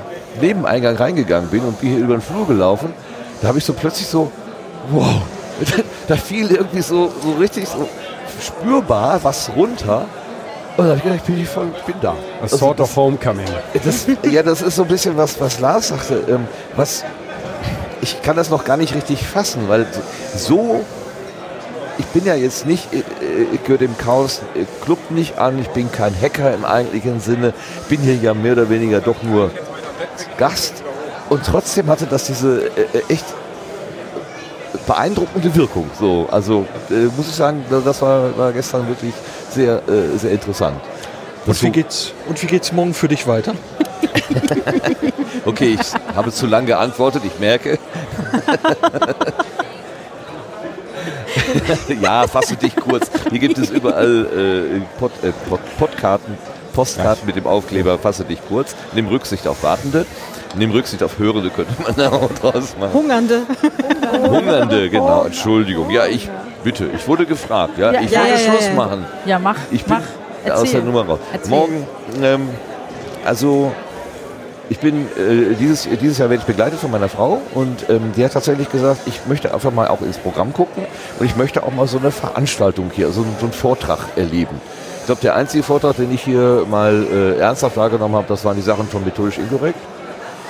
Nebeneingang 0.40 0.94
reingegangen 0.96 1.50
bin 1.50 1.62
und 1.64 1.80
bin 1.80 1.90
hier 1.90 1.98
über 1.98 2.14
den 2.14 2.20
Flur 2.20 2.46
gelaufen, 2.46 2.92
da 3.42 3.48
habe 3.48 3.58
ich 3.58 3.64
so 3.64 3.72
plötzlich 3.72 4.06
so, 4.06 4.30
wow, 4.90 5.22
da 6.08 6.14
fiel 6.14 6.52
irgendwie 6.52 6.82
so, 6.82 7.10
so 7.20 7.32
richtig 7.40 7.66
so 7.66 7.88
spürbar 8.40 9.18
was 9.24 9.50
runter. 9.56 10.04
Und 10.76 10.84
da 10.84 10.90
habe 10.90 10.96
ich 10.98 11.02
gedacht, 11.02 11.20
ich 11.28 11.34
bin, 11.34 11.44
voll, 11.46 11.66
ich 11.76 11.82
bin 11.82 11.96
da. 12.00 12.10
A 12.10 12.14
Also 12.42 12.58
sort 12.58 12.78
das- 12.78 12.90
of 12.90 12.96
homecoming. 12.96 13.46
das, 13.84 14.06
ja, 14.30 14.42
das 14.44 14.62
ist 14.62 14.76
so 14.76 14.82
ein 14.82 14.88
bisschen 14.88 15.16
was, 15.16 15.40
was 15.40 15.58
Lars 15.58 15.88
sagte. 15.88 16.22
Ähm, 16.28 16.46
was, 16.76 17.04
ich 18.02 18.22
kann 18.22 18.36
das 18.36 18.50
noch 18.50 18.64
gar 18.64 18.76
nicht 18.76 18.94
richtig 18.94 19.26
fassen, 19.26 19.62
weil 19.68 19.84
so, 20.36 20.82
ich 22.00 22.06
bin 22.06 22.24
ja 22.24 22.34
jetzt 22.34 22.66
nicht, 22.66 22.92
äh, 22.92 22.98
äh, 22.98 23.46
ich 23.52 23.62
gehöre 23.62 23.78
dem 23.78 23.96
Chaos 23.98 24.40
äh, 24.54 24.64
Club 24.84 24.98
nicht 25.10 25.38
an, 25.38 25.58
ich 25.58 25.68
bin 25.68 25.92
kein 25.92 26.14
Hacker 26.18 26.52
im 26.54 26.64
eigentlichen 26.64 27.20
Sinne, 27.20 27.52
bin 27.88 28.00
hier 28.00 28.16
ja 28.16 28.32
mehr 28.34 28.54
oder 28.54 28.70
weniger 28.70 29.00
doch 29.00 29.22
nur 29.22 29.50
Gast. 30.38 30.82
Und 31.28 31.44
trotzdem 31.44 31.88
hatte 31.88 32.06
das 32.06 32.24
diese 32.24 32.70
echt 33.08 33.24
beeindruckende 34.86 35.54
Wirkung. 35.54 35.88
So, 35.98 36.26
also 36.28 36.66
muss 37.16 37.28
ich 37.28 37.34
sagen, 37.36 37.64
das 37.68 38.02
war, 38.02 38.36
war 38.36 38.52
gestern 38.52 38.88
wirklich 38.88 39.14
sehr, 39.48 39.80
sehr 40.16 40.32
interessant. 40.32 40.80
Und 41.46 41.62
wie, 41.62 41.70
geht's, 41.70 42.12
und 42.28 42.42
wie 42.42 42.46
geht's 42.46 42.72
morgen 42.72 42.94
für 42.94 43.06
dich 43.06 43.28
weiter? 43.28 43.54
Okay, 45.46 45.78
ich 45.80 46.14
habe 46.14 46.30
zu 46.32 46.46
lange 46.46 46.66
geantwortet, 46.66 47.22
ich 47.24 47.38
merke. 47.40 47.78
ja, 52.00 52.26
fasse 52.26 52.56
dich 52.56 52.76
kurz. 52.76 53.10
Hier 53.30 53.38
gibt 53.38 53.58
es 53.58 53.70
überall 53.70 54.26
äh, 54.26 54.80
Pod, 54.98 55.12
äh, 55.22 55.32
Pod, 55.48 55.60
Podkarten, 55.78 56.36
Postkarten 56.72 57.26
mit 57.26 57.36
dem 57.36 57.46
Aufkleber, 57.46 57.98
fasse 57.98 58.24
dich 58.24 58.38
kurz. 58.48 58.74
Nimm 58.92 59.08
Rücksicht 59.08 59.46
auf 59.46 59.62
Wartende. 59.62 60.06
Nimm 60.56 60.72
Rücksicht 60.72 61.02
auf 61.02 61.18
Hörende, 61.18 61.50
könnte 61.50 61.72
man 61.82 61.94
da 61.94 62.08
auch 62.12 62.30
draus 62.32 62.74
machen. 62.78 62.92
Hungernde. 62.92 63.42
Hungernde, 64.12 64.90
genau, 64.90 65.24
Entschuldigung. 65.24 65.90
Ja, 65.90 66.06
ich, 66.06 66.28
bitte, 66.64 66.88
ich 66.94 67.06
wurde 67.06 67.24
gefragt. 67.26 67.78
Ja, 67.78 67.92
Ja, 67.92 68.00
ich 68.00 68.10
ja, 68.10 68.20
wollte 68.20 68.32
ja, 68.32 68.38
Schluss 68.38 68.70
machen. 68.74 69.06
Ja, 69.26 69.38
mach. 69.38 69.56
Ich 69.70 69.84
bin 69.84 69.98
mach. 70.44 70.52
aus 70.52 70.70
der. 70.70 70.82
Nummer 70.82 71.06
raus. 71.06 71.18
Erzähl. 71.32 71.50
Morgen, 71.50 71.86
ähm, 72.20 72.48
also 73.24 73.72
ich 74.70 74.78
bin 74.78 75.06
äh, 75.18 75.54
dieses, 75.58 75.88
dieses 76.00 76.18
Jahr 76.18 76.30
werde 76.30 76.42
ich 76.42 76.46
begleitet 76.46 76.78
von 76.78 76.92
meiner 76.92 77.08
Frau 77.08 77.42
und 77.54 77.90
ähm, 77.90 78.12
die 78.16 78.24
hat 78.24 78.32
tatsächlich 78.32 78.70
gesagt, 78.70 79.00
ich 79.06 79.26
möchte 79.26 79.52
einfach 79.52 79.72
mal 79.72 79.88
auch 79.88 80.00
ins 80.00 80.16
Programm 80.16 80.52
gucken 80.52 80.84
und 81.18 81.26
ich 81.26 81.36
möchte 81.36 81.64
auch 81.64 81.72
mal 81.72 81.88
so 81.88 81.98
eine 81.98 82.12
Veranstaltung 82.12 82.90
hier, 82.94 83.08
so, 83.08 83.26
so 83.40 83.46
einen 83.46 83.52
Vortrag 83.52 83.98
erleben. 84.16 84.60
Ich 85.00 85.06
glaube, 85.06 85.20
der 85.22 85.34
einzige 85.34 85.64
Vortrag, 85.64 85.96
den 85.96 86.12
ich 86.14 86.22
hier 86.22 86.64
mal 86.70 87.04
äh, 87.12 87.38
ernsthaft 87.40 87.76
wahrgenommen 87.76 88.14
habe, 88.14 88.26
das 88.28 88.44
waren 88.44 88.54
die 88.54 88.62
Sachen 88.62 88.86
von 88.86 89.04
Methodisch 89.04 89.38
Inkorrekt. 89.38 89.78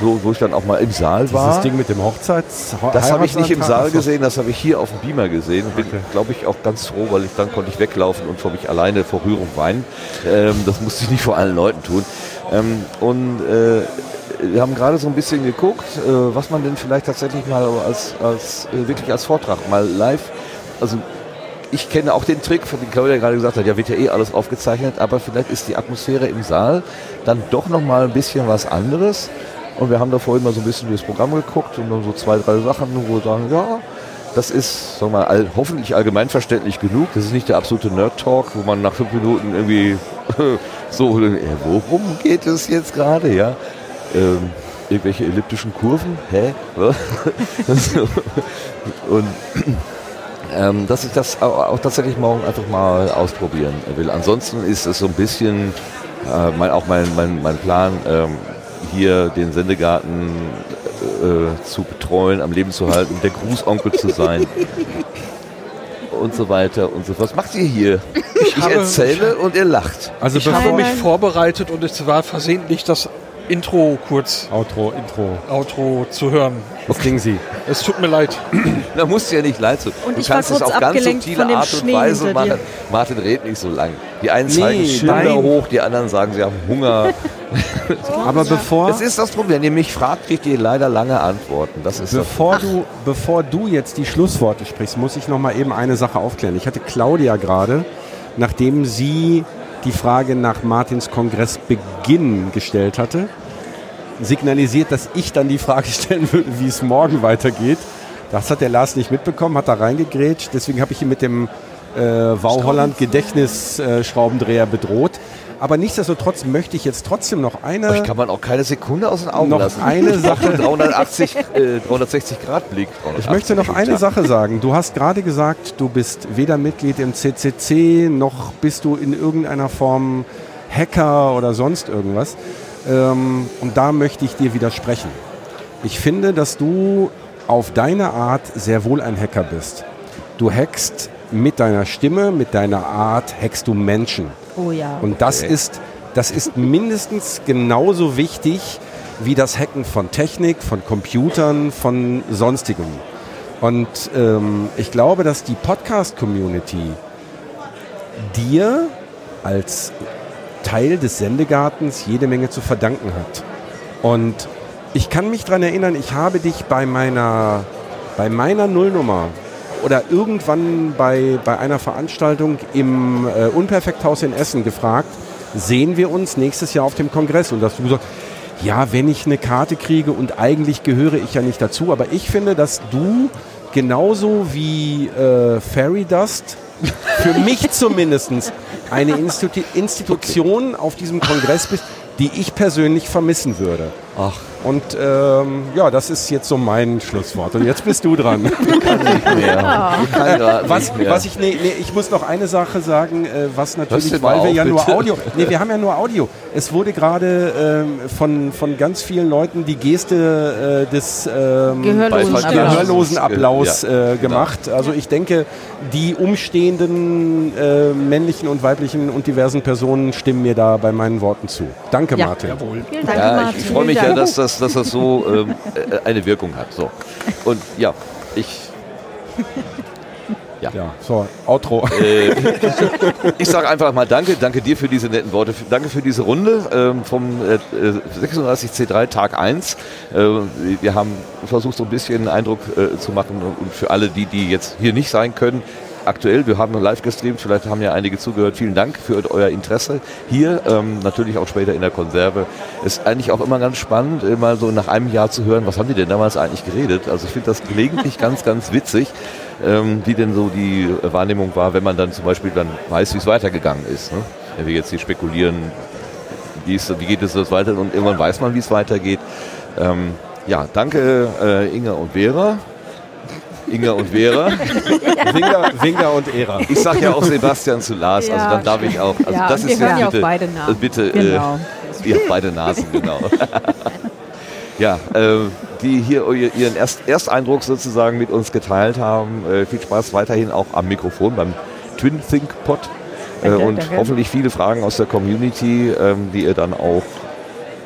So, 0.01 0.19
wo 0.23 0.33
ich 0.33 0.39
dann 0.39 0.55
auch 0.55 0.65
mal 0.65 0.77
im 0.77 0.91
Saal 0.91 1.31
war. 1.31 1.49
Dieses 1.49 1.61
Ding 1.61 1.77
mit 1.77 1.91
dem 1.91 2.03
Hochzeits... 2.03 2.75
Das 2.95 3.13
habe 3.13 3.27
ich 3.27 3.37
nicht 3.37 3.51
im 3.51 3.63
Saal 3.63 3.91
gesehen, 3.91 4.23
das 4.23 4.39
habe 4.39 4.49
ich 4.49 4.57
hier 4.57 4.81
auf 4.81 4.89
dem 4.89 5.01
Beamer 5.01 5.29
gesehen. 5.29 5.67
Bin, 5.77 5.85
glaube 6.11 6.33
ich, 6.33 6.47
auch 6.47 6.57
ganz 6.63 6.87
froh, 6.87 7.09
weil 7.11 7.25
ich 7.25 7.31
dann 7.37 7.53
konnte 7.53 7.71
ich 7.71 7.79
weglaufen 7.79 8.27
und 8.27 8.41
vor 8.41 8.51
mich 8.51 8.71
alleine 8.71 9.05
vor 9.05 9.21
Rührung 9.27 9.49
weinen. 9.57 9.85
Ähm, 10.27 10.63
das 10.65 10.81
musste 10.81 11.05
ich 11.05 11.11
nicht 11.11 11.23
vor 11.23 11.37
allen 11.37 11.55
Leuten 11.55 11.83
tun. 11.83 12.03
Ähm, 12.51 12.85
und 13.01 13.41
äh, 13.41 13.83
wir 14.43 14.61
haben 14.61 14.75
gerade 14.75 14.99
so 14.99 15.07
ein 15.07 15.15
bisschen 15.15 15.45
geguckt, 15.45 15.85
äh, 15.97 16.35
was 16.35 16.51
man 16.51 16.63
denn 16.65 16.77
vielleicht 16.77 17.07
tatsächlich 17.07 17.47
mal 17.47 17.69
als, 17.87 18.15
als 18.23 18.67
äh, 18.67 18.89
wirklich 18.89 19.11
als 19.11 19.25
Vortrag 19.25 19.69
mal 19.69 19.87
live, 19.87 20.31
also 20.81 20.99
ich 21.73 21.89
kenne 21.89 22.13
auch 22.13 22.25
den 22.25 22.43
Trick, 22.43 22.67
von 22.67 22.81
dem 22.81 22.91
Claudia 22.91 23.19
gerade 23.19 23.37
gesagt 23.37 23.57
hat, 23.57 23.67
ja 23.67 23.77
wird 23.77 23.89
ja 23.89 23.95
eh 23.95 24.09
alles 24.09 24.35
aufgezeichnet, 24.35 24.99
aber 24.99 25.21
vielleicht 25.21 25.51
ist 25.51 25.69
die 25.69 25.77
Atmosphäre 25.77 26.27
im 26.27 26.43
Saal 26.43 26.83
dann 27.25 27.43
doch 27.51 27.69
noch 27.69 27.81
mal 27.81 28.05
ein 28.05 28.13
bisschen 28.13 28.49
was 28.49 28.67
anderes. 28.67 29.31
Und 29.79 29.89
wir 29.89 30.01
haben 30.01 30.11
da 30.11 30.19
vorhin 30.19 30.43
mal 30.43 30.53
so 30.53 30.61
ein 30.61 30.65
bisschen 30.65 30.89
durchs 30.89 31.05
Programm 31.05 31.33
geguckt 31.35 31.79
und 31.79 31.89
dann 31.89 32.03
so 32.03 32.13
zwei, 32.13 32.39
drei 32.39 32.59
Sachen, 32.61 32.89
wo 32.93 33.15
wir 33.15 33.23
sagen, 33.23 33.49
ja, 33.51 33.79
das 34.35 34.51
ist 34.51 34.99
sagen 34.99 35.13
wir 35.13 35.21
mal, 35.21 35.51
hoffentlich 35.57 35.95
allgemeinverständlich 35.95 36.81
genug. 36.81 37.09
Das 37.15 37.25
ist 37.25 37.33
nicht 37.33 37.49
der 37.49 37.57
absolute 37.57 37.89
Nerd-Talk, 37.89 38.53
wo 38.55 38.63
man 38.63 38.83
nach 38.83 38.93
fünf 38.93 39.13
Minuten 39.13 39.55
irgendwie 39.55 39.97
so, 40.91 41.21
äh, 41.21 41.41
worum 41.65 42.19
geht 42.23 42.47
es 42.47 42.69
jetzt 42.69 42.95
gerade, 42.95 43.33
ja? 43.33 43.57
Ähm, 44.15 44.51
irgendwelche 44.89 45.25
elliptischen 45.25 45.73
Kurven? 45.75 46.19
Hä? 46.31 46.55
Und 49.09 49.27
ähm, 50.57 50.87
dass 50.87 51.05
ich 51.05 51.13
das 51.13 51.41
auch, 51.41 51.67
auch 51.69 51.79
tatsächlich 51.79 52.19
morgen 52.19 52.45
einfach 52.45 52.67
mal 52.69 53.11
ausprobieren 53.11 53.75
will. 53.97 54.11
Ansonsten 54.11 54.65
ist 54.65 54.87
es 54.87 54.99
so 54.99 55.07
ein 55.07 55.13
bisschen 55.13 55.73
äh, 56.27 56.51
mein, 56.59 56.71
auch 56.71 56.87
mein, 56.87 57.07
mein, 57.17 57.43
mein 57.43 57.57
Plan, 57.59 57.93
ähm, 58.07 58.37
hier 58.93 59.29
den 59.29 59.53
Sendegarten 59.53 60.31
äh, 61.03 61.65
zu 61.65 61.83
betreuen, 61.83 62.41
am 62.41 62.53
Leben 62.53 62.71
zu 62.73 62.89
halten, 62.95 63.17
der 63.23 63.31
Grußonkel 63.31 63.93
zu 63.93 64.09
sein 64.11 64.47
und 66.21 66.35
so 66.35 66.49
weiter 66.49 66.93
und 66.93 67.07
so 67.07 67.15
fort. 67.15 67.31
Was 67.31 67.37
macht 67.37 67.55
ihr 67.55 67.63
hier? 67.65 68.01
Ich, 68.43 68.57
habe- 68.57 68.75
erzähle 68.75 69.37
und 69.37 69.55
ihr 69.55 69.65
lacht. 69.65 70.13
Also 70.21 70.39
Ich 70.39 70.47
habe 70.47 70.57
bevor... 70.63 70.77
mich 70.77 70.87
vorbereitet 70.89 71.71
und 71.71 71.83
es 71.85 72.07
war 72.07 72.23
versehentlich 72.23 72.85
das 72.85 73.09
Intro 73.51 73.99
kurz, 74.09 74.49
Outro, 74.53 74.93
Intro. 74.97 75.37
Outro 75.53 76.07
zu 76.09 76.31
hören. 76.31 76.55
Was 76.87 76.99
klingen 76.99 77.19
Sie? 77.19 77.37
Es 77.69 77.83
tut 77.83 78.01
mir 78.01 78.07
leid. 78.07 78.39
Da 78.97 79.07
musst 79.07 79.31
du 79.31 79.37
ja 79.37 79.43
nicht 79.43 79.59
leid 79.61 79.81
sein. 79.81 79.93
Und 80.07 80.19
du 80.19 80.23
kannst 80.23 80.51
es 80.51 80.61
auf 80.63 80.79
ganz 80.79 81.03
subtile 81.03 81.45
Art 81.57 81.73
und 81.73 81.81
Schnee 81.81 81.93
Weise 81.93 82.33
machen. 82.33 82.59
Martin 82.91 83.19
redet 83.19 83.47
nicht 83.47 83.59
so 83.59 83.69
lang. 83.69 83.91
Die 84.23 84.31
einen 84.31 84.49
zeigen 84.49 84.83
Nee, 84.83 84.89
Schilder 84.89 85.15
nein. 85.15 85.35
hoch, 85.37 85.67
die 85.69 85.81
anderen 85.81 86.09
sagen, 86.09 86.33
sie 86.35 86.43
haben 86.43 86.55
Hunger. 86.69 87.13
Aber 88.27 88.45
bevor... 88.45 88.89
Das 88.89 89.01
ist 89.01 89.19
das 89.19 89.31
Problem. 89.31 89.57
Wenn 89.57 89.65
ihr 89.65 89.71
mich 89.71 89.93
fragt, 89.93 90.27
kriegt 90.27 90.45
ihr 90.47 90.59
leider 90.59 90.89
lange 90.89 91.19
Antworten. 91.21 91.81
Das 91.83 92.01
ist 92.01 92.13
das. 92.13 92.19
Bevor 92.21 92.59
du, 92.59 92.85
bevor 93.05 93.43
du 93.43 93.67
jetzt 93.69 93.97
die 93.97 94.07
Schlussworte 94.07 94.65
sprichst, 94.67 94.97
muss 94.97 95.17
ich 95.17 95.29
noch 95.29 95.39
mal 95.39 95.57
eben 95.57 95.73
eine 95.73 95.97
Sache 95.97 96.19
aufklären. 96.19 96.57
Ich 96.57 96.67
hatte 96.67 96.81
Claudia 96.81 97.37
gerade, 97.37 97.85
nachdem 98.37 98.85
sie 98.85 99.45
die 99.85 99.93
Frage 99.93 100.35
nach 100.35 100.63
Martins 100.63 101.11
Kongressbeginn 101.11 102.53
gestellt 102.53 102.99
hatte, 102.99 103.29
signalisiert, 104.21 104.93
dass 104.93 105.09
ich 105.15 105.33
dann 105.33 105.49
die 105.49 105.59
Frage 105.59 105.89
stellen 105.91 106.33
würde, 106.33 106.59
wie 106.59 106.69
es 106.69 106.83
morgen 106.83 107.23
weitergeht. 107.23 107.79
Das 108.31 108.51
hat 108.51 108.61
der 108.61 108.69
Lars 108.69 108.97
nicht 108.97 109.11
mitbekommen, 109.11 109.57
hat 109.57 109.69
da 109.69 109.75
reingegrätscht. 109.75 110.51
Deswegen 110.53 110.81
habe 110.81 110.93
ich 110.93 111.03
ihn 111.03 111.09
mit 111.09 111.23
dem 111.23 111.49
äh, 111.97 112.01
Wow 112.01 112.65
Holland 112.65 112.99
Gedächtnisschraubendreher 112.99 114.67
bedroht. 114.67 115.13
Aber 115.61 115.77
nichtsdestotrotz 115.77 116.47
möchte 116.47 116.77
ich 116.77 116.87
jetzt 116.87 117.05
trotzdem 117.05 117.43
noch 117.43 117.63
eine... 117.63 117.91
Euch 117.91 118.03
kann 118.03 118.17
man 118.17 118.31
auch 118.31 118.41
keine 118.41 118.65
Sekunde 118.65 119.11
aus 119.11 119.21
den 119.21 119.31
Augen 119.31 119.51
Noch 119.51 119.59
lassen. 119.59 119.83
eine 119.83 120.19
Sache. 120.19 120.55
380, 120.57 121.37
äh, 121.37 121.81
360 121.87 122.39
Grad 122.43 122.71
Blick. 122.71 122.89
Ich 123.19 123.29
möchte 123.29 123.55
noch 123.55 123.69
eine 123.69 123.99
Sache 123.99 124.27
sagen. 124.27 124.61
Du 124.63 124.75
hast 124.75 124.95
gerade 124.95 125.23
gesagt, 125.23 125.75
du 125.77 125.91
bist 125.91 126.29
weder 126.35 126.57
Mitglied 126.57 126.99
im 126.99 127.13
CCC, 127.13 128.09
noch 128.09 128.53
bist 128.55 128.87
du 128.87 128.97
in 128.97 129.13
irgendeiner 129.13 129.69
Form 129.69 130.25
Hacker 130.75 131.37
oder 131.37 131.53
sonst 131.53 131.91
irgendwas. 131.91 132.37
Ähm, 132.89 133.47
und 133.61 133.77
da 133.77 133.93
möchte 133.93 134.25
ich 134.25 134.37
dir 134.37 134.55
widersprechen. 134.55 135.11
Ich 135.83 136.01
finde, 136.01 136.33
dass 136.33 136.57
du 136.57 137.11
auf 137.49 137.71
deine 137.73 138.15
Art 138.15 138.43
sehr 138.55 138.85
wohl 138.85 139.03
ein 139.03 139.21
Hacker 139.21 139.43
bist. 139.43 139.85
Du 140.39 140.51
hackst 140.51 141.11
mit 141.33 141.61
deiner 141.61 141.85
Stimme, 141.85 142.31
mit 142.33 142.55
deiner 142.55 142.87
Art, 142.87 143.35
hackst 143.43 143.69
du 143.69 143.75
Menschen. 143.75 144.29
Oh 144.67 144.73
ja. 144.73 144.99
Und 145.01 145.21
das 145.21 145.43
ist, 145.43 145.81
das 146.15 146.31
ist 146.31 146.57
mindestens 146.57 147.43
genauso 147.47 148.17
wichtig 148.17 148.81
wie 149.21 149.35
das 149.35 149.59
Hacken 149.59 149.85
von 149.85 150.11
Technik, 150.11 150.63
von 150.63 150.85
Computern, 150.85 151.71
von 151.73 152.23
sonstigem. 152.31 152.87
Und 153.61 153.89
ähm, 154.17 154.69
ich 154.77 154.91
glaube, 154.91 155.23
dass 155.25 155.45
die 155.45 155.55
Podcast-Community 155.55 156.93
dir 158.37 158.89
als 159.43 159.93
Teil 160.63 160.97
des 160.99 161.19
Sendegartens 161.19 162.05
jede 162.07 162.27
Menge 162.27 162.51
zu 162.51 162.61
verdanken 162.61 163.13
hat. 163.15 163.45
Und 164.03 164.49
ich 164.95 165.11
kann 165.11 165.31
mich 165.31 165.45
daran 165.45 165.63
erinnern, 165.63 165.95
ich 165.95 166.13
habe 166.13 166.41
dich 166.41 166.65
bei 166.65 166.87
meiner, 166.87 167.65
bei 168.17 168.29
meiner 168.29 168.67
Nullnummer 168.67 169.29
oder 169.83 170.05
irgendwann 170.11 170.95
bei, 170.97 171.39
bei 171.45 171.59
einer 171.59 171.79
Veranstaltung 171.79 172.59
im 172.75 173.27
äh, 173.27 173.47
Unperfekthaus 173.47 174.23
in 174.23 174.33
Essen 174.33 174.65
gefragt, 174.65 175.09
sehen 175.55 175.97
wir 175.97 176.11
uns 176.11 176.37
nächstes 176.37 176.75
Jahr 176.75 176.85
auf 176.85 176.95
dem 176.95 177.11
Kongress? 177.11 177.53
Und 177.53 177.61
da 177.61 177.67
hast 177.67 177.79
du 177.79 177.85
gesagt, 177.85 178.05
ja, 178.63 178.93
wenn 178.93 179.09
ich 179.09 179.27
eine 179.27 179.39
Karte 179.39 179.77
kriege 179.77 180.13
und 180.13 180.39
eigentlich 180.39 180.83
gehöre 180.83 181.15
ich 181.15 181.35
ja 181.35 181.43
nicht 181.43 181.61
dazu, 181.63 181.93
aber 181.93 182.13
ich 182.13 182.31
finde, 182.31 182.55
dass 182.55 182.81
du 182.91 183.31
genauso 183.73 184.49
wie 184.53 185.09
äh, 185.09 185.61
Fairy 185.61 186.05
Dust 186.05 186.57
für 187.19 187.35
mich 187.45 187.71
zumindest 187.71 188.53
eine 188.91 189.17
Institu 189.17 189.61
Institution 189.75 190.75
auf 190.75 190.97
diesem 190.97 191.21
Kongress 191.21 191.67
bist, 191.67 191.85
die 192.19 192.31
ich 192.35 192.55
persönlich 192.55 193.09
vermissen 193.09 193.59
würde. 193.59 193.91
Ach, 194.19 194.39
Und 194.63 194.83
ähm, 195.01 195.65
ja, 195.75 195.91
das 195.91 196.11
ist 196.11 196.29
jetzt 196.31 196.47
so 196.49 196.59
mein 196.59 197.01
Schlusswort. 197.01 197.55
Und 197.55 197.65
jetzt 197.65 197.85
bist 197.85 198.05
du 198.05 198.15
dran. 198.15 198.43
kann 198.85 198.99
nicht 198.99 199.25
mehr. 199.35 199.99
Ich 200.05 200.13
kann 200.13 200.69
Was, 200.69 200.89
nicht 200.89 200.99
mehr. 200.99 201.11
was 201.11 201.25
ich, 201.25 201.39
nee, 201.39 201.57
nee, 201.61 201.73
ich 201.81 201.95
muss 201.95 202.11
noch 202.11 202.23
eine 202.23 202.47
Sache 202.47 202.81
sagen, 202.81 203.25
äh, 203.25 203.49
was 203.55 203.77
natürlich, 203.77 204.23
weil 204.23 204.43
wir 204.43 204.51
auf, 204.51 204.55
ja 204.55 204.65
nur 204.65 204.81
bitte. 204.81 204.95
Audio, 204.97 205.19
nee, 205.37 205.49
wir 205.49 205.59
haben 205.59 205.71
ja 205.71 205.79
nur 205.79 205.97
Audio. 205.97 206.29
Es 206.53 206.73
wurde 206.73 206.93
gerade 206.93 207.85
ähm, 207.87 208.01
von, 208.09 208.53
von 208.53 208.77
ganz 208.77 209.03
vielen 209.03 209.31
Leuten 209.31 209.65
die 209.65 209.77
Geste 209.77 210.87
äh, 210.89 210.93
des 210.93 211.27
ähm, 211.27 211.83
Gehörlosen 211.83 212.35
Applaus. 212.37 212.53
gehörlosen 212.53 213.19
Applaus 213.19 213.83
Ja, 213.83 213.89
äh, 213.89 214.17
genau. 214.17 214.21
gemacht. 214.21 214.69
Also 214.69 214.93
ich 214.93 215.07
denke, 215.07 215.47
die 215.93 216.15
umstehenden 216.17 217.53
äh, 217.57 217.93
männlichen 217.93 218.49
und 218.49 218.63
weiblichen 218.65 219.11
und 219.11 219.27
diversen 219.29 219.63
Personen 219.63 220.13
stimmen 220.13 220.43
mir 220.43 220.55
da 220.57 220.77
bei 220.77 220.91
meinen 220.91 221.21
Worten 221.21 221.47
zu. 221.47 221.69
Danke, 221.93 222.17
Ja. 222.17 222.27
Martin. 222.27 222.51
Vielen 222.91 223.07
Dank, 223.07 223.19
Ja, 223.19 223.33
Martin. 223.43 223.61
ich, 223.61 223.67
freue 223.67 223.85
mich 223.85 223.97
ja, 223.97 224.13
dass 224.13 224.35
das, 224.35 224.59
dass 224.59 224.73
das 224.73 224.91
so 224.91 225.25
ähm, 225.33 225.55
äh, 225.75 225.99
eine 226.05 226.27
Wirkung 226.27 226.57
hat. 226.57 226.73
So. 226.73 226.91
Und 227.45 227.61
ja, 227.79 227.95
ich, 228.35 228.61
Ja, 230.61 230.95
so, 231.01 231.27
Outro. 231.47 231.89
äh, 232.03 232.31
ich 233.39 233.49
sage 233.49 233.69
einfach 233.69 233.93
mal 233.93 234.07
Danke, 234.07 234.37
danke 234.39 234.61
dir 234.61 234.77
für 234.77 234.89
diese 234.89 235.09
netten 235.09 235.33
Worte, 235.33 235.55
danke 235.71 235.89
für 235.89 236.03
diese 236.03 236.23
Runde 236.23 236.69
ähm, 236.73 237.05
vom 237.05 237.41
äh, 237.43 237.55
äh, 237.55 238.01
36C3 238.27 239.09
Tag 239.09 239.39
1. 239.39 239.75
Äh, 240.13 240.17
wir 240.81 240.95
haben 240.95 241.13
versucht, 241.47 241.77
so 241.77 241.85
ein 241.85 241.91
bisschen 241.91 242.17
einen 242.19 242.29
Eindruck 242.29 242.61
äh, 242.77 242.99
zu 242.99 243.13
machen 243.13 243.41
und 243.59 243.73
für 243.73 243.91
alle, 243.91 244.09
die, 244.09 244.27
die 244.27 244.51
jetzt 244.51 244.77
hier 244.81 244.93
nicht 244.93 245.11
sein 245.11 245.35
können, 245.35 245.63
aktuell, 246.11 246.47
wir 246.47 246.59
haben 246.59 246.75
live 246.75 247.03
gestreamt, 247.03 247.41
vielleicht 247.41 247.67
haben 247.67 247.81
ja 247.81 247.93
einige 247.93 248.19
zugehört. 248.19 248.57
Vielen 248.57 248.75
Dank 248.75 248.99
für 248.99 249.31
euer 249.31 249.49
Interesse 249.49 250.01
hier, 250.29 250.61
ähm, 250.67 250.99
natürlich 251.03 251.39
auch 251.39 251.47
später 251.47 251.73
in 251.73 251.81
der 251.81 251.91
Konserve. 251.91 252.47
Ist 252.85 253.07
eigentlich 253.07 253.31
auch 253.31 253.41
immer 253.41 253.59
ganz 253.61 253.79
spannend, 253.79 254.23
mal 254.39 254.57
so 254.57 254.73
nach 254.73 254.89
einem 254.89 255.13
Jahr 255.13 255.31
zu 255.31 255.45
hören, 255.45 255.67
was 255.67 255.79
haben 255.79 255.89
die 255.89 255.95
denn 255.95 256.09
damals 256.09 256.37
eigentlich 256.37 256.65
geredet? 256.65 257.09
Also 257.09 257.27
ich 257.27 257.33
finde 257.33 257.47
das 257.47 257.63
gelegentlich 257.63 258.19
ganz, 258.27 258.45
ganz 258.45 258.73
witzig, 258.73 259.09
ähm, 259.65 260.03
wie 260.05 260.15
denn 260.15 260.35
so 260.35 260.49
die 260.49 260.93
Wahrnehmung 261.03 261.55
war, 261.55 261.75
wenn 261.75 261.85
man 261.85 261.97
dann 261.97 262.13
zum 262.13 262.25
Beispiel 262.25 262.51
dann 262.53 262.69
weiß, 262.89 263.15
wie 263.15 263.19
es 263.19 263.27
weitergegangen 263.27 263.87
ist. 263.87 264.13
Ne? 264.13 264.19
Wenn 264.57 264.67
wir 264.67 264.75
jetzt 264.75 264.91
hier 264.91 264.99
spekulieren, 264.99 265.55
wie, 266.67 266.75
ist, 266.75 267.01
wie 267.01 267.07
geht 267.07 267.23
es 267.23 267.35
das 267.35 267.51
weiter 267.51 267.79
und 267.79 267.95
irgendwann 267.95 268.19
weiß 268.19 268.41
man, 268.41 268.55
wie 268.55 268.59
es 268.59 268.71
weitergeht. 268.71 269.21
Ähm, 269.79 270.15
ja, 270.47 270.67
danke 270.73 271.29
äh, 271.41 271.77
Inga 271.77 271.93
und 271.93 272.13
Vera. 272.13 272.59
Inga 273.71 273.93
und 273.93 274.09
Vera. 274.09 274.47
Winger, 275.33 275.71
Winger 275.81 276.13
und 276.13 276.35
Ära. 276.35 276.61
Ich 276.69 276.79
sag 276.81 277.01
ja 277.01 277.13
auch 277.13 277.23
Sebastian 277.23 277.81
zu 277.81 277.95
Lars, 277.95 278.29
also 278.31 278.47
dann 278.51 278.65
darf 278.65 278.83
ich 278.83 278.99
auch. 278.99 279.15
Also 279.19 279.33
Ja, 279.33 279.49
das 279.49 279.65
wir 279.67 279.73
ist 279.75 279.81
hören 279.81 279.99
jetzt 279.99 280.11
bitte, 280.11 280.21
beide 280.23 280.49
Namen. 280.49 280.73
äh, 280.73 280.75
bitte, 280.79 281.11
Genau. 281.11 281.59
äh, 282.05 282.09
ihr 282.09 282.15
habt 282.17 282.29
beide 282.29 282.53
Nasen, 282.53 282.87
genau. 282.93 283.19
ja, 284.79 284.99
äh, 285.15 285.37
die 285.83 286.01
hier 286.01 286.25
ihren 286.31 286.77
Erst 286.77 287.07
Ersteindruck 287.07 287.63
sozusagen 287.63 288.19
mit 288.19 288.31
uns 288.31 288.53
geteilt 288.53 288.99
haben. 288.99 289.45
Äh, 289.51 289.67
viel 289.67 289.81
Spaß 289.81 290.13
weiterhin 290.13 290.51
auch 290.51 290.67
am 290.73 290.89
Mikrofon 290.89 291.35
beim 291.37 291.55
Twin 291.99 292.21
Think 292.29 292.49
Pod. 292.65 292.79
Äh, 293.43 293.49
Danke, 293.49 293.65
und 293.65 293.77
danke. 293.79 293.97
hoffentlich 293.97 294.29
viele 294.29 294.51
Fragen 294.51 294.85
aus 294.85 294.97
der 294.99 295.07
Community, 295.07 295.91
ähm, 295.91 296.31
die 296.33 296.45
ihr 296.45 296.55
dann 296.55 296.75
auch 296.75 297.03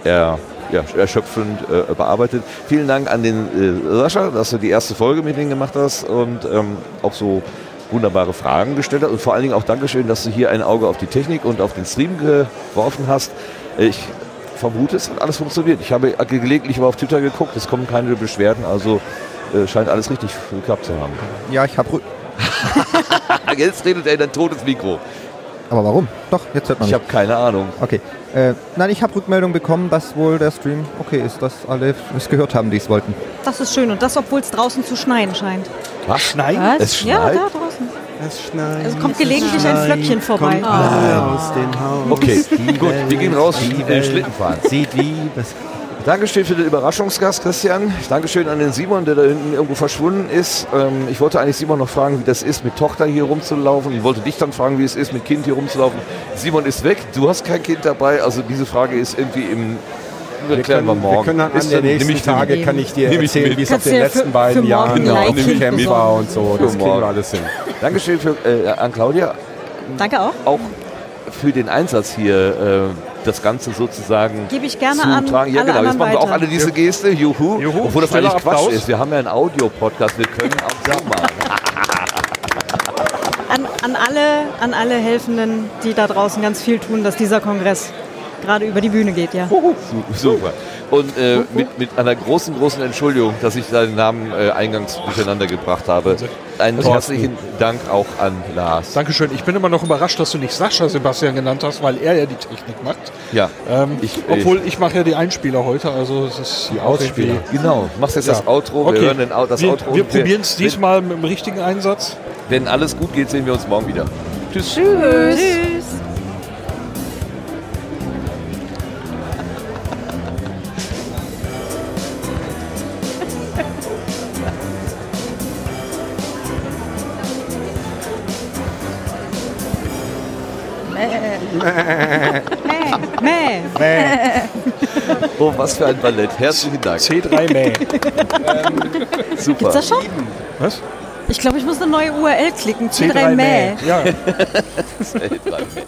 er, 0.02 0.38
ja, 0.74 0.84
erschöpfend 0.96 1.60
äh, 1.70 1.94
bearbeitet. 1.94 2.42
Vielen 2.66 2.86
Dank 2.86 3.10
an 3.10 3.22
den 3.22 3.86
äh, 3.88 3.96
Sascha, 3.96 4.30
dass 4.30 4.50
du 4.50 4.58
die 4.58 4.68
erste 4.68 4.94
Folge 4.94 5.22
mit 5.22 5.38
ihm 5.38 5.48
gemacht 5.48 5.74
hast 5.74 6.04
und 6.04 6.44
ähm, 6.44 6.76
auch 7.02 7.14
so 7.14 7.42
wunderbare 7.90 8.32
Fragen 8.32 8.76
gestellt 8.76 9.02
hast. 9.02 9.10
Und 9.10 9.20
vor 9.20 9.34
allen 9.34 9.42
Dingen 9.42 9.54
auch 9.54 9.62
Dankeschön, 9.62 10.06
dass 10.08 10.24
du 10.24 10.30
hier 10.30 10.50
ein 10.50 10.62
Auge 10.62 10.86
auf 10.86 10.98
die 10.98 11.06
Technik 11.06 11.44
und 11.44 11.60
auf 11.60 11.72
den 11.72 11.86
Stream 11.86 12.18
geworfen 12.18 13.06
hast. 13.08 13.30
Ich 13.78 13.98
vermute, 14.56 14.96
es 14.96 15.10
hat 15.10 15.22
alles 15.22 15.36
funktioniert. 15.38 15.80
Ich 15.80 15.92
habe 15.92 16.12
gelegentlich 16.28 16.78
mal 16.78 16.86
auf 16.86 16.96
Twitter 16.96 17.20
geguckt, 17.20 17.56
es 17.56 17.68
kommen 17.68 17.86
keine 17.86 18.14
Beschwerden, 18.16 18.64
also 18.64 19.00
äh, 19.54 19.66
scheint 19.66 19.88
alles 19.88 20.10
richtig 20.10 20.30
geklappt 20.50 20.86
zu 20.86 20.92
haben. 21.00 21.12
Ja, 21.50 21.64
ich 21.64 21.78
habe. 21.78 22.00
Jetzt 23.56 23.84
redet 23.84 24.06
er 24.06 24.14
in 24.14 24.22
ein 24.22 24.32
totes 24.32 24.64
Mikro. 24.64 24.98
Aber 25.70 25.84
warum? 25.84 26.08
Doch, 26.30 26.40
jetzt 26.52 26.68
hört 26.68 26.80
man 26.80 26.88
Ich 26.88 26.94
habe 26.94 27.04
keine 27.06 27.36
Ahnung. 27.36 27.68
Okay. 27.80 28.00
Äh, 28.34 28.54
nein, 28.76 28.90
ich 28.90 29.02
habe 29.02 29.14
Rückmeldung 29.14 29.52
bekommen, 29.52 29.88
dass 29.90 30.16
wohl 30.16 30.38
der 30.38 30.50
Stream 30.50 30.84
okay 30.98 31.22
ist, 31.24 31.40
dass 31.40 31.52
alle 31.68 31.94
es 32.16 32.28
gehört 32.28 32.54
haben, 32.54 32.70
die 32.70 32.78
es 32.78 32.88
wollten. 32.88 33.14
Das 33.44 33.60
ist 33.60 33.72
schön 33.72 33.90
und 33.92 34.02
das, 34.02 34.16
obwohl 34.16 34.40
es 34.40 34.50
draußen 34.50 34.84
zu 34.84 34.96
schneien 34.96 35.34
scheint. 35.34 35.66
Was? 36.08 36.20
Schneiden? 36.20 36.60
Was? 36.62 36.80
Es 36.80 37.04
Ja, 37.04 37.16
schneit? 37.22 37.34
da 37.36 37.58
draußen. 37.58 37.88
Es 38.26 38.42
schneit. 38.42 38.86
Es 38.86 38.98
kommt 38.98 39.18
gelegentlich 39.18 39.64
ein 39.66 39.76
Flöckchen 39.84 40.20
vorbei. 40.20 40.62
aus 40.64 41.52
dem 41.52 41.80
Haus. 41.80 42.10
Okay, 42.10 42.44
gut, 42.78 42.92
wir 43.08 43.16
gehen 43.18 43.34
raus, 43.34 43.56
Schlitten 43.60 44.32
fahren. 44.32 44.58
Sieht 44.68 44.94
Liebes. 44.94 45.54
Dankeschön 46.04 46.44
für 46.44 46.54
den 46.54 46.66
Überraschungsgast, 46.66 47.42
Christian. 47.42 47.90
Dankeschön 48.10 48.46
an 48.48 48.58
den 48.58 48.72
Simon, 48.72 49.06
der 49.06 49.14
da 49.14 49.22
hinten 49.22 49.54
irgendwo 49.54 49.74
verschwunden 49.74 50.28
ist. 50.30 50.66
Ähm, 50.74 51.08
ich 51.10 51.18
wollte 51.20 51.40
eigentlich 51.40 51.56
Simon 51.56 51.78
noch 51.78 51.88
fragen, 51.88 52.20
wie 52.20 52.24
das 52.24 52.42
ist, 52.42 52.62
mit 52.62 52.76
Tochter 52.76 53.06
hier 53.06 53.22
rumzulaufen. 53.24 53.94
Ich 53.96 54.02
wollte 54.02 54.20
dich 54.20 54.36
dann 54.36 54.52
fragen, 54.52 54.78
wie 54.78 54.84
es 54.84 54.96
ist, 54.96 55.14
mit 55.14 55.24
Kind 55.24 55.46
hier 55.46 55.54
rumzulaufen. 55.54 55.98
Simon 56.36 56.66
ist 56.66 56.84
weg, 56.84 56.98
du 57.14 57.26
hast 57.30 57.46
kein 57.46 57.62
Kind 57.62 57.86
dabei. 57.86 58.20
Also 58.20 58.42
diese 58.46 58.66
Frage 58.66 58.96
ist 58.98 59.18
irgendwie 59.18 59.44
im... 59.44 59.76
Wir 60.46 60.58
Erklären 60.58 60.84
können, 60.84 60.88
wir 60.88 60.94
morgen. 61.02 61.16
wir 61.16 61.24
können 61.24 61.40
an 61.40 61.52
Ist 61.54 61.72
der 61.72 61.80
dann- 61.80 61.86
nächsten 61.96 62.22
Tage 62.22 62.60
kann 62.60 62.78
ich 62.78 62.92
dir 62.92 63.10
erzählen, 63.10 63.56
wie 63.56 63.62
es 63.62 63.72
auf 63.72 63.82
den 63.82 63.94
letzten 63.96 64.18
für- 64.24 64.26
beiden 64.26 64.62
für 64.64 64.68
Jahren 64.68 65.02
genau, 65.02 65.32
Camp 65.58 65.86
war 65.86 66.12
und 66.16 66.30
so. 66.30 66.58
Das 66.60 66.72
kriegen 66.76 66.84
wir 66.84 67.02
alles 67.06 67.30
hin. 67.30 67.40
Dankeschön 67.80 68.20
für, 68.20 68.36
äh, 68.44 68.68
an 68.68 68.92
Claudia, 68.92 69.34
Danke 69.96 70.20
auch. 70.20 70.34
auch 70.44 70.58
für 71.30 71.50
den 71.50 71.70
Einsatz 71.70 72.12
hier, 72.14 72.90
äh, 72.92 73.13
das 73.26 73.42
Ganze 73.42 73.72
sozusagen 73.72 74.46
Gebe 74.48 74.66
ich 74.66 74.78
gerne 74.78 75.00
zu 75.00 75.06
an 75.06 75.26
tragen. 75.26 75.52
Ja, 75.54 75.62
alle 75.62 75.72
genau. 75.72 75.84
Jetzt 75.84 75.98
machen 75.98 76.12
wir 76.12 76.20
auch 76.20 76.30
alle 76.30 76.46
diese 76.46 76.72
Geste. 76.72 77.10
Juhu. 77.10 77.60
Juhu. 77.60 77.84
Obwohl 77.86 78.02
das 78.02 78.12
eigentlich 78.14 78.36
Quatsch 78.36 78.68
ist. 78.68 78.88
Wir 78.88 78.98
haben 78.98 79.10
ja 79.12 79.18
einen 79.18 79.28
Audio-Podcast. 79.28 80.18
Wir 80.18 80.26
können 80.26 80.52
auch 80.64 80.92
so 80.94 81.04
machen. 81.04 81.28
An, 83.48 83.66
an, 83.82 83.94
alle, 83.96 84.20
an 84.60 84.74
alle 84.74 84.94
Helfenden, 84.96 85.70
die 85.84 85.94
da 85.94 86.08
draußen 86.08 86.42
ganz 86.42 86.60
viel 86.60 86.78
tun, 86.80 87.04
dass 87.04 87.14
dieser 87.16 87.40
Kongress 87.40 87.92
gerade 88.44 88.66
über 88.66 88.80
die 88.80 88.88
Bühne 88.88 89.12
geht, 89.12 89.32
ja. 89.32 89.46
Su- 89.48 89.74
Super. 90.12 90.52
Und 90.90 91.16
äh, 91.18 91.38
mit, 91.54 91.78
mit 91.78 91.88
einer 91.98 92.14
großen, 92.14 92.56
großen 92.58 92.82
Entschuldigung, 92.82 93.34
dass 93.42 93.56
ich 93.56 93.66
deinen 93.68 93.96
Namen 93.96 94.30
äh, 94.32 94.50
eingangs 94.50 95.00
durcheinander 95.04 95.46
gebracht 95.46 95.88
habe. 95.88 96.16
Einen 96.58 96.82
herzlichen 96.82 97.36
Dank 97.58 97.80
auch 97.90 98.06
an 98.20 98.32
Lars. 98.54 98.92
Dankeschön. 98.92 99.30
Ich 99.34 99.42
bin 99.44 99.56
immer 99.56 99.68
noch 99.68 99.82
überrascht, 99.82 100.20
dass 100.20 100.30
du 100.30 100.38
nicht 100.38 100.52
Sascha 100.52 100.88
Sebastian 100.88 101.34
genannt 101.34 101.64
hast, 101.64 101.82
weil 101.82 101.98
er 102.00 102.14
ja 102.14 102.26
die 102.26 102.36
Technik 102.36 102.84
macht. 102.84 102.98
Ja, 103.32 103.50
Ähm, 103.68 103.98
Ich- 104.02 104.22
obwohl 104.28 104.60
ich 104.64 104.78
mache 104.78 104.96
ja 104.98 105.02
die 105.02 105.14
Einspieler 105.16 105.64
heute, 105.64 105.90
also 105.90 106.26
es 106.26 106.38
ist 106.38 106.70
die 106.74 106.80
Ausspieler. 106.80 107.34
genau. 107.50 107.88
Du 107.94 108.00
machst 108.00 108.14
jetzt 108.16 108.26
Ja. 108.26 108.34
das 108.34 108.46
Outro. 108.46 108.92
Wir 108.92 109.00
hören 109.00 109.18
den, 109.18 109.30
das 109.48 109.60
wir, 109.60 109.70
Outro. 109.70 109.94
Wir 109.96 110.04
probieren 110.04 110.42
es 110.42 110.54
diesmal 110.56 111.00
mit 111.02 111.12
dem 111.18 111.24
richtigen 111.24 111.60
Einsatz. 111.60 112.16
Wenn 112.48 112.68
alles 112.68 112.96
gut 112.96 113.12
geht, 113.14 113.30
sehen 113.30 113.46
wir 113.46 113.54
uns 113.54 113.66
morgen 113.66 113.88
wieder. 113.88 114.04
Tschüss. 114.52 114.74
Tschüss. 114.74 114.84
Mäh. 114.86 115.73
Was 135.64 135.76
für 135.78 135.86
ein 135.86 135.98
Ballett. 135.98 136.38
Herzlichen 136.38 136.80
Dank. 136.80 137.00
C3 137.00 137.52
Mäh. 137.52 137.72
Super. 139.36 139.58
Gibt's 139.58 139.74
das 139.74 139.88
schon? 139.88 140.04
Was? 140.58 140.80
Ich 141.26 141.38
glaube, 141.38 141.56
ich 141.56 141.64
muss 141.64 141.80
eine 141.80 141.90
neue 141.90 142.12
URL 142.12 142.52
klicken. 142.52 142.90
C3 142.90 143.12
C3 143.12 143.34
Mäh. 143.34 143.72
Ja. 143.86 144.02
C3 145.02 145.58
Mäh. 145.74 145.82